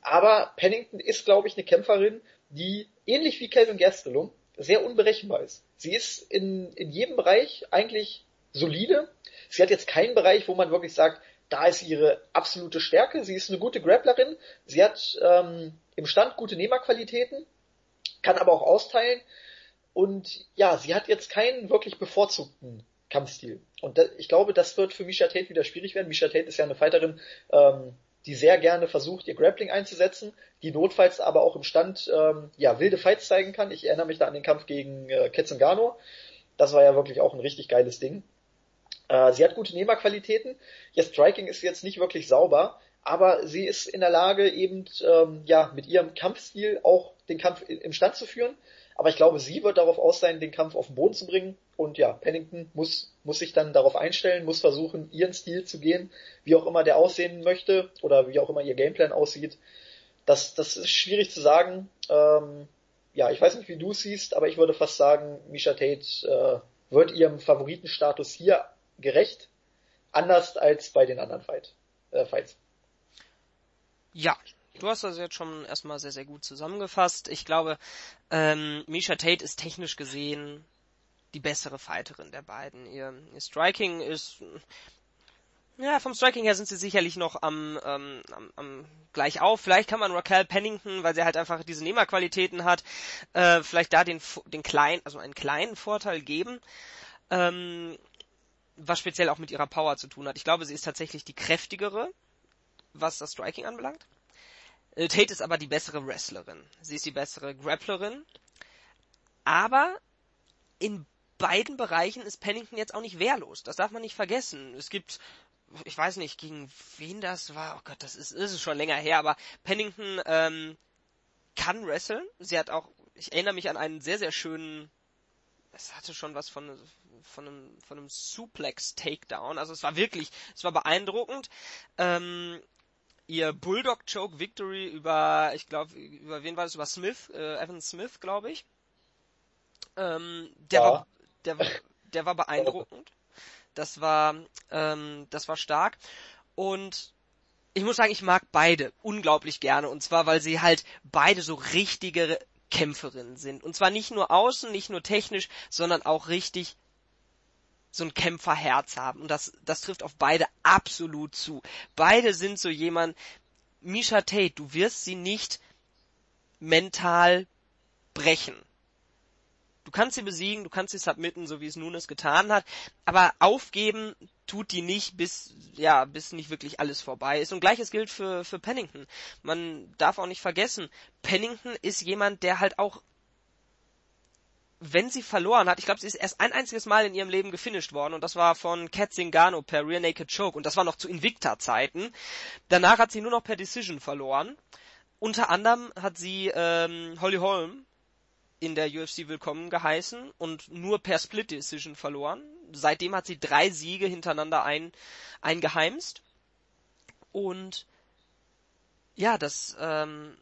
[0.00, 5.64] aber Pennington ist, glaube ich, eine Kämpferin, die ähnlich wie Kelvin Gastelum sehr unberechenbar ist.
[5.76, 9.08] Sie ist in, in jedem Bereich eigentlich solide.
[9.50, 13.24] Sie hat jetzt keinen Bereich, wo man wirklich sagt, da ist ihre absolute Stärke.
[13.24, 14.36] Sie ist eine gute Grapplerin.
[14.64, 17.46] Sie hat ähm, im Stand gute Nehmerqualitäten,
[18.22, 19.20] kann aber auch austeilen.
[19.92, 23.60] Und ja, sie hat jetzt keinen wirklich bevorzugten Kampfstil.
[23.80, 26.08] Und da, ich glaube, das wird für Misha Tate wieder schwierig werden.
[26.08, 27.94] Misha Tate ist ja eine Fighterin, ähm,
[28.26, 32.80] die sehr gerne versucht, ihr Grappling einzusetzen, die notfalls aber auch im Stand ähm, ja
[32.80, 33.70] wilde Fights zeigen kann.
[33.70, 35.96] Ich erinnere mich da an den Kampf gegen äh, Ketzengano.
[36.56, 38.22] Das war ja wirklich auch ein richtig geiles Ding.
[39.08, 40.56] Äh, sie hat gute Nehmerqualitäten.
[40.94, 45.42] Ihr Striking ist jetzt nicht wirklich sauber, aber sie ist in der Lage, eben ähm,
[45.46, 48.56] ja mit ihrem Kampfstil auch den Kampf im Stand zu führen.
[48.96, 51.56] Aber ich glaube, sie wird darauf aus sein, den Kampf auf den Boden zu bringen.
[51.76, 56.10] Und ja, Pennington muss, muss sich dann darauf einstellen, muss versuchen, ihren Stil zu gehen,
[56.44, 59.58] wie auch immer der aussehen möchte oder wie auch immer ihr Gameplan aussieht.
[60.24, 61.90] Das, das ist schwierig zu sagen.
[62.08, 62.68] Ähm,
[63.12, 66.94] ja, ich weiß nicht, wie du siehst, aber ich würde fast sagen, Misha Tate äh,
[66.94, 68.64] wird ihrem Favoritenstatus hier
[68.98, 69.48] gerecht,
[70.12, 71.74] anders als bei den anderen Fight,
[72.10, 72.56] äh, Fights.
[74.12, 74.36] Ja,
[74.78, 77.28] du hast das jetzt schon erstmal sehr, sehr gut zusammengefasst.
[77.28, 77.78] Ich glaube,
[78.30, 80.64] ähm, Misha Tate ist technisch gesehen
[81.34, 82.86] die bessere Fighterin der beiden.
[82.86, 84.42] Ihr, ihr Striking ist
[85.78, 89.60] ja, vom Striking her sind sie sicherlich noch am, ähm, am, am gleich auf.
[89.60, 92.82] Vielleicht kann man Raquel Pennington, weil sie halt einfach diese Nehmerqualitäten hat,
[93.34, 96.60] äh, vielleicht da den, den kleinen, also einen kleinen Vorteil geben.
[97.28, 97.98] Ähm,
[98.76, 100.36] was speziell auch mit ihrer Power zu tun hat.
[100.36, 102.10] Ich glaube, sie ist tatsächlich die kräftigere,
[102.92, 104.06] was das Striking anbelangt.
[104.94, 106.62] Äh, Tate ist aber die bessere Wrestlerin.
[106.80, 108.24] Sie ist die bessere Grapplerin.
[109.44, 109.96] Aber
[110.78, 111.06] in
[111.38, 113.62] beiden Bereichen ist Pennington jetzt auch nicht wehrlos.
[113.62, 114.74] Das darf man nicht vergessen.
[114.74, 115.20] Es gibt,
[115.84, 117.76] ich weiß nicht, gegen wen das war.
[117.76, 120.76] Oh Gott, das ist, ist schon länger her, aber Pennington ähm,
[121.54, 122.26] kann wresteln.
[122.38, 124.90] Sie hat auch, ich erinnere mich an einen sehr, sehr schönen,
[125.72, 126.78] es hatte schon was von,
[127.26, 129.58] von einem, von einem Suplex-Takedown.
[129.58, 131.48] Also es war wirklich, es war beeindruckend.
[131.98, 132.60] Ähm,
[133.26, 136.74] ihr Bulldog Choke Victory über, ich glaube, über wen war das?
[136.74, 138.64] Über Smith, äh, Evan Smith, glaube ich.
[139.96, 140.86] Ähm, der ja.
[140.86, 141.06] war,
[141.44, 141.58] der
[142.16, 143.12] der war beeindruckend.
[143.74, 144.34] Das war,
[144.70, 145.98] ähm, das war stark.
[146.54, 147.12] Und
[147.74, 149.88] ich muss sagen, ich mag beide unglaublich gerne.
[149.90, 152.38] Und zwar, weil sie halt beide so richtige
[152.70, 153.62] Kämpferinnen sind.
[153.62, 156.76] Und zwar nicht nur außen, nicht nur technisch, sondern auch richtig
[157.96, 159.20] so ein Kämpferherz haben.
[159.22, 161.62] Und das, das trifft auf beide absolut zu.
[161.94, 163.16] Beide sind so jemand,
[163.80, 165.60] Misha Tate, du wirst sie nicht
[166.60, 167.46] mental
[168.14, 168.56] brechen.
[169.84, 172.64] Du kannst sie besiegen, du kannst sie submitten, so wie es Nunes getan hat,
[173.04, 174.16] aber aufgeben
[174.48, 177.52] tut die nicht, bis, ja, bis nicht wirklich alles vorbei ist.
[177.52, 179.06] Und gleiches gilt für, für Pennington.
[179.42, 180.90] Man darf auch nicht vergessen,
[181.22, 183.00] Pennington ist jemand, der halt auch
[184.92, 187.50] wenn sie verloren hat, ich glaube, sie ist erst ein einziges Mal in ihrem Leben
[187.50, 190.84] gefinisht worden und das war von Kat Zingano per Rear Naked Choke und das war
[190.84, 192.12] noch zu Invicta-Zeiten.
[192.68, 194.56] Danach hat sie nur noch per Decision verloren.
[195.18, 197.86] Unter anderem hat sie ähm, Holly Holm
[198.60, 202.42] in der UFC willkommen geheißen und nur per Split Decision verloren.
[202.72, 204.92] Seitdem hat sie drei Siege hintereinander ein,
[205.40, 206.22] eingeheimst.
[207.32, 207.86] Und
[209.14, 210.36] ja, das, ähm,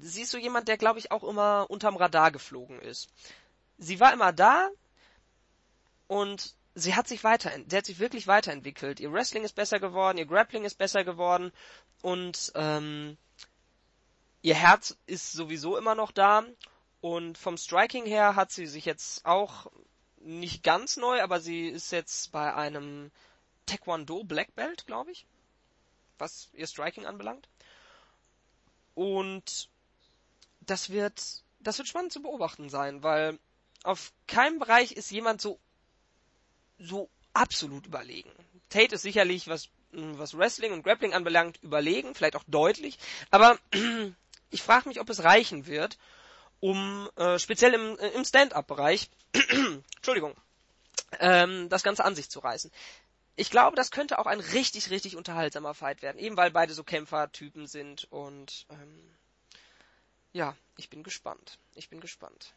[0.00, 3.08] sie ist so jemand, der glaube ich auch immer unterm Radar geflogen ist.
[3.80, 4.68] Sie war immer da
[6.06, 9.00] und sie hat sich weiter, sie hat sich wirklich weiterentwickelt.
[9.00, 11.50] Ihr Wrestling ist besser geworden, ihr Grappling ist besser geworden
[12.02, 13.16] und ähm,
[14.42, 16.44] ihr Herz ist sowieso immer noch da
[17.00, 19.72] und vom Striking her hat sie sich jetzt auch
[20.20, 23.10] nicht ganz neu, aber sie ist jetzt bei einem
[23.64, 25.24] Taekwondo Black Belt, glaube ich,
[26.18, 27.48] was ihr Striking anbelangt.
[28.94, 29.70] Und
[30.60, 33.38] das wird, das wird spannend zu beobachten sein, weil
[33.82, 35.58] auf keinem Bereich ist jemand so,
[36.78, 38.30] so absolut überlegen.
[38.68, 42.98] Tate ist sicherlich, was, was Wrestling und Grappling anbelangt, überlegen, vielleicht auch deutlich,
[43.30, 43.58] aber
[44.50, 45.98] ich frage mich, ob es reichen wird,
[46.60, 49.08] um äh, speziell im, äh, im Stand-up-Bereich,
[49.96, 50.34] Entschuldigung,
[51.18, 52.70] ähm, das Ganze an sich zu reißen.
[53.36, 56.84] Ich glaube, das könnte auch ein richtig, richtig unterhaltsamer Fight werden, eben weil beide so
[56.84, 59.10] Kämpfertypen sind und ähm,
[60.32, 61.58] ja, ich bin gespannt.
[61.74, 62.54] Ich bin gespannt.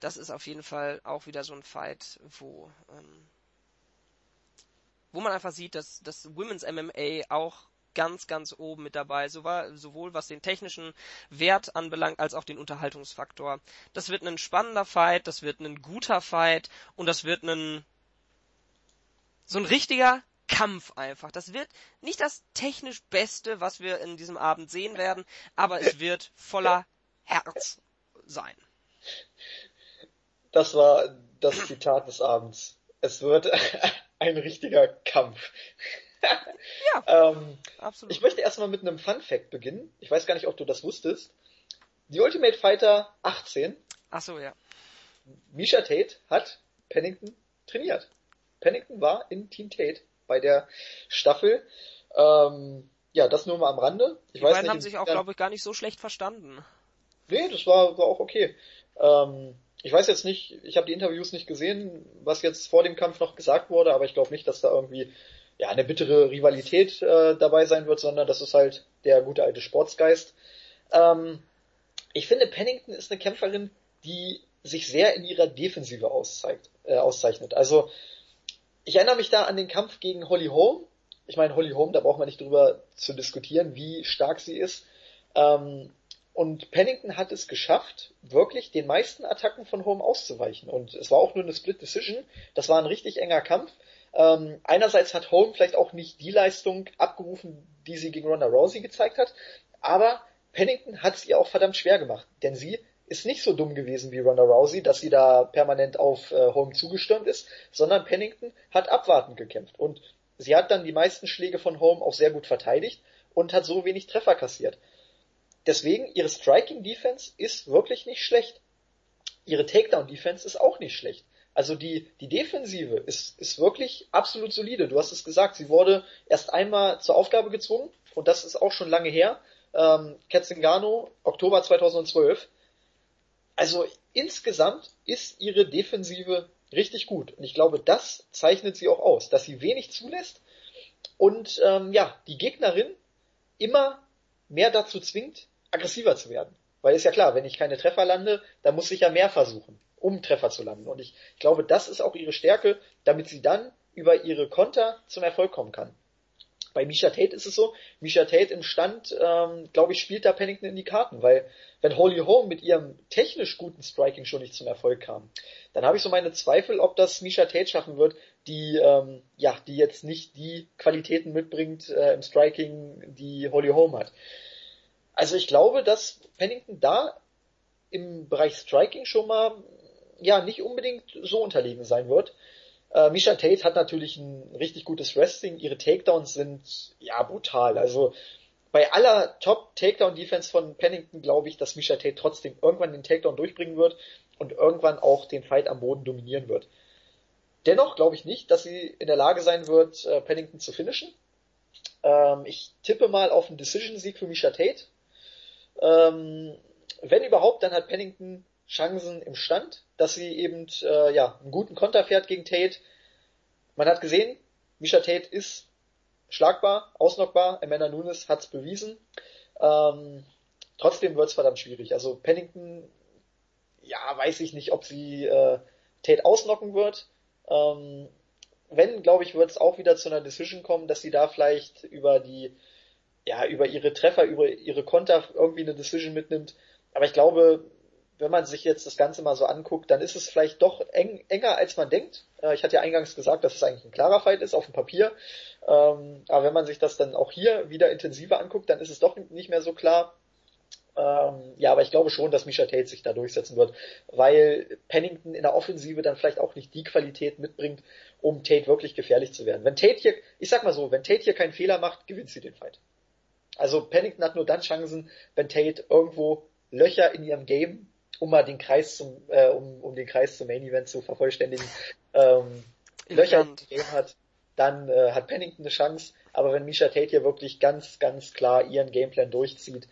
[0.00, 3.28] Das ist auf jeden Fall auch wieder so ein Fight, wo ähm,
[5.12, 10.12] wo man einfach sieht, dass dass Women's MMA auch ganz, ganz oben mit dabei, sowohl
[10.14, 10.92] was den technischen
[11.30, 13.60] Wert anbelangt, als auch den Unterhaltungsfaktor.
[13.92, 17.84] Das wird ein spannender Fight, das wird ein guter Fight und das wird ein
[19.46, 21.30] so ein richtiger Kampf einfach.
[21.30, 21.68] Das wird
[22.00, 26.86] nicht das technisch Beste, was wir in diesem Abend sehen werden, aber es wird voller
[27.24, 27.80] Herz
[28.26, 28.54] sein.
[30.52, 32.78] Das war das Zitat des Abends.
[33.00, 33.50] Es wird
[34.18, 35.52] ein richtiger Kampf.
[36.94, 38.14] ja, ähm, absolut.
[38.14, 39.92] Ich möchte erstmal mit einem Fun Fact beginnen.
[40.00, 41.32] Ich weiß gar nicht, ob du das wusstest.
[42.08, 43.76] Die Ultimate Fighter 18.
[44.10, 44.54] Ach so, ja.
[45.52, 47.34] Misha Tate hat Pennington
[47.66, 48.08] trainiert.
[48.60, 50.68] Pennington war in Team Tate bei der
[51.08, 51.66] Staffel.
[52.14, 54.18] Ähm, ja, das nur mal am Rande.
[54.28, 56.64] Ich Die weiß beiden nicht, haben sich auch, glaube ich, gar nicht so schlecht verstanden.
[57.28, 58.54] Nee, das war, war auch okay.
[59.00, 62.96] Ähm, ich weiß jetzt nicht, ich habe die Interviews nicht gesehen, was jetzt vor dem
[62.96, 65.12] Kampf noch gesagt wurde, aber ich glaube nicht, dass da irgendwie
[65.58, 69.60] ja, eine bittere Rivalität äh, dabei sein wird, sondern das ist halt der gute alte
[69.60, 70.34] Sportsgeist.
[70.92, 71.42] Ähm,
[72.12, 73.70] ich finde, Pennington ist eine Kämpferin,
[74.04, 77.54] die sich sehr in ihrer Defensive auszeigt, äh, auszeichnet.
[77.54, 77.90] Also
[78.84, 80.84] ich erinnere mich da an den Kampf gegen Holly Holm.
[81.26, 84.86] Ich meine, Holly Holm, da braucht man nicht drüber zu diskutieren, wie stark sie ist.
[85.34, 85.90] Ähm,
[86.34, 90.68] und Pennington hat es geschafft, wirklich den meisten Attacken von Holm auszuweichen.
[90.68, 92.24] Und es war auch nur eine Split Decision.
[92.54, 93.72] Das war ein richtig enger Kampf.
[94.12, 98.80] Ähm, einerseits hat Holm vielleicht auch nicht die Leistung abgerufen, die sie gegen Ronda Rousey
[98.80, 99.34] gezeigt hat,
[99.80, 100.20] aber
[100.52, 104.12] Pennington hat es ihr auch verdammt schwer gemacht, denn sie ist nicht so dumm gewesen
[104.12, 108.88] wie Ronda Rousey, dass sie da permanent auf äh, Holm zugestürmt ist, sondern Pennington hat
[108.88, 110.00] abwartend gekämpft und
[110.38, 113.02] sie hat dann die meisten Schläge von Holm auch sehr gut verteidigt
[113.34, 114.78] und hat so wenig Treffer kassiert.
[115.66, 118.60] Deswegen, ihre Striking Defense ist wirklich nicht schlecht.
[119.46, 121.24] Ihre Takedown Defense ist auch nicht schlecht.
[121.54, 124.88] Also die, die Defensive ist, ist wirklich absolut solide.
[124.88, 128.72] Du hast es gesagt, sie wurde erst einmal zur Aufgabe gezwungen und das ist auch
[128.72, 129.40] schon lange her.
[129.72, 132.48] ähm, Ketzingano, Oktober 2012.
[133.56, 137.32] Also insgesamt ist ihre Defensive richtig gut.
[137.32, 140.40] Und ich glaube, das zeichnet sie auch aus, dass sie wenig zulässt
[141.18, 142.94] und ähm, ja, die Gegnerin
[143.58, 144.02] immer
[144.48, 146.54] mehr dazu zwingt, aggressiver zu werden.
[146.82, 149.80] Weil ist ja klar, wenn ich keine Treffer lande, dann muss ich ja mehr versuchen,
[149.96, 150.86] um Treffer zu landen.
[150.86, 155.22] Und ich, glaube, das ist auch ihre Stärke, damit sie dann über ihre Konter zum
[155.22, 155.94] Erfolg kommen kann.
[156.74, 160.32] Bei Misha Tate ist es so, Misha Tate im Stand, ähm, glaube ich, spielt da
[160.32, 161.48] Pennington in die Karten, weil
[161.80, 165.30] wenn Holly Holm mit ihrem technisch guten Striking schon nicht zum Erfolg kam,
[165.72, 168.16] dann habe ich so meine Zweifel, ob das Misha Tate schaffen wird,
[168.48, 173.96] die ähm, ja, die jetzt nicht die Qualitäten mitbringt äh, im Striking, die Holly Holm
[173.96, 174.12] hat.
[175.14, 177.16] Also ich glaube, dass Pennington da
[177.90, 179.62] im Bereich Striking schon mal
[180.20, 182.34] ja nicht unbedingt so unterlegen sein wird.
[182.90, 185.58] Äh, Misha Tate hat natürlich ein richtig gutes Wrestling.
[185.58, 187.78] Ihre Takedowns sind ja brutal.
[187.78, 188.14] Also
[188.72, 193.76] bei aller Top-Takedown-Defense von Pennington glaube ich, dass Misha Tate trotzdem irgendwann den Takedown durchbringen
[193.76, 193.96] wird
[194.38, 196.66] und irgendwann auch den Fight am Boden dominieren wird.
[197.66, 201.12] Dennoch glaube ich nicht, dass sie in der Lage sein wird, äh, Pennington zu finishen.
[202.02, 204.84] Ähm, ich tippe mal auf einen Decision-Sieg für Misha Tate.
[205.80, 206.56] Ähm,
[207.02, 211.74] wenn überhaupt, dann hat Pennington Chancen im Stand, dass sie eben äh, ja, einen guten
[211.74, 212.78] Konter fährt gegen Tate.
[213.76, 214.38] Man hat gesehen,
[214.78, 215.68] Misha Tate ist
[216.28, 217.62] schlagbar, ausnockbar.
[217.62, 218.98] Amanda Nunes hat es bewiesen.
[219.60, 220.24] Ähm,
[220.78, 221.92] trotzdem wird es verdammt schwierig.
[221.92, 222.88] Also Pennington,
[223.82, 225.58] ja, weiß ich nicht, ob sie äh,
[226.02, 227.06] Tate ausnocken wird.
[227.48, 228.08] Ähm,
[228.70, 231.84] wenn, glaube ich, wird es auch wieder zu einer Decision kommen, dass sie da vielleicht
[231.84, 232.56] über die,
[233.26, 236.54] ja, über ihre Treffer, über ihre Konter irgendwie eine Decision mitnimmt.
[236.92, 237.64] Aber ich glaube,
[238.18, 241.24] wenn man sich jetzt das Ganze mal so anguckt, dann ist es vielleicht doch eng,
[241.28, 242.24] enger, als man denkt.
[242.42, 244.74] Äh, ich hatte ja eingangs gesagt, dass es eigentlich ein klarer Fight ist auf dem
[244.74, 245.12] Papier.
[245.66, 249.00] Ähm, aber wenn man sich das dann auch hier wieder intensiver anguckt, dann ist es
[249.00, 250.14] doch nicht mehr so klar.
[250.96, 253.74] Ähm, ja, aber ich glaube schon, dass Misha Tate sich da durchsetzen wird,
[254.06, 257.82] weil Pennington in der Offensive dann vielleicht auch nicht die Qualität mitbringt,
[258.20, 259.64] um Tate wirklich gefährlich zu werden.
[259.64, 262.40] Wenn Tate hier, ich sag mal so, wenn Tate hier keinen Fehler macht, gewinnt sie
[262.40, 262.78] den Fight.
[263.56, 267.86] Also Pennington hat nur dann Chancen, wenn Tate irgendwo Löcher in ihrem Game
[268.20, 271.66] um mal den Kreis zum, äh, um, um den Kreis zum Main Event zu vervollständigen,
[272.12, 272.64] ähm,
[273.08, 274.16] Löcher im Game hat,
[274.56, 276.14] dann äh, hat Pennington eine Chance.
[276.32, 279.88] Aber wenn Misha Tate hier wirklich ganz, ganz klar ihren Gameplan durchzieht,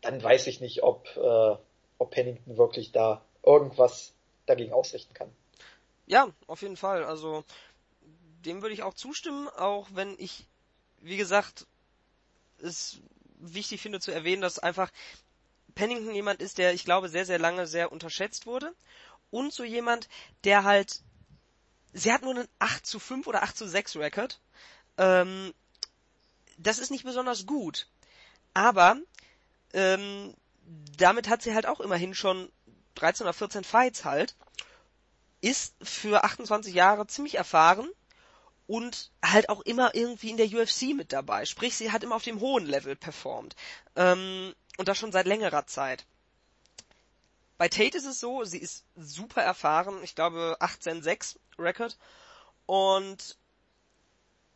[0.00, 1.56] dann weiß ich nicht, ob, äh,
[1.98, 4.12] ob Pennington wirklich da irgendwas
[4.46, 5.30] dagegen ausrichten kann.
[6.06, 7.04] Ja, auf jeden Fall.
[7.04, 7.44] Also
[8.44, 10.46] dem würde ich auch zustimmen, auch wenn ich,
[11.00, 11.66] wie gesagt,
[12.62, 13.00] es
[13.38, 14.90] wichtig finde zu erwähnen, dass einfach
[15.74, 18.74] Pennington jemand ist, der, ich glaube, sehr, sehr lange sehr unterschätzt wurde.
[19.30, 20.08] Und so jemand,
[20.44, 21.00] der halt,
[21.92, 24.40] sie hat nur einen 8 zu 5 oder 8 zu 6 Record.
[24.98, 25.54] Ähm,
[26.58, 27.88] das ist nicht besonders gut.
[28.54, 28.96] Aber
[29.72, 30.34] ähm,
[30.96, 32.52] damit hat sie halt auch immerhin schon
[32.96, 34.36] 13 oder 14 Fights halt.
[35.40, 37.88] Ist für 28 Jahre ziemlich erfahren
[38.72, 41.44] und halt auch immer irgendwie in der UFC mit dabei.
[41.44, 43.54] Sprich, sie hat immer auf dem hohen Level performt.
[43.96, 46.06] Ähm, und das schon seit längerer Zeit.
[47.58, 51.98] Bei Tate ist es so, sie ist super erfahren, ich glaube 18-6 Record.
[52.64, 53.36] Und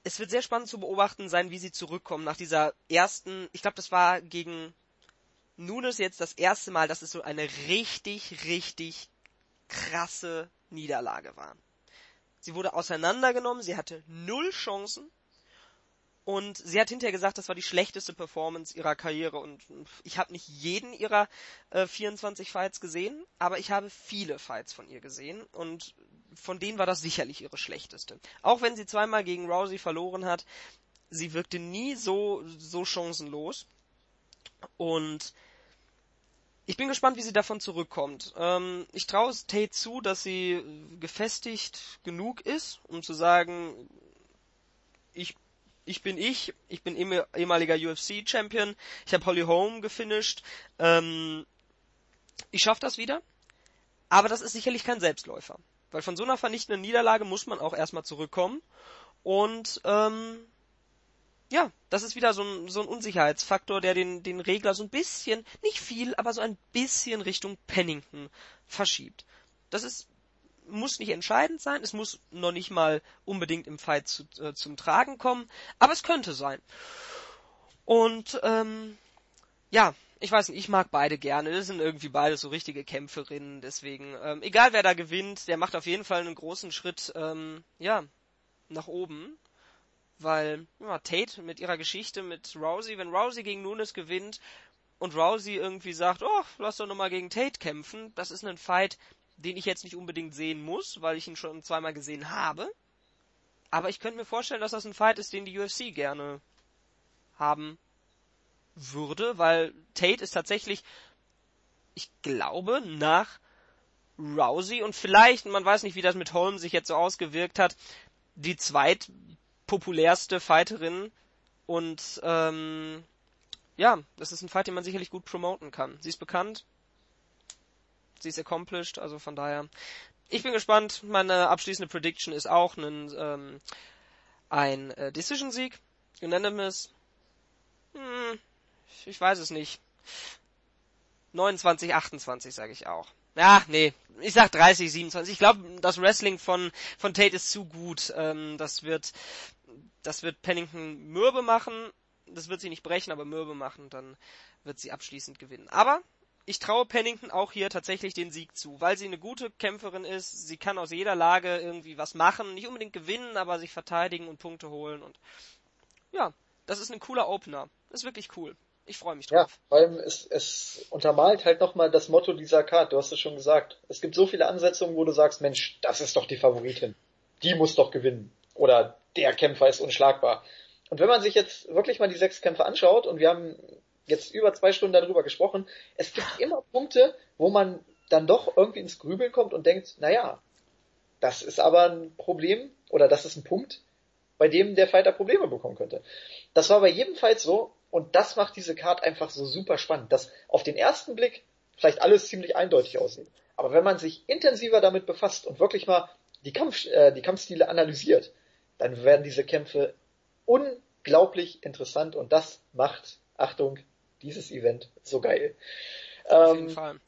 [0.03, 3.75] es wird sehr spannend zu beobachten sein, wie sie zurückkommen nach dieser ersten, ich glaube,
[3.75, 4.73] das war gegen
[5.59, 9.11] Nunes jetzt das erste Mal, dass es so eine richtig, richtig
[9.69, 11.55] krasse Niederlage war.
[12.47, 15.11] Sie wurde auseinandergenommen, sie hatte null Chancen
[16.25, 19.41] und sie hat hinterher gesagt, das war die schlechteste Performance ihrer Karriere.
[19.41, 19.65] Und
[20.05, 21.29] ich habe nicht jeden ihrer
[21.71, 25.43] äh, 24 Fights gesehen, aber ich habe viele Fights von ihr gesehen.
[25.51, 25.97] Und
[26.37, 28.21] von denen war das sicherlich ihre schlechteste.
[28.43, 30.47] Auch wenn sie zweimal gegen Rousey verloren hat,
[31.11, 33.67] sie wirkte nie so, so chancenlos.
[34.77, 35.33] Und
[36.67, 38.35] ich bin gespannt, wie sie davon zurückkommt.
[38.37, 40.63] Ähm, ich traue es Tate zu, dass sie
[40.99, 43.89] gefestigt genug ist, um zu sagen,
[45.15, 45.37] ich
[45.89, 48.75] ich bin ich, ich bin ehemaliger UFC-Champion,
[49.07, 50.43] ich habe Holly Holm gefinisht,
[50.81, 51.47] ähm,
[52.51, 53.23] ich schaff das wieder,
[54.09, 55.59] aber das ist sicherlich kein Selbstläufer.
[55.93, 58.61] Weil von so einer vernichtenden Niederlage muss man auch erstmal zurückkommen
[59.23, 60.39] und ähm,
[61.51, 64.89] ja, das ist wieder so ein, so ein Unsicherheitsfaktor, der den, den Regler so ein
[64.89, 68.29] bisschen, nicht viel, aber so ein bisschen Richtung Pennington
[68.67, 69.25] verschiebt.
[69.71, 70.09] Das ist
[70.69, 74.77] muss nicht entscheidend sein, es muss noch nicht mal unbedingt im Fight zu, äh, zum
[74.77, 76.61] Tragen kommen, aber es könnte sein.
[77.85, 78.99] Und ähm,
[79.71, 81.53] ja, ich weiß nicht, ich mag beide gerne.
[81.53, 85.77] Das sind irgendwie beide so richtige Kämpferinnen, deswegen, ähm, egal wer da gewinnt, der macht
[85.77, 88.05] auf jeden Fall einen großen Schritt, ähm, ja,
[88.69, 89.39] nach oben.
[90.19, 94.41] Weil ja, Tate mit ihrer Geschichte mit Rousey, wenn Rousey gegen Nunes gewinnt
[94.99, 98.99] und Rousey irgendwie sagt, oh, lass doch nochmal gegen Tate kämpfen, das ist ein Fight,
[99.37, 102.71] den ich jetzt nicht unbedingt sehen muss, weil ich ihn schon zweimal gesehen habe.
[103.71, 106.41] Aber ich könnte mir vorstellen, dass das ein Fight ist, den die UFC gerne
[107.39, 107.79] haben
[108.75, 110.83] würde, weil Tate ist tatsächlich,
[111.95, 113.39] ich glaube, nach
[114.19, 117.77] Rousey und vielleicht, man weiß nicht, wie das mit Holmes sich jetzt so ausgewirkt hat,
[118.35, 118.57] die
[119.67, 121.11] zweitpopulärste Fighterin
[121.67, 123.03] und ähm,
[123.77, 125.99] ja, das ist ein Fight, den man sicherlich gut promoten kann.
[126.01, 126.65] Sie ist bekannt,
[128.21, 129.67] sie ist accomplished, also von daher.
[130.29, 131.03] Ich bin gespannt.
[131.05, 133.61] Meine abschließende Prediction ist auch ein, ähm,
[134.49, 135.79] ein äh, Decision-Sieg,
[136.21, 136.91] unanimous.
[137.95, 138.39] Hm,
[139.05, 139.81] ich weiß es nicht.
[141.33, 143.09] 29, 28 sage ich auch.
[143.37, 145.33] Ja, nee, ich sag 30, 27.
[145.33, 148.13] Ich glaube, das Wrestling von von Tate ist zu gut.
[148.17, 149.13] Ähm, das wird
[150.07, 151.91] das wird Pennington mürbe machen.
[152.27, 153.91] Das wird sie nicht brechen, aber mürbe machen.
[153.91, 154.17] Dann
[154.65, 155.69] wird sie abschließend gewinnen.
[155.69, 156.01] Aber
[156.45, 160.47] ich traue Pennington auch hier tatsächlich den Sieg zu, weil sie eine gute Kämpferin ist.
[160.47, 164.39] Sie kann aus jeder Lage irgendwie was machen, nicht unbedingt gewinnen, aber sich verteidigen und
[164.39, 165.19] Punkte holen und
[166.13, 166.33] ja,
[166.67, 167.69] das ist ein cooler Opener.
[167.91, 168.57] Das ist wirklich cool.
[168.87, 169.51] Ich freue mich drauf.
[169.51, 173.19] Ja, vor allem es, es untermalt halt nochmal das Motto dieser Card, du hast es
[173.19, 173.79] schon gesagt.
[173.89, 176.95] Es gibt so viele Ansetzungen, wo du sagst, Mensch, das ist doch die Favoritin.
[177.43, 178.31] Die muss doch gewinnen.
[178.55, 180.45] Oder der Kämpfer ist unschlagbar.
[180.91, 183.57] Und wenn man sich jetzt wirklich mal die sechs Kämpfe anschaut, und wir haben
[184.07, 188.81] jetzt über zwei Stunden darüber gesprochen, es gibt immer Punkte, wo man dann doch irgendwie
[188.81, 190.41] ins Grübeln kommt und denkt, naja,
[191.21, 193.81] das ist aber ein Problem, oder das ist ein Punkt,
[194.39, 196.03] bei dem der Fighter Probleme bekommen könnte.
[196.55, 200.13] Das war bei jedem Fight so, und das macht diese Card einfach so super spannend,
[200.13, 201.45] dass auf den ersten Blick
[201.77, 203.29] vielleicht alles ziemlich eindeutig aussieht.
[203.57, 206.09] Aber wenn man sich intensiver damit befasst und wirklich mal
[206.45, 208.33] die, Kampf, äh, die Kampfstile analysiert,
[208.79, 209.95] dann werden diese Kämpfe
[210.45, 213.79] unglaublich interessant und das macht, Achtung,
[214.23, 215.55] dieses Event so geil.
[216.29, 217.01] Auf jeden ähm, Fall.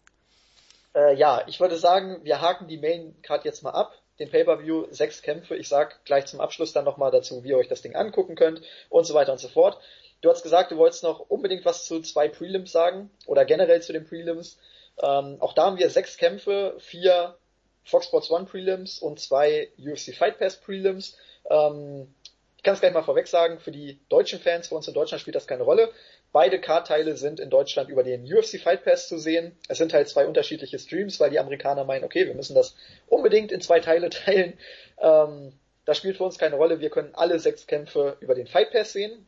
[0.95, 3.95] Äh, ja, ich würde sagen, wir haken die Main Card jetzt mal ab.
[4.19, 5.55] Den Pay-Per-View, sechs Kämpfe.
[5.55, 8.63] Ich sag gleich zum Abschluss dann nochmal dazu, wie ihr euch das Ding angucken könnt
[8.89, 9.81] und so weiter und so fort.
[10.21, 13.93] Du hast gesagt, du wolltest noch unbedingt was zu zwei Prelims sagen oder generell zu
[13.93, 14.59] den Prelims.
[15.01, 17.37] Ähm, auch da haben wir sechs Kämpfe, vier
[17.85, 21.17] Fox Sports One Prelims und zwei UFC Fight Pass Prelims.
[21.51, 22.15] Ähm,
[22.57, 25.21] ich kann es gleich mal vorweg sagen, für die deutschen Fans, für uns in Deutschland
[25.21, 25.91] spielt das keine Rolle.
[26.33, 29.57] Beide Card-Teile sind in Deutschland über den UFC Fight Pass zu sehen.
[29.69, 32.75] Es sind halt zwei unterschiedliche Streams, weil die Amerikaner meinen, okay, wir müssen das
[33.07, 34.59] unbedingt in zwei Teile teilen.
[34.99, 35.53] Ähm,
[35.85, 36.81] das spielt für uns keine Rolle.
[36.81, 39.27] Wir können alle sechs Kämpfe über den Fight Pass sehen.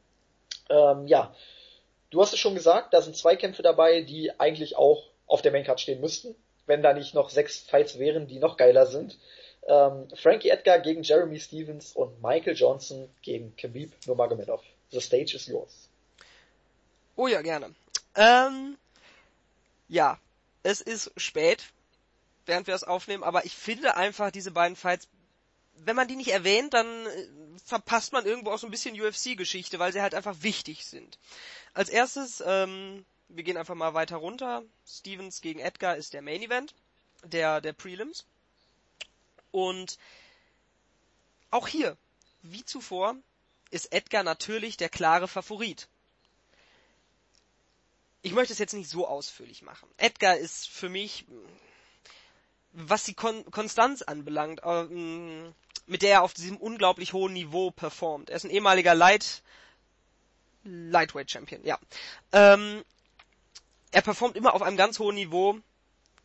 [0.69, 1.35] Ähm, ja,
[2.11, 5.53] du hast es schon gesagt, da sind zwei Kämpfe dabei, die eigentlich auch auf der
[5.53, 6.35] Maincard stehen müssten,
[6.67, 9.17] wenn da nicht noch sechs Fights wären, die noch geiler sind.
[9.67, 14.63] Ähm, Frankie Edgar gegen Jeremy Stevens und Michael Johnson gegen Khabib Nurmagomedov.
[14.91, 15.89] The stage is yours.
[17.17, 17.75] Oh ja, gerne.
[18.17, 18.77] Ähm,
[19.89, 20.19] ja,
[20.63, 21.65] es ist spät,
[22.47, 25.09] während wir das aufnehmen, aber ich finde einfach diese beiden Fights
[25.85, 27.27] wenn man die nicht erwähnt, dann äh,
[27.65, 31.19] verpasst man irgendwo auch so ein bisschen UFC-Geschichte, weil sie halt einfach wichtig sind.
[31.75, 34.63] Als erstes, ähm, wir gehen einfach mal weiter runter.
[34.87, 36.75] Stevens gegen Edgar ist der Main Event,
[37.25, 38.25] der, der Prelims.
[39.51, 39.99] Und
[41.51, 41.97] auch hier,
[42.43, 43.17] wie zuvor,
[43.71, 45.89] ist Edgar natürlich der klare Favorit.
[48.23, 49.89] Ich möchte es jetzt nicht so ausführlich machen.
[49.97, 51.25] Edgar ist für mich,
[52.73, 55.55] was die Kon Konstanz anbelangt, ähm,
[55.87, 58.31] mit der er auf diesem unglaublich hohen Niveau performt.
[58.31, 59.43] Er ist ein ehemaliger Light,
[60.65, 61.79] Lightweight Champion, ja.
[62.33, 62.85] Ähm,
[63.91, 65.59] er performt immer auf einem ganz hohen Niveau.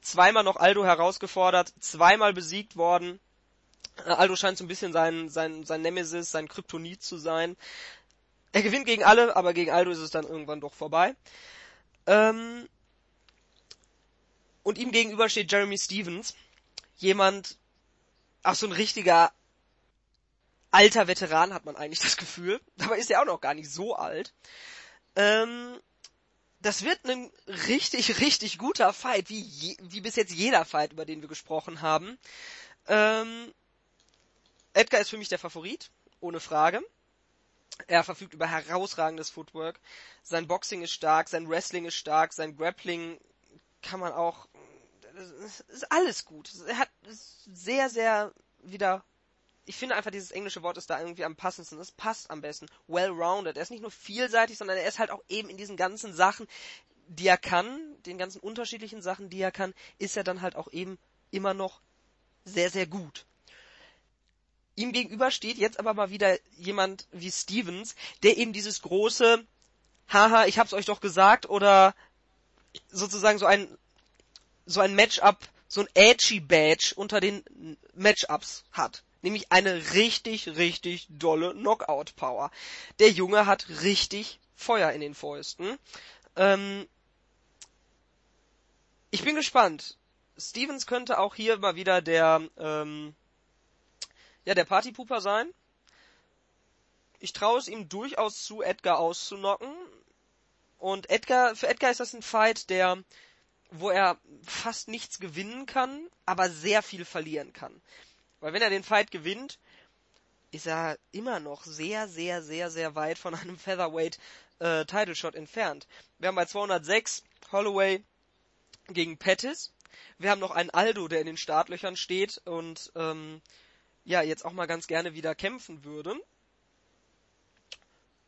[0.06, 3.20] Zweimal noch Aldo herausgefordert, zweimal besiegt worden.
[4.06, 7.58] Äh, Aldo scheint so ein bisschen sein, sein, sein Nemesis, sein Kryptonit zu sein.
[8.52, 11.16] Er gewinnt gegen alle, aber gegen Aldo ist es dann irgendwann doch vorbei.
[12.06, 12.70] Ähm,
[14.62, 16.36] und ihm gegenüber steht Jeremy Stevens.
[16.98, 17.58] Jemand,
[18.44, 19.32] ach so ein richtiger
[20.70, 22.62] alter Veteran, hat man eigentlich das Gefühl.
[22.78, 24.36] Dabei ist er auch noch gar nicht so alt.
[25.16, 25.80] Ähm,
[26.66, 27.32] das wird ein
[27.68, 31.82] richtig, richtig guter Fight, wie, je, wie bis jetzt jeder Fight, über den wir gesprochen
[31.82, 32.18] haben.
[32.88, 33.54] Ähm,
[34.74, 36.82] Edgar ist für mich der Favorit, ohne Frage.
[37.88, 39.80] Er verfügt über herausragendes Footwork.
[40.24, 43.20] Sein Boxing ist stark, sein Wrestling ist stark, sein Grappling
[43.84, 44.48] kann man auch.
[45.68, 46.50] Ist alles gut.
[46.68, 49.04] Er hat sehr, sehr wieder
[49.66, 51.80] ich finde einfach, dieses englische Wort ist da irgendwie am passendsten.
[51.80, 52.68] Es passt am besten.
[52.88, 53.58] Well-rounded.
[53.58, 56.48] Er ist nicht nur vielseitig, sondern er ist halt auch eben in diesen ganzen Sachen,
[57.08, 60.72] die er kann, den ganzen unterschiedlichen Sachen, die er kann, ist er dann halt auch
[60.72, 60.98] eben
[61.32, 61.82] immer noch
[62.46, 63.26] sehr, sehr gut.
[64.76, 69.44] ihm gegenüber steht jetzt aber mal wieder jemand wie Stevens, der eben dieses große,
[70.10, 71.96] haha, ich hab's euch doch gesagt, oder
[72.90, 73.68] sozusagen so ein,
[74.66, 77.44] so ein Matchup, so ein edgy Badge unter den
[77.94, 79.04] Matchups hat.
[79.26, 82.52] Nämlich eine richtig, richtig dolle Knockout Power.
[83.00, 85.80] Der Junge hat richtig Feuer in den Fäusten.
[86.36, 86.88] Ähm,
[89.10, 89.98] ich bin gespannt.
[90.38, 93.16] Stevens könnte auch hier mal wieder der, ähm,
[94.44, 95.52] ja, der Partypooper sein.
[97.20, 99.74] Ich traue es ihm durchaus zu, Edgar auszunocken.
[100.78, 103.04] Und Edgar, für Edgar ist das ein Fight, der,
[103.72, 107.82] wo er fast nichts gewinnen kann, aber sehr viel verlieren kann.
[108.46, 109.58] Weil wenn er den Fight gewinnt,
[110.52, 114.20] ist er immer noch sehr, sehr, sehr, sehr weit von einem Featherweight
[114.60, 115.88] äh, Title Shot entfernt.
[116.20, 118.04] Wir haben bei 206 Holloway
[118.90, 119.74] gegen Pettis.
[120.20, 123.42] Wir haben noch einen Aldo, der in den Startlöchern steht und ähm,
[124.04, 126.16] ja jetzt auch mal ganz gerne wieder kämpfen würde.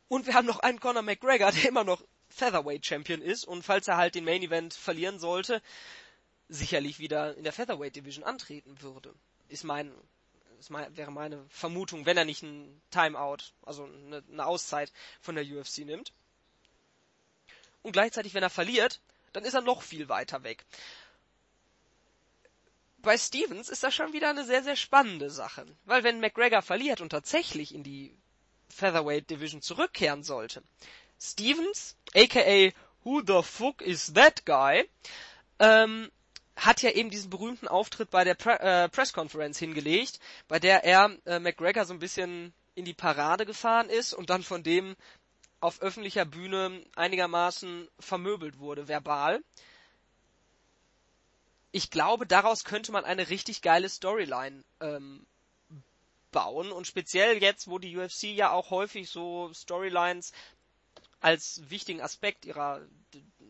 [0.08, 3.86] Und wir haben noch einen Conor McGregor, der immer noch Featherweight Champion ist und falls
[3.86, 5.62] er halt den Main Event verlieren sollte,
[6.48, 9.14] sicherlich wieder in der Featherweight Division antreten würde.
[9.48, 9.92] Ist mein,
[10.58, 15.34] ist mein wäre meine Vermutung, wenn er nicht ein Timeout, also eine, eine Auszeit von
[15.34, 16.12] der UFC nimmt.
[17.82, 19.00] Und gleichzeitig, wenn er verliert,
[19.32, 20.64] dann ist er noch viel weiter weg.
[22.98, 25.64] Bei Stevens ist das schon wieder eine sehr, sehr spannende Sache.
[25.84, 28.14] Weil wenn McGregor verliert und tatsächlich in die
[28.68, 30.62] Featherweight Division zurückkehren sollte,
[31.20, 32.72] Stevens, aka
[33.04, 34.88] Who the fuck is that guy,
[35.60, 36.10] ähm,
[36.58, 41.16] hat ja eben diesen berühmten Auftritt bei der Pre äh, Pressconference hingelegt, bei der er
[41.24, 44.96] äh, McGregor so ein bisschen in die Parade gefahren ist und dann von dem
[45.60, 49.42] auf öffentlicher Bühne einigermaßen vermöbelt wurde, verbal.
[51.72, 55.26] Ich glaube, daraus könnte man eine richtig geile Storyline ähm,
[56.30, 60.32] bauen und speziell jetzt, wo die UFC ja auch häufig so Storylines
[61.20, 62.80] als wichtigen Aspekt ihrer,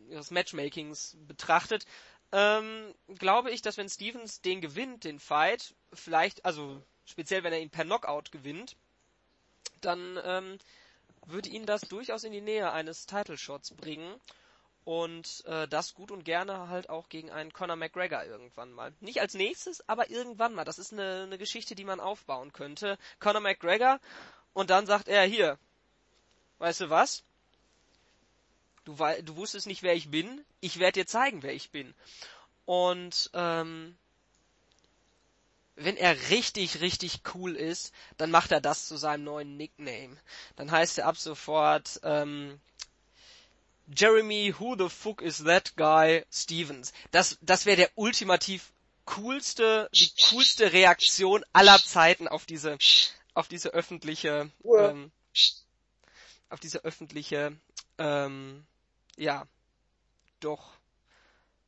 [0.09, 1.85] ihres Matchmakings betrachtet,
[2.31, 7.59] ähm, glaube ich, dass wenn Stevens den gewinnt, den Fight, vielleicht, also speziell wenn er
[7.59, 8.75] ihn per Knockout gewinnt,
[9.81, 10.57] dann ähm,
[11.25, 14.19] würde ihn das durchaus in die Nähe eines Title Shots bringen.
[14.85, 18.93] Und äh, das gut und gerne halt auch gegen einen Conor McGregor irgendwann mal.
[19.01, 20.65] Nicht als nächstes, aber irgendwann mal.
[20.65, 22.97] Das ist eine, eine Geschichte, die man aufbauen könnte.
[23.19, 23.99] Conor McGregor
[24.53, 25.59] und dann sagt er hier,
[26.57, 27.23] weißt du was?
[28.97, 30.43] Du, du wusstest nicht, wer ich bin.
[30.61, 31.93] Ich werde dir zeigen, wer ich bin.
[32.65, 33.95] Und ähm,
[35.75, 40.17] wenn er richtig, richtig cool ist, dann macht er das zu seinem neuen Nickname.
[40.55, 42.59] Dann heißt er ab sofort ähm,
[43.95, 46.91] Jeremy Who the fuck is that guy Stevens.
[47.11, 48.71] Das, das wäre der ultimativ
[49.05, 52.77] coolste, die coolste Reaktion aller Zeiten auf diese,
[53.33, 55.11] auf diese öffentliche, ähm,
[56.49, 57.55] auf diese öffentliche,
[57.97, 58.65] ähm,
[59.19, 59.45] ja,
[60.39, 60.73] doch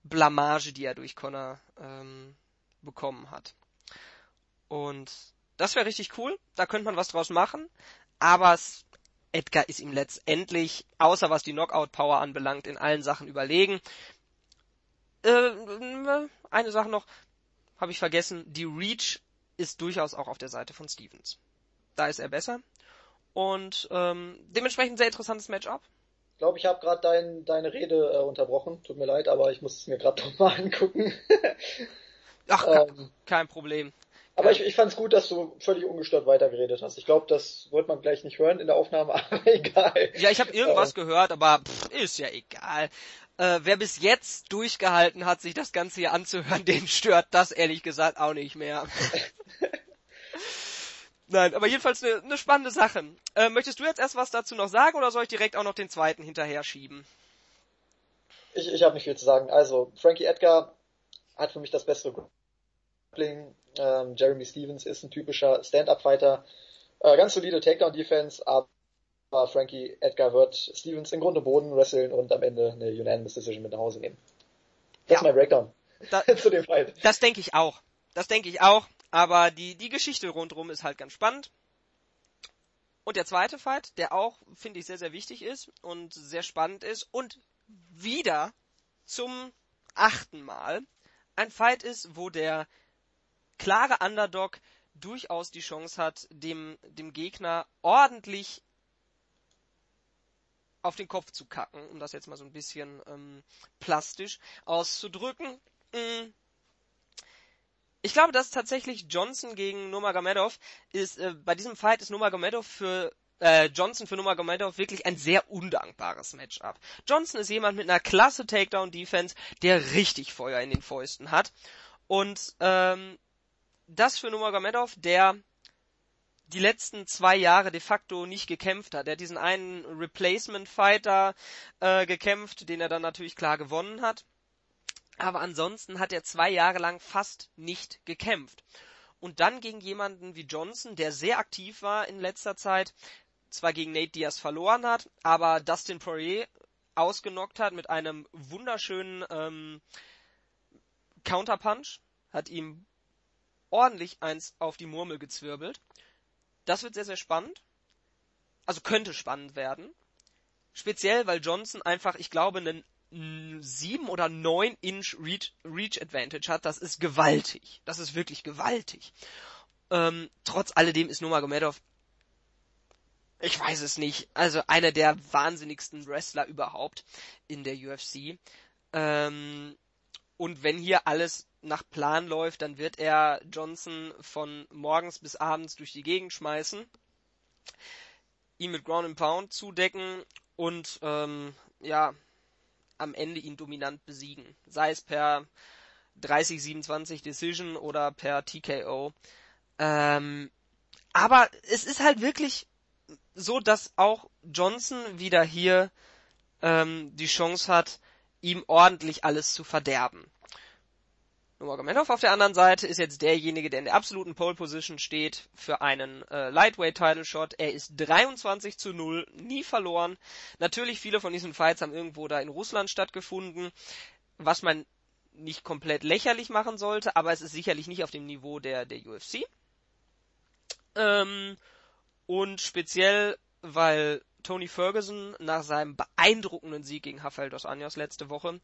[0.04, 2.36] Blamage, die er durch Connor ähm,
[2.82, 3.54] bekommen hat.
[4.68, 5.12] Und
[5.58, 6.40] das wäre richtig cool.
[6.56, 7.70] Da könnte man was draus machen.
[8.20, 8.86] Aber es,
[9.32, 13.82] Edgar ist ihm letztendlich, außer was die Knockout-Power anbelangt, in allen Sachen überlegen.
[15.24, 15.52] Äh,
[16.50, 17.06] eine Sache noch,
[17.78, 18.44] habe ich vergessen.
[18.48, 19.20] Die Reach
[19.58, 21.38] ist durchaus auch auf der Seite von Stevens.
[21.96, 22.62] Da ist er besser.
[23.34, 25.82] Und ähm, dementsprechend sehr interessantes Matchup.
[26.42, 28.82] Ich glaube, ich habe gerade dein, deine Rede äh, unterbrochen.
[28.82, 31.14] Tut mir leid, aber ich muss es mir gerade nochmal angucken.
[32.48, 33.94] Ach, ähm, kein Problem.
[34.36, 36.98] Aber ich, ich fand es gut, dass du völlig ungestört weitergeredet hast.
[36.98, 40.10] Ich glaube, das wird man gleich nicht hören in der Aufnahme, aber egal.
[40.16, 42.90] Ja, ich habe irgendwas äh, gehört, aber pff, ist ja egal.
[43.38, 47.84] Äh, wer bis jetzt durchgehalten hat, sich das Ganze hier anzuhören, den stört das ehrlich
[47.84, 48.88] gesagt auch nicht mehr.
[51.32, 53.03] Nein, aber jedenfalls eine, eine spannende Sache.
[53.35, 55.74] Äh, möchtest du jetzt erst was dazu noch sagen oder soll ich direkt auch noch
[55.74, 57.06] den zweiten hinterher schieben?
[58.53, 59.50] Ich, ich habe nicht viel zu sagen.
[59.50, 60.76] Also, Frankie Edgar
[61.38, 62.27] hat für mich das bessere
[63.11, 66.43] Grappling ähm, Jeremy Stevens ist ein typischer Stand-Up-Fighter.
[67.00, 68.68] Äh, ganz solide Takedown-Defense, aber
[69.48, 73.64] Frankie Edgar wird Stevens in Grund und Boden wresteln und am Ende eine Unanimous Decision
[73.64, 74.18] mit nach Hause nehmen.
[75.08, 75.18] Das ja.
[75.18, 75.72] ist mein Breakdown
[76.10, 76.93] da, zu dem Fight.
[77.01, 77.82] Das denke ich auch.
[78.14, 78.88] Das denke ich auch.
[79.12, 81.52] Aber die, die Geschichte rundherum ist halt ganz spannend.
[83.04, 86.84] Und der zweite Fight, der auch, finde ich, sehr, sehr wichtig ist und sehr spannend
[86.84, 88.54] ist und wieder
[89.06, 89.52] zum
[89.96, 90.82] achten Mal
[91.36, 92.68] ein Fight ist, wo der
[93.58, 94.60] klare Underdog
[94.94, 98.64] durchaus die Chance hat, dem, dem Gegner ordentlich
[100.82, 103.44] auf den Kopf zu kacken, um das jetzt mal so ein bisschen ähm,
[103.80, 105.60] plastisch auszudrücken.
[105.94, 106.32] Mm.
[108.02, 110.58] Ich glaube, dass tatsächlich Johnson gegen Nurmagomedov
[110.92, 115.50] ist, äh, bei diesem Fight ist Nurmagomedov für äh, Johnson für Nurmagomedov wirklich ein sehr
[115.50, 116.80] undankbares Matchup.
[117.08, 121.52] Johnson ist jemand mit einer klasse Takedown-Defense, der richtig Feuer in den Fäusten hat.
[122.08, 123.18] Und ähm,
[123.88, 125.36] das für Nurmagomedov, der
[126.48, 129.08] die letzten zwei Jahre de facto nicht gekämpft hat.
[129.08, 131.34] Er hat diesen einen Replacement-Fighter
[131.80, 134.26] äh, gekämpft, den er dann natürlich klar gewonnen hat.
[135.22, 138.64] Aber ansonsten hat er zwei Jahre lang fast nicht gekämpft.
[139.19, 142.95] Und dann gegen jemanden wie Johnson, der sehr aktiv war in letzter Zeit,
[143.51, 146.48] zwar gegen Nate Diaz verloren hat, aber Dustin Poirier
[146.95, 149.80] ausgenockt hat mit einem wunderschönen ähm,
[151.24, 152.00] Counterpunch,
[152.33, 152.83] hat ihm
[153.69, 155.80] ordentlich eins auf die Murmel gezwirbelt.
[156.66, 157.61] Das wird sehr, sehr spannend.
[158.66, 159.93] Also könnte spannend werden.
[160.74, 166.66] Speziell, weil Johnson einfach, ich glaube, einen 7 oder 9 Inch Reach, Reach Advantage hat.
[166.66, 167.82] Das ist gewaltig.
[167.86, 169.14] Das ist wirklich gewaltig.
[169.90, 171.82] Ähm, trotz alledem ist Nurmagomedov
[173.42, 174.30] ich weiß es nicht.
[174.34, 177.04] Also einer der wahnsinnigsten Wrestler überhaupt
[177.48, 178.38] in der UFC.
[178.94, 179.76] Ähm,
[180.38, 185.76] und wenn hier alles nach Plan läuft, dann wird er Johnson von morgens bis abends
[185.76, 186.86] durch die Gegend schmeißen,
[188.58, 190.24] ihn mit Ground and Pound zudecken
[190.56, 192.14] und ähm, ja,
[193.02, 194.46] am Ende ihn dominant besiegen.
[194.68, 195.46] Sei es per
[196.22, 199.14] 30-27 Decision oder per TKO.
[199.80, 200.52] Ähm,
[201.14, 202.68] aber es ist halt wirklich
[203.36, 205.92] so, dass auch Johnson wieder hier
[206.62, 208.00] ähm, die Chance hat,
[208.42, 210.24] ihm ordentlich alles zu verderben.
[211.62, 215.48] Nurmagomedov auf der anderen Seite ist jetzt derjenige, der in der absoluten Pole Position steht
[215.54, 217.54] für einen äh, Lightweight Title Shot.
[217.60, 220.18] Er ist 23 zu 0, nie verloren.
[220.58, 223.72] Natürlich viele von diesen Fights haben irgendwo da in Russland stattgefunden,
[224.40, 224.88] was man
[225.34, 229.06] nicht komplett lächerlich machen sollte, aber es ist sicherlich nicht auf dem Niveau der, der
[229.06, 229.46] UFC.
[230.96, 231.58] Ähm,
[232.26, 238.60] und speziell, weil Tony Ferguson nach seinem beeindruckenden Sieg gegen Rafael dos Anjos letzte Woche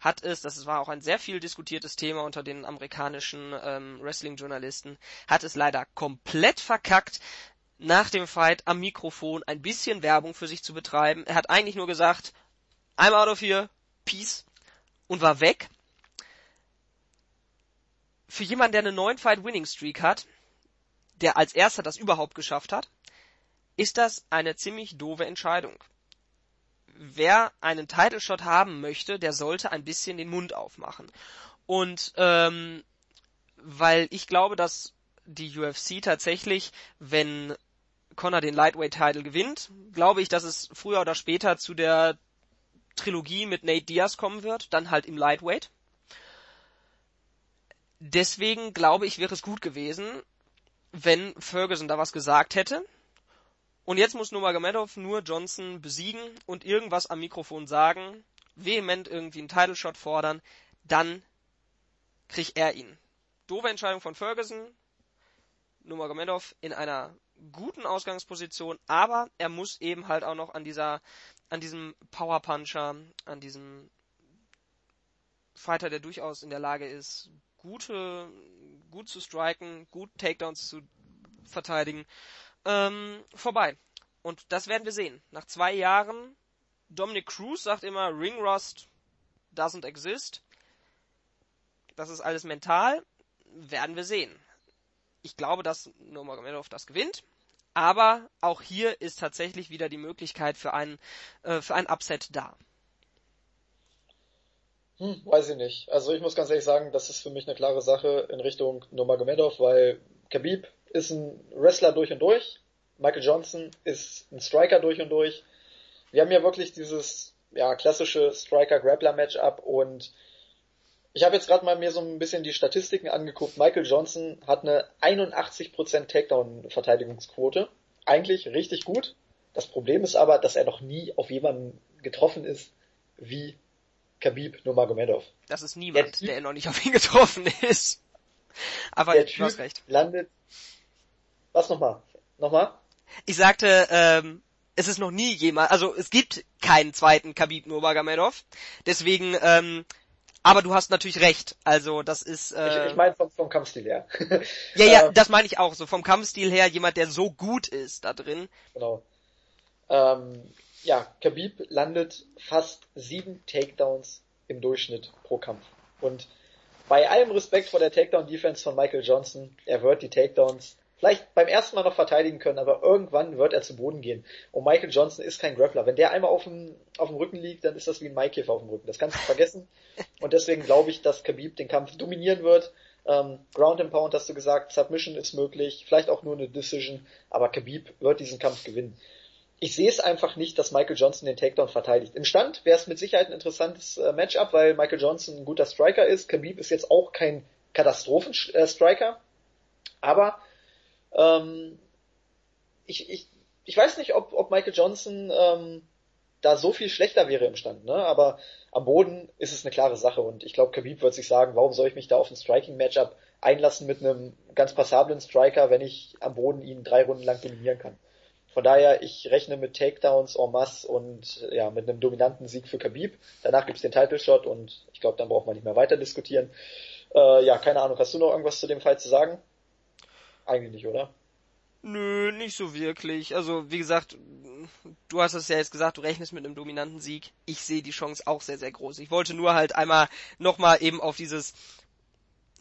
[0.00, 4.98] hat es, das war auch ein sehr viel diskutiertes Thema unter den amerikanischen ähm, Wrestling-Journalisten,
[5.26, 7.20] hat es leider komplett verkackt,
[7.78, 11.24] nach dem Fight am Mikrofon ein bisschen Werbung für sich zu betreiben.
[11.26, 12.32] Er hat eigentlich nur gesagt,
[12.96, 13.68] I'm out of here,
[14.04, 14.44] peace,
[15.06, 15.68] und war weg.
[18.28, 20.26] Für jemanden, der eine 9-Fight-Winning-Streak hat,
[21.16, 22.90] der als erster das überhaupt geschafft hat,
[23.76, 25.76] ist das eine ziemlich doofe Entscheidung.
[26.96, 31.10] Wer einen Title Shot haben möchte, der sollte ein bisschen den Mund aufmachen.
[31.66, 32.84] Und ähm,
[33.56, 34.92] weil ich glaube, dass
[35.26, 37.54] die UFC tatsächlich, wenn
[38.16, 42.18] Connor den Lightweight Title gewinnt, glaube ich, dass es früher oder später zu der
[42.96, 45.70] Trilogie mit Nate Diaz kommen wird, dann halt im Lightweight.
[47.98, 50.06] Deswegen glaube ich, wäre es gut gewesen,
[50.92, 52.84] wenn Ferguson da was gesagt hätte.
[53.84, 58.24] Und jetzt muss Nurmagomedov nur Johnson besiegen und irgendwas am Mikrofon sagen,
[58.56, 60.40] vehement irgendwie einen Title Shot fordern,
[60.84, 61.22] dann
[62.28, 62.98] kriegt er ihn.
[63.46, 64.74] Doofe Entscheidung von Ferguson,
[65.82, 67.14] Nurmagomedov in einer
[67.52, 71.02] guten Ausgangsposition, aber er muss eben halt auch noch an dieser,
[71.50, 72.96] an diesem Power Puncher,
[73.26, 73.90] an diesem
[75.54, 78.30] Fighter, der durchaus in der Lage ist, gute,
[78.90, 80.80] gut zu striken, gut Takedowns zu
[81.46, 82.06] verteidigen,
[82.64, 83.76] ähm, vorbei.
[84.22, 85.22] Und das werden wir sehen.
[85.30, 86.36] Nach zwei Jahren,
[86.88, 88.88] Dominic Cruz sagt immer, Ring Rust
[89.54, 90.42] doesn't exist.
[91.96, 93.04] Das ist alles mental.
[93.52, 94.34] Werden wir sehen.
[95.22, 97.22] Ich glaube, dass Nurmagomedov das gewinnt.
[97.74, 100.98] Aber auch hier ist tatsächlich wieder die Möglichkeit für einen,
[101.42, 102.56] äh, für ein Upset da.
[104.98, 105.90] Hm, weiß ich nicht.
[105.90, 108.84] Also ich muss ganz ehrlich sagen, das ist für mich eine klare Sache in Richtung
[108.92, 112.60] Nurmagomedov, weil Khabib ist ein Wrestler durch und durch.
[112.98, 115.42] Michael Johnson ist ein Striker durch und durch.
[116.12, 120.12] Wir haben ja wirklich dieses ja, klassische Striker-Grappler-Matchup und
[121.12, 123.58] ich habe jetzt gerade mal mir so ein bisschen die Statistiken angeguckt.
[123.58, 127.68] Michael Johnson hat eine 81% Takedown-Verteidigungsquote.
[128.04, 129.14] Eigentlich richtig gut.
[129.52, 132.72] Das Problem ist aber, dass er noch nie auf jemanden getroffen ist
[133.16, 133.56] wie
[134.20, 135.24] Khabib Nurmagomedov.
[135.48, 138.00] Das ist niemand, der, der noch nicht auf ihn getroffen ist.
[138.92, 139.82] Aber der typ du hast recht.
[139.86, 140.28] landet.
[141.54, 142.02] Was nochmal?
[142.38, 142.72] Nochmal?
[143.26, 144.42] Ich sagte, ähm,
[144.76, 148.44] es ist noch nie jemand, also es gibt keinen zweiten Khabib Nurmagomedov.
[148.86, 149.84] Deswegen, ähm,
[150.42, 151.56] aber du hast natürlich recht.
[151.64, 152.52] Also das ist.
[152.52, 154.06] Äh, ich, ich meine vom, vom Kampfstil her.
[154.74, 155.86] ja, ja, ähm, das meine ich auch so.
[155.86, 158.48] Vom Kampfstil her jemand, der so gut ist da drin.
[158.74, 159.02] Genau.
[159.88, 160.42] Ähm,
[160.82, 165.62] ja, Khabib landet fast sieben Takedowns im Durchschnitt pro Kampf.
[166.00, 166.26] Und
[166.88, 171.48] bei allem Respekt vor der Takedown-Defense von Michael Johnson, er wird die Takedowns vielleicht beim
[171.48, 174.24] ersten Mal noch verteidigen können, aber irgendwann wird er zu Boden gehen.
[174.52, 175.84] Und Michael Johnson ist kein Grappler.
[175.84, 178.54] Wenn der einmal auf dem, auf dem Rücken liegt, dann ist das wie ein Maikäfer
[178.54, 178.86] auf dem Rücken.
[178.86, 179.68] Das kannst du vergessen.
[180.22, 182.72] Und deswegen glaube ich, dass Khabib den Kampf dominieren wird.
[183.06, 187.06] Ähm, Ground and Pound hast du gesagt, Submission ist möglich, vielleicht auch nur eine Decision,
[187.28, 188.96] aber Khabib wird diesen Kampf gewinnen.
[189.60, 192.14] Ich sehe es einfach nicht, dass Michael Johnson den Takedown verteidigt.
[192.16, 195.66] Im Stand wäre es mit Sicherheit ein interessantes äh, Matchup, weil Michael Johnson ein guter
[195.66, 196.30] Striker ist.
[196.30, 199.20] Khabib ist jetzt auch kein Katastrophenstriker,
[200.00, 200.38] aber
[201.14, 201.78] ähm,
[202.86, 203.28] ich, ich,
[203.64, 205.82] ich weiß nicht, ob, ob Michael Johnson ähm,
[206.40, 207.94] da so viel schlechter wäre im Stand, ne?
[207.94, 208.38] aber
[208.72, 211.72] am Boden ist es eine klare Sache und ich glaube, Khabib wird sich sagen, warum
[211.72, 216.14] soll ich mich da auf ein Striking-Matchup einlassen mit einem ganz passablen Striker, wenn ich
[216.20, 217.98] am Boden ihn drei Runden lang dominieren kann.
[218.54, 222.78] Von daher, ich rechne mit Takedowns en masse und ja, mit einem dominanten Sieg für
[222.78, 223.18] Khabib.
[223.42, 226.50] Danach gibt's den Title Shot und ich glaube, dann braucht man nicht mehr weiter diskutieren.
[227.14, 229.38] Äh, ja, keine Ahnung, hast du noch irgendwas zu dem Fall zu sagen?
[230.46, 231.12] Eigentlich nicht, oder?
[231.82, 233.34] Nö, nicht so wirklich.
[233.34, 234.16] Also, wie gesagt,
[235.08, 237.32] du hast es ja jetzt gesagt, du rechnest mit einem dominanten Sieg.
[237.46, 238.98] Ich sehe die Chance auch sehr, sehr groß.
[238.98, 240.08] Ich wollte nur halt einmal
[240.38, 241.52] nochmal eben auf dieses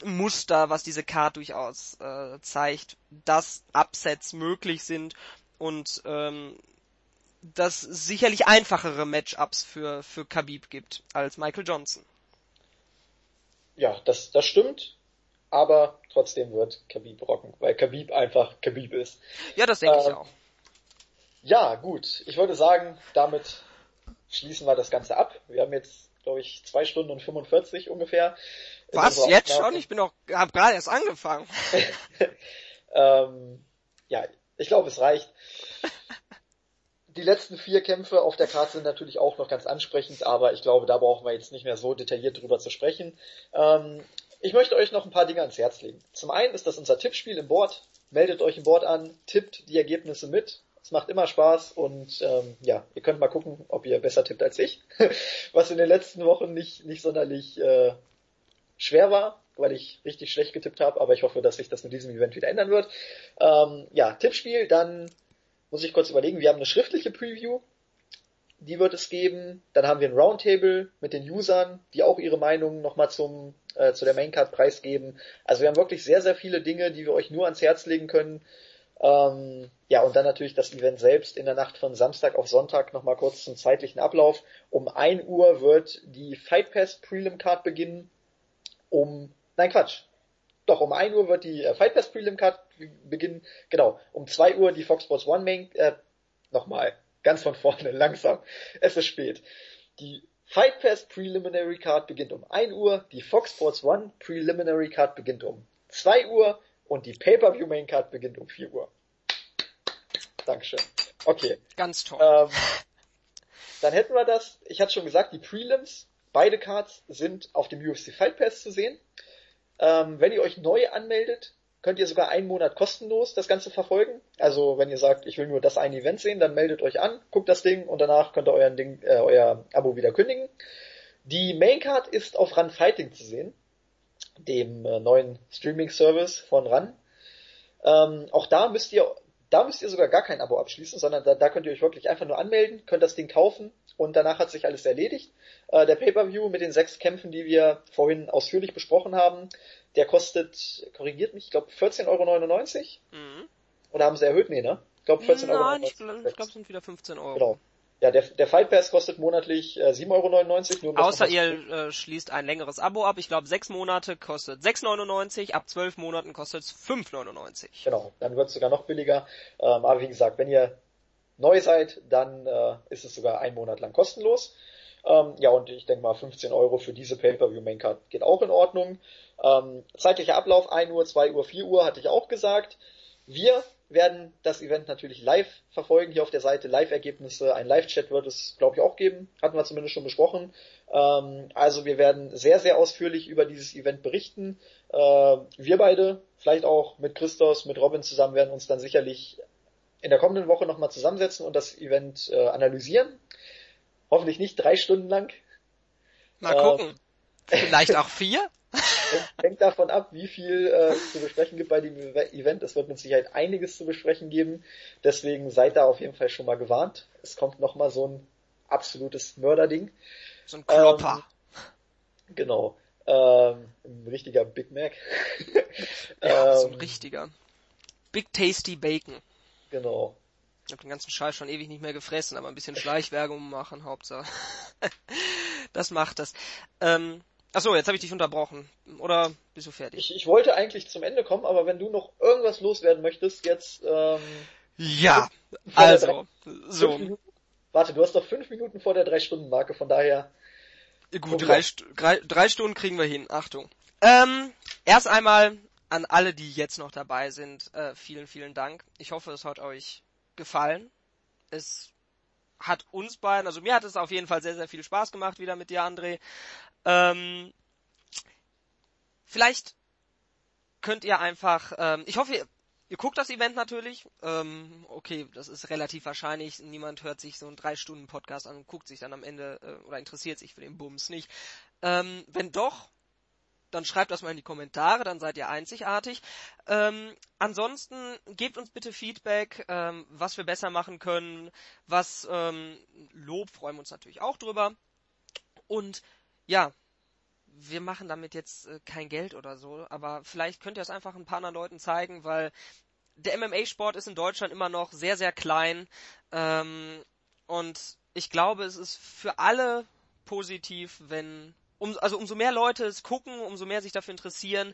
[0.03, 5.13] Muster, was diese Card durchaus äh, zeigt, dass Upsets möglich sind
[5.57, 6.57] und ähm,
[7.41, 12.03] dass sicherlich einfachere Matchups für, für Khabib gibt als Michael Johnson.
[13.75, 14.95] Ja, das, das stimmt,
[15.53, 19.19] aber trotzdem wird Khabib rocken, weil Khabib einfach Khabib ist.
[19.55, 20.27] Ja, das denke ähm, ich auch.
[21.43, 22.23] Ja, gut.
[22.25, 23.61] Ich würde sagen, damit
[24.29, 25.39] schließen wir das Ganze ab.
[25.47, 28.35] Wir haben jetzt, glaube ich, zwei Stunden und 45 ungefähr.
[28.93, 29.27] Was?
[29.27, 29.75] Jetzt schon?
[29.75, 31.47] Ich bin doch, hab gerade erst angefangen.
[32.95, 33.63] ähm,
[34.07, 34.23] ja,
[34.57, 35.31] ich glaube, es reicht.
[37.07, 40.63] Die letzten vier Kämpfe auf der Karte sind natürlich auch noch ganz ansprechend, aber ich
[40.63, 43.19] glaube, da brauchen wir jetzt nicht mehr so detailliert drüber zu sprechen.
[43.53, 44.03] Ähm,
[44.43, 45.99] ich möchte euch noch ein paar Dinge ans Herz legen.
[46.13, 47.81] Zum einen ist das unser Tippspiel im Board.
[48.11, 50.61] Meldet euch im Board an, tippt die Ergebnisse mit.
[50.83, 54.43] Es macht immer Spaß und ähm, ja, ihr könnt mal gucken, ob ihr besser tippt
[54.43, 54.81] als ich.
[55.53, 57.93] Was in den letzten Wochen nicht, nicht sonderlich äh,
[58.77, 61.93] schwer war weil ich richtig schlecht getippt habe, aber ich hoffe, dass sich das mit
[61.93, 62.89] diesem Event wieder ändern wird.
[63.39, 65.09] Ähm, ja, Tippspiel, dann
[65.71, 67.59] muss ich kurz überlegen, wir haben eine schriftliche Preview,
[68.65, 69.63] die wird es geben.
[69.73, 73.93] Dann haben wir ein Roundtable mit den Usern, die auch ihre Meinung nochmal zum äh,
[73.93, 75.19] zu der Maincard preisgeben.
[75.45, 78.07] Also wir haben wirklich sehr, sehr viele Dinge, die wir euch nur ans Herz legen
[78.07, 78.41] können.
[78.99, 82.93] Ähm, ja, und dann natürlich das Event selbst in der Nacht von Samstag auf Sonntag
[82.93, 84.41] nochmal kurz zum zeitlichen Ablauf.
[84.69, 88.09] Um 1 Uhr wird die Fight Pass Prelim Card beginnen.
[88.89, 90.03] Um Nein, Quatsch.
[90.65, 92.59] Doch, um 1 Uhr wird die äh, Fight Pass Prelim Card
[93.09, 93.43] beginnen.
[93.69, 93.99] Genau.
[94.13, 95.93] Um 2 Uhr die Fox Sports One Main, äh,
[96.51, 96.93] nochmal.
[97.23, 98.39] Ganz von vorne, langsam.
[98.81, 99.41] Es ist spät.
[99.99, 105.15] Die Fight Pass Preliminary Card beginnt um 1 Uhr, die Fox Sports One Preliminary Card
[105.15, 108.91] beginnt um 2 Uhr und die Pay-Per-View Main Card beginnt um 4 Uhr.
[110.45, 110.79] Dankeschön.
[111.25, 111.57] Okay.
[111.77, 112.19] Ganz toll.
[112.21, 112.49] Ähm,
[113.81, 117.79] dann hätten wir das, ich hatte schon gesagt, die Prelims, beide Cards sind auf dem
[117.79, 118.99] UFC Fight Pass zu sehen.
[119.79, 121.53] Ähm, wenn ihr euch neu anmeldet,
[121.83, 124.21] könnt ihr sogar einen Monat kostenlos das Ganze verfolgen.
[124.39, 127.19] Also wenn ihr sagt, ich will nur das eine Event sehen, dann meldet euch an,
[127.29, 130.49] guckt das Ding und danach könnt ihr euren Ding, äh, euer Abo wieder kündigen.
[131.25, 133.53] Die Maincard ist auf Run Fighting zu sehen,
[134.37, 136.93] dem äh, neuen Streaming-Service von Run.
[137.83, 139.05] Ähm, auch da müsst ihr
[139.49, 142.09] da müsst ihr sogar gar kein Abo abschließen, sondern da, da könnt ihr euch wirklich
[142.09, 145.31] einfach nur anmelden, könnt das Ding kaufen und danach hat sich alles erledigt.
[145.67, 149.49] Äh, der Pay-Per-View mit den sechs Kämpfen, die wir vorhin ausführlich besprochen haben,
[149.95, 152.25] der kostet, korrigiert mich, ich glaube 14,99 Euro.
[153.11, 153.49] Mhm.
[153.91, 154.49] Oder haben sie erhöht?
[154.49, 154.79] Nee, ne?
[154.97, 155.63] Ich glaube 14,99 Euro.
[155.63, 157.33] Nein, ich glaube, glaub, es sind wieder 15 Euro.
[157.33, 157.59] Genau.
[158.03, 160.89] Ja, der, der Fight Pass kostet monatlich äh, 7,99 Euro.
[160.89, 163.17] Um Außer ihr äh, schließt ein längeres Abo ab.
[163.17, 167.85] Ich glaube, sechs Monate kostet 6,99, ab zwölf Monaten kostet es 5,99.
[167.85, 169.25] Genau, dann wird es sogar noch billiger.
[169.57, 170.77] Ähm, aber wie gesagt, wenn ihr
[171.37, 174.53] neu seid, dann äh, ist es sogar ein Monat lang kostenlos.
[175.05, 178.99] Ähm, ja, und ich denke mal, 15 Euro für diese Pay-Per-View-Maincard geht auch in Ordnung.
[179.43, 182.77] Ähm, zeitlicher Ablauf, 1 Uhr, 2 Uhr, 4 Uhr, hatte ich auch gesagt.
[183.25, 188.27] Wir werden das Event natürlich live verfolgen, hier auf der Seite Live-Ergebnisse, ein Live-Chat wird
[188.27, 190.53] es, glaube ich, auch geben, hatten wir zumindest schon besprochen.
[190.91, 194.59] Ähm, also wir werden sehr, sehr ausführlich über dieses Event berichten.
[194.89, 194.97] Äh,
[195.57, 199.39] wir beide, vielleicht auch mit Christos, mit Robin zusammen, werden uns dann sicherlich
[200.01, 203.19] in der kommenden Woche nochmal zusammensetzen und das Event äh, analysieren.
[204.13, 205.33] Hoffentlich nicht drei Stunden lang.
[206.39, 206.93] Mal gucken.
[207.49, 208.47] Äh, Vielleicht auch vier?
[209.41, 212.61] Hängt davon ab, wie viel äh, zu besprechen gibt bei dem Event.
[212.61, 214.63] Es wird mit Sicherheit einiges zu besprechen geben.
[215.03, 217.07] Deswegen seid da auf jeden Fall schon mal gewarnt.
[217.23, 218.27] Es kommt nochmal so ein
[218.67, 219.89] absolutes Mörderding.
[220.45, 221.25] So ein Klopper.
[222.29, 222.77] Ähm, genau.
[223.07, 224.93] Ähm, ein richtiger Big Mac.
[226.21, 227.29] ja, ähm, so ein richtiger.
[228.11, 229.15] Big Tasty Bacon.
[229.71, 230.15] Genau.
[230.73, 233.83] Ich habe den ganzen Scheiß schon ewig nicht mehr gefressen, aber ein bisschen Schleichwerbung machen,
[233.83, 234.25] Hauptsache.
[235.73, 236.33] das macht das.
[236.81, 237.21] Ähm,
[237.51, 238.67] achso, jetzt habe ich dich unterbrochen.
[238.97, 239.99] Oder bist du fertig?
[239.99, 243.83] Ich, ich wollte eigentlich zum Ende kommen, aber wenn du noch irgendwas loswerden möchtest, jetzt.
[243.83, 244.19] Ähm,
[244.77, 245.29] ja,
[245.75, 246.25] also,
[246.69, 247.19] so.
[247.71, 250.31] Warte, du hast doch fünf Minuten vor der Drei-Stunden-Marke, von daher.
[251.21, 251.61] Gut, drei,
[251.95, 253.27] drei, drei Stunden kriegen wir hin.
[253.29, 253.69] Achtung.
[254.01, 254.51] Ähm,
[254.85, 255.55] erst einmal
[255.89, 258.83] an alle, die jetzt noch dabei sind, äh, vielen, vielen Dank.
[258.97, 260.01] Ich hoffe, es hat euch
[260.35, 260.91] gefallen.
[261.49, 261.93] Es
[262.59, 265.39] hat uns beiden, also mir hat es auf jeden Fall sehr, sehr viel Spaß gemacht
[265.39, 266.19] wieder mit dir, André.
[266.85, 267.53] Ähm,
[269.25, 269.75] vielleicht
[270.81, 272.47] könnt ihr einfach, ähm, ich hoffe, ihr,
[272.89, 274.05] ihr guckt das Event natürlich.
[274.21, 276.59] Ähm, okay, das ist relativ wahrscheinlich.
[276.59, 279.59] Niemand hört sich so einen drei Stunden Podcast an und guckt sich dann am Ende
[279.61, 281.29] äh, oder interessiert sich für den Bums nicht.
[281.81, 282.89] Ähm, wenn doch,
[283.73, 286.21] dann schreibt das mal in die Kommentare, dann seid ihr einzigartig.
[286.67, 287.95] Ähm, ansonsten
[288.27, 291.51] gebt uns bitte Feedback, ähm, was wir besser machen können,
[291.87, 292.77] was ähm,
[293.11, 294.73] Lob freuen wir uns natürlich auch drüber.
[295.67, 296.01] Und
[296.45, 296.71] ja,
[297.45, 301.15] wir machen damit jetzt äh, kein Geld oder so, aber vielleicht könnt ihr es einfach
[301.15, 302.51] ein paar anderen Leuten zeigen, weil
[303.15, 305.87] der MMA-Sport ist in Deutschland immer noch sehr, sehr klein.
[306.31, 307.03] Ähm,
[307.47, 309.85] und ich glaube, es ist für alle
[310.25, 311.53] positiv, wenn
[311.83, 314.73] um, also umso mehr Leute es gucken, umso mehr sich dafür interessieren,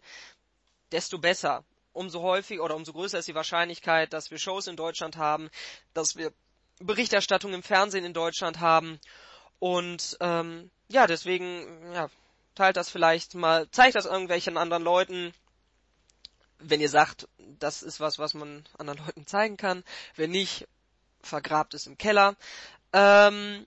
[0.92, 1.64] desto besser.
[1.92, 5.50] Umso häufiger oder umso größer ist die Wahrscheinlichkeit, dass wir Shows in Deutschland haben,
[5.96, 6.32] dass wir
[6.80, 9.00] Berichterstattung im Fernsehen in Deutschland haben.
[9.58, 12.10] Und ähm, ja, deswegen, ja,
[12.54, 15.34] teilt das vielleicht mal, zeigt das irgendwelchen anderen Leuten,
[16.60, 17.28] wenn ihr sagt,
[17.60, 19.84] das ist was, was man anderen Leuten zeigen kann.
[20.16, 20.68] Wenn nicht,
[21.22, 22.36] vergrabt es im Keller.
[22.94, 23.66] Ähm,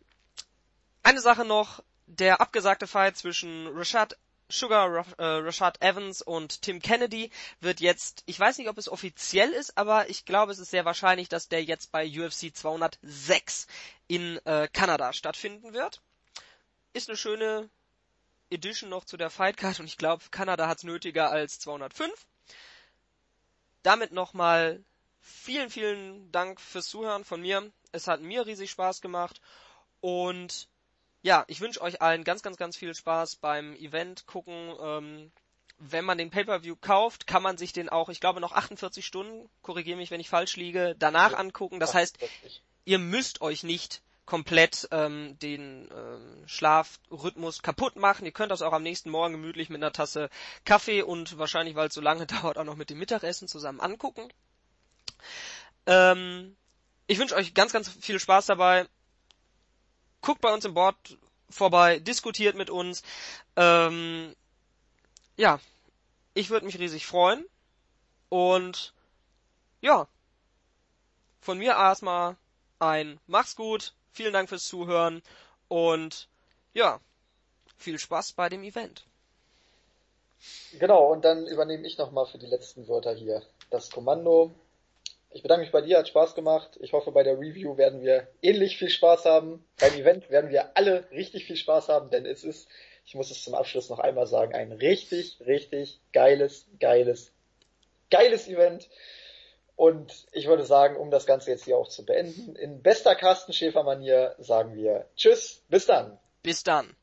[1.02, 1.82] eine Sache noch,
[2.18, 4.16] der abgesagte Fight zwischen Rashad
[4.50, 9.50] Sugar äh, Rashad Evans und Tim Kennedy wird jetzt, ich weiß nicht, ob es offiziell
[9.50, 13.66] ist, aber ich glaube, es ist sehr wahrscheinlich, dass der jetzt bei UFC 206
[14.08, 16.02] in äh, Kanada stattfinden wird.
[16.92, 17.70] Ist eine schöne
[18.50, 22.12] Edition noch zu der Fightcard und ich glaube, Kanada hat es nötiger als 205.
[23.82, 24.84] Damit nochmal
[25.22, 27.72] vielen, vielen Dank fürs Zuhören von mir.
[27.90, 29.40] Es hat mir riesig Spaß gemacht
[30.02, 30.68] und
[31.22, 34.74] ja, ich wünsche euch allen ganz, ganz, ganz viel Spaß beim Event gucken.
[34.80, 35.32] Ähm,
[35.78, 39.48] wenn man den Pay-per-View kauft, kann man sich den auch, ich glaube, noch 48 Stunden,
[39.62, 41.80] korrigiere mich, wenn ich falsch liege, danach ja, angucken.
[41.80, 42.18] Das heißt,
[42.84, 48.24] ihr müsst euch nicht komplett ähm, den ähm, Schlafrhythmus kaputt machen.
[48.24, 50.30] Ihr könnt das auch am nächsten Morgen gemütlich mit einer Tasse
[50.64, 54.28] Kaffee und wahrscheinlich, weil es so lange dauert, auch noch mit dem Mittagessen zusammen angucken.
[55.86, 56.56] Ähm,
[57.08, 58.86] ich wünsche euch ganz, ganz viel Spaß dabei
[60.22, 60.96] guckt bei uns im Board
[61.50, 63.02] vorbei, diskutiert mit uns.
[63.56, 64.34] Ähm,
[65.36, 65.60] ja,
[66.34, 67.44] ich würde mich riesig freuen.
[68.28, 68.94] Und
[69.80, 70.06] ja,
[71.40, 72.36] von mir erstmal
[72.78, 75.22] ein Mach's gut, vielen Dank fürs Zuhören
[75.68, 76.28] und
[76.72, 77.00] ja,
[77.76, 79.04] viel Spaß bei dem Event.
[80.78, 84.52] Genau, und dann übernehme ich nochmal für die letzten Wörter hier das Kommando.
[85.34, 86.78] Ich bedanke mich bei dir, hat Spaß gemacht.
[86.80, 89.64] Ich hoffe, bei der Review werden wir ähnlich viel Spaß haben.
[89.80, 92.68] Beim Event werden wir alle richtig viel Spaß haben, denn es ist,
[93.06, 97.32] ich muss es zum Abschluss noch einmal sagen, ein richtig, richtig geiles, geiles,
[98.10, 98.88] geiles Event.
[99.74, 103.52] Und ich würde sagen, um das Ganze jetzt hier auch zu beenden, in bester Carsten
[103.52, 106.18] Schäfer Manier sagen wir Tschüss, bis dann.
[106.42, 106.94] Bis dann.